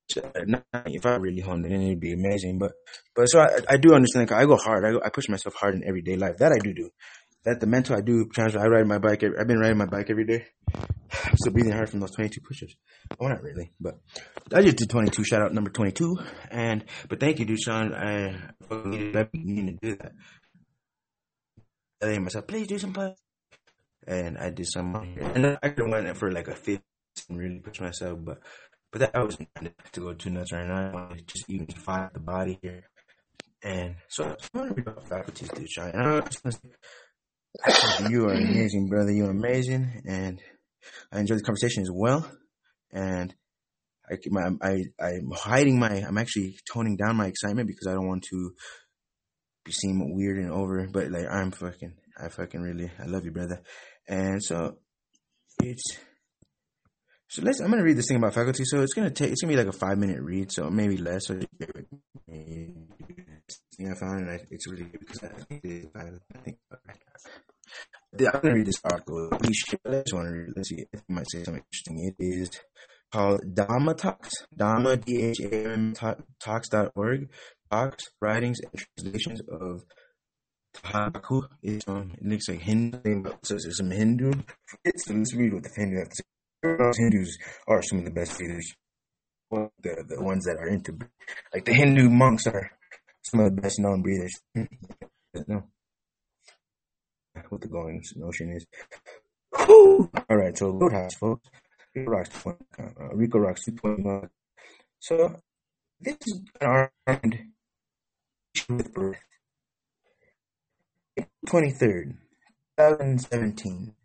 So, 0.09 0.21
uh, 0.23 0.81
if 0.85 1.05
I 1.05 1.15
really 1.17 1.41
honed 1.41 1.65
it 1.65 1.71
it'd 1.71 1.99
be 1.99 2.13
amazing. 2.13 2.59
But, 2.59 2.71
but 3.15 3.25
so 3.27 3.39
I, 3.41 3.59
I 3.69 3.77
do 3.77 3.93
understand. 3.93 4.29
'cause 4.29 4.37
I 4.37 4.45
go 4.45 4.55
hard. 4.57 4.85
I 4.85 4.91
go, 4.91 5.01
I 5.03 5.09
push 5.09 5.29
myself 5.29 5.55
hard 5.55 5.75
in 5.75 5.83
everyday 5.87 6.15
life. 6.15 6.37
That 6.37 6.51
I 6.53 6.59
do 6.59 6.73
do. 6.73 6.89
That 7.47 7.61
the 7.61 7.65
mental 7.65 7.95
I 7.95 8.01
do 8.01 8.25
transfer. 8.25 8.59
I 8.59 8.67
ride 8.67 8.87
my 8.87 8.97
bike. 8.97 9.23
I've 9.23 9.47
been 9.47 9.59
riding 9.59 9.77
my 9.77 9.85
bike 9.85 10.09
every 10.09 10.25
day. 10.25 10.45
I'm 10.75 11.37
still 11.37 11.53
breathing 11.53 11.71
hard 11.71 11.89
from 11.89 12.01
those 12.01 12.11
22 12.11 12.41
push-ups. 12.41 12.75
Well, 13.17 13.29
not 13.29 13.41
really, 13.41 13.71
but 13.79 14.01
I 14.53 14.61
just 14.61 14.75
did 14.75 14.89
22. 14.89 15.23
Shout 15.23 15.41
out 15.41 15.53
number 15.53 15.69
22. 15.69 16.17
And 16.51 16.83
but 17.07 17.21
thank 17.21 17.39
you, 17.39 17.45
dude, 17.45 17.61
Shawn. 17.61 17.93
I 17.95 18.51
need 18.69 19.13
to 19.13 19.77
do 19.81 19.95
that. 19.95 20.11
I 22.03 22.05
think 22.07 22.23
myself, 22.23 22.47
please 22.47 22.67
do 22.67 22.79
some 22.79 22.91
push. 22.91 23.13
And 24.05 24.37
I 24.37 24.49
did 24.49 24.67
some. 24.67 24.93
And 24.95 25.57
I 25.63 25.69
could 25.69 25.85
have 25.85 26.03
went 26.03 26.17
for 26.17 26.29
like 26.29 26.49
a 26.49 26.55
fifth 26.55 26.81
and 27.29 27.39
really 27.39 27.59
push 27.59 27.79
myself, 27.79 28.19
but 28.21 28.39
but 28.91 28.99
that 28.99 29.15
I 29.15 29.23
was 29.23 29.37
to 29.37 29.99
go 30.01 30.13
too 30.13 30.31
nuts 30.31 30.51
right 30.51 30.67
now. 30.67 30.97
I 30.97 31.21
just 31.25 31.49
even 31.49 31.67
find 31.67 32.09
the 32.13 32.19
body 32.19 32.59
here. 32.61 32.83
And 33.63 33.95
so 34.09 34.35
I 34.53 34.67
to 34.67 34.73
read 34.73 34.79
about 34.79 35.07
faculties, 35.07 35.49
dude. 35.49 35.67
And 35.77 36.01
I 36.01 36.21
you 38.09 38.25
are 38.25 38.33
amazing, 38.33 38.87
brother. 38.87 39.11
You're 39.11 39.31
amazing, 39.31 40.03
and 40.05 40.41
I 41.11 41.19
enjoyed 41.19 41.39
the 41.39 41.43
conversation 41.43 41.83
as 41.83 41.89
well. 41.91 42.29
And 42.91 43.33
I, 44.09 44.15
my, 44.27 44.49
I, 44.61 44.83
I'm 44.99 45.31
hiding 45.31 45.79
my, 45.79 45.89
I'm 45.89 46.17
actually 46.17 46.57
toning 46.71 46.95
down 46.95 47.17
my 47.17 47.27
excitement 47.27 47.67
because 47.67 47.87
I 47.87 47.93
don't 47.93 48.07
want 48.07 48.23
to 48.29 48.53
be 49.65 49.71
seen 49.71 50.15
weird 50.15 50.37
and 50.37 50.51
over. 50.51 50.87
But 50.87 51.11
like, 51.11 51.25
I'm 51.29 51.51
fucking, 51.51 51.93
I 52.17 52.29
fucking 52.29 52.61
really, 52.61 52.91
I 52.99 53.05
love 53.05 53.25
you, 53.25 53.31
brother. 53.31 53.61
And 54.07 54.41
so 54.41 54.77
it's, 55.61 55.97
so 57.29 57.41
let's, 57.41 57.59
I'm 57.59 57.69
gonna 57.69 57.83
read 57.83 57.97
this 57.97 58.07
thing 58.07 58.17
about 58.17 58.33
faculty. 58.33 58.63
So 58.65 58.81
it's 58.81 58.93
gonna 58.93 59.11
take, 59.11 59.31
it's 59.31 59.41
gonna 59.41 59.51
be 59.51 59.57
like 59.57 59.67
a 59.67 59.77
five 59.77 59.97
minute 59.97 60.21
read, 60.21 60.51
so 60.51 60.69
maybe 60.69 60.95
less. 60.95 61.27
So 61.27 61.37
thing 63.77 63.91
I 63.91 63.93
found, 63.99 64.29
it's 64.49 64.67
really 64.69 64.85
good 64.85 65.01
because 65.01 65.23
I 65.23 65.27
think, 65.43 65.91
I 65.95 66.37
think 66.43 66.57
I'm 68.13 68.41
gonna 68.41 68.55
read 68.55 68.65
this 68.65 68.81
article. 68.83 69.29
I 69.31 69.35
want 69.35 69.43
to 69.43 70.31
read. 70.31 70.49
Let's 70.55 70.69
see. 70.69 70.85
If 70.91 70.99
it 70.99 71.03
might 71.09 71.29
say 71.29 71.43
something 71.43 71.63
interesting. 71.71 72.13
It 72.17 72.23
is 72.23 72.49
called 73.11 73.41
Dhamma 73.53 73.97
Talks. 73.97 74.31
Dhamma 74.57 75.03
D 75.03 75.23
H 75.23 75.39
A 75.41 75.71
M 75.71 75.93
Talks.org. 76.39 77.29
Talks, 77.69 78.05
writings, 78.21 78.59
and 78.61 78.83
translations 78.97 79.41
of 79.49 79.83
Tahaku. 80.73 81.47
It's 81.61 81.87
um, 81.87 82.13
it 82.17 82.25
looks 82.25 82.47
like 82.47 82.61
Hindu. 82.61 83.23
Says 83.43 83.65
it's 83.65 83.77
some 83.77 83.91
Hindu. 83.91 84.31
It's, 84.85 85.09
let's 85.09 85.35
read 85.35 85.53
what 85.53 85.63
the 85.63 85.69
Hindu 85.75 85.97
have 85.97 86.09
to 86.09 86.15
say. 86.15 86.23
Hindus 86.97 87.37
are 87.67 87.81
some 87.81 87.99
of 87.99 88.05
the 88.05 88.11
best 88.11 88.39
readers. 88.39 88.73
Well, 89.49 89.71
the 89.81 90.03
the 90.07 90.23
ones 90.23 90.45
that 90.45 90.57
are 90.57 90.67
into 90.67 90.97
like 91.53 91.65
the 91.65 91.73
Hindu 91.73 92.09
monks 92.09 92.47
are 92.47 92.71
some 93.23 93.41
of 93.41 93.55
the 93.55 93.61
best 93.61 93.79
known 93.79 94.01
breathers. 94.01 94.33
no 95.47 95.63
what 97.49 97.61
the 97.61 97.67
going 97.67 98.03
notion 98.15 98.51
is. 98.51 98.65
All 99.57 100.09
right, 100.29 100.57
so 100.57 100.69
Roadhouse, 100.69 101.15
folks. 101.15 101.49
Rico 101.95 102.11
Roxx, 102.11 102.55
uh, 102.79 103.15
Rico 103.15 103.39
Roxx 103.39 103.65
221. 103.65 104.29
So 104.99 105.35
this 105.99 106.17
is 106.27 106.41
armed 106.61 107.39
with 108.69 108.93
birth. 108.93 109.17
Twenty 111.47 111.71
third, 111.71 112.13
two 112.13 112.83
thousand 112.83 113.21
seventeen. 113.21 113.95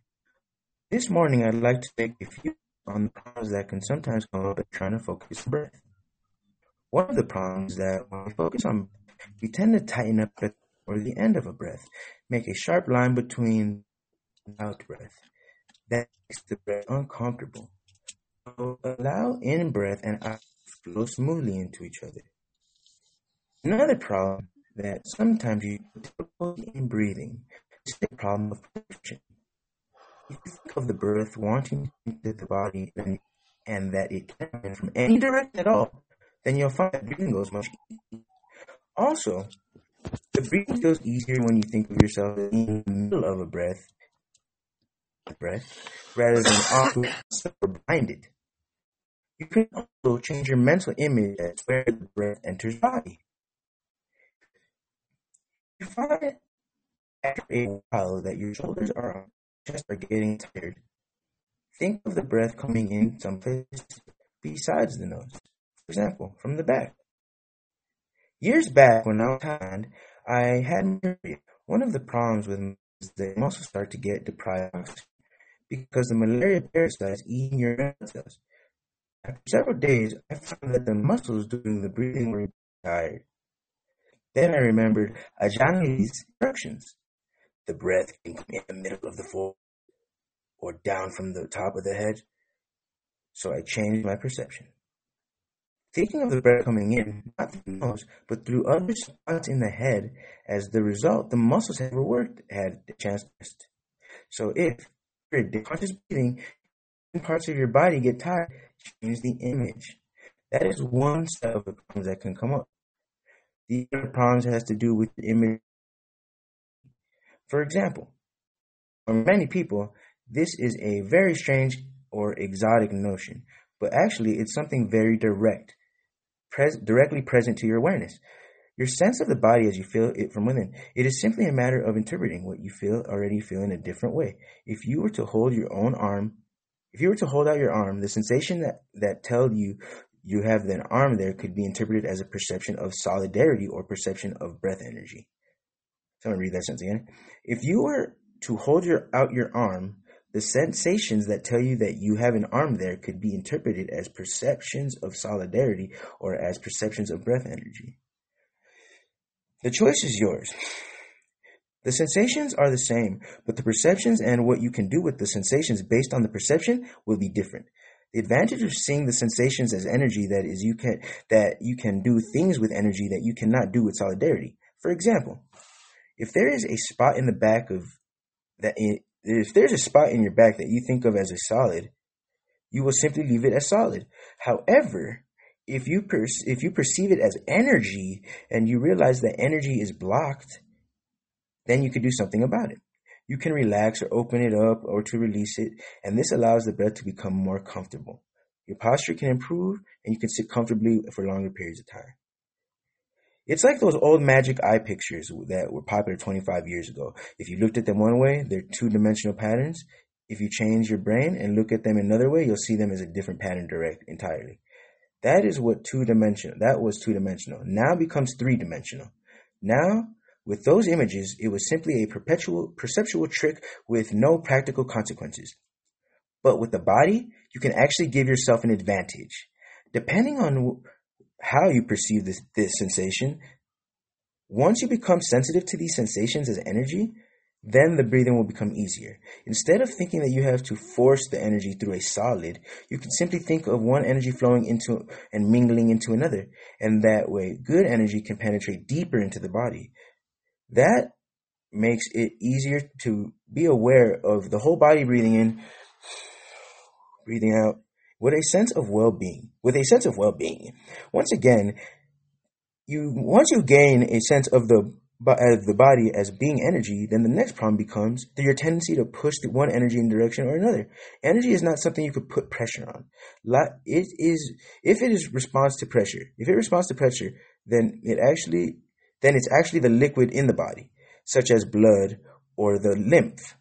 This 0.91 1.11
morning, 1.11 1.45
I'd 1.45 1.55
like 1.55 1.83
to 1.83 1.91
take 1.97 2.15
a 2.23 2.27
few 2.27 2.55
on 2.87 3.05
the 3.05 3.11
problems 3.11 3.51
that 3.51 3.69
can 3.69 3.83
sometimes 3.83 4.27
come 4.27 4.47
up 4.47 4.59
at 4.59 4.71
trying 4.71 4.93
to 4.93 4.99
focus 4.99 5.47
on 5.47 5.51
breath. 5.51 5.83
One 6.91 7.11
of 7.11 7.17
the 7.17 7.25
problems 7.25 7.77
that 7.77 8.07
when 8.09 8.25
we 8.25 8.33
focus 8.33 8.65
on, 8.65 8.89
we 9.43 9.49
tend 9.49 9.75
to 9.75 9.81
tighten 9.81 10.21
up 10.21 10.31
at 10.41 10.55
or 10.87 10.99
the 10.99 11.17
end 11.17 11.37
of 11.37 11.47
a 11.47 11.53
breath. 11.53 11.89
Make 12.33 12.49
a 12.49 12.55
sharp 12.55 12.89
line 12.89 13.15
between 13.15 13.85
out 14.59 14.87
breath. 14.87 15.19
That 15.91 16.09
makes 16.31 16.43
the 16.49 16.57
breath 16.57 16.87
uncomfortable. 16.89 17.69
Allow 18.57 19.39
in 19.43 19.71
breath 19.71 20.01
and 20.03 20.17
out 20.25 20.41
flow 20.83 21.05
smoothly 21.05 21.59
into 21.59 21.85
each 21.85 22.03
other. 22.03 22.23
Another 23.63 23.97
problem 23.97 24.49
that 24.77 25.03
sometimes 25.05 25.63
you 25.63 25.81
difficulty 26.01 26.73
in 26.75 26.89
breathing 26.89 27.43
is 27.85 27.99
the 28.01 28.09
problem 28.17 28.53
of 28.53 28.63
friction. 28.73 29.21
If 30.31 30.39
you 30.47 30.53
think 30.53 30.77
of 30.79 30.89
the 30.89 30.95
breath 30.95 31.37
wanting 31.37 31.85
to 31.85 31.93
enter 32.07 32.33
the 32.33 32.47
body 32.47 32.95
and, 32.97 33.19
and 33.67 33.93
that 33.93 34.11
it 34.11 34.33
can 34.39 34.49
come 34.49 34.75
from 34.75 34.91
any 34.97 35.19
direction 35.19 35.61
at 35.61 35.67
all, 35.67 36.03
then 36.47 36.57
you'll 36.57 36.71
find 36.71 36.95
that 36.95 37.05
breathing 37.05 37.33
goes 37.33 37.53
much 37.53 37.67
easier. 38.11 38.23
Also, 38.97 39.49
the 40.33 40.43
breathing 40.43 40.81
feels 40.81 41.01
easier 41.03 41.43
when 41.43 41.57
you 41.57 41.63
think 41.63 41.91
of 41.91 42.01
yourself 42.01 42.39
in 42.39 42.83
the 42.85 42.91
middle 42.91 43.25
of 43.25 43.41
a 43.41 43.47
breath, 43.47 43.87
breath, 45.39 45.89
rather 46.17 46.43
than 46.43 46.53
off 46.53 46.97
or 47.61 47.69
blinded. 47.87 48.29
You 49.39 49.47
can 49.47 49.69
also 49.75 50.19
change 50.19 50.49
your 50.49 50.57
mental 50.57 50.95
image 50.99 51.37
as 51.39 51.63
where 51.67 51.85
the 51.85 52.09
breath 52.15 52.41
enters 52.45 52.77
body. 52.77 53.19
You 55.81 55.87
find 55.87 56.37
after 57.25 57.45
a 57.51 57.81
while 57.91 58.21
that 58.23 58.39
your 58.39 58.55
shoulders 58.55 58.91
are 58.91 59.27
chest 59.67 59.85
are 59.89 59.97
getting 59.97 60.39
tired. 60.39 60.77
Think 61.79 62.03
of 62.05 62.15
the 62.15 62.23
breath 62.23 62.57
coming 62.57 62.93
in 62.93 63.19
someplace 63.19 63.67
besides 64.43 64.99
the 64.99 65.07
nose. 65.07 65.33
For 65.87 65.91
example, 65.91 66.37
from 66.39 66.57
the 66.57 66.65
back. 66.65 66.95
Years 68.43 68.69
back, 68.69 69.07
when 69.07 69.21
I 69.21 69.29
was 69.29 69.41
kind, 69.41 69.87
I 70.27 70.65
had 70.67 70.85
malaria. 70.85 71.39
One 71.67 71.81
of 71.81 71.93
the 71.93 72.01
problems 72.01 72.49
with 72.49 72.75
is 73.01 73.13
that 73.17 73.39
muscles 73.39 73.69
start 73.69 73.93
to 73.93 73.99
get 73.99 74.25
deprived 74.25 75.03
because 75.71 76.09
the 76.09 76.17
malaria 76.17 76.61
parasite 76.61 77.13
is 77.13 77.25
eating 77.25 77.61
your 77.61 77.95
cells. 78.05 78.41
After 79.25 79.41
several 79.49 79.79
days, 79.79 80.17
I 80.29 80.35
found 80.35 80.75
that 80.75 80.87
the 80.87 80.95
muscles 80.97 81.47
doing 81.47 81.83
the 81.83 81.89
breathing 81.89 82.33
were 82.33 82.49
tired. 82.85 83.23
Then 84.35 84.57
I 84.57 84.59
remembered 84.59 85.17
Ajani's 85.41 86.25
instructions. 86.27 86.97
The 87.69 87.75
breath 87.75 88.13
can 88.25 88.35
come 88.35 88.47
in 88.51 88.63
the 88.67 88.75
middle 88.75 89.09
of 89.09 89.17
the 89.17 89.29
forehead 89.31 89.55
or 90.59 90.73
down 90.85 91.13
from 91.13 91.33
the 91.33 91.47
top 91.47 91.77
of 91.77 91.85
the 91.85 91.95
head. 91.95 92.23
So 93.35 93.53
I 93.53 93.63
changed 93.65 94.05
my 94.05 94.17
perception. 94.17 94.67
Thinking 95.95 96.23
of 96.23 96.31
the 96.31 96.41
breath 96.41 96.65
coming 96.65 96.93
in, 96.95 97.33
not 97.39 97.53
through 97.53 97.63
the 97.67 97.73
nose, 97.73 98.05
but 98.27 98.47
through 98.47 98.67
other 98.67 98.95
spots 98.95 99.49
in 99.49 99.61
the 99.61 99.69
head, 99.69 100.13
as 100.49 100.69
the 100.69 100.83
result, 100.83 101.31
the 101.31 101.37
muscles 101.37 101.79
have 101.79 101.93
worked, 101.93 102.41
had 102.51 102.81
a 102.89 102.93
chance 102.95 103.23
to 103.23 103.31
rest. 103.41 103.67
So 104.31 104.53
if 104.57 104.89
you're 105.31 105.63
conscious 105.63 105.93
breathing, 106.09 106.43
parts 107.23 107.49
of 107.49 107.57
your 107.57 107.69
body 107.69 108.01
get 108.01 108.21
tired, 108.21 108.49
change 109.03 109.21
the 109.21 109.37
image. 109.43 109.99
That 110.51 110.67
is 110.67 110.83
one 110.83 111.27
set 111.29 111.55
of 111.57 111.65
the 111.67 111.73
problems 111.73 112.09
that 112.09 112.21
can 112.21 112.35
come 112.35 112.55
up. 112.55 112.69
The 113.69 113.87
other 113.95 114.09
problems 114.09 114.45
has 114.45 114.65
to 114.65 114.75
do 114.75 114.95
with 114.95 115.11
the 115.17 115.29
image. 115.29 115.61
For 117.49 117.61
example, 117.61 118.09
for 119.05 119.13
many 119.15 119.47
people, 119.47 119.95
this 120.31 120.49
is 120.59 120.77
a 120.81 121.03
very 121.03 121.35
strange 121.35 121.77
or 122.11 122.33
exotic 122.33 122.93
notion, 122.93 123.43
but 123.79 123.93
actually 123.93 124.39
it's 124.39 124.55
something 124.55 124.89
very 124.91 125.19
direct, 125.19 125.75
pres- 126.53 126.79
directly 126.79 127.23
present 127.23 127.59
to 127.59 127.67
your 127.67 127.79
awareness. 127.79 128.19
Your 128.77 128.87
sense 128.87 129.21
of 129.21 129.29
the 129.29 129.37
body 129.37 129.69
as 129.69 129.77
you 129.77 129.85
feel 129.85 130.13
it 130.15 130.33
from 130.33 130.47
within. 130.47 130.73
It 130.95 131.07
is 131.07 131.21
simply 131.21 131.47
a 131.47 131.53
matter 131.53 131.81
of 131.81 131.97
interpreting 131.97 132.47
what 132.47 132.61
you 132.61 132.71
feel 132.71 133.05
already 133.09 133.41
feel 133.41 133.63
in 133.63 133.73
a 133.73 133.77
different 133.77 134.15
way. 134.15 134.37
If 134.65 134.87
you 134.87 135.03
were 135.03 135.11
to 135.11 135.27
hold 135.27 135.53
your 135.53 135.73
own 135.73 135.95
arm, 135.95 136.35
if 136.93 137.01
you 137.01 137.09
were 137.09 137.17
to 137.17 137.27
hold 137.27 137.49
out 137.49 137.59
your 137.59 137.73
arm, 137.73 138.01
the 138.01 138.09
sensation 138.09 138.61
that, 138.61 138.83
that 138.95 139.23
tell 139.23 139.53
you 139.53 139.79
you 140.25 140.43
have 140.43 140.63
an 140.63 140.83
arm 140.91 141.17
there 141.17 141.35
could 141.35 141.55
be 141.55 141.65
interpreted 141.65 142.05
as 142.05 142.21
a 142.21 142.25
perception 142.25 142.77
of 142.77 142.93
solidarity 142.95 143.67
or 143.67 143.83
perception 143.83 144.35
of 144.41 144.61
breath 144.61 144.81
energy. 144.81 145.29
So 146.21 146.31
I'm 146.31 146.35
gonna 146.35 146.41
read 146.41 146.53
that 146.55 146.65
sentence 146.65 146.83
again. 146.83 147.09
If 147.45 147.65
you 147.65 147.83
were 147.83 148.17
to 148.43 148.57
hold 148.57 148.85
your 148.85 149.09
out 149.13 149.33
your 149.33 149.51
arm, 149.55 149.97
the 150.33 150.41
sensations 150.41 151.27
that 151.27 151.45
tell 151.45 151.61
you 151.61 151.77
that 151.77 151.97
you 151.99 152.17
have 152.17 152.35
an 152.35 152.47
arm 152.53 152.77
there 152.77 152.97
could 152.97 153.21
be 153.21 153.35
interpreted 153.35 153.91
as 153.91 154.09
perceptions 154.09 154.97
of 155.03 155.15
solidarity 155.15 155.93
or 156.21 156.35
as 156.35 156.59
perceptions 156.59 157.11
of 157.11 157.25
breath 157.25 157.47
energy. 157.47 157.99
The 159.63 159.71
choice 159.71 160.03
is 160.03 160.19
yours. 160.21 160.53
The 161.85 161.93
sensations 161.93 162.55
are 162.55 162.71
the 162.71 162.77
same, 162.77 163.21
but 163.45 163.57
the 163.57 163.63
perceptions 163.63 164.21
and 164.21 164.47
what 164.47 164.61
you 164.61 164.71
can 164.71 164.89
do 164.89 165.03
with 165.03 165.19
the 165.19 165.27
sensations 165.27 165.83
based 165.83 166.15
on 166.15 166.23
the 166.23 166.29
perception 166.29 166.89
will 167.07 167.19
be 167.19 167.29
different. 167.29 167.67
The 168.13 168.21
advantage 168.21 168.63
of 168.63 168.73
seeing 168.73 169.07
the 169.07 169.13
sensations 169.13 169.73
as 169.73 169.87
energy 169.87 170.27
that 170.29 170.45
is 170.45 170.63
you 170.63 170.75
can 170.75 171.01
that 171.31 171.57
you 171.61 171.77
can 171.77 172.03
do 172.03 172.21
things 172.33 172.61
with 172.61 172.71
energy 172.71 173.09
that 173.09 173.23
you 173.23 173.35
cannot 173.35 173.73
do 173.73 173.85
with 173.85 173.97
solidarity. 173.97 174.57
For 174.81 174.91
example, 174.91 175.43
if 176.19 176.33
there 176.33 176.49
is 176.49 176.65
a 176.65 176.77
spot 176.77 177.17
in 177.17 177.27
the 177.27 177.33
back 177.33 177.71
of 177.71 177.83
that 178.59 178.75
if 179.25 179.55
there's 179.55 179.73
a 179.73 179.79
spot 179.79 180.11
in 180.11 180.23
your 180.23 180.33
back 180.33 180.59
that 180.59 180.69
you 180.69 180.83
think 180.87 181.05
of 181.05 181.15
as 181.17 181.31
a 181.31 181.39
solid, 181.39 181.91
you 182.71 182.83
will 182.83 182.93
simply 182.93 183.25
leave 183.25 183.45
it 183.45 183.53
as 183.53 183.69
solid. 183.69 184.07
However, 184.39 185.25
if 185.67 185.87
you 185.87 186.03
per- 186.03 186.27
if 186.47 186.63
you 186.63 186.71
perceive 186.71 187.13
it 187.13 187.21
as 187.21 187.37
energy 187.47 188.23
and 188.51 188.69
you 188.69 188.81
realize 188.81 189.21
that 189.21 189.39
energy 189.39 189.81
is 189.81 189.93
blocked, 189.93 190.61
then 191.67 191.83
you 191.83 191.91
can 191.91 192.03
do 192.03 192.11
something 192.11 192.43
about 192.43 192.73
it. 192.73 192.81
You 193.29 193.39
can 193.39 193.53
relax 193.53 194.03
or 194.03 194.13
open 194.13 194.43
it 194.43 194.53
up 194.53 194.83
or 194.85 195.03
to 195.05 195.19
release 195.19 195.59
it, 195.59 195.73
and 196.03 196.19
this 196.19 196.33
allows 196.33 196.65
the 196.65 196.73
breath 196.73 196.95
to 196.95 197.05
become 197.05 197.35
more 197.35 197.61
comfortable. 197.61 198.23
Your 198.67 198.77
posture 198.77 199.15
can 199.15 199.31
improve 199.31 199.79
and 200.05 200.15
you 200.15 200.21
can 200.21 200.29
sit 200.29 200.49
comfortably 200.49 201.01
for 201.15 201.27
longer 201.27 201.51
periods 201.51 201.81
of 201.81 201.87
time. 201.87 202.15
It's 203.47 203.65
like 203.65 203.81
those 203.81 203.97
old 203.97 204.23
magic 204.23 204.63
eye 204.63 204.79
pictures 204.79 205.31
that 205.49 205.73
were 205.73 205.83
popular 205.83 206.17
25 206.17 206.69
years 206.69 206.89
ago. 206.89 207.15
If 207.39 207.49
you 207.49 207.59
looked 207.59 207.77
at 207.77 207.87
them 207.87 207.99
one 207.99 208.21
way, 208.21 208.45
they're 208.49 208.63
two 208.79 208.89
dimensional 208.89 209.37
patterns. 209.37 209.85
If 210.29 210.41
you 210.41 210.49
change 210.49 210.89
your 210.89 211.01
brain 211.01 211.37
and 211.37 211.57
look 211.57 211.73
at 211.73 211.83
them 211.83 211.97
another 211.97 212.31
way, 212.31 212.47
you'll 212.47 212.57
see 212.57 212.77
them 212.77 212.93
as 212.93 213.01
a 213.01 213.07
different 213.07 213.41
pattern 213.41 213.67
direct 213.67 214.05
entirely. 214.07 214.61
That 215.23 215.45
is 215.45 215.61
what 215.61 215.85
two 215.85 216.05
dimensional, 216.05 216.59
that 216.61 216.81
was 216.81 217.01
two 217.01 217.13
dimensional. 217.13 217.61
Now 217.65 217.95
becomes 217.97 218.35
three 218.39 218.57
dimensional. 218.57 219.13
Now, 219.61 220.09
with 220.45 220.65
those 220.65 220.89
images, 220.89 221.37
it 221.39 221.49
was 221.49 221.69
simply 221.69 222.03
a 222.03 222.09
perpetual 222.09 222.75
perceptual 222.77 223.29
trick 223.29 223.63
with 223.89 224.13
no 224.13 224.39
practical 224.39 224.85
consequences. 224.85 225.55
But 226.43 226.59
with 226.59 226.73
the 226.73 226.81
body, 226.81 227.29
you 227.55 227.61
can 227.61 227.73
actually 227.73 228.09
give 228.09 228.27
yourself 228.27 228.65
an 228.65 228.71
advantage. 228.71 229.49
Depending 229.93 230.39
on 230.39 230.83
how 231.43 231.69
you 231.69 231.83
perceive 231.83 232.25
this, 232.25 232.41
this 232.55 232.73
sensation, 232.79 233.41
once 234.49 234.81
you 234.81 234.89
become 234.89 235.21
sensitive 235.21 235.67
to 235.67 235.77
these 235.77 235.95
sensations 235.97 236.49
as 236.49 236.61
energy, 236.67 237.13
then 237.65 237.97
the 237.97 238.05
breathing 238.05 238.37
will 238.37 238.47
become 238.47 238.73
easier. 238.73 239.19
Instead 239.47 239.81
of 239.81 239.91
thinking 239.91 240.21
that 240.21 240.31
you 240.31 240.43
have 240.43 240.63
to 240.65 240.77
force 240.77 241.29
the 241.29 241.41
energy 241.41 241.75
through 241.75 241.95
a 241.95 242.01
solid, 242.01 242.61
you 242.91 242.99
can 242.99 243.11
simply 243.11 243.39
think 243.39 243.67
of 243.67 243.81
one 243.81 244.05
energy 244.05 244.31
flowing 244.31 244.65
into 244.67 245.07
and 245.33 245.51
mingling 245.51 245.91
into 245.91 246.13
another. 246.13 246.49
And 246.81 247.03
that 247.03 247.29
way, 247.29 247.57
good 247.65 247.87
energy 247.87 248.21
can 248.21 248.37
penetrate 248.37 248.87
deeper 248.87 249.21
into 249.21 249.39
the 249.39 249.49
body. 249.49 249.93
That 250.71 251.11
makes 251.73 252.05
it 252.13 252.33
easier 252.41 252.91
to 253.03 253.33
be 253.53 253.65
aware 253.65 254.21
of 254.25 254.51
the 254.51 254.59
whole 254.59 254.77
body 254.77 255.05
breathing 255.05 255.35
in, 255.35 255.63
breathing 257.27 257.55
out 257.55 257.81
with 258.23 258.35
a 258.35 258.43
sense 258.43 258.71
of 258.71 258.89
well-being. 258.89 259.51
With 259.65 259.77
a 259.77 259.83
sense 259.83 260.07
of 260.07 260.17
well-being. 260.17 260.73
Once 261.13 261.33
again, 261.33 261.75
you 262.87 263.13
once 263.17 263.51
you 263.51 263.63
gain 263.63 264.05
a 264.05 264.21
sense 264.21 264.47
of 264.47 264.69
the 264.69 264.95
of 265.25 265.39
uh, 265.39 265.63
the 265.67 265.75
body 265.77 266.11
as 266.15 266.33
being 266.33 266.61
energy, 266.67 267.07
then 267.09 267.23
the 267.23 267.29
next 267.29 267.55
problem 267.55 267.77
becomes 267.77 268.27
your 268.37 268.55
tendency 268.55 268.97
to 268.97 269.05
push 269.05 269.35
the 269.41 269.51
one 269.51 269.71
energy 269.71 269.97
in 269.97 270.09
direction 270.09 270.47
or 270.47 270.57
another. 270.57 270.89
Energy 271.23 271.53
is 271.53 271.63
not 271.63 271.79
something 271.79 272.05
you 272.05 272.13
could 272.13 272.29
put 272.29 272.51
pressure 272.51 272.89
on. 272.89 273.05
It 273.85 274.07
is 274.19 274.55
if 274.83 275.03
it 275.03 275.13
is 275.13 275.33
response 275.33 275.77
to 275.79 275.87
pressure. 275.87 276.33
If 276.39 276.49
it 276.49 276.55
responds 276.55 276.89
to 276.89 276.95
pressure, 276.95 277.31
then 277.67 278.01
it 278.03 278.19
actually 278.19 278.79
then 279.21 279.35
it's 279.35 279.49
actually 279.53 279.81
the 279.81 279.89
liquid 279.89 280.31
in 280.31 280.47
the 280.47 280.55
body, 280.55 280.91
such 281.25 281.51
as 281.51 281.65
blood 281.65 282.19
or 282.57 282.79
the 282.79 282.97
lymph. 282.97 283.57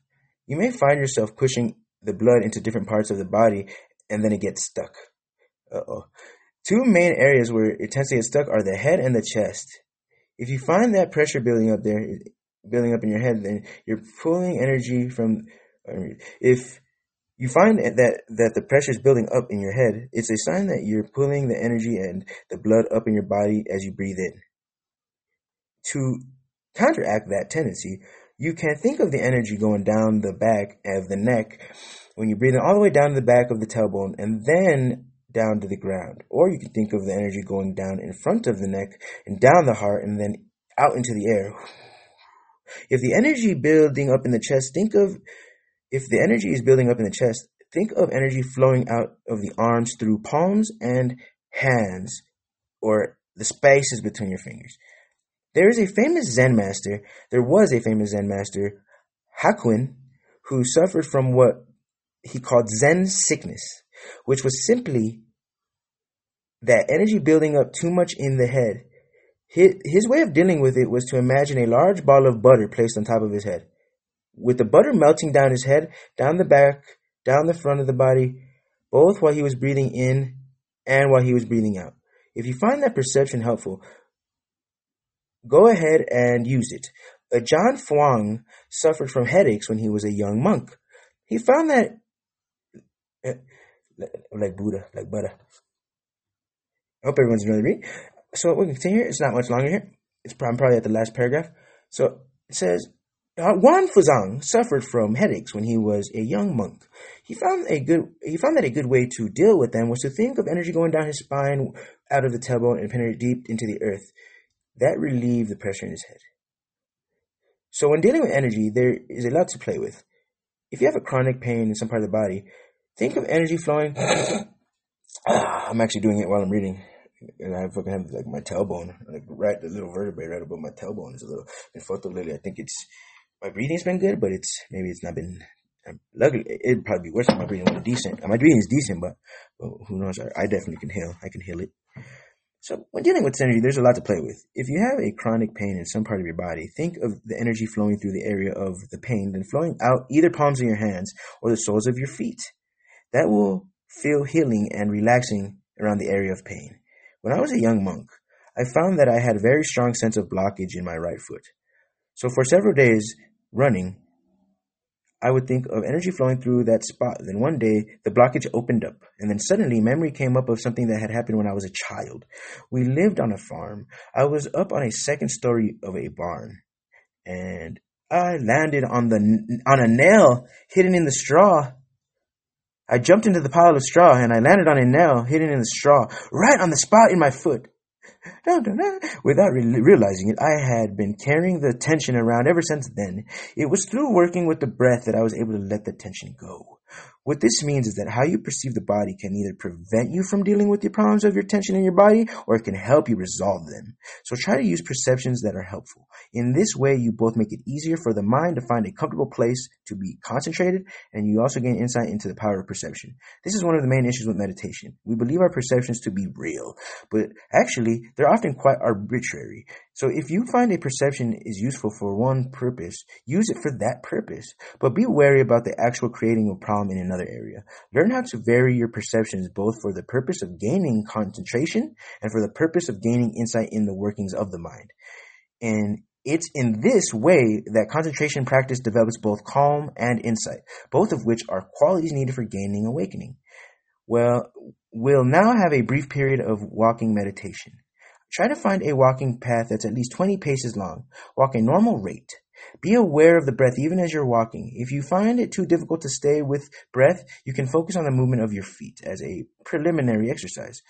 You 0.46 0.58
may 0.58 0.72
find 0.72 1.00
yourself 1.00 1.36
pushing 1.36 1.76
the 2.04 2.14
blood 2.14 2.44
into 2.44 2.60
different 2.60 2.88
parts 2.88 3.12
of 3.12 3.18
the 3.20 3.26
body 3.26 3.68
and 4.12 4.24
then 4.24 4.32
it 4.32 4.42
gets 4.42 4.66
stuck. 4.66 4.94
Uh 5.74 5.82
oh. 5.88 6.06
Two 6.68 6.84
main 6.86 7.14
areas 7.14 7.52
where 7.52 7.72
it 7.72 7.92
tends 7.92 8.10
to 8.10 8.16
get 8.16 8.26
stuck 8.26 8.48
are 8.48 8.64
the 8.64 8.78
head 8.78 9.00
and 9.00 9.16
the 9.16 9.26
chest. 9.26 9.68
If 10.38 10.50
you 10.50 10.60
find 10.60 10.94
that 10.94 11.12
pressure 11.12 11.40
building 11.40 11.72
up 11.72 11.82
there, 11.84 12.20
building 12.70 12.94
up 12.94 13.04
in 13.04 13.10
your 13.10 13.20
head, 13.20 13.44
then 13.44 13.66
you're 13.86 14.02
pulling 14.22 14.60
energy 14.60 15.10
from. 15.10 15.48
If 16.40 16.80
you 17.38 17.50
find 17.50 17.80
that 17.80 18.22
that 18.28 18.52
the 18.54 18.62
pressure 18.62 18.92
is 18.92 19.02
building 19.02 19.28
up 19.36 19.48
in 19.50 19.60
your 19.60 19.74
head, 19.74 20.10
it's 20.12 20.30
a 20.30 20.38
sign 20.38 20.68
that 20.68 20.84
you're 20.84 21.08
pulling 21.08 21.48
the 21.48 21.58
energy 21.58 21.98
and 21.98 22.24
the 22.50 22.58
blood 22.58 22.86
up 22.96 23.08
in 23.08 23.14
your 23.14 23.24
body 23.24 23.64
as 23.74 23.84
you 23.84 23.92
breathe 23.92 24.20
in. 24.20 24.34
To 25.94 26.20
counteract 26.76 27.30
that 27.30 27.50
tendency, 27.50 28.02
you 28.38 28.54
can 28.54 28.76
think 28.76 29.00
of 29.00 29.12
the 29.12 29.24
energy 29.24 29.58
going 29.58 29.84
down 29.84 30.22
the 30.22 30.34
back 30.34 30.80
of 30.86 31.08
the 31.08 31.18
neck 31.18 31.60
when 32.22 32.30
you 32.30 32.36
breathe 32.36 32.54
in 32.54 32.62
all 32.62 32.76
the 32.76 32.80
way 32.80 32.92
down 32.92 33.10
to 33.10 33.16
the 33.16 33.26
back 33.26 33.50
of 33.50 33.60
the 33.60 33.66
tailbone 33.66 34.14
and 34.20 34.46
then 34.46 35.08
down 35.34 35.60
to 35.60 35.68
the 35.68 35.76
ground. 35.76 36.22
Or 36.30 36.52
you 36.52 36.60
can 36.60 36.70
think 36.70 36.94
of 36.94 37.04
the 37.04 37.14
energy 37.14 37.42
going 37.42 37.74
down 37.74 37.98
in 37.98 38.14
front 38.14 38.46
of 38.46 38.60
the 38.60 38.68
neck 38.68 39.02
and 39.26 39.40
down 39.40 39.66
the 39.66 39.74
heart 39.74 40.04
and 40.04 40.20
then 40.22 40.36
out 40.78 40.96
into 40.96 41.16
the 41.16 41.26
air. 41.26 41.56
If 42.92 43.02
the 43.02 43.16
energy 43.16 43.56
building 43.56 44.12
up 44.12 44.22
in 44.24 44.30
the 44.30 44.40
chest, 44.40 44.70
think 44.72 44.94
of 44.94 45.18
if 45.90 46.04
the 46.10 46.22
energy 46.22 46.50
is 46.50 46.62
building 46.62 46.92
up 46.92 47.00
in 47.00 47.06
the 47.06 47.10
chest, 47.12 47.48
think 47.74 47.92
of 47.94 48.12
energy 48.12 48.44
flowing 48.44 48.88
out 48.88 49.18
of 49.28 49.42
the 49.42 49.54
arms 49.58 49.96
through 50.00 50.20
palms 50.20 50.70
and 50.80 51.16
hands 51.50 52.22
or 52.84 53.18
the 53.36 53.46
spaces 53.46 54.00
between 54.04 54.30
your 54.30 54.38
fingers. 54.38 54.78
There 55.56 55.70
is 55.70 55.80
a 55.80 55.88
famous 55.88 56.32
Zen 56.32 56.56
master, 56.56 57.02
there 57.32 57.42
was 57.42 57.74
a 57.74 57.82
famous 57.82 58.12
Zen 58.12 58.28
master, 58.28 58.84
Hakuin, 59.42 59.96
who 60.50 60.64
suffered 60.64 61.08
from 61.08 61.34
what 61.34 61.66
he 62.24 62.40
called 62.40 62.70
Zen 62.70 63.06
sickness, 63.08 63.84
which 64.26 64.44
was 64.44 64.66
simply 64.66 65.22
that 66.62 66.90
energy 66.90 67.20
building 67.20 67.58
up 67.58 67.74
too 67.74 67.90
much 67.90 68.14
in 68.18 68.38
the 68.38 68.48
head. 68.48 68.86
His, 69.48 69.76
his 69.84 70.08
way 70.08 70.22
of 70.22 70.34
dealing 70.34 70.62
with 70.62 70.78
it 70.78 70.90
was 70.90 71.06
to 71.06 71.18
imagine 71.18 71.58
a 71.58 71.66
large 71.66 72.06
ball 72.06 72.28
of 72.28 72.42
butter 72.42 72.68
placed 72.68 72.98
on 72.98 73.04
top 73.04 73.22
of 73.22 73.32
his 73.32 73.44
head. 73.44 73.68
With 74.36 74.58
the 74.58 74.66
butter 74.66 74.94
melting 74.94 75.34
down 75.34 75.52
his 75.52 75.66
head, 75.66 75.90
down 76.18 76.38
the 76.38 76.46
back, 76.46 76.84
down 77.26 77.48
the 77.48 77.54
front 77.54 77.82
of 77.82 77.88
the 77.88 77.94
body, 77.94 78.36
both 78.92 79.22
while 79.22 79.34
he 79.34 79.42
was 79.42 79.56
breathing 79.56 79.94
in 79.94 80.36
and 80.86 81.12
while 81.12 81.22
he 81.22 81.34
was 81.34 81.46
breathing 81.46 81.78
out. 81.78 81.96
If 82.36 82.46
you 82.46 82.54
find 82.54 82.82
that 82.82 82.96
perception 82.96 83.42
helpful, 83.42 83.82
go 85.46 85.68
ahead 85.68 86.06
and 86.10 86.48
use 86.48 86.72
it. 86.72 86.88
Ajaan 87.34 87.80
Fuang 87.80 88.44
suffered 88.70 89.10
from 89.10 89.26
headaches 89.26 89.68
when 89.68 89.80
he 89.80 89.90
was 89.90 90.06
a 90.06 90.12
young 90.12 90.42
monk. 90.42 90.78
He 91.26 91.38
found 91.38 91.70
that 91.70 92.01
like 94.32 94.56
Buddha, 94.56 94.86
like 94.94 95.10
Buddha. 95.10 95.34
I 97.04 97.08
hope 97.08 97.18
everyone's 97.20 97.48
really 97.48 97.64
read. 97.64 97.86
So 98.36 98.54
we 98.54 98.66
can 98.66 98.76
continue 98.76 99.00
here. 99.00 99.08
It's 99.08 99.22
not 99.22 99.34
much 99.34 99.50
longer 99.50 99.70
here. 99.70 99.92
It's 100.24 100.36
I'm 100.42 100.58
probably 100.58 100.78
at 100.78 100.84
the 100.84 100.90
last 100.90 101.14
paragraph. 101.14 101.50
So 101.90 102.22
it 102.48 102.56
says, 102.56 102.88
uh, 103.38 103.54
Juan 103.54 103.88
Fuzang 103.88 104.44
suffered 104.44 104.84
from 104.84 105.16
headaches 105.16 105.54
when 105.56 105.64
he 105.64 105.78
was 105.78 106.12
a 106.14 106.22
young 106.22 106.56
monk. 106.56 106.84
He 107.24 107.34
found 107.34 107.66
a 107.70 107.80
good 107.80 108.14
he 108.22 108.38
found 108.38 108.58
that 108.58 108.66
a 108.66 108.70
good 108.70 108.88
way 108.88 109.08
to 109.18 109.30
deal 109.30 109.58
with 109.58 109.72
them 109.72 109.90
was 109.90 110.00
to 110.02 110.10
think 110.10 110.38
of 110.38 110.48
energy 110.50 110.72
going 110.72 110.92
down 110.92 111.08
his 111.08 111.20
spine, 111.20 111.74
out 112.12 112.26
of 112.26 112.34
the 112.34 112.40
tailbone, 112.40 112.80
and 112.80 112.90
penetrate 112.90 113.20
deep 113.20 113.46
into 113.48 113.66
the 113.66 113.82
earth. 113.82 114.12
That 114.78 115.00
relieved 115.00 115.50
the 115.50 115.56
pressure 115.56 115.86
in 115.86 115.92
his 115.92 116.06
head. 116.08 116.18
So 117.72 117.88
when 117.90 118.02
dealing 118.02 118.22
with 118.22 118.32
energy, 118.32 118.70
there 118.70 118.98
is 119.10 119.26
a 119.26 119.30
lot 119.30 119.48
to 119.50 119.60
play 119.60 119.80
with. 119.80 120.04
If 120.72 120.82
you 120.82 120.88
have 120.88 120.96
a 120.96 121.02
chronic 121.02 121.42
pain 121.42 121.70
in 121.70 121.76
some 121.76 121.88
part 121.88 122.04
of 122.04 122.10
the 122.10 122.18
body, 122.18 122.44
Think 122.98 123.16
of 123.16 123.26
energy 123.26 123.58
flowing. 123.58 123.96
Ah, 125.28 125.68
I'm 125.70 125.82
actually 125.82 126.02
doing 126.02 126.20
it 126.20 126.28
while 126.28 126.42
I'm 126.42 126.50
reading. 126.50 126.82
And 127.40 127.54
I 127.54 127.68
fucking 127.68 127.92
have 127.92 128.10
like 128.12 128.26
my 128.26 128.40
tailbone, 128.40 128.96
like 129.12 129.24
right, 129.28 129.62
the 129.62 129.68
little 129.68 129.94
vertebrae 129.94 130.26
right 130.26 130.42
above 130.42 130.58
my 130.58 130.70
tailbone 130.70 131.14
is 131.14 131.22
a 131.22 131.28
little 131.28 131.46
been 131.74 131.84
fucked 131.84 132.08
up 132.08 132.16
lately. 132.16 132.34
I 132.34 132.38
think 132.38 132.56
it's 132.58 132.74
my 133.44 133.52
breathing's 133.52 133.84
been 133.84 134.00
good, 134.00 134.20
but 134.20 134.32
it's 134.32 134.58
maybe 134.72 134.90
it's 134.90 135.04
not 135.04 135.14
been 135.14 135.38
I'm 135.88 136.00
luckily, 136.14 136.46
it'd 136.64 136.86
probably 136.86 137.10
be 137.10 137.14
worse 137.14 137.28
if 137.30 137.38
my 137.38 137.46
breathing 137.46 137.74
was 137.74 137.84
decent. 137.84 138.22
My 138.22 138.38
breathing 138.38 138.60
is 138.60 138.68
decent, 138.70 139.02
but, 139.02 139.14
but 139.60 139.70
who 139.88 139.98
knows? 139.98 140.20
I, 140.20 140.42
I 140.42 140.44
definitely 140.46 140.78
can 140.78 140.90
heal. 140.90 141.14
I 141.24 141.30
can 141.30 141.42
heal 141.42 141.60
it. 141.60 141.72
So 142.60 142.86
when 142.92 143.04
dealing 143.04 143.24
with 143.24 143.42
energy, 143.42 143.60
there's 143.60 143.78
a 143.78 143.82
lot 143.82 143.96
to 143.96 144.02
play 144.02 144.20
with. 144.22 144.46
If 144.54 144.70
you 144.70 144.80
have 144.80 145.04
a 145.04 145.12
chronic 145.18 145.56
pain 145.56 145.78
in 145.80 145.86
some 145.86 146.04
part 146.04 146.20
of 146.20 146.26
your 146.28 146.36
body, 146.36 146.70
think 146.78 146.98
of 147.02 147.20
the 147.26 147.38
energy 147.40 147.66
flowing 147.66 147.98
through 147.98 148.14
the 148.14 148.26
area 148.30 148.54
of 148.54 148.78
the 148.92 149.00
pain, 149.00 149.32
then 149.34 149.44
flowing 149.50 149.78
out 149.82 150.06
either 150.12 150.30
palms 150.30 150.62
of 150.62 150.68
your 150.68 150.76
hands 150.76 151.12
or 151.42 151.50
the 151.50 151.56
soles 151.56 151.88
of 151.88 151.98
your 151.98 152.08
feet. 152.08 152.40
That 153.14 153.30
will 153.30 153.68
feel 153.90 154.24
healing 154.24 154.70
and 154.74 154.92
relaxing 154.92 155.58
around 155.80 156.00
the 156.00 156.10
area 156.10 156.32
of 156.32 156.46
pain. 156.46 156.80
When 157.22 157.34
I 157.34 157.42
was 157.42 157.52
a 157.52 157.62
young 157.62 157.84
monk, 157.84 158.08
I 158.58 158.64
found 158.64 159.00
that 159.00 159.10
I 159.10 159.20
had 159.20 159.38
a 159.38 159.42
very 159.42 159.64
strong 159.64 159.94
sense 159.94 160.18
of 160.18 160.30
blockage 160.30 160.76
in 160.76 160.86
my 160.86 160.96
right 160.96 161.20
foot. 161.20 161.44
So 162.14 162.30
for 162.30 162.44
several 162.44 162.74
days 162.74 163.16
running, 163.52 163.98
I 165.24 165.32
would 165.32 165.48
think 165.48 165.68
of 165.68 165.84
energy 165.84 166.10
flowing 166.10 166.42
through 166.42 166.64
that 166.66 166.84
spot. 166.84 167.18
Then 167.20 167.40
one 167.40 167.60
day, 167.60 167.86
the 168.04 168.10
blockage 168.10 168.48
opened 168.54 168.84
up, 168.84 168.96
and 169.20 169.30
then 169.30 169.38
suddenly 169.38 169.80
memory 169.80 170.12
came 170.12 170.36
up 170.36 170.50
of 170.50 170.60
something 170.60 170.88
that 170.88 171.00
had 171.00 171.12
happened 171.12 171.38
when 171.38 171.48
I 171.48 171.54
was 171.54 171.66
a 171.66 171.70
child. 171.70 172.26
We 172.72 172.86
lived 172.86 173.20
on 173.20 173.32
a 173.32 173.38
farm. 173.38 173.86
I 174.16 174.26
was 174.26 174.48
up 174.56 174.72
on 174.72 174.82
a 174.84 174.92
second 174.92 175.30
story 175.30 175.76
of 175.84 175.96
a 175.96 176.08
barn, 176.08 176.62
and 177.26 177.80
I 178.10 178.38
landed 178.38 178.84
on 178.84 179.10
the 179.10 179.62
on 179.68 179.80
a 179.80 179.88
nail 179.88 180.48
hidden 180.70 180.96
in 180.96 181.06
the 181.06 181.12
straw. 181.12 181.72
I 182.92 183.00
jumped 183.00 183.26
into 183.26 183.40
the 183.40 183.50
pile 183.50 183.76
of 183.76 183.82
straw 183.82 184.14
and 184.18 184.34
I 184.34 184.40
landed 184.40 184.68
on 184.68 184.78
a 184.78 184.86
nail 184.86 185.24
hidden 185.24 185.50
in 185.50 185.60
the 185.60 185.66
straw, 185.66 186.08
right 186.32 186.60
on 186.60 186.70
the 186.70 186.76
spot 186.76 187.12
in 187.12 187.20
my 187.20 187.32
foot. 187.32 187.70
Without 188.46 189.54
re- 189.54 189.82
realizing 189.82 190.30
it, 190.30 190.38
I 190.40 190.60
had 190.60 190.98
been 190.98 191.16
carrying 191.16 191.62
the 191.62 191.74
tension 191.74 192.16
around 192.16 192.48
ever 192.48 192.62
since 192.62 192.90
then. 192.94 193.26
It 193.56 193.70
was 193.70 193.86
through 193.86 194.14
working 194.14 194.46
with 194.46 194.60
the 194.60 194.68
breath 194.68 195.06
that 195.06 195.16
I 195.16 195.24
was 195.24 195.34
able 195.34 195.54
to 195.54 195.60
let 195.60 195.86
the 195.86 195.94
tension 195.94 196.36
go. 196.40 196.80
What 197.24 197.40
this 197.40 197.64
means 197.64 197.88
is 197.88 197.96
that 197.96 198.10
how 198.10 198.24
you 198.24 198.40
perceive 198.40 198.74
the 198.74 198.82
body 198.82 199.16
can 199.16 199.36
either 199.36 199.56
prevent 199.58 200.12
you 200.12 200.24
from 200.24 200.44
dealing 200.44 200.70
with 200.70 200.82
the 200.82 200.90
problems 200.90 201.24
of 201.24 201.36
your 201.36 201.44
tension 201.44 201.76
in 201.76 201.84
your 201.84 201.96
body 201.96 202.28
or 202.48 202.56
it 202.56 202.64
can 202.64 202.76
help 202.76 203.08
you 203.08 203.16
resolve 203.16 203.68
them. 203.68 203.96
So 204.26 204.36
try 204.38 204.58
to 204.58 204.68
use 204.68 204.82
perceptions 204.82 205.42
that 205.42 205.56
are 205.56 205.64
helpful. 205.64 206.08
In 206.34 206.54
this 206.54 206.76
way, 206.76 206.96
you 206.96 207.12
both 207.12 207.36
make 207.36 207.52
it 207.52 207.60
easier 207.68 207.98
for 207.98 208.14
the 208.14 208.24
mind 208.24 208.56
to 208.56 208.62
find 208.68 208.86
a 208.86 208.92
comfortable 208.92 209.30
place 209.30 209.68
to 209.88 209.96
be 209.96 210.18
concentrated 210.24 210.84
and 211.12 211.28
you 211.28 211.42
also 211.42 211.60
gain 211.60 211.76
insight 211.76 212.08
into 212.08 212.30
the 212.30 212.36
power 212.36 212.62
of 212.62 212.68
perception. 212.68 213.16
This 213.44 213.54
is 213.54 213.64
one 213.64 213.76
of 213.76 213.82
the 213.82 213.90
main 213.90 214.06
issues 214.06 214.28
with 214.28 214.38
meditation. 214.38 214.98
We 215.04 215.16
believe 215.16 215.42
our 215.42 215.52
perceptions 215.52 216.00
to 216.02 216.12
be 216.12 216.28
real, 216.34 216.76
but 217.10 217.30
actually, 217.52 218.02
they're 218.16 218.32
often 218.32 218.54
quite 218.54 218.78
arbitrary. 218.82 219.66
So 219.94 220.08
if 220.08 220.30
you 220.30 220.46
find 220.52 220.72
a 220.72 220.78
perception 220.78 221.34
is 221.34 221.60
useful 221.60 221.92
for 222.00 222.16
one 222.16 222.50
purpose, 222.52 223.04
use 223.26 223.50
it 223.50 223.62
for 223.62 223.72
that 223.80 224.02
purpose. 224.04 224.54
But 224.80 224.96
be 224.96 225.06
wary 225.06 225.42
about 225.42 225.66
the 225.66 225.76
actual 225.78 226.10
creating 226.10 226.50
of 226.50 226.58
a 226.58 226.66
problem 226.66 226.92
in 226.92 227.04
another 227.04 227.28
area. 227.28 227.64
Learn 227.94 228.12
how 228.12 228.22
to 228.22 228.38
vary 228.38 228.76
your 228.78 228.88
perceptions 228.88 229.50
both 229.50 229.82
for 229.82 229.94
the 229.94 230.04
purpose 230.04 230.42
of 230.42 230.60
gaining 230.60 231.04
concentration 231.08 231.96
and 232.22 232.32
for 232.32 232.42
the 232.42 232.54
purpose 232.54 232.88
of 232.88 233.02
gaining 233.02 233.36
insight 233.38 233.70
in 233.72 233.86
the 233.86 233.94
workings 233.94 234.34
of 234.34 234.52
the 234.52 234.60
mind. 234.60 234.92
And 235.62 236.00
it's 236.24 236.50
in 236.54 236.82
this 236.82 237.14
way 237.14 237.64
that 237.74 237.90
concentration 237.92 238.46
practice 238.46 238.80
develops 238.80 239.18
both 239.18 239.44
calm 239.44 239.92
and 239.98 240.24
insight, 240.24 240.60
both 240.92 241.12
of 241.12 241.26
which 241.26 241.42
are 241.50 241.68
qualities 241.74 242.14
needed 242.14 242.36
for 242.36 242.44
gaining 242.44 242.86
awakening. 242.86 243.38
Well, 244.08 244.52
we'll 244.92 245.26
now 245.26 245.54
have 245.56 245.74
a 245.74 245.82
brief 245.82 246.10
period 246.10 246.40
of 246.40 246.60
walking 246.62 247.16
meditation. 247.16 247.74
Try 248.32 248.48
to 248.48 248.56
find 248.56 248.84
a 248.84 248.96
walking 248.96 249.40
path 249.40 249.68
that's 249.70 249.86
at 249.86 249.94
least 249.94 250.14
20 250.14 250.38
paces 250.38 250.78
long. 250.78 251.06
Walk 251.36 251.56
a 251.56 251.62
normal 251.62 251.98
rate. 251.98 252.30
Be 252.82 252.94
aware 252.94 253.38
of 253.38 253.46
the 253.46 253.52
breath 253.52 253.78
even 253.78 254.00
as 254.00 254.14
you're 254.14 254.26
walking. 254.26 254.72
If 254.76 254.92
you 254.92 255.02
find 255.02 255.40
it 255.40 255.52
too 255.52 255.66
difficult 255.66 256.02
to 256.02 256.10
stay 256.10 256.42
with 256.42 256.70
breath, 256.94 257.24
you 257.46 257.54
can 257.54 257.68
focus 257.68 257.96
on 257.96 258.06
the 258.06 258.12
movement 258.12 258.44
of 258.44 258.54
your 258.54 258.64
feet 258.64 259.00
as 259.04 259.22
a 259.22 259.46
preliminary 259.66 260.30
exercise. 260.30 260.82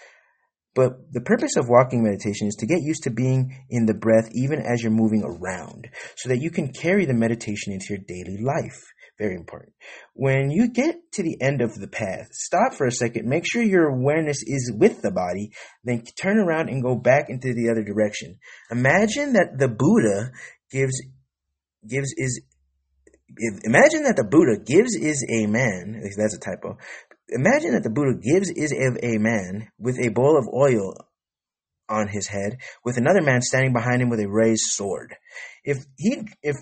But 0.73 1.11
the 1.11 1.21
purpose 1.21 1.57
of 1.57 1.67
walking 1.67 2.03
meditation 2.03 2.47
is 2.47 2.55
to 2.55 2.65
get 2.65 2.81
used 2.81 3.03
to 3.03 3.09
being 3.09 3.65
in 3.69 3.85
the 3.85 3.93
breath 3.93 4.29
even 4.33 4.59
as 4.59 4.81
you're 4.81 4.91
moving 4.91 5.23
around 5.23 5.89
so 6.15 6.29
that 6.29 6.41
you 6.41 6.49
can 6.49 6.71
carry 6.71 7.05
the 7.05 7.13
meditation 7.13 7.73
into 7.73 7.87
your 7.89 8.03
daily 8.07 8.41
life. 8.41 8.81
Very 9.19 9.35
important. 9.35 9.73
When 10.13 10.49
you 10.49 10.69
get 10.69 10.95
to 11.13 11.23
the 11.23 11.37
end 11.41 11.61
of 11.61 11.75
the 11.75 11.87
path, 11.87 12.29
stop 12.31 12.73
for 12.73 12.87
a 12.87 12.91
second, 12.91 13.27
make 13.27 13.43
sure 13.45 13.61
your 13.61 13.87
awareness 13.87 14.41
is 14.41 14.73
with 14.75 15.01
the 15.01 15.11
body, 15.11 15.51
then 15.83 16.03
turn 16.19 16.39
around 16.39 16.69
and 16.69 16.81
go 16.81 16.95
back 16.95 17.29
into 17.29 17.53
the 17.53 17.69
other 17.69 17.83
direction. 17.83 18.39
Imagine 18.71 19.33
that 19.33 19.59
the 19.59 19.67
Buddha 19.67 20.31
gives, 20.71 20.99
gives 21.87 22.13
is, 22.17 22.41
imagine 23.63 24.03
that 24.03 24.15
the 24.15 24.23
Buddha 24.23 24.57
gives 24.65 24.95
is 24.95 25.23
a 25.29 25.45
man, 25.45 26.01
that's 26.17 26.35
a 26.35 26.39
typo. 26.39 26.77
Imagine 27.31 27.73
that 27.73 27.83
the 27.83 27.89
Buddha 27.89 28.19
gives 28.19 28.49
is 28.49 28.71
of 28.71 28.97
a 29.01 29.17
man 29.17 29.69
with 29.79 29.97
a 29.99 30.09
bowl 30.09 30.37
of 30.37 30.53
oil 30.53 30.95
on 31.87 32.07
his 32.07 32.27
head, 32.27 32.57
with 32.83 32.97
another 32.97 33.21
man 33.21 33.41
standing 33.41 33.73
behind 33.73 34.01
him 34.01 34.09
with 34.09 34.19
a 34.19 34.29
raised 34.29 34.63
sword. 34.71 35.15
If 35.63 35.85
he, 35.97 36.27
if 36.41 36.57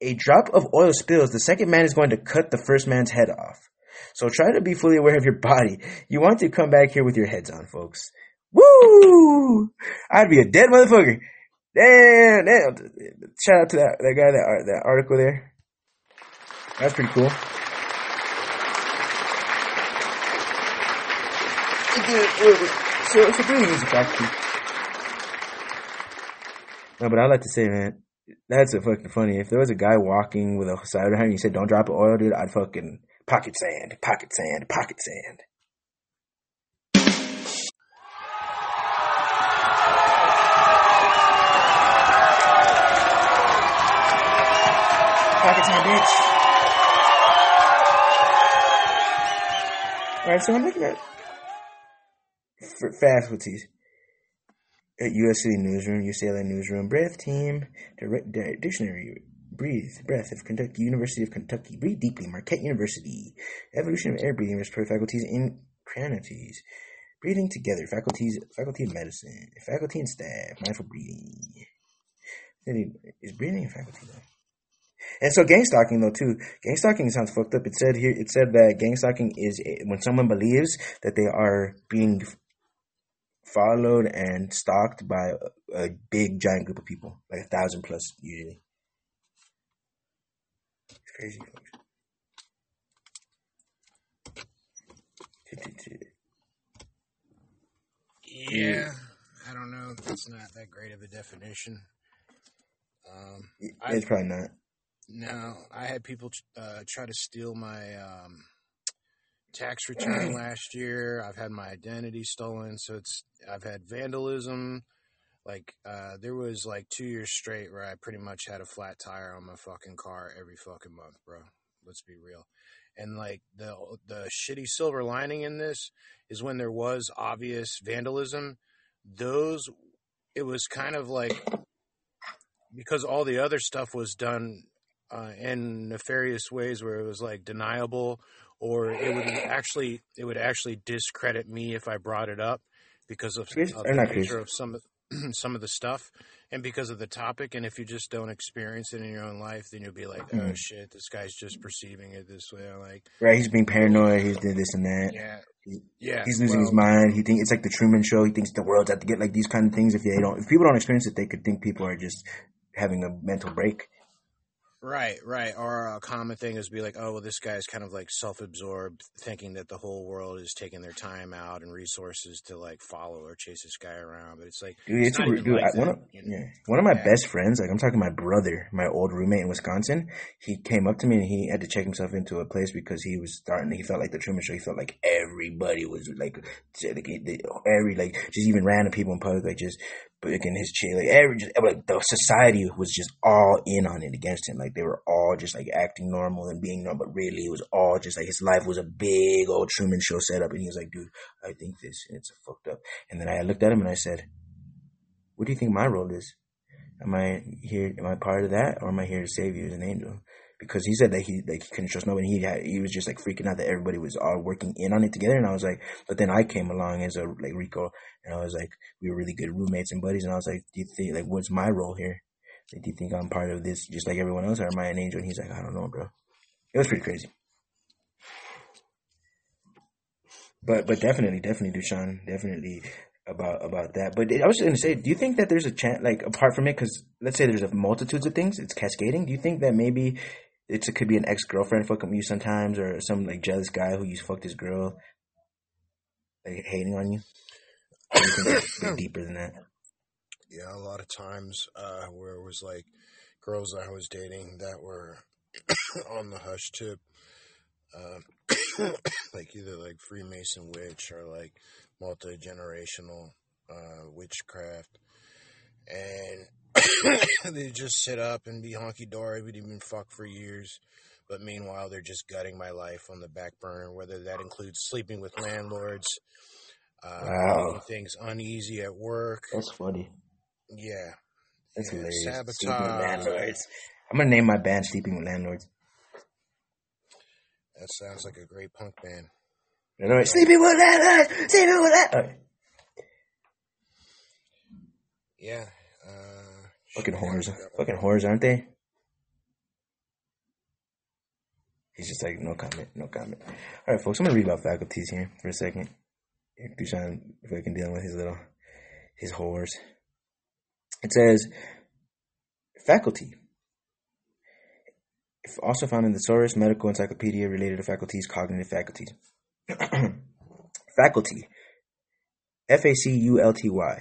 a 0.00 0.14
drop 0.14 0.50
of 0.52 0.66
oil 0.74 0.92
spills, 0.92 1.30
the 1.30 1.40
second 1.40 1.70
man 1.70 1.84
is 1.84 1.94
going 1.94 2.10
to 2.10 2.16
cut 2.16 2.50
the 2.50 2.62
first 2.66 2.86
man's 2.86 3.10
head 3.10 3.30
off. 3.30 3.58
So 4.14 4.28
try 4.28 4.52
to 4.52 4.60
be 4.60 4.74
fully 4.74 4.96
aware 4.96 5.16
of 5.16 5.24
your 5.24 5.38
body. 5.38 5.78
You 6.08 6.20
want 6.20 6.40
to 6.40 6.48
come 6.48 6.70
back 6.70 6.92
here 6.92 7.04
with 7.04 7.16
your 7.16 7.26
heads 7.26 7.50
on, 7.50 7.66
folks. 7.66 8.10
Woo! 8.52 9.70
I'd 10.10 10.30
be 10.30 10.40
a 10.40 10.44
dead 10.44 10.68
motherfucker. 10.70 11.18
Damn, 11.74 12.44
damn. 12.44 12.76
Shout 13.40 13.62
out 13.62 13.68
to 13.70 13.76
that, 13.76 13.96
that 13.98 14.14
guy, 14.16 14.30
that, 14.30 14.64
that 14.66 14.82
article 14.84 15.16
there. 15.16 15.52
That's 16.80 16.94
pretty 16.94 17.12
cool. 17.12 17.30
So 21.98 23.42
breathing 23.42 23.74
is 23.74 23.82
a 23.82 23.86
faculty. 23.86 24.24
No, 27.00 27.08
but 27.08 27.18
I 27.18 27.26
like 27.26 27.40
to 27.40 27.48
say, 27.48 27.66
man, 27.66 28.02
that's 28.48 28.72
a 28.74 28.80
fucking 28.80 29.08
funny. 29.12 29.38
If 29.38 29.50
there 29.50 29.58
was 29.58 29.70
a 29.70 29.74
guy 29.74 29.96
walking 29.96 30.58
with 30.58 30.68
a 30.68 30.78
cider 30.84 31.16
hand 31.16 31.24
and 31.24 31.32
he 31.32 31.38
said, 31.38 31.52
"Don't 31.52 31.66
drop 31.66 31.88
an 31.88 31.96
oil, 31.96 32.16
dude," 32.16 32.32
I'd 32.32 32.52
fucking 32.52 33.00
pocket 33.26 33.54
sand, 33.56 33.96
pocket 34.00 34.32
sand, 34.32 34.68
pocket 34.68 34.96
sand. 35.00 35.42
Pocket 45.42 45.64
sand, 45.64 45.84
bitch. 45.84 46.12
All 50.24 50.30
right, 50.34 50.42
so 50.42 50.54
I'm 50.54 50.64
looking 50.64 50.82
at 50.82 51.07
faculties 53.00 53.66
at 55.00 55.12
USC 55.12 55.56
Newsroom, 55.58 56.04
UCLA 56.04 56.44
Newsroom, 56.44 56.88
Breath 56.88 57.18
Team, 57.18 57.66
direct, 57.98 58.32
Dictionary, 58.60 59.22
Breathe, 59.52 59.90
Breath 60.06 60.32
of 60.32 60.44
Kentucky, 60.44 60.82
University 60.82 61.22
of 61.22 61.30
Kentucky, 61.30 61.76
Breathe 61.76 62.00
Deeply, 62.00 62.26
Marquette 62.26 62.62
University, 62.62 63.34
Evolution 63.76 64.12
of 64.12 64.20
Air 64.22 64.34
Breathing, 64.34 64.58
Respiratory 64.58 64.98
Faculties, 64.98 65.24
Incranities, 65.24 66.62
Breathing 67.22 67.48
Together, 67.50 67.86
Faculties, 67.90 68.38
Faculty 68.56 68.84
of 68.84 68.94
Medicine, 68.94 69.50
Faculty 69.66 70.00
and 70.00 70.08
Staff, 70.08 70.60
Mindful 70.64 70.86
Breathing. 70.86 71.66
Is 73.22 73.32
breathing 73.32 73.64
a 73.64 73.68
faculty 73.70 74.00
though? 74.06 74.20
And 75.22 75.32
so 75.32 75.42
gang 75.44 75.64
stalking 75.64 76.00
though 76.00 76.10
too. 76.10 76.36
Gang 76.62 76.76
stalking 76.76 77.08
sounds 77.08 77.32
fucked 77.32 77.54
up. 77.54 77.66
It 77.66 77.74
said 77.74 77.96
here, 77.96 78.10
it 78.10 78.30
said 78.30 78.52
that 78.52 78.76
gang 78.78 78.94
stalking 78.94 79.32
is 79.36 79.58
a, 79.64 79.84
when 79.86 80.02
someone 80.02 80.28
believes 80.28 80.76
that 81.02 81.16
they 81.16 81.24
are 81.24 81.76
being 81.88 82.20
followed 83.54 84.06
and 84.06 84.52
stalked 84.52 85.06
by 85.06 85.32
a, 85.74 85.84
a 85.84 85.88
big 86.10 86.40
giant 86.40 86.66
group 86.66 86.78
of 86.78 86.84
people, 86.84 87.20
like 87.30 87.40
a 87.44 87.48
thousand 87.48 87.82
plus 87.82 88.14
usually. 88.20 88.60
It's 90.90 91.00
crazy. 91.16 91.40
Yeah, 98.50 98.92
I 99.48 99.54
don't 99.54 99.70
know. 99.70 99.94
That's 100.04 100.28
not 100.28 100.52
that 100.54 100.70
great 100.70 100.92
of 100.92 101.02
a 101.02 101.06
definition. 101.08 101.80
Um, 103.10 103.48
I, 103.82 103.94
It's 103.94 104.04
probably 104.04 104.28
not. 104.28 104.50
no, 105.08 105.56
I 105.72 105.86
had 105.86 106.04
people 106.04 106.30
uh, 106.56 106.80
try 106.86 107.06
to 107.06 107.14
steal 107.14 107.54
my 107.54 107.96
um, 107.96 108.44
tax 109.52 109.88
return 109.88 110.32
last 110.34 110.74
year. 110.74 111.22
I've 111.22 111.36
had 111.36 111.50
my 111.50 111.68
identity 111.68 112.24
stolen, 112.24 112.78
so 112.78 112.96
it's 112.96 113.24
I've 113.50 113.64
had 113.64 113.88
vandalism. 113.88 114.82
Like 115.44 115.74
uh, 115.86 116.16
there 116.20 116.34
was 116.34 116.66
like 116.66 116.88
two 116.90 117.06
years 117.06 117.30
straight 117.30 117.72
where 117.72 117.84
I 117.84 117.94
pretty 118.00 118.18
much 118.18 118.46
had 118.46 118.60
a 118.60 118.66
flat 118.66 118.98
tire 118.98 119.34
on 119.34 119.46
my 119.46 119.56
fucking 119.56 119.96
car 119.96 120.30
every 120.38 120.56
fucking 120.56 120.94
month, 120.94 121.16
bro. 121.24 121.38
Let's 121.86 122.02
be 122.02 122.16
real. 122.16 122.46
And 122.96 123.16
like 123.16 123.40
the 123.56 123.74
the 124.06 124.28
shitty 124.28 124.66
silver 124.66 125.02
lining 125.04 125.42
in 125.42 125.58
this 125.58 125.90
is 126.28 126.42
when 126.42 126.58
there 126.58 126.70
was 126.70 127.10
obvious 127.16 127.78
vandalism, 127.82 128.58
those 129.04 129.68
it 130.34 130.42
was 130.42 130.66
kind 130.66 130.94
of 130.94 131.08
like 131.08 131.42
because 132.74 133.04
all 133.04 133.24
the 133.24 133.38
other 133.38 133.58
stuff 133.58 133.94
was 133.94 134.14
done 134.14 134.64
uh, 135.10 135.30
in 135.38 135.88
nefarious 135.88 136.50
ways 136.50 136.82
where 136.82 137.00
it 137.00 137.06
was 137.06 137.22
like 137.22 137.44
deniable, 137.44 138.20
or 138.60 138.90
it 138.90 139.14
would 139.14 139.24
actually 139.26 140.00
it 140.16 140.24
would 140.24 140.36
actually 140.36 140.80
discredit 140.84 141.48
me 141.48 141.74
if 141.74 141.86
I 141.88 141.96
brought 141.96 142.28
it 142.28 142.40
up 142.40 142.60
because 143.08 143.36
of, 143.36 143.48
Chris- 143.48 143.72
of 143.72 143.84
the 143.84 143.92
nature 143.94 144.12
Chris. 144.14 144.30
of 144.42 144.50
some 144.50 144.74
of 144.74 144.82
some 145.34 145.54
of 145.54 145.60
the 145.62 145.68
stuff 145.68 146.10
and 146.52 146.62
because 146.62 146.90
of 146.90 146.98
the 146.98 147.06
topic. 147.06 147.54
And 147.54 147.64
if 147.64 147.78
you 147.78 147.84
just 147.86 148.10
don't 148.10 148.28
experience 148.30 148.92
it 148.92 149.00
in 149.00 149.10
your 149.10 149.24
own 149.24 149.38
life, 149.40 149.64
then 149.72 149.82
you'll 149.82 149.92
be 149.92 150.06
like, 150.06 150.22
oh 150.34 150.36
Mhm. 150.36 150.56
shit, 150.56 150.90
this 150.90 151.08
guy's 151.08 151.32
just 151.34 151.60
perceiving 151.62 152.12
it 152.12 152.26
this 152.28 152.50
way. 152.52 152.68
I'm 152.68 152.80
like, 152.80 153.04
Right? 153.20 153.36
He's 153.36 153.48
being 153.48 153.64
paranoid. 153.66 154.22
He's 154.22 154.36
doing 154.38 154.56
this 154.56 154.74
and 154.74 154.84
that. 154.84 155.10
yeah, 155.14 155.38
He- 155.64 155.80
yeah, 155.98 156.24
He's 156.26 156.40
losing 156.40 156.60
his 156.60 156.72
mind. 156.72 157.14
He 157.14 157.22
think 157.22 157.40
it's 157.40 157.50
like 157.50 157.62
the 157.62 157.70
Truman 157.70 158.02
Show. 158.02 158.24
He 158.24 158.32
thinks 158.32 158.52
the 158.52 158.62
world's 158.62 158.90
out 158.90 159.00
to 159.00 159.06
get 159.06 159.18
like 159.18 159.32
these 159.32 159.46
kind 159.46 159.68
of 159.68 159.74
things. 159.74 159.94
If 159.94 160.02
they 160.02 160.20
don't, 160.20 160.38
if 160.40 160.48
people 160.48 160.66
don't 160.66 160.76
experience 160.76 161.06
it, 161.06 161.16
they 161.16 161.26
could 161.26 161.42
think 161.44 161.62
people 161.62 161.86
are 161.86 161.96
just 161.96 162.26
having 162.74 163.02
a 163.04 163.08
mental 163.24 163.50
break. 163.50 163.88
Right, 164.80 165.16
right. 165.26 165.54
Or 165.58 165.96
a 165.96 165.98
common 165.98 166.36
thing 166.36 166.56
is 166.56 166.68
be 166.68 166.80
like, 166.82 166.94
oh, 166.96 167.14
well, 167.14 167.20
this 167.20 167.40
guy's 167.40 167.66
kind 167.66 167.82
of 167.82 167.92
like 167.92 168.08
self-absorbed, 168.10 169.00
thinking 169.24 169.54
that 169.54 169.68
the 169.68 169.76
whole 169.76 170.06
world 170.06 170.40
is 170.40 170.54
taking 170.56 170.82
their 170.82 170.92
time 170.92 171.34
out 171.34 171.62
and 171.62 171.72
resources 171.72 172.40
to 172.46 172.56
like 172.56 172.80
follow 172.88 173.18
or 173.18 173.34
chase 173.36 173.64
this 173.64 173.76
guy 173.76 173.96
around. 173.96 174.38
But 174.38 174.46
it's 174.46 174.62
like, 174.62 174.76
Dude, 174.86 175.04
it's, 175.04 175.18
not 175.18 175.28
a, 175.28 175.42
dude. 175.42 175.48
like 175.60 175.64
I, 175.74 175.78
one 175.78 175.88
of 175.88 175.98
you 176.12 176.22
know? 176.22 176.36
yeah, 176.36 176.44
one 176.66 176.78
of 176.78 176.84
my 176.84 176.92
Yeah. 176.94 177.04
best 177.04 177.26
friends. 177.26 177.58
Like 177.60 177.70
I'm 177.72 177.78
talking 177.78 177.98
my 177.98 178.10
brother, 178.10 178.68
my 178.72 178.86
old 178.86 179.12
roommate 179.12 179.40
in 179.40 179.48
Wisconsin. 179.48 180.06
He 180.38 180.56
came 180.58 180.86
up 180.86 180.98
to 180.98 181.08
me 181.08 181.16
and 181.16 181.24
he 181.24 181.48
had 181.50 181.60
to 181.62 181.66
check 181.66 181.82
himself 181.82 182.12
into 182.14 182.38
a 182.38 182.44
place 182.46 182.70
because 182.72 183.02
he 183.02 183.18
was 183.18 183.36
starting. 183.36 183.72
He 183.72 183.82
felt 183.82 183.98
like 183.98 184.12
the 184.12 184.18
Truman 184.18 184.42
Show. 184.44 184.52
He 184.52 184.60
felt 184.60 184.76
like 184.78 184.96
everybody 185.02 185.86
was 185.86 186.08
like, 186.16 186.36
like 186.84 187.08
every 187.66 187.96
like 187.96 188.14
just 188.32 188.48
even 188.48 188.64
random 188.64 188.92
people 188.92 189.12
in 189.12 189.18
public, 189.18 189.44
like 189.44 189.58
just 189.58 189.80
breaking 190.20 190.56
his 190.56 190.70
chair. 190.72 190.96
Like 190.96 191.08
every 191.08 191.36
just 191.38 191.52
like 191.62 191.86
the 191.86 192.00
society 192.00 192.68
was 192.76 192.90
just 192.92 193.10
all 193.24 193.60
in 193.66 193.86
on 193.86 194.02
it 194.02 194.14
against 194.14 194.48
him. 194.48 194.56
Like 194.58 194.67
they 194.74 194.82
were 194.82 195.02
all 195.06 195.36
just 195.38 195.54
like 195.54 195.68
acting 195.72 196.10
normal 196.10 196.48
and 196.48 196.60
being 196.60 196.84
normal, 196.84 197.06
but 197.06 197.14
really 197.14 197.44
it 197.44 197.50
was 197.50 197.62
all 197.72 197.98
just 197.98 198.16
like 198.16 198.26
his 198.26 198.42
life 198.42 198.66
was 198.66 198.78
a 198.78 198.82
big 198.82 199.48
old 199.48 199.68
Truman 199.68 200.00
Show 200.00 200.18
setup. 200.20 200.50
And 200.50 200.60
he 200.60 200.66
was 200.66 200.76
like, 200.76 200.90
dude, 200.92 201.08
I 201.44 201.52
think 201.52 201.80
this 201.80 202.06
and 202.08 202.18
it's 202.18 202.32
fucked 202.46 202.68
up. 202.68 202.78
And 203.10 203.20
then 203.20 203.28
I 203.28 203.42
looked 203.42 203.62
at 203.62 203.72
him 203.72 203.80
and 203.80 203.88
I 203.88 203.94
said, 203.94 204.24
what 205.36 205.46
do 205.46 205.52
you 205.52 205.58
think 205.58 205.72
my 205.72 205.86
role 205.86 206.10
is? 206.12 206.34
Am 207.00 207.14
I 207.14 207.42
here? 207.62 207.94
Am 207.96 208.06
I 208.06 208.16
part 208.16 208.44
of 208.44 208.50
that, 208.50 208.78
or 208.82 208.88
am 208.88 208.98
I 208.98 209.06
here 209.06 209.22
to 209.22 209.28
save 209.28 209.54
you 209.54 209.66
as 209.66 209.72
an 209.72 209.84
angel? 209.84 210.18
Because 210.58 210.84
he 210.84 210.94
said 210.94 211.12
that 211.12 211.22
he 211.22 211.42
like 211.46 211.62
he 211.62 211.70
couldn't 211.70 211.90
trust 211.90 212.08
nobody. 212.08 212.26
He 212.26 212.40
had, 212.42 212.66
he 212.66 212.80
was 212.80 212.90
just 212.90 213.06
like 213.06 213.22
freaking 213.22 213.46
out 213.46 213.58
that 213.58 213.68
everybody 213.68 213.98
was 213.98 214.16
all 214.16 214.42
working 214.42 214.74
in 214.74 214.92
on 214.92 215.04
it 215.04 215.12
together. 215.12 215.36
And 215.36 215.46
I 215.46 215.52
was 215.52 215.62
like, 215.62 215.80
but 216.08 216.18
then 216.18 216.28
I 216.28 216.42
came 216.42 216.72
along 216.72 217.04
as 217.04 217.14
a 217.14 217.22
like 217.22 217.54
Rico, 217.54 217.90
and 218.24 218.34
I 218.34 218.38
was 218.38 218.52
like, 218.52 218.70
we 219.00 219.10
were 219.10 219.16
really 219.16 219.34
good 219.34 219.54
roommates 219.54 219.92
and 219.92 220.02
buddies. 220.02 220.24
And 220.24 220.32
I 220.32 220.36
was 220.36 220.48
like, 220.48 220.64
do 220.74 220.80
you 220.80 220.86
think 220.96 221.14
like 221.14 221.26
what's 221.26 221.52
my 221.52 221.68
role 221.68 221.94
here? 221.94 222.20
Like, 222.72 222.82
do 222.82 222.90
you 222.90 222.96
think 222.96 223.12
I'm 223.14 223.28
part 223.28 223.50
of 223.50 223.64
this 223.64 223.86
just 223.86 224.06
like 224.06 224.18
everyone 224.18 224.44
else, 224.44 224.60
or 224.60 224.66
am 224.66 224.78
I 224.78 224.88
an 224.88 224.98
angel? 224.98 225.20
And 225.20 225.26
he's 225.26 225.38
like, 225.38 225.50
I 225.50 225.62
don't 225.62 225.74
know, 225.74 225.88
bro. 225.88 226.08
It 226.74 226.78
was 226.78 226.88
pretty 226.88 227.02
crazy. 227.02 227.30
But 230.62 230.86
but 230.86 231.00
definitely, 231.00 231.40
definitely, 231.40 231.80
Dushan, 231.80 232.26
definitely 232.26 232.82
about 233.26 233.64
about 233.64 233.94
that. 233.94 234.14
But 234.14 234.32
I 234.32 234.46
was 234.46 234.56
just 234.56 234.64
gonna 234.64 234.76
say, 234.76 234.94
do 234.94 235.08
you 235.08 235.16
think 235.16 235.36
that 235.36 235.48
there's 235.48 235.66
a 235.66 235.70
chance, 235.70 236.02
like 236.02 236.22
apart 236.22 236.54
from 236.54 236.66
it, 236.66 236.76
because 236.76 237.04
let's 237.20 237.38
say 237.38 237.46
there's 237.46 237.62
a 237.62 237.74
multitudes 237.74 238.26
of 238.26 238.34
things, 238.34 238.58
it's 238.58 238.74
cascading. 238.74 239.26
Do 239.26 239.32
you 239.32 239.38
think 239.38 239.60
that 239.60 239.74
maybe 239.74 240.18
it's 240.68 240.88
it 240.88 240.92
could 240.92 241.08
be 241.08 241.16
an 241.16 241.28
ex 241.28 241.44
girlfriend 241.44 241.86
fucking 241.86 242.12
you 242.12 242.22
sometimes, 242.22 242.78
or 242.78 243.00
some 243.00 243.24
like 243.24 243.42
jealous 243.42 243.70
guy 243.70 243.96
who 243.96 244.04
you 244.04 244.18
fucked 244.18 244.44
his 244.44 244.54
girl, 244.54 244.98
like 246.44 246.66
hating 246.66 246.94
on 246.94 247.12
you? 247.12 247.20
You 248.14 248.20
think 248.20 248.58
it's 248.58 248.82
a 248.82 248.86
bit 248.86 248.96
deeper 248.98 249.24
than 249.24 249.34
that? 249.34 249.54
Yeah, 250.50 250.74
a 250.74 250.78
lot 250.78 251.00
of 251.00 251.08
times 251.08 251.66
uh, 251.76 252.06
where 252.06 252.34
it 252.34 252.44
was 252.44 252.60
like 252.62 252.84
girls 253.44 253.74
I 253.74 253.90
was 253.90 254.08
dating 254.08 254.58
that 254.58 254.80
were 254.82 255.18
on 256.18 256.30
the 256.30 256.38
hush 256.38 256.70
tip, 256.72 256.98
um, 257.96 258.22
like 259.34 259.54
either 259.56 259.76
like 259.76 259.96
Freemason 260.08 260.70
witch 260.74 261.12
or 261.12 261.24
like 261.24 261.52
multi 262.00 262.36
generational 262.36 263.30
uh, 263.70 264.08
witchcraft, 264.14 264.98
and 265.88 267.54
they 267.54 267.70
just 267.70 268.02
sit 268.02 268.18
up 268.18 268.42
and 268.46 268.62
be 268.62 268.74
honky 268.74 269.08
dory. 269.08 269.42
We'd 269.42 269.56
even 269.56 269.80
fuck 269.80 270.10
for 270.10 270.24
years. 270.26 270.78
But 271.28 271.42
meanwhile, 271.42 271.90
they're 271.90 272.00
just 272.00 272.26
gutting 272.26 272.56
my 272.56 272.70
life 272.70 273.02
on 273.10 273.20
the 273.20 273.28
back 273.28 273.52
burner, 273.60 273.92
whether 273.92 274.24
that 274.24 274.40
includes 274.40 274.78
sleeping 274.88 275.20
with 275.20 275.38
landlords, 275.38 276.06
uh, 277.04 277.20
Wow. 277.22 277.56
making 277.66 277.80
things 277.86 278.14
uneasy 278.18 278.80
at 278.80 278.94
work. 278.94 279.42
That's 279.52 279.70
funny. 279.72 280.08
Yeah. 280.70 281.12
That's 281.76 281.92
Yeah, 281.92 281.98
hilarious. 281.98 282.22
Sleeping 282.24 282.46
with 282.46 282.56
sabotage. 282.56 283.26
landlords. 283.26 283.66
I'm 284.10 284.18
gonna 284.18 284.30
name 284.30 284.46
my 284.46 284.56
band 284.58 284.86
"Sleeping 284.86 285.16
with 285.16 285.24
Landlords." 285.26 285.66
That 287.78 287.88
sounds 287.92 288.24
like 288.24 288.36
a 288.36 288.46
great 288.46 288.72
punk 288.72 288.94
band. 289.02 289.26
You 289.98 290.08
know, 290.08 290.22
sleeping 290.24 290.60
with 290.60 290.76
landlords, 290.78 291.52
sleeping 291.52 291.80
with 291.80 291.92
landlords. 291.92 292.38
Yeah. 295.38 295.64
Uh, 296.06 296.68
Fucking 296.96 297.14
whores, 297.14 297.50
fucking 297.76 297.96
whores, 297.96 298.24
aren't 298.26 298.40
they? 298.40 298.66
He's 301.92 302.08
just 302.08 302.22
like, 302.22 302.38
no 302.40 302.54
comment, 302.54 302.88
no 302.94 303.08
comment. 303.08 303.40
All 303.86 303.94
right, 303.94 304.02
folks, 304.02 304.20
I'm 304.20 304.26
gonna 304.26 304.36
read 304.36 304.46
about 304.46 304.62
faculties 304.62 305.10
here 305.10 305.30
for 305.42 305.48
a 305.48 305.52
second. 305.52 305.90
Dushan, 306.80 307.20
if 307.42 307.52
I 307.52 307.60
can 307.62 307.74
deal 307.74 307.92
with 307.92 308.02
his 308.02 308.14
little, 308.16 308.36
his 309.16 309.32
whores. 309.32 309.68
It 311.02 311.12
says, 311.12 311.48
faculty. 312.86 313.34
Also 315.62 315.86
found 315.86 316.04
in 316.04 316.12
the 316.12 316.24
Soros 316.28 316.56
Medical 316.56 316.88
Encyclopedia 316.88 317.48
related 317.48 317.78
to 317.78 317.82
faculties, 317.82 318.26
cognitive 318.26 318.68
faculties. 318.68 319.08
faculty. 320.96 321.48
F 322.68 322.84
A 322.84 322.94
C 322.94 323.10
U 323.10 323.40
L 323.40 323.54
T 323.54 323.70
Y. 323.70 323.94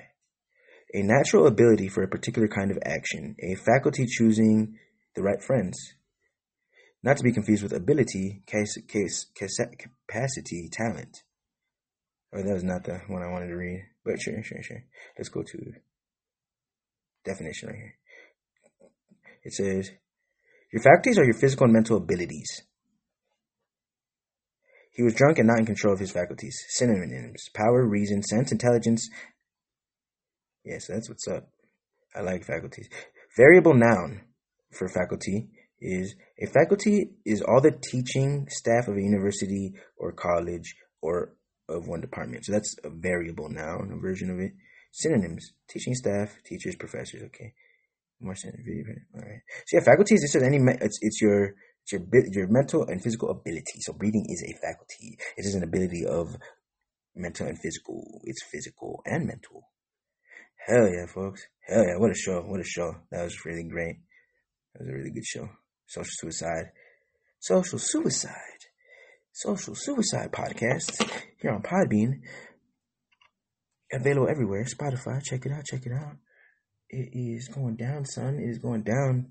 A 0.94 1.04
natural 1.04 1.48
ability 1.48 1.90
for 1.90 2.04
a 2.04 2.08
particular 2.08 2.48
kind 2.48 2.72
of 2.72 2.80
action, 2.84 3.36
a 3.42 3.56
faculty 3.56 4.06
choosing 4.06 4.78
the 5.16 5.22
right 5.22 5.42
friends. 5.42 5.78
Not 7.04 7.18
to 7.18 7.24
be 7.24 7.32
confused 7.32 7.64
with 7.64 7.74
ability, 7.74 8.44
case, 8.46 8.78
case, 8.88 9.26
case, 9.36 9.58
capacity, 10.08 10.70
talent. 10.72 11.24
Oh, 12.34 12.42
that 12.42 12.54
was 12.54 12.64
not 12.64 12.84
the 12.84 13.00
one 13.08 13.22
I 13.22 13.32
wanted 13.32 13.48
to 13.48 13.56
read. 13.56 13.86
But 14.04 14.22
sure, 14.22 14.42
sure, 14.44 14.62
sure. 14.62 14.84
Let's 15.18 15.30
go 15.30 15.44
to 15.44 15.74
definition 17.28 17.70
right 17.70 17.78
here. 17.78 17.96
It 19.44 19.54
says, 19.54 19.92
Your 20.74 20.82
faculties 20.82 21.20
are 21.20 21.26
your 21.26 21.40
physical 21.40 21.66
and 21.66 21.74
mental 21.74 21.98
abilities. 21.98 22.64
He 24.92 25.04
was 25.04 25.14
drunk 25.14 25.38
and 25.38 25.48
not 25.48 25.60
in 25.60 25.66
control 25.66 25.94
of 25.94 26.00
his 26.00 26.12
faculties. 26.12 26.58
Synonyms 26.70 27.50
power, 27.54 27.88
reason, 27.88 28.24
sense, 28.24 28.52
intelligence. 28.52 29.08
Yes, 30.66 30.88
that's 30.88 31.08
what's 31.08 31.28
up. 31.28 31.50
I 32.16 32.22
like 32.22 32.44
faculties. 32.44 32.90
Variable 33.38 33.76
noun 33.76 34.22
for 34.72 34.90
faculty 34.90 35.50
is 35.80 36.16
a 36.42 36.48
faculty 36.48 37.12
is 37.26 37.44
all 37.44 37.62
the 37.62 37.80
teaching 37.92 38.48
staff 38.50 38.88
of 38.88 38.98
a 38.98 39.02
university 39.02 39.74
or 39.98 40.12
college 40.12 40.76
or 41.02 41.36
of 41.70 41.88
one 41.88 42.02
department. 42.02 42.46
So 42.46 42.54
that's 42.54 42.76
a 42.84 42.90
variable 42.90 43.50
noun, 43.50 43.92
a 43.94 44.02
version 44.02 44.32
of 44.32 44.40
it. 44.40 44.54
Synonyms: 44.98 45.54
teaching 45.70 45.94
staff, 45.94 46.38
teachers, 46.44 46.76
professors. 46.76 47.22
Okay, 47.26 47.54
more 48.20 48.34
synonyms. 48.34 48.66
All 49.14 49.22
right. 49.22 49.42
So 49.68 49.78
yeah, 49.78 49.84
faculties. 49.84 50.24
It 50.24 50.30
says 50.30 50.42
any. 50.42 50.58
It's 50.58 50.98
it's 51.02 51.22
your 51.22 51.54
it's 51.84 51.92
your 51.92 52.02
your 52.32 52.48
mental 52.48 52.84
and 52.88 53.00
physical 53.00 53.30
ability. 53.30 53.80
So 53.82 53.94
breathing 53.94 54.26
is 54.28 54.42
a 54.42 54.58
faculty. 54.60 55.20
It 55.38 55.46
is 55.46 55.54
an 55.54 55.62
ability 55.62 56.04
of 56.08 56.36
mental 57.16 57.46
and 57.46 57.60
physical. 57.60 58.22
It's 58.24 58.44
physical 58.52 59.04
and 59.06 59.28
mental. 59.28 59.70
Hell 60.66 60.90
yeah, 60.90 61.06
folks. 61.06 61.46
Hell 61.68 61.86
yeah. 61.86 61.98
What 61.98 62.10
a 62.10 62.16
show. 62.16 62.42
What 62.42 62.60
a 62.60 62.64
show. 62.64 62.96
That 63.12 63.24
was 63.24 63.46
really 63.46 63.70
great. 63.70 63.98
That 64.74 64.82
was 64.82 64.90
a 64.90 64.98
really 64.98 65.12
good 65.12 65.26
show. 65.26 65.48
Social 65.86 66.10
suicide. 66.10 66.72
Social 67.40 67.78
suicide. 67.78 68.34
Social 69.32 69.76
suicide 69.76 70.32
podcast 70.32 71.08
here 71.40 71.52
on 71.52 71.62
Podbean. 71.62 72.22
Available 73.92 74.30
everywhere. 74.30 74.66
Spotify. 74.66 75.22
Check 75.24 75.46
it 75.46 75.52
out. 75.52 75.66
Check 75.66 75.86
it 75.86 75.94
out. 75.94 76.18
It 76.90 77.10
is 77.14 77.50
going 77.50 77.76
down, 77.76 78.06
son. 78.06 78.40
It 78.40 78.50
is 78.50 78.60
going 78.60 78.84
down. 78.84 79.28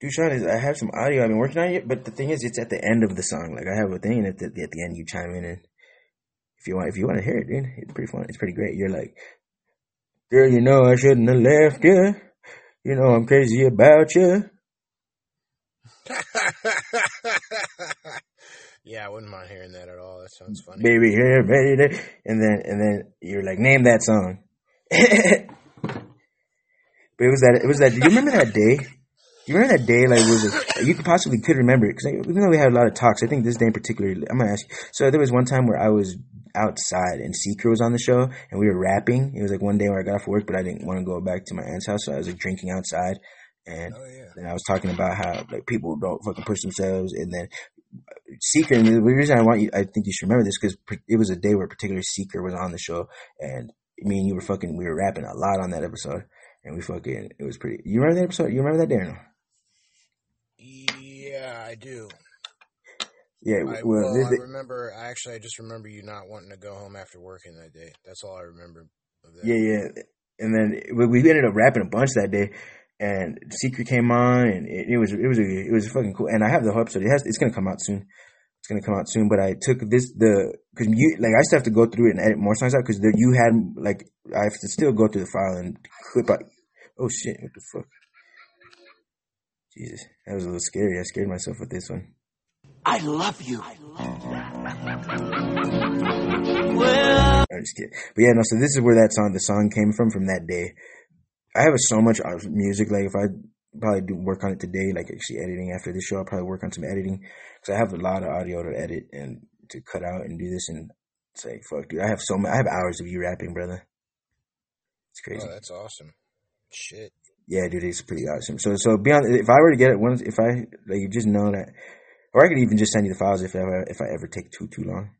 Dude, 0.00 0.12
Shawn, 0.12 0.32
is 0.32 0.44
I 0.44 0.58
have 0.58 0.76
some 0.76 0.90
audio. 0.92 1.22
I've 1.22 1.28
been 1.28 1.38
working 1.38 1.58
on 1.58 1.68
it, 1.68 1.86
but 1.88 2.04
the 2.04 2.10
thing 2.10 2.30
is, 2.30 2.42
it's 2.42 2.58
at 2.58 2.68
the 2.68 2.82
end 2.84 3.04
of 3.04 3.14
the 3.16 3.22
song. 3.22 3.54
Like 3.54 3.66
I 3.66 3.76
have 3.76 3.92
a 3.92 3.98
thing, 3.98 4.26
at 4.26 4.38
the, 4.38 4.46
at 4.46 4.70
the 4.70 4.82
end, 4.82 4.96
you 4.96 5.06
chime 5.06 5.30
in, 5.30 5.44
and 5.44 5.58
if 6.58 6.66
you 6.66 6.76
want, 6.76 6.88
if 6.88 6.96
you 6.96 7.06
want 7.06 7.18
to 7.18 7.24
hear 7.24 7.38
it, 7.38 7.46
dude, 7.46 7.72
it's 7.78 7.92
pretty 7.92 8.10
fun. 8.10 8.26
It's 8.28 8.38
pretty 8.38 8.54
great. 8.54 8.74
You're 8.74 8.90
like, 8.90 9.16
girl, 10.30 10.50
you 10.50 10.60
know 10.60 10.84
I 10.84 10.96
shouldn't 10.96 11.28
have 11.28 11.38
left 11.38 11.84
you. 11.84 12.14
You 12.84 12.96
know 12.96 13.14
I'm 13.14 13.26
crazy 13.26 13.64
about 13.64 14.14
you. 14.14 14.50
yeah, 18.84 19.06
I 19.06 19.08
wouldn't 19.08 19.30
mind 19.30 19.48
hearing 19.50 19.72
that 19.72 19.88
at 19.88 19.98
all. 19.98 20.20
That 20.20 20.30
sounds 20.32 20.60
funny. 20.60 20.82
baby 20.82 21.10
here, 21.10 21.42
baby 21.42 21.76
there. 21.76 22.00
And 22.24 22.40
then 22.40 22.62
and 22.64 22.80
then 22.80 23.12
you're 23.20 23.44
like, 23.44 23.58
name 23.58 23.84
that 23.84 24.02
song. 24.02 24.38
but 24.90 25.00
it 27.18 27.30
was 27.30 27.40
that 27.40 27.60
it 27.62 27.66
was 27.66 27.78
that. 27.78 27.92
Do 27.92 27.98
you 27.98 28.08
remember 28.08 28.32
that 28.32 28.52
day? 28.52 28.76
Do 28.76 29.52
You 29.52 29.58
remember 29.58 29.78
that 29.78 29.86
day? 29.86 30.06
Like, 30.06 30.20
was 30.20 30.44
it? 30.44 30.86
You 30.86 30.94
could 30.94 31.04
possibly 31.04 31.40
could 31.40 31.56
remember 31.56 31.86
it 31.86 31.96
because 31.96 32.26
even 32.28 32.42
though 32.42 32.50
we 32.50 32.56
had 32.56 32.72
a 32.72 32.74
lot 32.74 32.86
of 32.86 32.94
talks, 32.94 33.22
I 33.22 33.26
think 33.26 33.44
this 33.44 33.56
day 33.56 33.66
in 33.66 33.72
particular. 33.72 34.10
I'm 34.30 34.38
gonna 34.38 34.52
ask 34.52 34.68
you. 34.68 34.76
So 34.92 35.10
there 35.10 35.20
was 35.20 35.32
one 35.32 35.44
time 35.44 35.66
where 35.66 35.80
I 35.80 35.88
was 35.88 36.16
outside 36.56 37.18
and 37.20 37.34
Seeker 37.34 37.68
was 37.68 37.80
on 37.80 37.92
the 37.92 37.98
show 37.98 38.22
and 38.22 38.60
we 38.60 38.66
were 38.66 38.78
rapping. 38.78 39.34
It 39.36 39.42
was 39.42 39.50
like 39.50 39.60
one 39.60 39.76
day 39.76 39.88
where 39.88 40.00
I 40.00 40.04
got 40.04 40.20
off 40.20 40.28
work, 40.28 40.46
but 40.46 40.56
I 40.56 40.62
didn't 40.62 40.86
want 40.86 41.00
to 41.00 41.04
go 41.04 41.20
back 41.20 41.44
to 41.46 41.54
my 41.54 41.62
aunt's 41.62 41.86
house, 41.86 42.04
so 42.04 42.14
I 42.14 42.18
was 42.18 42.28
like 42.28 42.38
drinking 42.38 42.70
outside. 42.70 43.18
And 43.66 43.94
Oh 43.96 44.04
yeah. 44.06 44.28
then 44.36 44.46
I 44.46 44.52
was 44.52 44.62
talking 44.66 44.90
about 44.90 45.16
how 45.16 45.44
like 45.50 45.66
people 45.66 45.96
don't 45.96 46.22
fucking 46.24 46.44
push 46.44 46.60
themselves, 46.62 47.12
and 47.12 47.32
then 47.32 47.48
Seeker. 48.40 48.74
And 48.74 48.86
the 48.86 49.00
reason 49.02 49.38
I 49.38 49.42
want 49.42 49.60
you, 49.60 49.70
I 49.72 49.84
think 49.84 50.06
you 50.06 50.12
should 50.12 50.28
remember 50.28 50.44
this 50.44 50.58
because 50.60 50.76
it 51.08 51.18
was 51.18 51.30
a 51.30 51.36
day 51.36 51.54
where 51.54 51.66
a 51.66 51.68
particular 51.68 52.02
Seeker 52.02 52.42
was 52.42 52.54
on 52.54 52.72
the 52.72 52.78
show, 52.78 53.08
and 53.40 53.72
me 53.98 54.18
and 54.18 54.26
you 54.28 54.34
were 54.34 54.40
fucking, 54.40 54.76
we 54.76 54.84
were 54.84 54.96
rapping 54.96 55.24
a 55.24 55.34
lot 55.34 55.60
on 55.60 55.70
that 55.70 55.84
episode, 55.84 56.24
and 56.64 56.74
we 56.74 56.82
fucking, 56.82 57.30
it 57.38 57.44
was 57.44 57.58
pretty. 57.58 57.82
You 57.84 58.00
remember 58.00 58.20
that 58.20 58.24
episode? 58.24 58.52
You 58.52 58.62
remember 58.62 58.78
that 58.78 58.88
day 58.88 58.96
or 58.96 59.04
no? 59.06 59.16
Yeah, 60.58 61.64
I 61.68 61.74
do. 61.74 62.08
Yeah. 63.42 63.64
I, 63.68 63.82
well, 63.84 64.14
I 64.16 64.30
remember. 64.40 64.92
Actually, 64.96 65.34
I 65.34 65.38
just 65.38 65.58
remember 65.58 65.88
you 65.88 66.02
not 66.02 66.28
wanting 66.28 66.50
to 66.50 66.56
go 66.56 66.74
home 66.74 66.96
after 66.96 67.20
working 67.20 67.56
that 67.56 67.74
day. 67.74 67.92
That's 68.04 68.24
all 68.24 68.36
I 68.36 68.42
remember 68.42 68.86
of 69.24 69.34
that. 69.34 69.44
Yeah, 69.44 69.56
yeah. 69.56 70.02
And 70.38 70.54
then 70.54 70.80
we 70.96 71.06
we 71.06 71.18
ended 71.28 71.44
up 71.44 71.54
rapping 71.54 71.82
a 71.82 71.88
bunch 71.88 72.10
that 72.14 72.30
day, 72.30 72.52
and 73.00 73.38
Secret 73.50 73.88
came 73.88 74.10
on, 74.10 74.48
and 74.48 74.68
it, 74.68 74.86
it 74.90 74.98
was 74.98 75.12
it 75.12 75.26
was 75.26 75.38
a, 75.38 75.42
it 75.42 75.72
was 75.72 75.88
fucking 75.88 76.14
cool. 76.14 76.28
And 76.28 76.44
I 76.44 76.48
have 76.48 76.64
the 76.64 76.72
whole 76.72 76.82
episode. 76.82 77.02
It 77.02 77.10
has 77.10 77.24
it's 77.26 77.38
gonna 77.38 77.52
come 77.52 77.68
out 77.68 77.80
soon. 77.80 78.06
It's 78.60 78.68
gonna 78.68 78.82
come 78.82 78.94
out 78.94 79.08
soon. 79.08 79.28
But 79.28 79.40
I 79.40 79.54
took 79.60 79.80
this 79.90 80.12
the 80.12 80.56
because 80.74 80.88
you 80.88 81.16
like 81.18 81.32
I 81.36 81.42
still 81.42 81.58
have 81.58 81.64
to 81.64 81.70
go 81.70 81.86
through 81.86 82.08
it 82.08 82.16
and 82.16 82.20
edit 82.20 82.38
more 82.38 82.54
songs 82.54 82.74
out 82.74 82.82
because 82.86 83.00
you 83.02 83.32
had 83.32 83.52
like 83.76 84.06
I 84.34 84.44
have 84.44 84.58
to 84.60 84.68
still 84.68 84.92
go 84.92 85.08
through 85.08 85.24
the 85.24 85.30
file 85.30 85.58
and 85.58 85.78
clip 86.12 86.30
out. 86.30 86.44
Oh 86.98 87.08
shit! 87.08 87.36
What 87.40 87.52
the 87.52 87.60
fuck? 87.72 87.88
Jesus, 89.76 90.06
that 90.26 90.34
was 90.34 90.44
a 90.44 90.46
little 90.46 90.60
scary. 90.60 91.00
I 91.00 91.02
scared 91.02 91.28
myself 91.28 91.56
with 91.58 91.70
this 91.70 91.90
one. 91.90 92.14
I 92.86 92.98
love 92.98 93.42
you. 93.42 93.60
I'm 97.54 97.60
just 97.60 97.76
kidding. 97.76 97.92
But 98.14 98.22
yeah, 98.22 98.32
no. 98.34 98.42
So 98.44 98.60
this 98.60 98.76
is 98.76 98.80
where 98.80 98.94
that 98.96 99.12
song, 99.12 99.32
the 99.32 99.40
song 99.40 99.70
came 99.74 99.92
from, 99.92 100.10
from 100.10 100.26
that 100.26 100.46
day. 100.46 100.74
I 101.54 101.62
have 101.62 101.74
so 101.76 102.00
much 102.00 102.20
music. 102.48 102.90
Like 102.90 103.04
if 103.04 103.14
I 103.14 103.32
probably 103.78 104.02
do 104.02 104.16
work 104.16 104.42
on 104.44 104.52
it 104.52 104.60
today, 104.60 104.92
like 104.94 105.10
actually 105.10 105.38
editing 105.38 105.72
after 105.72 105.92
this 105.92 106.04
show, 106.04 106.18
I'll 106.18 106.24
probably 106.24 106.46
work 106.46 106.64
on 106.64 106.72
some 106.72 106.84
editing 106.84 107.22
because 107.60 107.74
I 107.74 107.78
have 107.78 107.92
a 107.92 108.02
lot 108.02 108.22
of 108.22 108.30
audio 108.30 108.62
to 108.62 108.78
edit 108.78 109.04
and 109.12 109.46
to 109.70 109.80
cut 109.80 110.02
out 110.02 110.22
and 110.24 110.38
do 110.38 110.50
this. 110.50 110.68
And 110.68 110.90
it's 111.34 111.44
like, 111.44 111.62
fuck, 111.70 111.88
dude, 111.88 112.00
I 112.00 112.08
have 112.08 112.20
so 112.20 112.36
much. 112.36 112.52
I 112.52 112.56
have 112.56 112.66
hours 112.66 113.00
of 113.00 113.06
you 113.06 113.20
rapping, 113.20 113.54
brother. 113.54 113.86
It's 115.12 115.20
oh, 115.20 115.30
crazy. 115.30 115.46
Oh, 115.48 115.52
that's 115.52 115.70
awesome. 115.70 116.12
Shit. 116.72 117.12
Yeah, 117.46 117.68
dude, 117.70 117.84
it's 117.84 118.02
pretty 118.02 118.24
awesome. 118.24 118.58
So, 118.58 118.74
so 118.76 118.96
beyond, 118.96 119.26
if 119.34 119.50
I 119.50 119.60
were 119.60 119.70
to 119.70 119.76
get 119.76 119.90
it 119.90 120.00
once, 120.00 120.22
if 120.22 120.38
I 120.38 120.66
like, 120.88 121.00
you 121.00 121.08
just 121.08 121.26
know 121.26 121.50
that, 121.52 121.72
or 122.32 122.44
I 122.44 122.48
could 122.48 122.58
even 122.58 122.78
just 122.78 122.92
send 122.92 123.06
you 123.06 123.12
the 123.12 123.18
files 123.18 123.42
if 123.42 123.54
I 123.54 123.60
if 123.86 124.00
I 124.00 124.06
ever 124.14 124.26
take 124.26 124.50
too 124.50 124.66
too 124.66 124.82
long. 124.82 125.10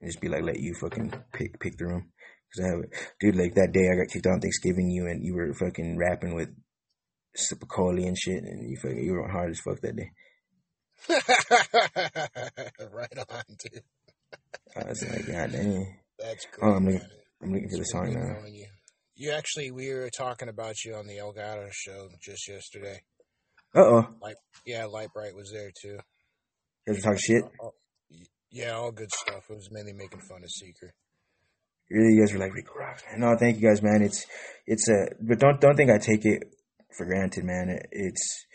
And 0.00 0.10
just 0.10 0.20
be 0.20 0.28
like, 0.28 0.42
let 0.42 0.58
you 0.58 0.74
fucking 0.74 1.12
pick 1.32 1.58
pick 1.60 1.78
the 1.78 1.86
room. 1.86 2.10
Cause 2.54 2.64
I 2.64 2.68
have, 2.68 2.84
dude, 3.20 3.36
like 3.36 3.54
that 3.54 3.72
day 3.72 3.90
I 3.90 3.96
got 3.96 4.08
kicked 4.12 4.26
out 4.26 4.34
on 4.34 4.40
Thanksgiving, 4.40 4.90
you 4.90 5.06
and 5.06 5.24
you 5.24 5.34
were 5.34 5.52
fucking 5.52 5.98
rapping 5.98 6.34
with 6.34 6.48
Sipicoli 7.36 8.06
and 8.06 8.16
shit, 8.16 8.42
and 8.42 8.68
you 8.68 8.76
fucking 8.76 9.04
you 9.04 9.12
were 9.12 9.24
on 9.24 9.30
hard 9.30 9.50
as 9.50 9.60
fuck 9.60 9.80
that 9.82 9.96
day. 9.96 10.10
right 12.92 13.18
on, 13.30 13.44
dude. 13.58 13.82
I 14.76 14.88
was 14.88 15.02
like, 15.08 15.26
god 15.26 15.52
damn. 15.52 15.86
That's 16.18 16.46
great. 16.46 16.68
Oh, 16.68 16.74
I'm 16.74 16.84
looking. 16.84 17.00
I'm 17.42 17.52
looking 17.52 17.68
for 17.68 17.76
the 17.76 17.84
song 17.84 18.14
now. 18.14 18.46
You. 18.48 18.66
you 19.14 19.30
actually, 19.32 19.70
we 19.70 19.92
were 19.92 20.10
talking 20.16 20.48
about 20.48 20.84
you 20.84 20.94
on 20.94 21.06
the 21.06 21.18
Elgato 21.18 21.68
show 21.70 22.08
just 22.20 22.48
yesterday. 22.48 23.00
Uh 23.74 23.80
oh, 23.80 24.08
Light, 24.22 24.36
yeah, 24.66 24.86
Lite 24.86 25.12
Brite 25.12 25.36
was 25.36 25.52
there 25.52 25.70
too. 25.80 25.98
you 26.86 26.94
guys 26.94 27.02
talking 27.02 27.18
shit. 27.18 27.44
Oh, 27.62 27.74
yeah, 28.50 28.72
all 28.72 28.90
good 28.90 29.10
stuff. 29.12 29.44
It 29.50 29.54
was 29.54 29.68
mainly 29.70 29.92
making 29.92 30.20
fun 30.20 30.42
of 30.42 30.50
Seeker. 30.50 30.94
Really, 31.90 32.14
you 32.14 32.20
guys 32.20 32.32
were 32.32 32.40
like 32.40 32.54
Rico 32.54 32.72
Roxx. 32.74 33.02
man. 33.10 33.20
No, 33.20 33.36
thank 33.36 33.60
you 33.60 33.68
guys, 33.68 33.82
man. 33.82 34.02
It's 34.02 34.26
it's 34.66 34.88
a, 34.88 35.08
but 35.20 35.38
don't 35.38 35.60
don't 35.60 35.76
think 35.76 35.90
I 35.90 35.98
take 35.98 36.24
it 36.24 36.42
for 36.96 37.06
granted, 37.06 37.44
man. 37.44 37.70
It, 37.70 37.86
it's 37.90 38.46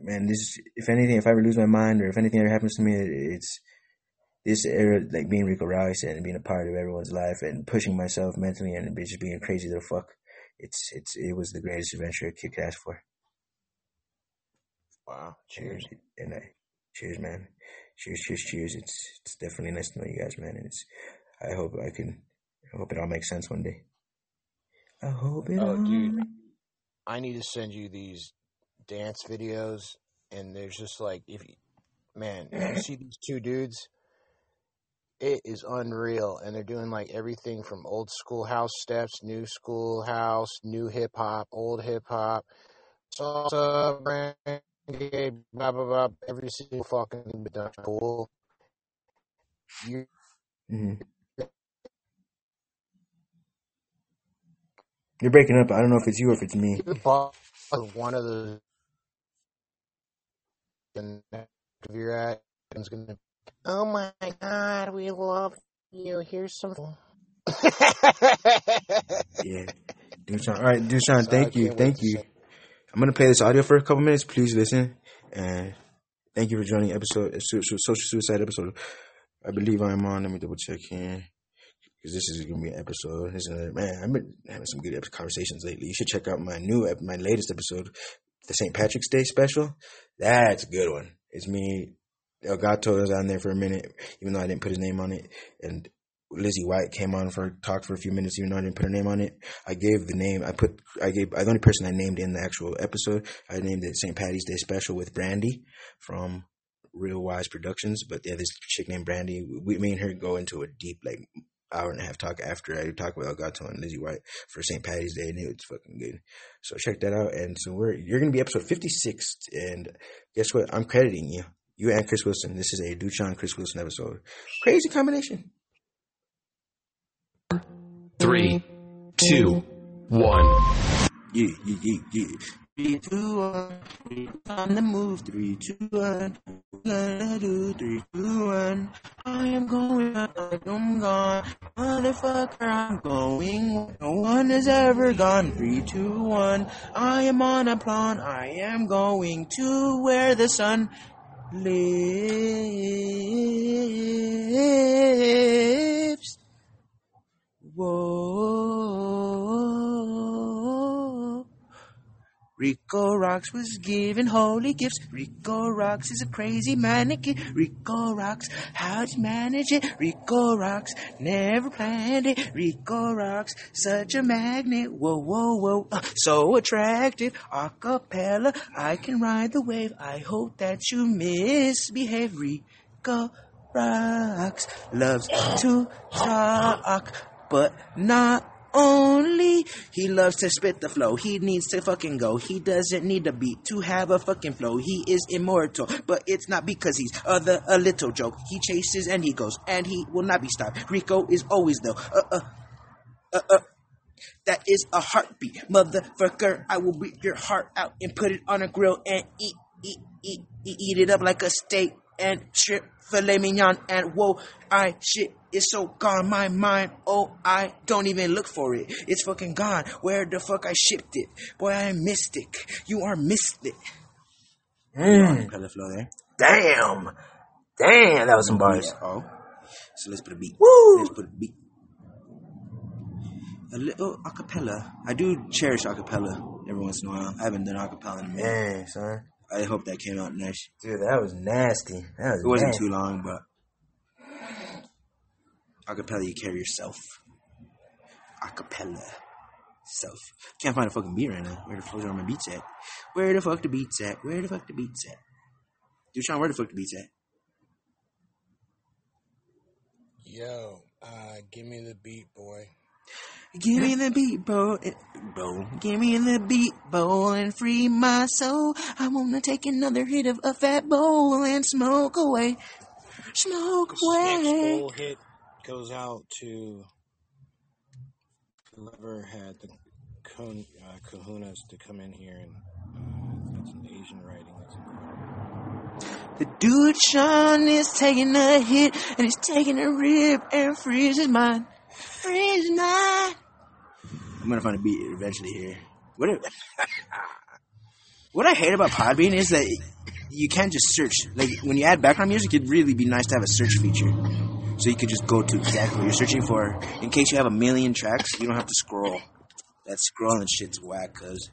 man, 0.00 0.26
this 0.26 0.56
if 0.76 0.88
anything, 0.88 1.16
if 1.16 1.26
I 1.26 1.30
ever 1.30 1.42
lose 1.42 1.56
my 1.56 1.66
mind 1.66 2.00
or 2.00 2.08
if 2.08 2.18
anything 2.18 2.40
ever 2.40 2.52
happens 2.52 2.76
to 2.76 2.82
me, 2.82 2.94
it, 2.94 3.08
it's 3.10 3.60
this 4.44 4.64
era, 4.66 5.00
like 5.12 5.28
being 5.28 5.44
Rico 5.44 5.64
Rice 5.64 6.02
and 6.02 6.22
being 6.22 6.36
a 6.36 6.40
part 6.40 6.68
of 6.68 6.74
everyone's 6.74 7.12
life 7.12 7.42
and 7.42 7.66
pushing 7.66 7.96
myself 7.96 8.36
mentally 8.36 8.74
and 8.74 8.96
just 8.98 9.20
being 9.20 9.38
crazy 9.40 9.68
little 9.68 9.82
fuck. 9.88 10.06
It's 10.58 10.90
it's 10.92 11.16
it 11.16 11.36
was 11.36 11.50
the 11.50 11.60
greatest 11.60 11.94
adventure 11.94 12.28
a 12.28 12.32
kid 12.32 12.52
could 12.54 12.64
ask 12.64 12.78
for. 12.82 13.02
Wow. 15.06 15.36
Cheers, 15.48 15.84
and 16.18 16.34
I 16.34 16.42
cheers, 16.94 17.18
man. 17.18 17.48
Cheers, 17.96 18.20
cheers, 18.20 18.40
cheers. 18.42 18.74
It's 18.76 18.94
it's 19.24 19.36
definitely 19.36 19.72
nice 19.72 19.90
to 19.90 19.98
know 19.98 20.06
you 20.06 20.22
guys, 20.22 20.38
man. 20.38 20.56
And 20.56 20.66
it's 20.66 20.84
I 21.42 21.54
hope 21.54 21.74
I 21.78 21.90
can. 21.90 22.22
I 22.72 22.76
hope 22.78 22.92
it 22.92 22.98
all 22.98 23.06
makes 23.06 23.28
sense 23.28 23.50
one 23.50 23.62
day. 23.62 23.84
I 25.02 25.10
hope 25.10 25.50
it 25.50 25.58
Oh, 25.58 25.64
all. 25.64 25.78
dude. 25.78 26.14
I 27.06 27.20
need 27.20 27.34
to 27.34 27.42
send 27.42 27.72
you 27.72 27.88
these 27.88 28.32
dance 28.86 29.24
videos, 29.28 29.82
and 30.30 30.54
there's 30.54 30.76
just 30.76 31.00
like 31.00 31.22
if 31.26 31.46
you, 31.48 31.54
man, 32.14 32.48
if 32.52 32.68
you 32.70 32.76
see 32.76 32.96
these 32.96 33.16
two 33.26 33.40
dudes, 33.40 33.88
it 35.20 35.40
is 35.44 35.64
unreal, 35.68 36.38
and 36.38 36.54
they're 36.54 36.62
doing 36.64 36.90
like 36.90 37.10
everything 37.10 37.62
from 37.62 37.86
old 37.86 38.10
school 38.10 38.44
house 38.44 38.72
steps, 38.80 39.22
new 39.22 39.46
school 39.46 40.02
house, 40.02 40.50
new 40.64 40.88
hip 40.88 41.12
hop, 41.16 41.48
old 41.52 41.82
hip 41.82 42.04
hop, 42.08 42.44
salsa, 43.18 44.02
reggae, 44.88 45.42
blah 45.52 45.72
blah 45.72 45.84
blah, 45.84 46.08
every 46.28 46.48
single 46.50 46.84
fucking 46.84 47.22
thing 47.24 47.46
cool. 47.84 48.30
You 49.86 50.06
hmm 50.70 50.94
You're 55.22 55.30
breaking 55.30 55.56
up. 55.56 55.70
I 55.70 55.80
don't 55.80 55.90
know 55.90 55.98
if 56.02 56.08
it's 56.08 56.18
you 56.18 56.30
or 56.30 56.32
if 56.34 56.42
it's 56.42 56.56
me. 56.56 56.80
the 56.84 56.96
boss 56.96 57.34
of 57.72 57.94
one 57.94 58.14
of 58.14 58.24
the 58.24 58.60
if 60.94 61.94
you're 61.94 62.14
at 62.16 62.42
it's 62.74 62.88
gonna 62.88 63.16
oh 63.64 63.84
my 63.84 64.12
god 64.40 64.92
we 64.92 65.10
love 65.10 65.54
you 65.90 66.18
here's 66.18 66.58
some 66.58 66.74
Yeah, 69.42 69.66
Dude 70.26 70.44
Shawn. 70.44 70.56
All 70.56 70.62
right, 70.62 70.86
Dude 70.86 71.00
Shawn. 71.06 71.24
So 71.24 71.30
Thank 71.30 71.56
you, 71.56 71.72
thank 71.72 71.96
you. 72.00 72.18
I'm 72.92 73.00
gonna 73.00 73.12
play 73.12 73.26
this 73.26 73.40
audio 73.40 73.62
for 73.62 73.76
a 73.76 73.82
couple 73.82 74.02
minutes. 74.02 74.24
Please 74.24 74.54
listen, 74.54 74.96
and 75.32 75.74
thank 76.34 76.50
you 76.50 76.58
for 76.58 76.64
joining 76.64 76.92
episode 76.92 77.34
social 77.40 77.94
suicide 77.96 78.42
episode. 78.42 78.76
I 79.46 79.50
believe 79.50 79.80
I'm 79.82 80.04
on. 80.04 80.22
Let 80.22 80.32
me 80.32 80.38
double 80.38 80.56
check 80.56 80.78
here 80.88 81.24
because 82.02 82.14
this 82.14 82.28
is 82.30 82.46
gonna 82.46 82.62
be 82.62 82.70
an 82.70 82.80
episode. 82.80 83.32
This 83.32 83.46
is 83.46 83.74
man. 83.74 84.00
I've 84.02 84.12
been 84.12 84.34
having 84.48 84.66
some 84.66 84.80
good 84.80 85.10
conversations 85.12 85.64
lately. 85.64 85.86
You 85.86 85.94
should 85.94 86.08
check 86.08 86.28
out 86.28 86.40
my 86.40 86.58
new, 86.58 86.88
my 87.00 87.16
latest 87.16 87.50
episode, 87.50 87.94
the 88.48 88.54
St. 88.54 88.74
Patrick's 88.74 89.08
Day 89.08 89.24
special. 89.24 89.76
That's 90.18 90.64
a 90.64 90.70
good 90.70 90.90
one. 90.90 91.12
It's 91.30 91.48
me. 91.48 91.94
El 92.44 92.56
Gato 92.56 93.00
was 93.00 93.12
on 93.12 93.28
there 93.28 93.38
for 93.38 93.50
a 93.50 93.56
minute, 93.56 93.86
even 94.20 94.32
though 94.32 94.40
I 94.40 94.48
didn't 94.48 94.62
put 94.62 94.70
his 94.70 94.78
name 94.78 94.98
on 94.98 95.12
it, 95.12 95.28
and 95.60 95.88
Lizzie 96.32 96.64
White 96.64 96.90
came 96.90 97.14
on 97.14 97.30
for 97.30 97.56
talk 97.62 97.84
for 97.84 97.94
a 97.94 97.98
few 97.98 98.10
minutes, 98.10 98.38
even 98.38 98.50
though 98.50 98.56
I 98.56 98.62
didn't 98.62 98.74
put 98.74 98.84
her 98.84 98.90
name 98.90 99.06
on 99.06 99.20
it. 99.20 99.36
I 99.66 99.74
gave 99.74 100.06
the 100.06 100.16
name. 100.16 100.42
I 100.44 100.52
put. 100.52 100.80
I 101.00 101.10
gave. 101.10 101.30
The 101.30 101.46
only 101.46 101.60
person 101.60 101.86
I 101.86 101.90
named 101.92 102.18
in 102.18 102.32
the 102.32 102.42
actual 102.42 102.76
episode. 102.80 103.26
I 103.48 103.58
named 103.58 103.84
it 103.84 103.96
St. 103.96 104.16
Patty's 104.16 104.44
Day 104.44 104.56
Special 104.56 104.96
with 104.96 105.14
Brandy 105.14 105.62
from 106.00 106.44
Real 106.92 107.20
Wise 107.20 107.48
Productions. 107.48 108.02
But 108.08 108.22
yeah, 108.24 108.34
this 108.34 108.48
chick 108.68 108.88
named 108.88 109.04
Brandy. 109.04 109.46
We, 109.64 109.78
me 109.78 109.92
and 109.92 110.00
her 110.00 110.14
go 110.14 110.36
into 110.36 110.62
a 110.62 110.66
deep 110.66 111.00
like 111.04 111.28
hour 111.72 111.90
and 111.90 112.00
a 112.00 112.04
half 112.04 112.18
talk 112.18 112.40
after 112.40 112.78
I 112.78 112.90
talk 112.92 113.16
with 113.16 113.26
El 113.26 113.34
Gato 113.34 113.66
and 113.66 113.80
Lizzie 113.80 113.98
White 113.98 114.20
for 114.48 114.62
St. 114.62 114.82
Patty's 114.82 115.16
Day, 115.16 115.28
and 115.28 115.38
it 115.38 115.46
was 115.46 115.64
fucking 115.68 115.98
good. 115.98 116.20
So 116.62 116.76
check 116.78 117.00
that 117.00 117.12
out. 117.12 117.34
And 117.34 117.56
so 117.58 117.72
we're 117.72 117.94
you're 117.94 118.20
gonna 118.20 118.32
be 118.32 118.40
episode 118.40 118.64
fifty 118.64 118.88
six, 118.88 119.36
and 119.52 119.90
guess 120.34 120.52
what? 120.52 120.72
I'm 120.74 120.84
crediting 120.84 121.28
you. 121.28 121.44
You 121.76 121.90
and 121.92 122.06
Chris 122.06 122.24
Wilson. 122.24 122.56
This 122.56 122.72
is 122.72 122.80
a 122.80 122.94
Dude 122.94 123.12
Shawn 123.12 123.34
Chris 123.34 123.56
Wilson 123.56 123.80
episode. 123.80 124.20
Crazy 124.62 124.88
combination. 124.88 125.50
Three, 128.18 128.62
two, 129.16 129.64
one. 130.08 130.46
Yeah, 131.34 131.48
yeah, 131.66 131.76
yeah, 131.82 131.98
yeah. 132.12 132.26
Three, 132.74 132.98
two, 133.00 133.38
one. 133.38 134.32
On 134.48 134.74
the 134.74 134.80
move. 134.80 135.20
Three, 135.20 135.56
two, 135.56 135.76
one. 135.90 136.38
Gonna 136.86 137.38
do 137.38 137.74
three, 137.74 138.02
two, 138.14 138.46
one. 138.46 138.88
I 139.26 139.46
am 139.48 139.66
going 139.66 140.16
out 140.16 140.34
like 140.38 140.66
I'm 140.66 140.98
gone. 140.98 141.44
Motherfucker, 141.76 142.62
I'm 142.62 142.98
going. 143.00 143.94
No 144.00 144.12
one 144.12 144.48
has 144.48 144.66
ever 144.68 145.12
gone. 145.12 145.52
Three, 145.52 145.82
two, 145.82 146.22
one. 146.22 146.66
I 146.94 147.24
am 147.24 147.42
on 147.42 147.68
a 147.68 147.76
plan. 147.76 148.20
I 148.20 148.46
am 148.60 148.86
going 148.86 149.48
to 149.56 150.02
where 150.02 150.34
the 150.34 150.48
sun 150.48 150.88
lives. 151.52 152.61
Rico 162.62 163.16
Roxx 163.16 163.52
was 163.52 163.78
given 163.78 164.28
holy 164.28 164.72
gifts. 164.72 165.00
Rico 165.10 165.66
Roxx 165.66 166.12
is 166.12 166.22
a 166.22 166.30
crazy 166.30 166.76
mannequin. 166.76 167.34
Rico 167.54 168.14
Roxx, 168.14 168.44
how'd 168.72 169.10
you 169.10 169.20
manage 169.20 169.72
it? 169.72 169.84
Rico 169.98 170.54
Roxx, 170.56 170.90
never 171.18 171.70
planned 171.70 172.26
it. 172.26 172.54
Rico 172.54 173.14
Roxx, 173.14 173.56
such 173.72 174.14
a 174.14 174.22
magnet. 174.22 174.92
Whoa, 174.92 175.18
whoa, 175.18 175.56
whoa, 175.56 175.88
uh, 175.90 176.02
so 176.14 176.54
attractive. 176.54 177.32
Acapella, 177.52 178.56
I 178.76 178.94
can 178.94 179.20
ride 179.20 179.52
the 179.52 179.62
wave. 179.62 179.92
I 179.98 180.18
hope 180.18 180.58
that 180.58 180.88
you 180.92 181.04
misbehave. 181.04 182.36
Rico 182.36 183.32
Roxx 183.74 184.68
loves 184.92 185.26
to 185.62 185.88
talk, 186.12 187.12
but 187.50 187.74
not 187.96 188.51
only 188.74 189.66
he 189.92 190.08
loves 190.08 190.36
to 190.36 190.50
spit 190.50 190.80
the 190.80 190.88
flow. 190.88 191.16
He 191.16 191.38
needs 191.38 191.66
to 191.68 191.80
fucking 191.80 192.18
go. 192.18 192.36
He 192.36 192.60
doesn't 192.60 193.04
need 193.04 193.26
a 193.26 193.32
beat 193.32 193.64
to 193.66 193.80
have 193.80 194.10
a 194.10 194.18
fucking 194.18 194.54
flow. 194.54 194.78
He 194.78 195.04
is 195.06 195.26
immortal, 195.30 195.88
but 196.06 196.22
it's 196.26 196.48
not 196.48 196.66
because 196.66 196.96
he's 196.96 197.12
other 197.26 197.60
a 197.68 197.78
little 197.78 198.10
joke. 198.10 198.36
He 198.48 198.60
chases 198.60 199.08
and 199.08 199.24
he 199.24 199.32
goes, 199.32 199.58
and 199.66 199.86
he 199.86 200.06
will 200.12 200.24
not 200.24 200.40
be 200.40 200.48
stopped. 200.48 200.90
Rico 200.90 201.26
is 201.30 201.44
always 201.50 201.78
though. 201.82 201.94
Uh 201.94 202.22
uh 202.32 202.40
uh 203.32 203.40
uh. 203.50 203.58
That 204.46 204.62
is 204.66 204.86
a 204.92 205.00
heartbeat, 205.00 205.68
motherfucker. 205.70 206.64
I 206.68 206.78
will 206.78 206.92
beat 206.92 207.22
your 207.22 207.36
heart 207.36 207.70
out 207.76 207.94
and 208.00 208.14
put 208.14 208.32
it 208.32 208.40
on 208.48 208.62
a 208.62 208.68
grill 208.68 209.00
and 209.06 209.24
eat, 209.40 209.54
eat, 209.84 209.98
eat, 210.24 210.40
eat, 210.64 210.98
it 210.98 211.10
up 211.10 211.22
like 211.22 211.42
a 211.42 211.50
steak 211.50 211.92
and 212.18 212.44
strip 212.52 212.84
filet 213.12 213.38
mignon. 213.38 213.78
And 213.88 214.14
whoa, 214.14 214.38
I 214.70 214.96
shit 215.00 215.34
is 215.52 215.70
so 215.70 215.86
gone. 215.98 216.28
My 216.28 216.48
mind, 216.48 216.92
oh, 217.06 217.36
I 217.44 217.74
don't 217.86 218.06
even 218.06 218.32
look 218.34 218.48
for 218.48 218.74
it. 218.74 218.86
It's 219.06 219.24
fucking 219.24 219.54
gone. 219.54 219.84
Where 220.00 220.24
the 220.24 220.40
fuck 220.40 220.66
I 220.66 220.72
shipped 220.74 221.14
it? 221.14 221.28
Boy, 221.58 221.70
I 221.70 221.82
am 221.90 222.04
mystic. 222.04 222.66
You 222.86 223.02
are 223.02 223.16
mystic. 223.16 223.74
Mm. 224.98 225.50
Flow 225.50 225.88
there. 225.94 226.10
Damn. 226.38 227.10
Damn, 227.78 228.26
that 228.26 228.36
was 228.36 228.46
some 228.46 228.58
bars. 228.58 228.92
Oh, 229.02 229.22
so 229.96 230.10
let's 230.10 230.22
put 230.22 230.34
a 230.34 230.36
beat. 230.36 230.54
Woo! 230.58 230.98
Let's 230.98 231.10
put 231.10 231.24
a 231.24 231.28
beat. 231.28 231.54
A 233.74 233.78
little 233.78 234.18
acapella. 234.26 234.92
I 235.06 235.14
do 235.14 235.46
cherish 235.50 235.84
acapella 235.84 236.36
every 236.68 236.82
once 236.82 237.02
in 237.02 237.08
a 237.08 237.12
while. 237.12 237.34
I 237.40 237.44
haven't 237.44 237.64
done 237.64 237.76
acapella 237.76 238.20
in 238.20 238.26
a 238.26 238.28
minute. 238.28 238.44
Man, 238.44 238.86
son. 238.86 239.24
I 239.54 239.64
hope 239.64 239.84
that 239.84 239.98
came 239.98 240.18
out 240.18 240.34
nice. 240.34 240.68
Dude, 240.82 241.00
that 241.00 241.20
was 241.20 241.34
nasty. 241.34 242.04
That 242.18 242.32
was 242.32 242.42
It 242.44 242.48
wasn't 242.48 242.68
nasty. 242.70 242.84
too 242.86 242.90
long, 242.90 243.22
but 243.22 243.42
acapella, 245.88 246.26
you 246.26 246.34
carry 246.34 246.58
yourself. 246.58 246.96
Acapella. 248.42 249.02
Self. 249.84 250.18
Can't 250.60 250.74
find 250.74 250.86
a 250.86 250.90
fucking 250.90 251.14
beat 251.14 251.28
right 251.30 251.42
now. 251.42 251.64
Where 251.66 251.76
the 251.76 251.82
fuck 251.82 252.00
are 252.02 252.12
my 252.14 252.22
beats 252.22 252.48
at? 252.48 252.62
Where 253.14 253.32
the 253.34 253.40
fuck 253.42 253.60
the 253.62 253.68
beats 253.68 254.00
at? 254.00 254.16
Where 254.24 254.40
the 254.40 254.48
fuck 254.48 254.66
the 254.66 254.72
beats 254.72 255.06
at? 255.08 255.16
Dude, 256.14 256.24
Shawn, 256.24 256.38
where 256.40 256.48
the 256.48 256.54
fuck 256.54 256.68
the 256.68 256.74
beats 256.74 256.94
at? 256.96 257.06
Yo, 260.24 260.84
uh, 261.02 261.34
give 261.50 261.66
me 261.66 261.84
the 261.84 261.94
beat, 262.02 262.26
boy. 262.34 262.64
Give 263.58 263.82
me 263.82 263.94
the 263.96 264.10
beat, 264.10 264.44
bro. 264.44 264.76
eh, 264.76 264.92
Bro, 265.34 265.66
give 265.80 266.00
me 266.00 266.16
the 266.18 266.40
beat, 266.40 266.72
bowl, 266.90 267.32
and 267.32 267.54
free 267.56 267.86
my 267.88 268.26
soul. 268.26 268.74
I 268.98 269.08
wanna 269.08 269.40
take 269.40 269.66
another 269.66 270.04
hit 270.06 270.26
of 270.26 270.40
a 270.42 270.54
fat 270.54 270.88
bowl 270.88 271.42
and 271.44 271.64
smoke 271.64 272.16
away. 272.16 272.56
Smoke 273.34 273.90
This 273.90 274.00
next 274.02 274.46
away. 274.48 274.78
bowl 274.80 274.90
hit 274.90 275.18
goes 275.66 275.90
out 275.92 276.22
to 276.40 276.82
whoever 278.74 279.22
had 279.22 279.60
the 279.60 279.68
con- 280.36 280.66
uh, 280.82 280.98
kahunas 281.10 281.56
to 281.70 281.76
come 281.76 282.00
in 282.00 282.12
here 282.12 282.36
and 282.36 282.52
uh, 282.96 283.56
got 283.58 283.66
some 283.68 283.82
Asian 283.86 284.20
writing. 284.26 284.54
That's 284.58 284.76
incredible. 284.76 286.38
The 286.38 286.46
dude 286.58 286.96
Shawn 287.00 287.68
is 287.68 287.92
taking 287.92 288.34
a 288.34 288.58
hit 288.60 288.96
and 289.18 289.24
he's 289.26 289.36
taking 289.36 289.78
a 289.78 289.92
rip 289.92 290.42
and 290.52 290.76
frees 290.76 291.18
his 291.18 291.28
mind. 291.28 291.66
Freeze 291.94 292.68
his 292.68 292.70
mind. 292.70 293.36
I'm 294.42 294.48
gonna 294.48 294.60
find 294.60 294.76
a 294.76 294.82
beat 294.82 294.98
eventually 295.00 295.50
here. 295.50 295.78
What 296.16 296.30
I, 296.30 296.38
what 298.32 298.46
I 298.46 298.54
hate 298.54 298.74
about 298.74 298.90
Podbean 298.90 299.34
is 299.34 299.50
that 299.50 299.66
you 300.30 300.48
can't 300.48 300.72
just 300.72 300.94
search. 300.94 301.14
Like 301.34 301.50
when 301.62 301.76
you 301.76 301.84
add 301.84 302.02
background 302.02 302.30
music, 302.30 302.54
it'd 302.54 302.68
really 302.68 302.94
be 302.94 303.04
nice 303.04 303.26
to 303.26 303.34
have 303.36 303.42
a 303.42 303.48
search 303.48 303.78
feature. 303.80 304.10
So 304.78 304.90
you 304.90 304.96
could 304.96 305.10
just 305.10 305.26
go 305.26 305.42
to 305.42 305.56
exactly 305.56 305.98
what 305.98 306.04
you're 306.04 306.12
searching 306.12 306.42
for. 306.42 306.80
In 307.02 307.10
case 307.10 307.30
you 307.30 307.36
have 307.36 307.46
a 307.46 307.50
million 307.50 307.94
tracks, 307.94 308.40
you 308.40 308.46
don't 308.46 308.56
have 308.56 308.66
to 308.66 308.74
scroll. 308.74 309.20
That 309.86 309.98
scrolling 309.98 310.46
shit's 310.48 310.80
whack, 310.80 311.14
cuz. 311.14 311.50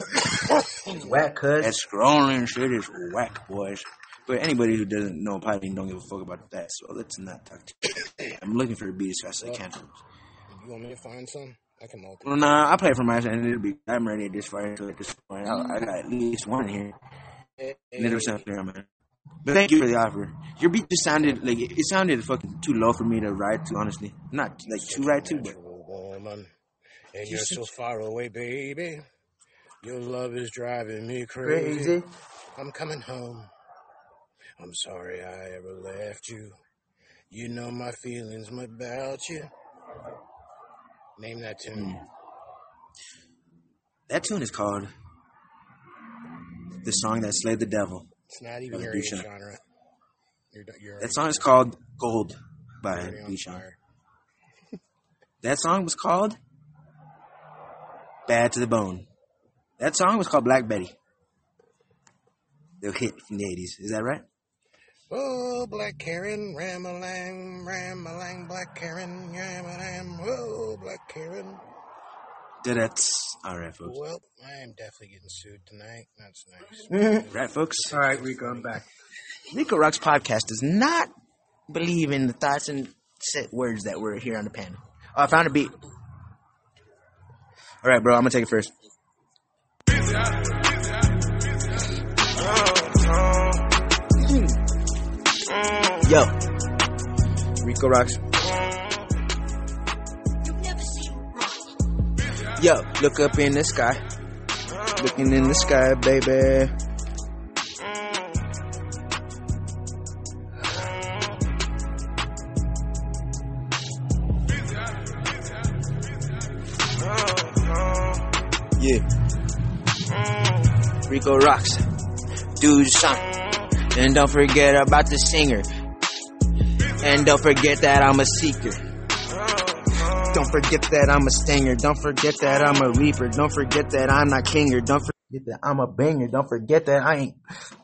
Whack, 1.06 1.34
cuz. 1.36 1.64
That 1.64 1.74
scrolling 1.74 2.48
shit 2.48 2.72
is 2.72 2.88
whack, 3.12 3.48
boys. 3.48 3.82
But 4.28 4.42
anybody 4.42 4.76
who 4.76 4.84
doesn't 4.84 5.24
know 5.24 5.40
Podbean 5.40 5.74
don't 5.74 5.88
give 5.88 5.96
a 5.96 6.00
fuck 6.00 6.20
about 6.20 6.50
that, 6.50 6.70
so 6.70 6.92
let's 6.92 7.18
not 7.18 7.46
talk 7.46 7.64
to 7.64 7.74
you. 8.18 8.32
I'm 8.42 8.52
looking 8.52 8.74
for 8.74 8.90
a 8.90 8.92
beat 8.92 9.08
as 9.08 9.20
fast 9.24 9.42
as 9.42 9.50
I 9.50 9.54
can. 9.54 9.70
You 10.66 10.70
want 10.70 10.82
me 10.82 10.90
to 10.90 10.96
find 10.96 11.26
some? 11.26 11.56
I 11.82 11.86
can 11.86 12.02
multi. 12.02 12.26
Well, 12.26 12.36
nah, 12.36 12.70
I 12.70 12.76
play 12.76 12.92
for 12.92 13.04
my 13.04 13.16
and 13.16 13.46
it'll 13.46 13.58
be. 13.58 13.76
I'm 13.86 14.06
ready 14.06 14.26
at 14.26 14.32
this 14.32 14.48
far 14.48 14.66
into 14.66 14.88
it 14.88 14.98
this 14.98 15.14
point. 15.30 15.48
I, 15.48 15.76
I 15.76 15.80
got 15.80 15.98
at 16.00 16.10
least 16.10 16.46
one 16.46 16.68
here. 16.68 16.92
And 17.90 18.22
sound 18.22 18.44
fair, 18.44 18.62
man. 18.62 18.84
But 19.44 19.54
thank 19.54 19.70
you 19.70 19.78
for 19.78 19.86
the 19.86 19.96
offer. 19.96 20.30
Your 20.60 20.70
beat 20.70 20.90
just 20.90 21.04
sounded 21.04 21.42
like 21.42 21.58
it, 21.58 21.72
it 21.72 21.88
sounded 21.88 22.22
fucking 22.22 22.60
too 22.60 22.74
low 22.74 22.92
for 22.92 23.04
me 23.04 23.20
to 23.20 23.32
ride 23.32 23.64
to. 23.66 23.76
Honestly, 23.76 24.12
not 24.30 24.60
like 24.68 24.86
too 24.86 25.04
ride 25.04 25.24
to, 25.26 25.36
but 25.36 25.54
woman, 25.56 26.46
and 27.14 27.28
you're 27.28 27.38
so 27.38 27.64
far 27.64 28.00
away, 28.00 28.28
baby. 28.28 29.00
Your 29.84 30.00
love 30.00 30.34
is 30.34 30.50
driving 30.50 31.06
me 31.06 31.24
crazy. 31.24 31.84
Crazy. 31.84 32.02
I'm 32.58 32.72
coming 32.72 33.00
home. 33.00 33.48
I'm 34.60 34.74
sorry 34.74 35.22
I 35.22 35.56
ever 35.56 35.72
left 35.84 36.28
you. 36.28 36.50
You 37.30 37.48
know 37.48 37.70
my 37.70 37.92
feelings 38.02 38.48
about 38.48 39.20
you. 39.28 39.42
Name 41.20 41.40
that 41.40 41.56
tune. 41.64 41.90
Hmm. 41.90 42.04
that 44.08 44.24
tune 44.24 44.42
is 44.42 44.50
called 44.50 44.88
"The 46.84 46.90
Song 46.90 47.20
That 47.20 47.34
Slayed 47.34 47.60
the 47.60 47.66
Devil." 47.66 48.08
It's 48.26 48.42
not 48.42 48.62
even 48.62 48.80
your 48.80 49.00
genre. 49.02 49.56
You're, 50.52 50.64
you're 50.80 51.00
That 51.00 51.12
song 51.12 51.28
is 51.28 51.38
called 51.38 51.76
"Gold" 51.98 52.36
by 52.82 52.98
already 52.98 53.20
on 53.20 53.30
Bishan. 53.32 53.52
fire. 53.52 53.78
That 55.42 55.60
song 55.60 55.84
was 55.84 55.94
called 55.94 56.36
Bad 58.26 58.52
to 58.52 58.60
the 58.60 58.66
Bone. 58.66 59.06
That 59.78 59.96
song 59.96 60.18
was 60.18 60.26
called 60.26 60.44
Black 60.44 60.66
Betty. 60.66 60.90
The 62.80 62.92
hit 62.92 63.14
from 63.26 63.38
the 63.38 63.44
80s. 63.44 63.84
Is 63.84 63.90
that 63.92 64.02
right? 64.02 64.22
Oh, 65.10 65.66
Black 65.66 65.98
Karen, 65.98 66.54
Ramalang, 66.54 67.64
Ramalang, 67.64 68.46
Black 68.46 68.74
Karen, 68.74 69.30
Ramalang, 69.32 70.18
oh, 70.20 70.76
Black 70.80 71.08
Karen. 71.08 71.56
That's 72.64 73.36
all 73.44 73.58
right, 73.58 73.74
folks. 73.74 73.96
Well, 73.98 74.20
I 74.46 74.62
am 74.62 74.74
definitely 74.76 75.08
getting 75.08 75.28
sued 75.28 75.60
tonight. 75.66 76.06
That's 76.18 76.44
nice. 76.92 77.24
Right, 77.34 77.50
folks. 77.50 77.76
All 77.92 78.00
right, 78.00 78.20
Rico, 78.20 78.46
I'm 78.46 78.60
back. 78.60 78.84
Rico 79.54 79.76
Roxx 79.76 79.98
podcast 79.98 80.48
does 80.48 80.62
not 80.62 81.08
believe 81.72 82.10
in 82.10 82.26
the 82.26 82.34
thoughts 82.34 82.68
and 82.68 82.88
set 83.20 83.52
words 83.52 83.84
that 83.84 84.00
were 84.00 84.16
here 84.16 84.36
on 84.36 84.44
the 84.44 84.50
panel. 84.50 84.78
Oh, 85.16 85.22
I 85.22 85.26
found 85.26 85.46
a 85.46 85.50
beat. 85.50 85.70
All 87.84 87.90
right, 87.90 88.02
bro. 88.02 88.14
I'm 88.14 88.20
gonna 88.22 88.30
take 88.30 88.42
it 88.42 88.48
first. 88.48 88.72
Rico 97.68 97.86
Roxx. 97.86 98.16
Yo, 102.62 102.80
look 103.02 103.20
up 103.20 103.38
in 103.38 103.52
the 103.52 103.62
sky. 103.62 103.92
Looking 105.02 105.34
in 105.34 105.42
the 105.42 105.54
sky, 105.54 105.92
baby. 106.00 106.72
Yeah. 118.80 119.02
Rico 121.10 121.38
Roxx. 121.38 122.60
Dude 122.60 122.88
Shawn. 122.88 123.18
And 123.98 124.14
don't 124.14 124.30
forget 124.30 124.74
about 124.74 125.10
the 125.10 125.16
singer. 125.16 125.60
And 127.08 127.24
don't 127.24 127.40
forget 127.40 127.78
that 127.78 128.02
I'm 128.02 128.20
a 128.20 128.24
seeker. 128.38 128.70
Don't 130.34 130.50
forget 130.50 130.82
that 130.92 131.08
I'm 131.10 131.26
a 131.26 131.30
stinger. 131.30 131.74
Don't 131.74 131.96
forget 131.96 132.34
that 132.42 132.60
I'm 132.60 132.82
a 132.82 132.90
reaper. 133.00 133.28
Don't 133.28 133.50
forget 133.50 133.88
that 133.92 134.12
I'm 134.12 134.28
not 134.28 134.44
kinger. 134.44 134.84
Don't 134.84 135.00
forget 135.00 135.46
that 135.46 135.58
I'm 135.62 135.80
a 135.80 135.86
banger. 135.86 136.28
Don't 136.28 136.46
forget 136.46 136.84
that 136.84 137.02
I 137.02 137.16
ain't. 137.16 137.34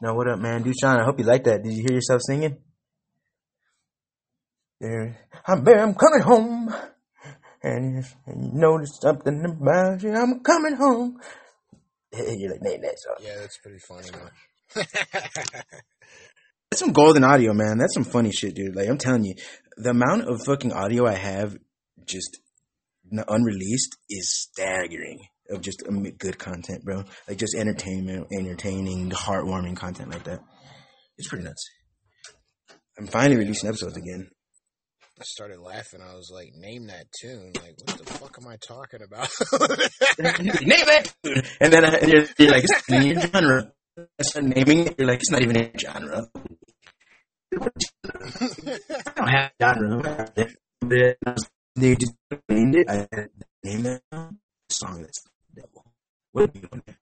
No, 0.02 0.12
what 0.12 0.28
up, 0.28 0.38
man? 0.40 0.62
Dude 0.62 0.74
Shawn, 0.78 1.00
I 1.00 1.04
hope 1.04 1.18
you 1.18 1.24
like 1.24 1.44
that. 1.44 1.62
Did 1.62 1.72
you 1.72 1.80
hear 1.88 1.94
yourself 1.94 2.20
singing? 2.20 2.58
There, 4.78 5.16
I'm, 5.46 5.66
I'm 5.66 5.94
coming 5.94 6.20
home. 6.22 6.74
And, 7.62 8.04
you- 8.04 8.04
notice 8.52 8.98
something 9.00 9.42
about 9.42 10.02
you. 10.02 10.12
I'm 10.12 10.40
coming 10.40 10.76
home. 10.76 11.18
You're 12.12 12.52
like, 12.52 12.62
name 12.62 12.82
that 12.82 12.98
song. 12.98 13.16
Yeah, 13.22 13.38
that's 13.40 13.56
pretty 13.56 13.78
funny, 13.78 14.10
man. 14.12 14.30
That's 16.70 16.80
some 16.80 16.92
golden 16.92 17.24
audio, 17.24 17.52
man. 17.52 17.78
That's 17.78 17.94
some 17.94 18.04
funny 18.04 18.32
shit, 18.32 18.54
dude. 18.54 18.74
Like 18.74 18.88
I'm 18.88 18.98
telling 18.98 19.24
you, 19.24 19.34
the 19.76 19.90
amount 19.90 20.28
of 20.28 20.44
fucking 20.44 20.72
audio 20.72 21.06
I 21.06 21.14
have 21.14 21.56
just 22.04 22.38
unreleased 23.10 23.96
is 24.08 24.30
staggering. 24.30 25.20
Of 25.50 25.60
just 25.60 25.82
um, 25.86 26.02
good 26.02 26.38
content, 26.38 26.84
bro. 26.84 27.04
Like 27.28 27.36
just 27.36 27.54
entertainment, 27.54 28.28
entertaining, 28.32 29.10
heartwarming 29.10 29.76
content 29.76 30.10
like 30.10 30.24
that. 30.24 30.40
It's 31.18 31.28
pretty 31.28 31.44
nuts. 31.44 31.68
I'm 32.98 33.06
finally 33.06 33.36
releasing 33.36 33.68
episodes 33.68 33.96
again. 33.98 34.30
I 35.18 35.22
started 35.24 35.60
laughing. 35.60 36.00
I 36.00 36.14
was 36.14 36.30
like, 36.32 36.48
"Name 36.54 36.86
that 36.86 37.06
tune!" 37.20 37.52
Like, 37.62 37.76
what 37.84 37.98
the 37.98 38.12
fuck 38.14 38.36
am 38.40 38.48
I 38.48 38.56
talking 38.56 39.00
about? 39.02 39.30
Name 40.64 40.88
it, 40.88 41.14
and 41.60 41.72
then 41.72 41.84
and 41.84 42.12
you're, 42.12 42.24
you're 42.38 42.50
like, 42.50 42.64
it's 42.64 42.88
in 42.88 43.02
your 43.02 43.20
genre. 43.20 43.72
Start 44.20 44.46
naming 44.46 44.86
it. 44.86 44.98
You're 44.98 45.06
like, 45.06 45.20
it's 45.20 45.30
not 45.30 45.42
even 45.42 45.56
a 45.56 45.70
genre. 45.78 46.26
I 47.52 47.58
don't 49.16 49.28
have 49.28 49.52
genre. 49.62 50.32
They 51.76 51.94
just 51.94 52.14
named 52.48 52.74
it. 52.74 52.88
I 52.88 53.06
named 53.62 53.86
it. 53.86 54.02
Song 54.68 55.00
that's 55.00 55.22
the 55.22 55.60
devil. 55.62 55.84
What 56.32 56.50
are 56.50 56.52
you 56.54 56.62
doing 56.62 56.82
there? 56.86 56.98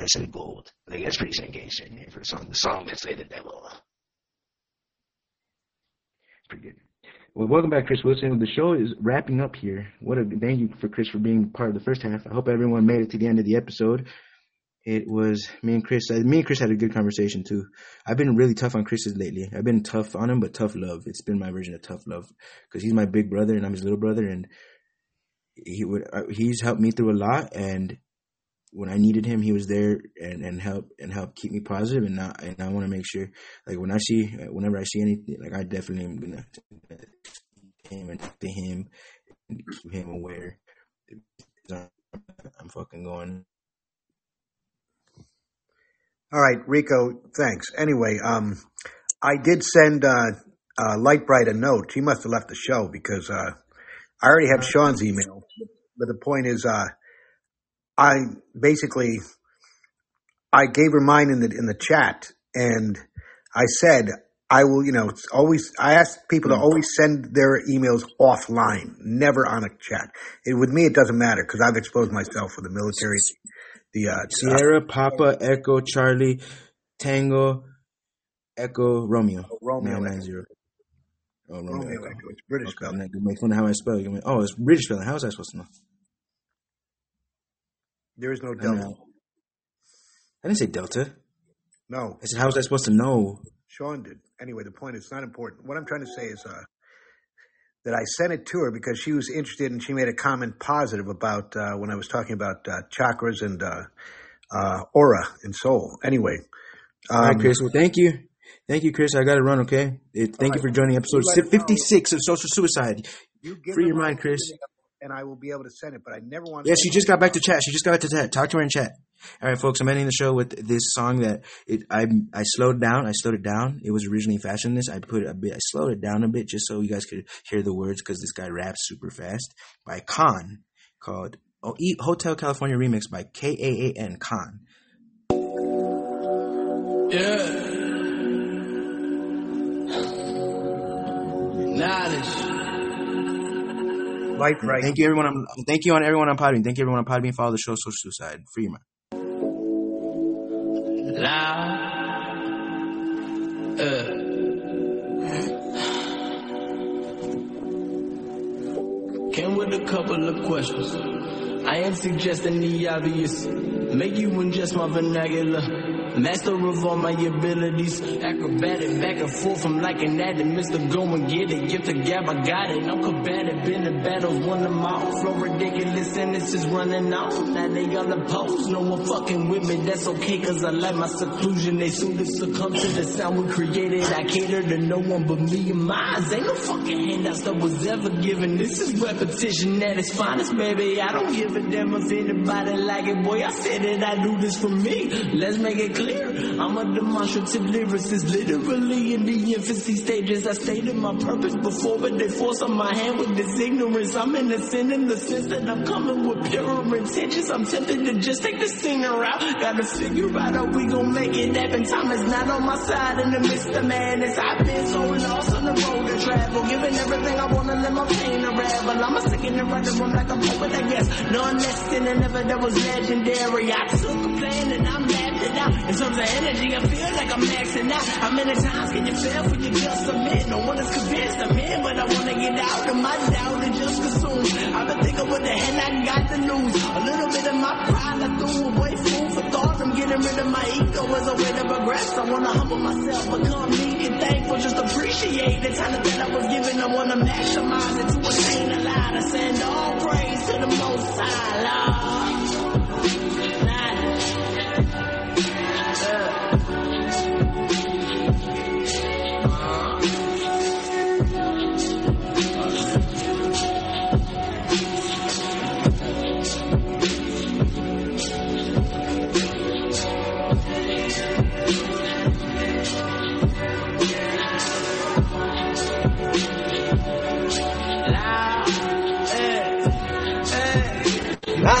I 0.00 0.06
said 0.06 0.32
gold. 0.32 0.72
Think 0.90 1.04
that's 1.04 1.16
pretty 1.18 1.40
name 1.44 2.10
for 2.10 2.18
the 2.18 2.24
song. 2.24 2.46
The 2.48 2.54
song 2.54 2.86
that 2.86 2.98
say 2.98 3.14
the 3.14 3.24
devil. 3.24 3.68
It's 6.38 6.48
pretty 6.48 6.64
good. 6.64 6.76
Well, 7.34 7.46
welcome 7.46 7.70
back, 7.70 7.86
Chris 7.86 8.02
Wilson. 8.02 8.38
The 8.38 8.46
show 8.46 8.72
is 8.72 8.94
wrapping 9.00 9.40
up 9.40 9.54
here. 9.54 9.86
What 10.00 10.18
a 10.18 10.24
thank 10.24 10.58
you 10.58 10.70
for 10.80 10.88
Chris 10.88 11.08
for 11.08 11.18
being 11.18 11.50
part 11.50 11.68
of 11.68 11.74
the 11.74 11.84
first 11.84 12.02
half. 12.02 12.26
I 12.26 12.34
hope 12.34 12.48
everyone 12.48 12.86
made 12.86 13.02
it 13.02 13.10
to 13.10 13.18
the 13.18 13.28
end 13.28 13.38
of 13.38 13.44
the 13.44 13.56
episode. 13.56 14.08
It 14.86 15.08
was 15.08 15.48
me 15.64 15.74
and 15.74 15.84
Chris. 15.84 16.12
uh, 16.12 16.14
Me 16.14 16.36
and 16.36 16.46
Chris 16.46 16.60
had 16.60 16.70
a 16.70 16.76
good 16.76 16.94
conversation 16.94 17.42
too. 17.42 17.66
I've 18.06 18.16
been 18.16 18.36
really 18.36 18.54
tough 18.54 18.76
on 18.76 18.84
Chris's 18.84 19.16
lately. 19.16 19.50
I've 19.52 19.64
been 19.64 19.82
tough 19.82 20.14
on 20.14 20.30
him, 20.30 20.38
but 20.38 20.54
tough 20.54 20.76
love. 20.76 21.02
It's 21.06 21.22
been 21.22 21.40
my 21.40 21.50
version 21.50 21.74
of 21.74 21.82
tough 21.82 22.06
love 22.06 22.26
because 22.68 22.84
he's 22.84 22.94
my 22.94 23.04
big 23.04 23.28
brother 23.28 23.56
and 23.56 23.66
I'm 23.66 23.72
his 23.72 23.82
little 23.82 23.98
brother, 23.98 24.24
and 24.28 24.46
he 25.56 25.84
would 25.84 26.06
uh, 26.12 26.22
he's 26.30 26.62
helped 26.62 26.80
me 26.80 26.92
through 26.92 27.10
a 27.10 27.18
lot. 27.18 27.56
And 27.56 27.98
when 28.70 28.88
I 28.88 28.96
needed 28.96 29.26
him, 29.26 29.42
he 29.42 29.50
was 29.50 29.66
there 29.66 29.98
and 30.20 30.44
and 30.44 30.60
help 30.60 30.88
and 31.00 31.12
help 31.12 31.34
keep 31.34 31.50
me 31.50 31.58
positive. 31.58 32.04
And 32.04 32.14
now 32.14 32.32
and 32.38 32.62
I 32.62 32.68
want 32.68 32.86
to 32.86 32.96
make 32.96 33.06
sure, 33.06 33.28
like 33.66 33.80
when 33.80 33.90
I 33.90 33.98
see, 33.98 34.26
whenever 34.50 34.78
I 34.78 34.84
see 34.84 35.00
anything, 35.00 35.38
like 35.42 35.52
I 35.52 35.64
definitely 35.64 36.04
am 36.04 36.20
gonna 36.20 36.44
him 37.90 38.10
and 38.10 38.20
talk 38.20 38.38
to 38.38 38.48
him 38.48 38.88
and 39.48 39.62
keep 39.82 39.92
him 39.92 40.10
aware. 40.10 40.60
I'm 41.72 42.68
fucking 42.68 43.02
going. 43.02 43.44
All 46.32 46.40
right, 46.40 46.58
Rico, 46.66 47.20
thanks. 47.36 47.66
Anyway, 47.78 48.18
um, 48.22 48.56
I 49.22 49.36
did 49.42 49.62
send 49.62 50.04
uh, 50.04 50.32
uh, 50.76 50.98
Lite 50.98 51.24
Brite 51.26 51.48
a 51.48 51.54
note. 51.54 51.92
He 51.92 52.00
must 52.00 52.24
have 52.24 52.32
left 52.32 52.48
the 52.48 52.56
show 52.56 52.88
because 52.92 53.30
uh, 53.30 53.52
I 54.22 54.26
already 54.26 54.48
have 54.48 54.64
Shawn's 54.64 55.04
email. 55.04 55.46
But 55.96 56.08
the 56.08 56.18
point 56.22 56.46
is, 56.46 56.66
uh, 56.66 56.86
I 57.96 58.16
basically 58.60 59.18
I 60.52 60.66
gave 60.66 60.92
her 60.92 61.00
mine 61.00 61.30
in 61.30 61.40
the 61.40 61.46
in 61.56 61.66
the 61.66 61.78
chat, 61.78 62.30
and 62.54 62.98
I 63.54 63.64
said 63.66 64.08
I 64.50 64.64
will. 64.64 64.84
You 64.84 64.92
know, 64.92 65.08
it's 65.08 65.26
always 65.32 65.72
I 65.78 65.94
ask 65.94 66.18
people 66.28 66.50
to 66.50 66.56
always 66.56 66.88
send 66.96 67.34
their 67.34 67.64
emails 67.66 68.04
offline, 68.20 68.96
never 68.98 69.46
on 69.46 69.64
a 69.64 69.68
chat. 69.80 70.10
It, 70.44 70.54
with 70.54 70.70
me, 70.70 70.86
it 70.86 70.94
doesn't 70.94 71.16
matter 71.16 71.44
because 71.44 71.60
I've 71.60 71.76
exposed 71.76 72.10
myself 72.10 72.52
for 72.52 72.62
the 72.62 72.70
military. 72.70 73.18
The 73.94 74.08
uh, 74.08 74.16
Sierra, 74.28 74.82
Papa, 74.82 75.38
Echo, 75.40 75.80
Charlie, 75.80 76.40
Tango, 76.98 77.64
Echo, 78.56 79.06
Romeo. 79.06 79.44
Romeo, 79.62 79.94
Nine 79.94 80.02
nine 80.04 80.20
zero. 80.22 80.44
Oh, 81.50 81.56
Romeo. 81.56 81.72
Romeo 81.72 81.88
Echo. 81.90 82.06
Echo. 82.06 82.28
It's 82.30 82.40
British 82.48 82.68
Okay, 82.68 82.76
spelling. 82.76 82.98
Gonna 82.98 83.10
make 83.24 83.40
fun 83.40 83.52
of 83.52 83.58
how 83.58 83.66
I 83.66 83.72
spell 83.72 83.98
it. 83.98 84.22
Oh, 84.24 84.40
it's 84.40 84.54
British 84.54 84.84
spelling. 84.84 85.06
How 85.06 85.14
was 85.14 85.24
I 85.24 85.30
supposed 85.30 85.50
to 85.52 85.58
know? 85.58 85.66
There 88.18 88.32
is 88.32 88.42
no 88.42 88.50
I 88.50 88.92
I 90.44 90.48
didn't 90.48 90.58
say 90.58 90.66
Delta. 90.66 91.12
No, 91.88 92.18
I 92.22 92.26
said, 92.26 92.40
how 92.40 92.46
was 92.46 92.56
I 92.56 92.62
supposed 92.62 92.86
to 92.86 92.90
know? 92.90 93.40
Shawn 93.68 94.02
did. 94.02 94.18
Anyway, 94.40 94.64
the 94.64 94.70
point 94.70 94.96
is 94.96 95.08
not 95.12 95.22
important. 95.22 95.66
What 95.66 95.76
I'm 95.76 95.86
trying 95.86 96.00
to 96.00 96.12
say 96.16 96.26
is 96.26 96.44
uh, 96.46 96.62
that 97.86 97.94
I 97.94 98.02
sent 98.18 98.32
it 98.32 98.46
to 98.46 98.58
her 98.58 98.72
because 98.72 98.98
she 98.98 99.12
was 99.12 99.30
interested 99.30 99.70
and 99.70 99.80
she 99.80 99.92
made 99.92 100.08
a 100.08 100.12
comment 100.12 100.58
positive 100.58 101.06
about 101.06 101.54
uh, 101.56 101.74
when 101.74 101.88
I 101.88 101.94
was 101.94 102.08
talking 102.08 102.32
about 102.34 102.66
uh, 102.66 102.82
chakras 102.90 103.42
and 103.42 103.62
uh, 103.62 103.82
uh, 104.50 104.80
aura 104.92 105.24
and 105.44 105.54
soul. 105.54 105.96
Anyway, 106.02 106.36
um, 107.10 107.16
All 107.16 107.22
right, 107.28 107.38
Chris. 107.38 107.58
Well, 107.60 107.70
thank 107.72 107.96
you. 107.96 108.18
Thank 108.68 108.82
you, 108.82 108.92
Chris. 108.92 109.14
I 109.14 109.22
got 109.22 109.36
to 109.36 109.42
run, 109.42 109.60
okay? 109.60 110.00
Eh, 110.16 110.26
Thank 110.32 110.56
you 110.56 110.60
for 110.60 110.70
joining 110.70 110.96
episode 110.96 111.18
You 111.18 111.28
let 111.28 111.38
us 111.38 111.52
know. 111.52 111.58
56 111.60 112.12
of 112.14 112.18
Social 112.22 112.48
Suicide. 112.52 113.06
you 113.42 113.56
Free 113.72 113.86
your 113.86 113.96
mind, 113.96 114.18
Chris. 114.18 114.40
Email 115.02 115.10
And 115.10 115.12
I 115.12 115.24
will 115.24 115.36
be 115.36 115.50
able 115.50 115.64
to 115.64 115.70
send 115.70 115.94
it, 115.94 116.02
but 116.04 116.14
I 116.14 116.20
never 116.24 116.44
want. 116.44 116.66
Yeah, 116.66 116.74
she 116.82 116.90
just 116.90 117.06
got 117.06 117.20
back 117.20 117.32
to 117.34 117.40
chat. 117.40 117.60
She 117.64 117.72
just 117.72 117.84
got 117.84 117.92
back 117.92 118.00
to 118.00 118.08
chat. 118.08 118.32
Talk 118.32 118.50
to 118.50 118.58
her 118.58 118.62
in 118.62 118.68
chat. 118.68 118.92
All 119.42 119.48
right, 119.48 119.58
folks. 119.58 119.80
I'm 119.80 119.88
ending 119.88 120.06
the 120.06 120.12
show 120.12 120.32
with 120.32 120.50
this 120.66 120.92
song 120.92 121.20
that 121.20 121.42
it 121.66 121.82
I 121.90 122.06
I 122.34 122.42
slowed 122.44 122.80
down. 122.80 123.06
I 123.06 123.12
slowed 123.12 123.34
it 123.34 123.42
down. 123.42 123.80
It 123.82 123.90
was 123.90 124.06
originally 124.10 124.38
fast 124.38 124.64
in 124.64 124.74
this. 124.74 124.88
I 124.88 125.00
put 125.00 125.22
it 125.22 125.28
a 125.28 125.34
bit. 125.34 125.52
I 125.54 125.58
slowed 125.58 125.92
it 125.92 126.00
down 126.00 126.22
a 126.22 126.28
bit 126.28 126.48
just 126.48 126.66
so 126.66 126.80
you 126.80 126.88
guys 126.88 127.04
could 127.04 127.26
hear 127.48 127.62
the 127.62 127.74
words 127.74 128.02
because 128.02 128.20
this 128.20 128.32
guy 128.32 128.48
raps 128.48 128.86
super 128.86 129.10
fast. 129.10 129.54
By 129.84 130.00
Khan, 130.00 130.64
called 131.00 131.38
oh, 131.62 131.74
E- 131.78 131.96
Hotel 131.98 132.36
California 132.36 132.76
Remix 132.76 133.10
by 133.10 133.24
K 133.24 133.56
A 133.58 133.88
A 133.88 133.92
N 134.00 134.16
Khan. 134.18 134.60
Yeah. 137.10 137.62
Knowledge. 141.76 142.55
Lite 144.38 144.60
Brite. 144.60 144.82
Thank 144.82 144.98
you 144.98 145.04
everyone. 145.06 145.26
On, 145.26 145.46
thank 145.66 145.84
you 145.84 145.94
on 145.94 146.02
everyone 146.04 146.28
on 146.28 146.36
Podbean. 146.36 146.62
Thank 146.62 146.78
you 146.78 146.82
everyone 146.82 146.98
on 146.98 147.04
Podbean. 147.06 147.34
Follow 147.34 147.52
the 147.52 147.58
show 147.58 147.74
Social 147.74 147.92
Suicide. 148.12 148.42
Free 148.52 148.64
your 148.64 148.72
mind. 148.72 148.82
Loud. 151.18 151.82
Uh. 153.80 154.26
Came 159.32 159.54
with 159.56 159.72
a 159.74 159.84
couple 159.86 160.28
of 160.28 160.46
questions. 160.46 160.94
I 161.66 161.76
am 161.78 161.94
suggesting 161.94 162.60
the 162.60 162.88
obvious. 162.88 163.46
Make 163.46 164.16
you 164.16 164.30
ingest 164.30 164.76
my 164.76 164.88
vernacular. 164.88 165.95
Master 166.16 166.54
of 166.54 166.82
all 166.82 166.96
my 166.96 167.10
abilities. 167.10 168.00
Acrobatic 168.00 169.00
back 169.02 169.18
and 169.18 169.30
forth. 169.30 169.66
I'm 169.66 169.80
like 169.80 170.00
an 170.00 170.18
addict. 170.18 170.48
Mr. 170.48 170.90
Go 170.90 171.02
and 171.02 171.28
get 171.28 171.50
it. 171.50 171.68
Gift 171.68 171.88
of 171.88 172.04
gab, 172.06 172.26
I 172.26 172.42
got 172.42 172.70
it. 172.70 172.88
I'm 172.88 173.02
combative. 173.02 173.62
Been 173.64 173.86
in 173.86 174.02
battles, 174.02 174.46
won 174.46 174.62
them 174.62 174.80
all. 174.80 175.20
Flow 175.20 175.34
ridiculous 175.34 176.14
sentences 176.14 176.66
running 176.68 177.12
off. 177.12 177.38
Now 177.48 177.68
they 177.68 177.94
all 177.94 178.10
opposed. 178.10 178.70
No 178.70 178.80
one 178.80 179.04
fucking 179.04 179.50
with 179.50 179.68
me. 179.68 179.76
That's 179.84 180.06
okay, 180.06 180.40
cause 180.40 180.64
I 180.64 180.70
like 180.70 180.94
my 180.94 181.06
seclusion. 181.06 181.76
They 181.76 181.90
soon 181.90 182.16
to 182.16 182.24
succumb 182.24 182.72
to 182.72 182.88
the 182.88 183.04
sound 183.04 183.44
we 183.44 183.52
created. 183.52 184.04
I 184.04 184.24
cater 184.24 184.62
to 184.62 184.78
no 184.78 184.98
one 184.98 185.26
but 185.26 185.40
me 185.40 185.70
and 185.70 185.84
mine. 185.84 186.24
Ain't 186.32 186.46
no 186.46 186.54
fucking 186.54 187.10
handouts 187.10 187.42
that 187.42 187.56
was 187.56 187.86
ever 187.86 188.08
given. 188.08 188.56
This 188.56 188.80
is 188.80 188.98
repetition 188.98 189.82
at 189.82 189.98
its 189.98 190.14
finest, 190.14 190.56
baby. 190.56 190.98
I 190.98 191.12
don't 191.12 191.34
give 191.34 191.54
a 191.54 191.60
damn 191.60 191.94
if 191.94 192.10
anybody 192.10 192.76
like 192.78 193.06
it. 193.06 193.22
Boy, 193.22 193.44
I 193.44 193.50
said 193.50 193.84
it, 193.84 194.02
I 194.02 194.22
do 194.22 194.38
this 194.38 194.58
for 194.58 194.70
me. 194.70 195.08
Let's 195.34 195.58
make 195.58 195.76
it 195.76 195.94
clear. 195.94 196.05
I'm 196.08 196.76
a 196.78 196.84
demonstrative 196.94 197.62
lyricist, 197.62 198.30
literally 198.30 199.14
in 199.14 199.24
the 199.24 199.54
infancy 199.54 199.96
stages. 199.96 200.46
I 200.46 200.52
stated 200.52 200.96
my 200.96 201.16
purpose 201.16 201.56
before, 201.56 201.98
but 201.98 202.18
they 202.18 202.28
force 202.28 202.62
on 202.62 202.76
my 202.76 202.94
hand 202.94 203.18
with 203.18 203.36
this 203.36 203.58
ignorance. 203.58 204.14
I'm 204.14 204.34
innocent 204.36 204.92
in 204.92 205.06
the 205.08 205.16
sense 205.16 205.46
that 205.48 205.68
I'm 205.68 205.84
coming 205.84 206.28
with 206.28 206.50
pure 206.50 206.96
intentions. 206.96 207.50
I'm 207.50 207.64
tempted 207.64 208.04
to 208.04 208.14
just 208.20 208.42
take 208.42 208.58
the 208.60 208.68
singer 208.68 209.24
out. 209.24 209.40
Gotta 209.60 209.84
figure 209.84 210.36
out 210.38 210.54
how 210.54 210.66
we 210.66 210.86
gon' 210.86 211.12
make 211.12 211.36
it 211.36 211.56
happen. 211.56 211.84
Time 211.84 212.12
is 212.12 212.24
not 212.30 212.48
on 212.50 212.64
my 212.64 212.76
side 212.76 213.20
in 213.20 213.30
the 213.32 213.40
midst 213.40 213.68
of 213.68 213.84
madness. 213.84 214.38
I've 214.38 214.64
been 214.64 214.86
so 214.86 215.02
lost 215.02 215.54
on 215.54 215.64
the 215.64 215.72
road 215.72 216.06
to 216.06 216.20
travel, 216.24 216.62
giving 216.68 216.94
everything 216.94 217.38
I 217.38 217.52
wanna 217.52 217.74
let 217.74 217.92
my 217.92 218.06
pain 218.06 218.44
unravel. 218.44 219.04
I'm 219.04 219.16
a 219.16 219.20
second 219.22 219.58
and 219.58 219.70
running 219.70 219.98
one 219.98 220.12
like 220.12 220.28
a 220.30 220.36
poet, 220.36 220.72
I 220.72 220.88
guess. 220.88 221.08
None 221.30 221.56
less 221.58 221.88
than 221.88 222.06
ever 222.08 222.42
that 222.42 222.60
was 222.60 222.86
legendary. 222.86 223.72
I 223.72 223.86
took 223.88 224.24
a 224.24 224.36
plan 224.38 224.72
and 224.72 224.88
I'm 224.88 225.06
mapped 225.06 225.42
it 225.42 225.56
out. 225.56 225.95
In 225.96 226.02
terms 226.02 226.18
of 226.18 226.24
energy, 226.24 226.76
I 226.76 226.80
feel 226.80 227.12
like 227.16 227.32
I'm 227.32 227.40
maxing 227.40 227.90
out. 227.90 228.04
How 228.20 228.30
many 228.30 228.52
times 228.52 228.92
can 228.92 229.06
you 229.06 229.14
fail 229.14 229.44
when 229.48 229.64
you 229.64 229.70
just 229.70 230.04
submit? 230.04 230.46
No 230.46 230.58
one 230.58 230.78
is 230.78 230.90
convinced 230.90 231.38
I'm 231.38 231.58
in, 231.58 231.82
but 231.82 231.98
I 231.98 232.04
wanna 232.04 232.34
get 232.34 232.58
out 232.60 232.90
of 232.90 232.96
my 232.96 233.16
doubt 233.32 233.64
and 233.64 233.74
just 233.74 234.02
consume. 234.02 234.74
I've 234.76 234.88
been 234.88 235.00
thinking 235.00 235.26
what 235.30 235.40
the 235.40 235.48
hell 235.48 235.80
I 235.80 236.04
got 236.04 236.28
to 236.28 236.36
lose. 236.36 236.84
A 236.84 237.00
little 237.00 237.28
bit 237.32 237.46
of 237.46 237.54
my 237.54 237.74
pride 237.88 238.20
I 238.20 238.28
threw 238.36 238.68
away, 238.68 238.96
food 238.96 239.32
for 239.32 239.50
thought. 239.50 239.80
I'm 239.80 239.96
getting 239.96 240.20
rid 240.20 240.38
of 240.38 240.48
my 240.52 240.64
ego 240.76 241.14
as 241.16 241.28
a 241.28 241.34
way 241.34 241.52
to 241.56 241.64
progress. 241.64 242.18
I 242.18 242.30
wanna 242.30 242.52
humble 242.52 242.78
myself, 242.78 243.40
become 243.40 243.70
meek 243.70 244.04
and 244.04 244.20
thankful. 244.20 244.56
Just 244.58 244.76
appreciate 244.76 245.62
the 245.62 245.70
talent 245.70 246.04
that 246.04 246.20
I 246.20 246.36
was 246.36 246.44
given. 246.52 246.78
I 246.78 246.86
wanna 246.94 247.16
maximize 247.24 247.96
it 248.02 248.08
to 248.12 248.28
attain 248.28 248.70
a 248.70 248.80
lot. 248.84 249.16
I 249.16 249.20
send 249.20 249.62
all 249.62 249.92
praise 250.04 250.44
to 250.44 250.52
the 250.60 250.66
Most 250.76 251.18
High, 251.18 251.62
Lord. 251.64 252.35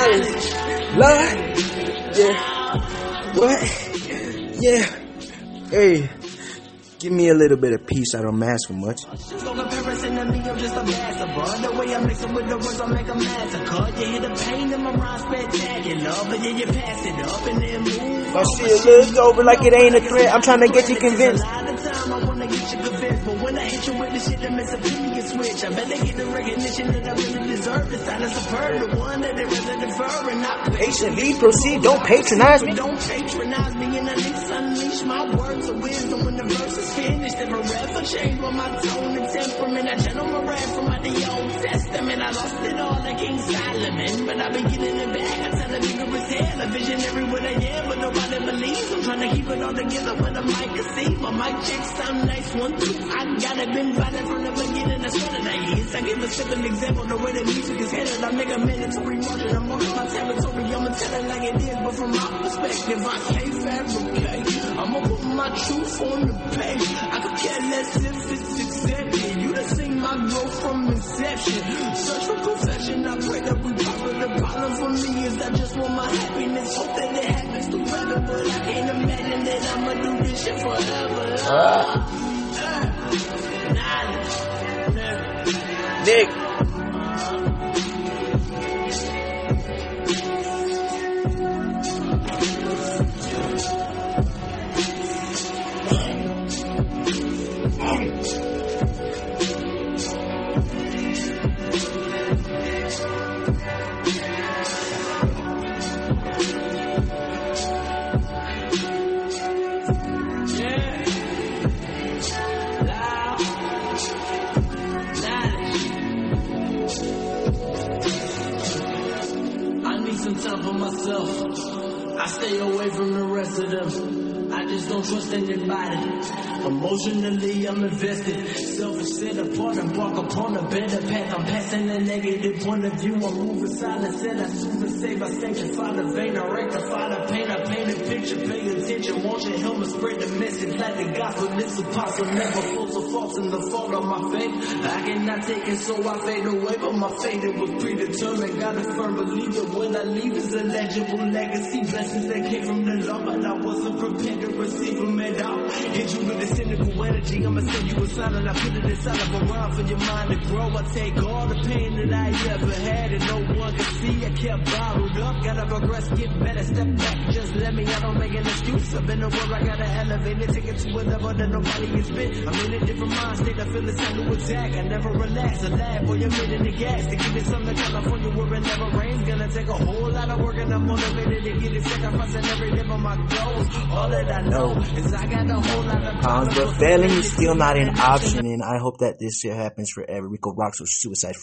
Lord. 0.06 1.56
Yeah. 2.16 3.34
What? 3.34 3.58
Yeah. 4.62 4.86
Hey. 5.70 6.08
Give 6.98 7.12
me 7.12 7.28
a 7.28 7.34
little 7.34 7.58
bit 7.58 7.72
of 7.74 7.86
peace. 7.86 8.14
I 8.14 8.22
don't 8.22 8.42
ask 8.42 8.68
for 8.68 8.72
much. 8.72 9.02
Comparison 9.04 10.16
to 10.16 10.24
me, 10.24 10.40
I'm 10.40 10.58
just 10.58 10.74
a 10.74 10.82
master. 10.82 11.68
The 11.68 11.78
way 11.78 11.94
I 11.94 12.00
mix 12.06 12.22
it 12.22 12.32
with 12.32 12.48
the 12.48 12.56
words, 12.56 12.80
I 12.80 12.86
make 12.86 13.08
a 13.08 13.14
massacre. 13.14 14.00
You 14.00 14.06
hear 14.06 14.20
the 14.20 14.34
pain 14.34 14.72
in 14.72 14.82
my 14.82 14.94
rhyme 14.94 15.20
spectacular, 15.20 16.10
but 16.24 16.42
yeah, 16.42 16.56
you 16.56 16.66
pass 16.66 17.04
it 17.04 17.14
up 17.26 17.46
and 17.48 17.62
then 17.62 17.82
move. 17.82 18.34
My 18.34 18.44
shit 18.44 19.16
over 19.18 19.44
like 19.44 19.62
it 19.62 19.74
ain't 19.74 19.94
a 19.94 20.00
threat. 20.00 20.32
I'm 20.34 20.40
trying 20.40 20.60
to 20.60 20.68
get 20.68 20.88
you 20.88 20.96
convinced. 20.96 21.44
A 21.44 21.46
lot 21.46 21.68
of 21.68 21.82
time 21.84 22.12
I 22.12 22.24
wanna 22.24 22.46
get 22.46 22.72
you 22.72 22.78
convinced, 22.90 23.24
but 23.26 23.42
when 23.42 23.58
I 23.58 23.64
hit 23.68 23.86
you 23.86 23.98
with 24.00 24.12
the 24.12 24.30
shit 24.30 24.40
that 24.40 24.52
makes 24.52 24.72
a 24.72 24.76
opinion 24.76 25.15
switch, 25.26 25.64
I 25.64 25.70
better 25.70 26.04
get 26.04 26.16
the 26.16 26.26
recognition 26.26 26.86
that 26.92 27.06
I 27.08 27.12
really 27.14 27.48
deserve. 27.56 27.90
The 27.90 27.98
silence 27.98 28.36
of 28.36 28.46
her, 28.50 28.78
the 28.86 28.96
one 28.96 29.20
that 29.20 29.36
they 29.36 29.44
rather 29.44 29.86
defer 29.86 30.30
and 30.30 30.42
not 30.42 30.72
Patiently 30.72 31.34
proceed. 31.34 31.82
Don't 31.82 32.04
patronize 32.04 32.62
me. 32.62 32.74
Don't 32.74 32.98
patronize 32.98 33.74
me 33.76 33.98
and 33.98 34.08
at 34.08 34.16
least 34.16 34.50
unleash 34.50 35.02
my 35.04 35.36
words 35.36 35.68
of 35.68 35.82
wisdom 35.82 36.24
when 36.24 36.36
the 36.36 36.44
verse 36.44 36.76
is 36.76 36.94
finished. 36.94 37.36
And 37.36 37.50
forever 37.50 38.02
change 38.02 38.40
with 38.40 38.54
my 38.54 38.68
tone 38.82 39.16
and 39.18 39.28
temperament. 39.32 39.88
I 39.88 39.96
channel 39.96 40.26
my 40.26 40.42
rap 40.44 40.68
from 40.74 40.86
the 40.86 41.30
Old 41.30 41.50
Testament. 41.62 42.22
I 42.22 42.30
lost 42.30 42.64
it 42.64 42.80
all 42.80 42.98
like 43.00 43.18
King 43.18 43.38
Solomon, 43.38 44.26
but 44.26 44.40
I've 44.40 44.52
been 44.52 44.64
getting 44.64 44.96
it 44.96 45.12
back. 45.14 45.38
I 45.38 45.50
tell 45.56 45.74
a 45.74 45.78
nigga 45.78 46.16
it's 46.16 46.32
hell, 46.34 46.60
a 46.60 46.66
visionary 46.68 47.24
what 47.30 47.42
I 47.42 47.52
am, 47.52 47.88
but 47.88 47.98
nobody 47.98 48.38
believes. 48.44 48.92
I'm 48.92 49.02
trying 49.02 49.28
to 49.28 49.36
keep 49.36 49.48
it 49.48 49.62
all 49.62 49.74
together 49.74 50.14
with 50.14 50.36
a 50.36 50.42
mic 50.42 50.70
to 50.76 50.82
see. 50.94 51.14
My 51.16 51.30
mic 51.30 51.64
check 51.64 51.84
sound 51.84 52.26
nice, 52.26 52.54
one, 52.54 52.72
two. 52.78 52.94
I 53.10 53.38
got 53.38 53.58
it, 53.58 53.72
been 53.72 53.94
fighting 53.94 54.26
from 54.26 54.44
the 54.44 54.50
beginning. 54.50 55.02
That's 55.02 55.15
is. 55.16 55.94
I 55.94 56.00
give 56.00 56.18
a 56.18 56.28
simple 56.28 56.64
example, 56.64 57.04
the 57.04 57.16
way 57.16 57.32
the 57.32 57.44
music 57.44 57.80
is 57.80 57.92
headed. 57.92 58.24
I 58.24 58.30
make 58.32 58.50
a 58.50 58.58
mandatory 58.58 59.16
margin. 59.16 59.56
I'm 59.56 59.70
on 59.70 59.78
my 59.78 60.06
territory. 60.06 60.64
I'ma 60.64 60.88
tell 60.88 61.14
it 61.20 61.28
like 61.28 61.44
it 61.44 61.56
is, 61.56 61.76
but 61.84 61.94
from 61.94 62.10
my 62.10 62.28
perspective, 62.42 63.06
I 63.06 63.18
can't 63.32 63.54
fabricate. 63.62 64.78
I'ma 64.78 65.00
put 65.00 65.24
my 65.24 65.48
truth 65.56 66.02
on 66.02 66.20
the 66.26 66.34
page. 66.56 66.86
I 67.00 67.18
could 67.22 67.36
care 67.38 67.60
less 67.70 67.96
if 67.96 68.30
it's 68.32 68.60
accepted. 68.60 69.42
You 69.42 69.52
done 69.54 69.68
seen 69.68 70.00
my 70.00 70.16
growth 70.16 70.60
from 70.60 70.88
inception. 70.88 71.62
Search 71.96 72.24
for 72.24 72.36
perfection. 72.36 73.06
I 73.06 73.16
pray 73.16 73.40
that 73.40 73.58
we 73.62 73.70
it. 73.72 73.76
The 73.76 74.28
problem 74.38 74.72
for 74.76 74.90
me 74.90 75.24
is 75.26 75.38
I 75.40 75.50
just 75.50 75.76
want 75.76 75.94
my 75.94 76.10
happiness. 76.10 76.76
Hope 76.76 76.96
that 76.96 77.14
it 77.16 77.24
happens 77.24 77.68
forever, 77.68 78.20
but 78.20 78.50
I 78.50 78.58
can't 78.64 78.90
imagine 78.90 79.44
that 79.44 79.76
I'ma 79.76 79.94
do 80.02 80.24
this 80.24 80.44
shit 80.44 80.60
forever. 80.60 81.36
Uh, 81.48 82.26
knowledge. 83.74 84.45
Nick. 86.06 86.55
Don't 124.96 125.04
trust 125.04 125.32
anybody. 125.34 125.96
Emotionally, 126.64 127.68
I'm 127.68 127.84
invested. 127.84 128.46
Selfish, 128.56 129.12
set 129.12 129.36
apart, 129.36 129.76
walk 129.96 130.16
upon 130.16 130.56
a 130.56 130.62
better 130.68 131.00
path. 131.06 131.34
I'm 131.34 131.44
passing 131.44 131.90
a 131.90 131.98
negative 131.98 132.62
point 132.62 132.84
of 132.86 132.92
view. 132.94 133.14
I'm 133.14 133.34
moving 133.34 133.66
silent, 133.68 134.18
said 134.18 134.40
I 134.40 134.46
soothe 134.46 134.82
and 134.84 135.00
save. 135.00 135.22
I 135.22 135.30
sanctify 135.30 135.92
the 135.92 136.04
vein, 136.14 136.36
I 136.36 136.46
rectify 136.48 137.08
the 137.10 137.32
pain. 137.32 137.50
I 137.50 137.64
paint 137.66 137.75
a 137.75 137.75
picture, 138.16 138.40
pay 138.48 138.68
attention. 138.68 139.22
Won't 139.22 139.44
you 139.44 139.56
help 139.58 139.78
me 139.78 139.86
spread 139.86 140.20
the 140.20 140.28
message 140.38 140.74
like 140.76 140.96
the 140.96 141.12
gospel? 141.12 141.48
This 141.56 141.78
apostle 141.78 142.26
never 142.26 142.62
falls 142.62 142.96
or 142.96 143.10
false 143.12 143.38
in 143.38 143.50
the 143.50 143.60
fault 143.70 143.94
of 143.94 144.04
my 144.04 144.20
faith. 144.32 144.84
I 144.84 145.02
cannot 145.06 145.42
take 145.42 145.68
it, 145.68 145.76
so 145.76 146.08
I 146.08 146.18
fade 146.24 146.46
away. 146.46 146.76
But 146.80 146.94
my 146.94 147.10
fate 147.22 147.44
it 147.44 147.56
was 147.56 147.70
predetermined. 147.82 148.60
Got 148.60 148.76
a 148.76 148.84
firm 148.84 149.16
believer. 149.16 149.64
What 149.76 149.96
I 149.96 150.02
leave 150.04 150.32
is 150.32 150.54
a 150.54 150.64
legible 150.64 151.26
legacy. 151.26 151.80
Blessings 151.82 152.28
that 152.28 152.50
came 152.50 152.64
from 152.64 152.84
the 152.84 152.94
Lord, 153.06 153.24
but 153.26 153.44
I 153.44 153.52
wasn't 153.52 153.98
prepared 153.98 154.40
to 154.40 154.48
receive 154.56 154.96
them 154.96 155.20
at 155.20 155.42
all. 155.42 155.68
Hit 155.68 156.14
you 156.14 156.26
with 156.26 156.40
the 156.40 156.46
cynical 156.46 157.04
energy. 157.04 157.46
I'ma 157.46 157.60
send 157.60 157.92
you 157.92 158.02
a 158.02 158.08
sign 158.08 158.34
and 158.34 158.48
I 158.48 158.52
put 158.54 158.76
it 158.76 158.84
inside 158.84 159.20
of 159.20 159.34
a 159.34 159.44
rhyme 159.46 159.72
for 159.72 159.82
your 159.82 159.98
mind 159.98 160.30
to 160.30 160.48
grow. 160.48 160.68
I 160.76 160.82
take 160.92 161.22
all 161.22 161.46
the 161.46 161.56
pain 161.68 161.96
that 161.96 162.12
I 162.12 162.28
ever 162.50 162.74
had 162.74 163.12
and 163.12 163.26
no 163.26 163.60
one 163.60 163.74
can 163.76 163.94
see. 164.00 164.24
I 164.24 164.30
kept 164.30 164.64
bottled 164.66 165.18
up. 165.18 165.44
Gotta 165.44 165.66
progress, 165.66 166.08
get 166.10 166.40
better, 166.40 166.64
step 166.64 166.96
back. 166.96 167.30
Just 167.30 167.54
let 167.56 167.74
me, 167.74 167.84
I 167.86 168.05
don't 168.06 168.18
make 168.18 168.34
an 168.34 168.46
excuse. 168.46 168.94
I've 168.94 169.06
been 169.06 169.20
the 169.20 169.28
world, 169.28 169.52
I 169.52 169.64
gotta 169.64 169.86
elevate 169.86 170.38
it, 170.38 170.50
take 170.54 170.64
it 170.64 170.78
to 170.78 170.88
a 170.90 171.02
level 171.02 171.34
that 171.34 171.48
nobody 171.48 171.86
has 171.86 172.10
been. 172.10 172.48
I'm 172.48 172.54
in 172.66 172.82
a 172.82 172.86
different 172.86 173.10
mind 173.10 173.38
state, 173.38 173.58
I 173.58 173.64
feel 173.64 173.82
the 173.82 173.92
same 173.92 174.16
to 174.16 174.32
attack. 174.32 174.70
I 174.72 174.82
never 174.82 175.10
relax, 175.10 175.64
I 175.64 175.68
laugh, 175.68 176.06
boy, 176.06 176.14
you're 176.14 176.54
in 176.54 176.62
the 176.62 176.72
gas. 176.72 177.06
To 177.06 177.16
give 177.16 177.36
it 177.36 177.46
some 177.46 177.66
to 177.66 177.74
California 177.74 178.30
where 178.30 178.54
it 178.54 178.60
never 178.60 178.98
rains. 178.98 179.28
Gonna 179.28 179.48
take 179.48 179.68
a 179.68 179.72
whole 179.72 180.10
lot 180.10 180.30
of 180.30 180.40
work 180.40 180.56
and 180.56 180.72
I'm 180.72 180.86
motivated 180.86 181.44
to 181.44 181.60
get 181.60 181.72
it 181.76 181.82
sacrificing 181.82 182.44
every 182.44 182.70
day 182.76 182.84
for 182.86 182.98
my 182.98 183.16
goals. 183.16 183.68
All 183.90 184.08
that 184.08 184.30
I 184.30 184.40
know 184.42 184.70
is 184.76 185.12
I 185.12 185.26
got 185.26 185.50
a 185.50 185.60
whole 185.60 185.82
lot 185.82 186.04
of 186.04 186.22
Pounds, 186.22 186.54
but 186.54 186.76
failing 186.76 187.10
is 187.10 187.32
still 187.32 187.54
not 187.54 187.76
an 187.76 187.98
option, 187.98 188.46
and 188.46 188.62
I 188.62 188.78
hope 188.78 188.98
that 188.98 189.18
this 189.18 189.40
shit 189.40 189.54
happens 189.54 189.90
forever. 189.90 190.28
Rico 190.28 190.54
Roxx 190.54 190.80
or 190.80 190.86
suicide. 190.86 191.34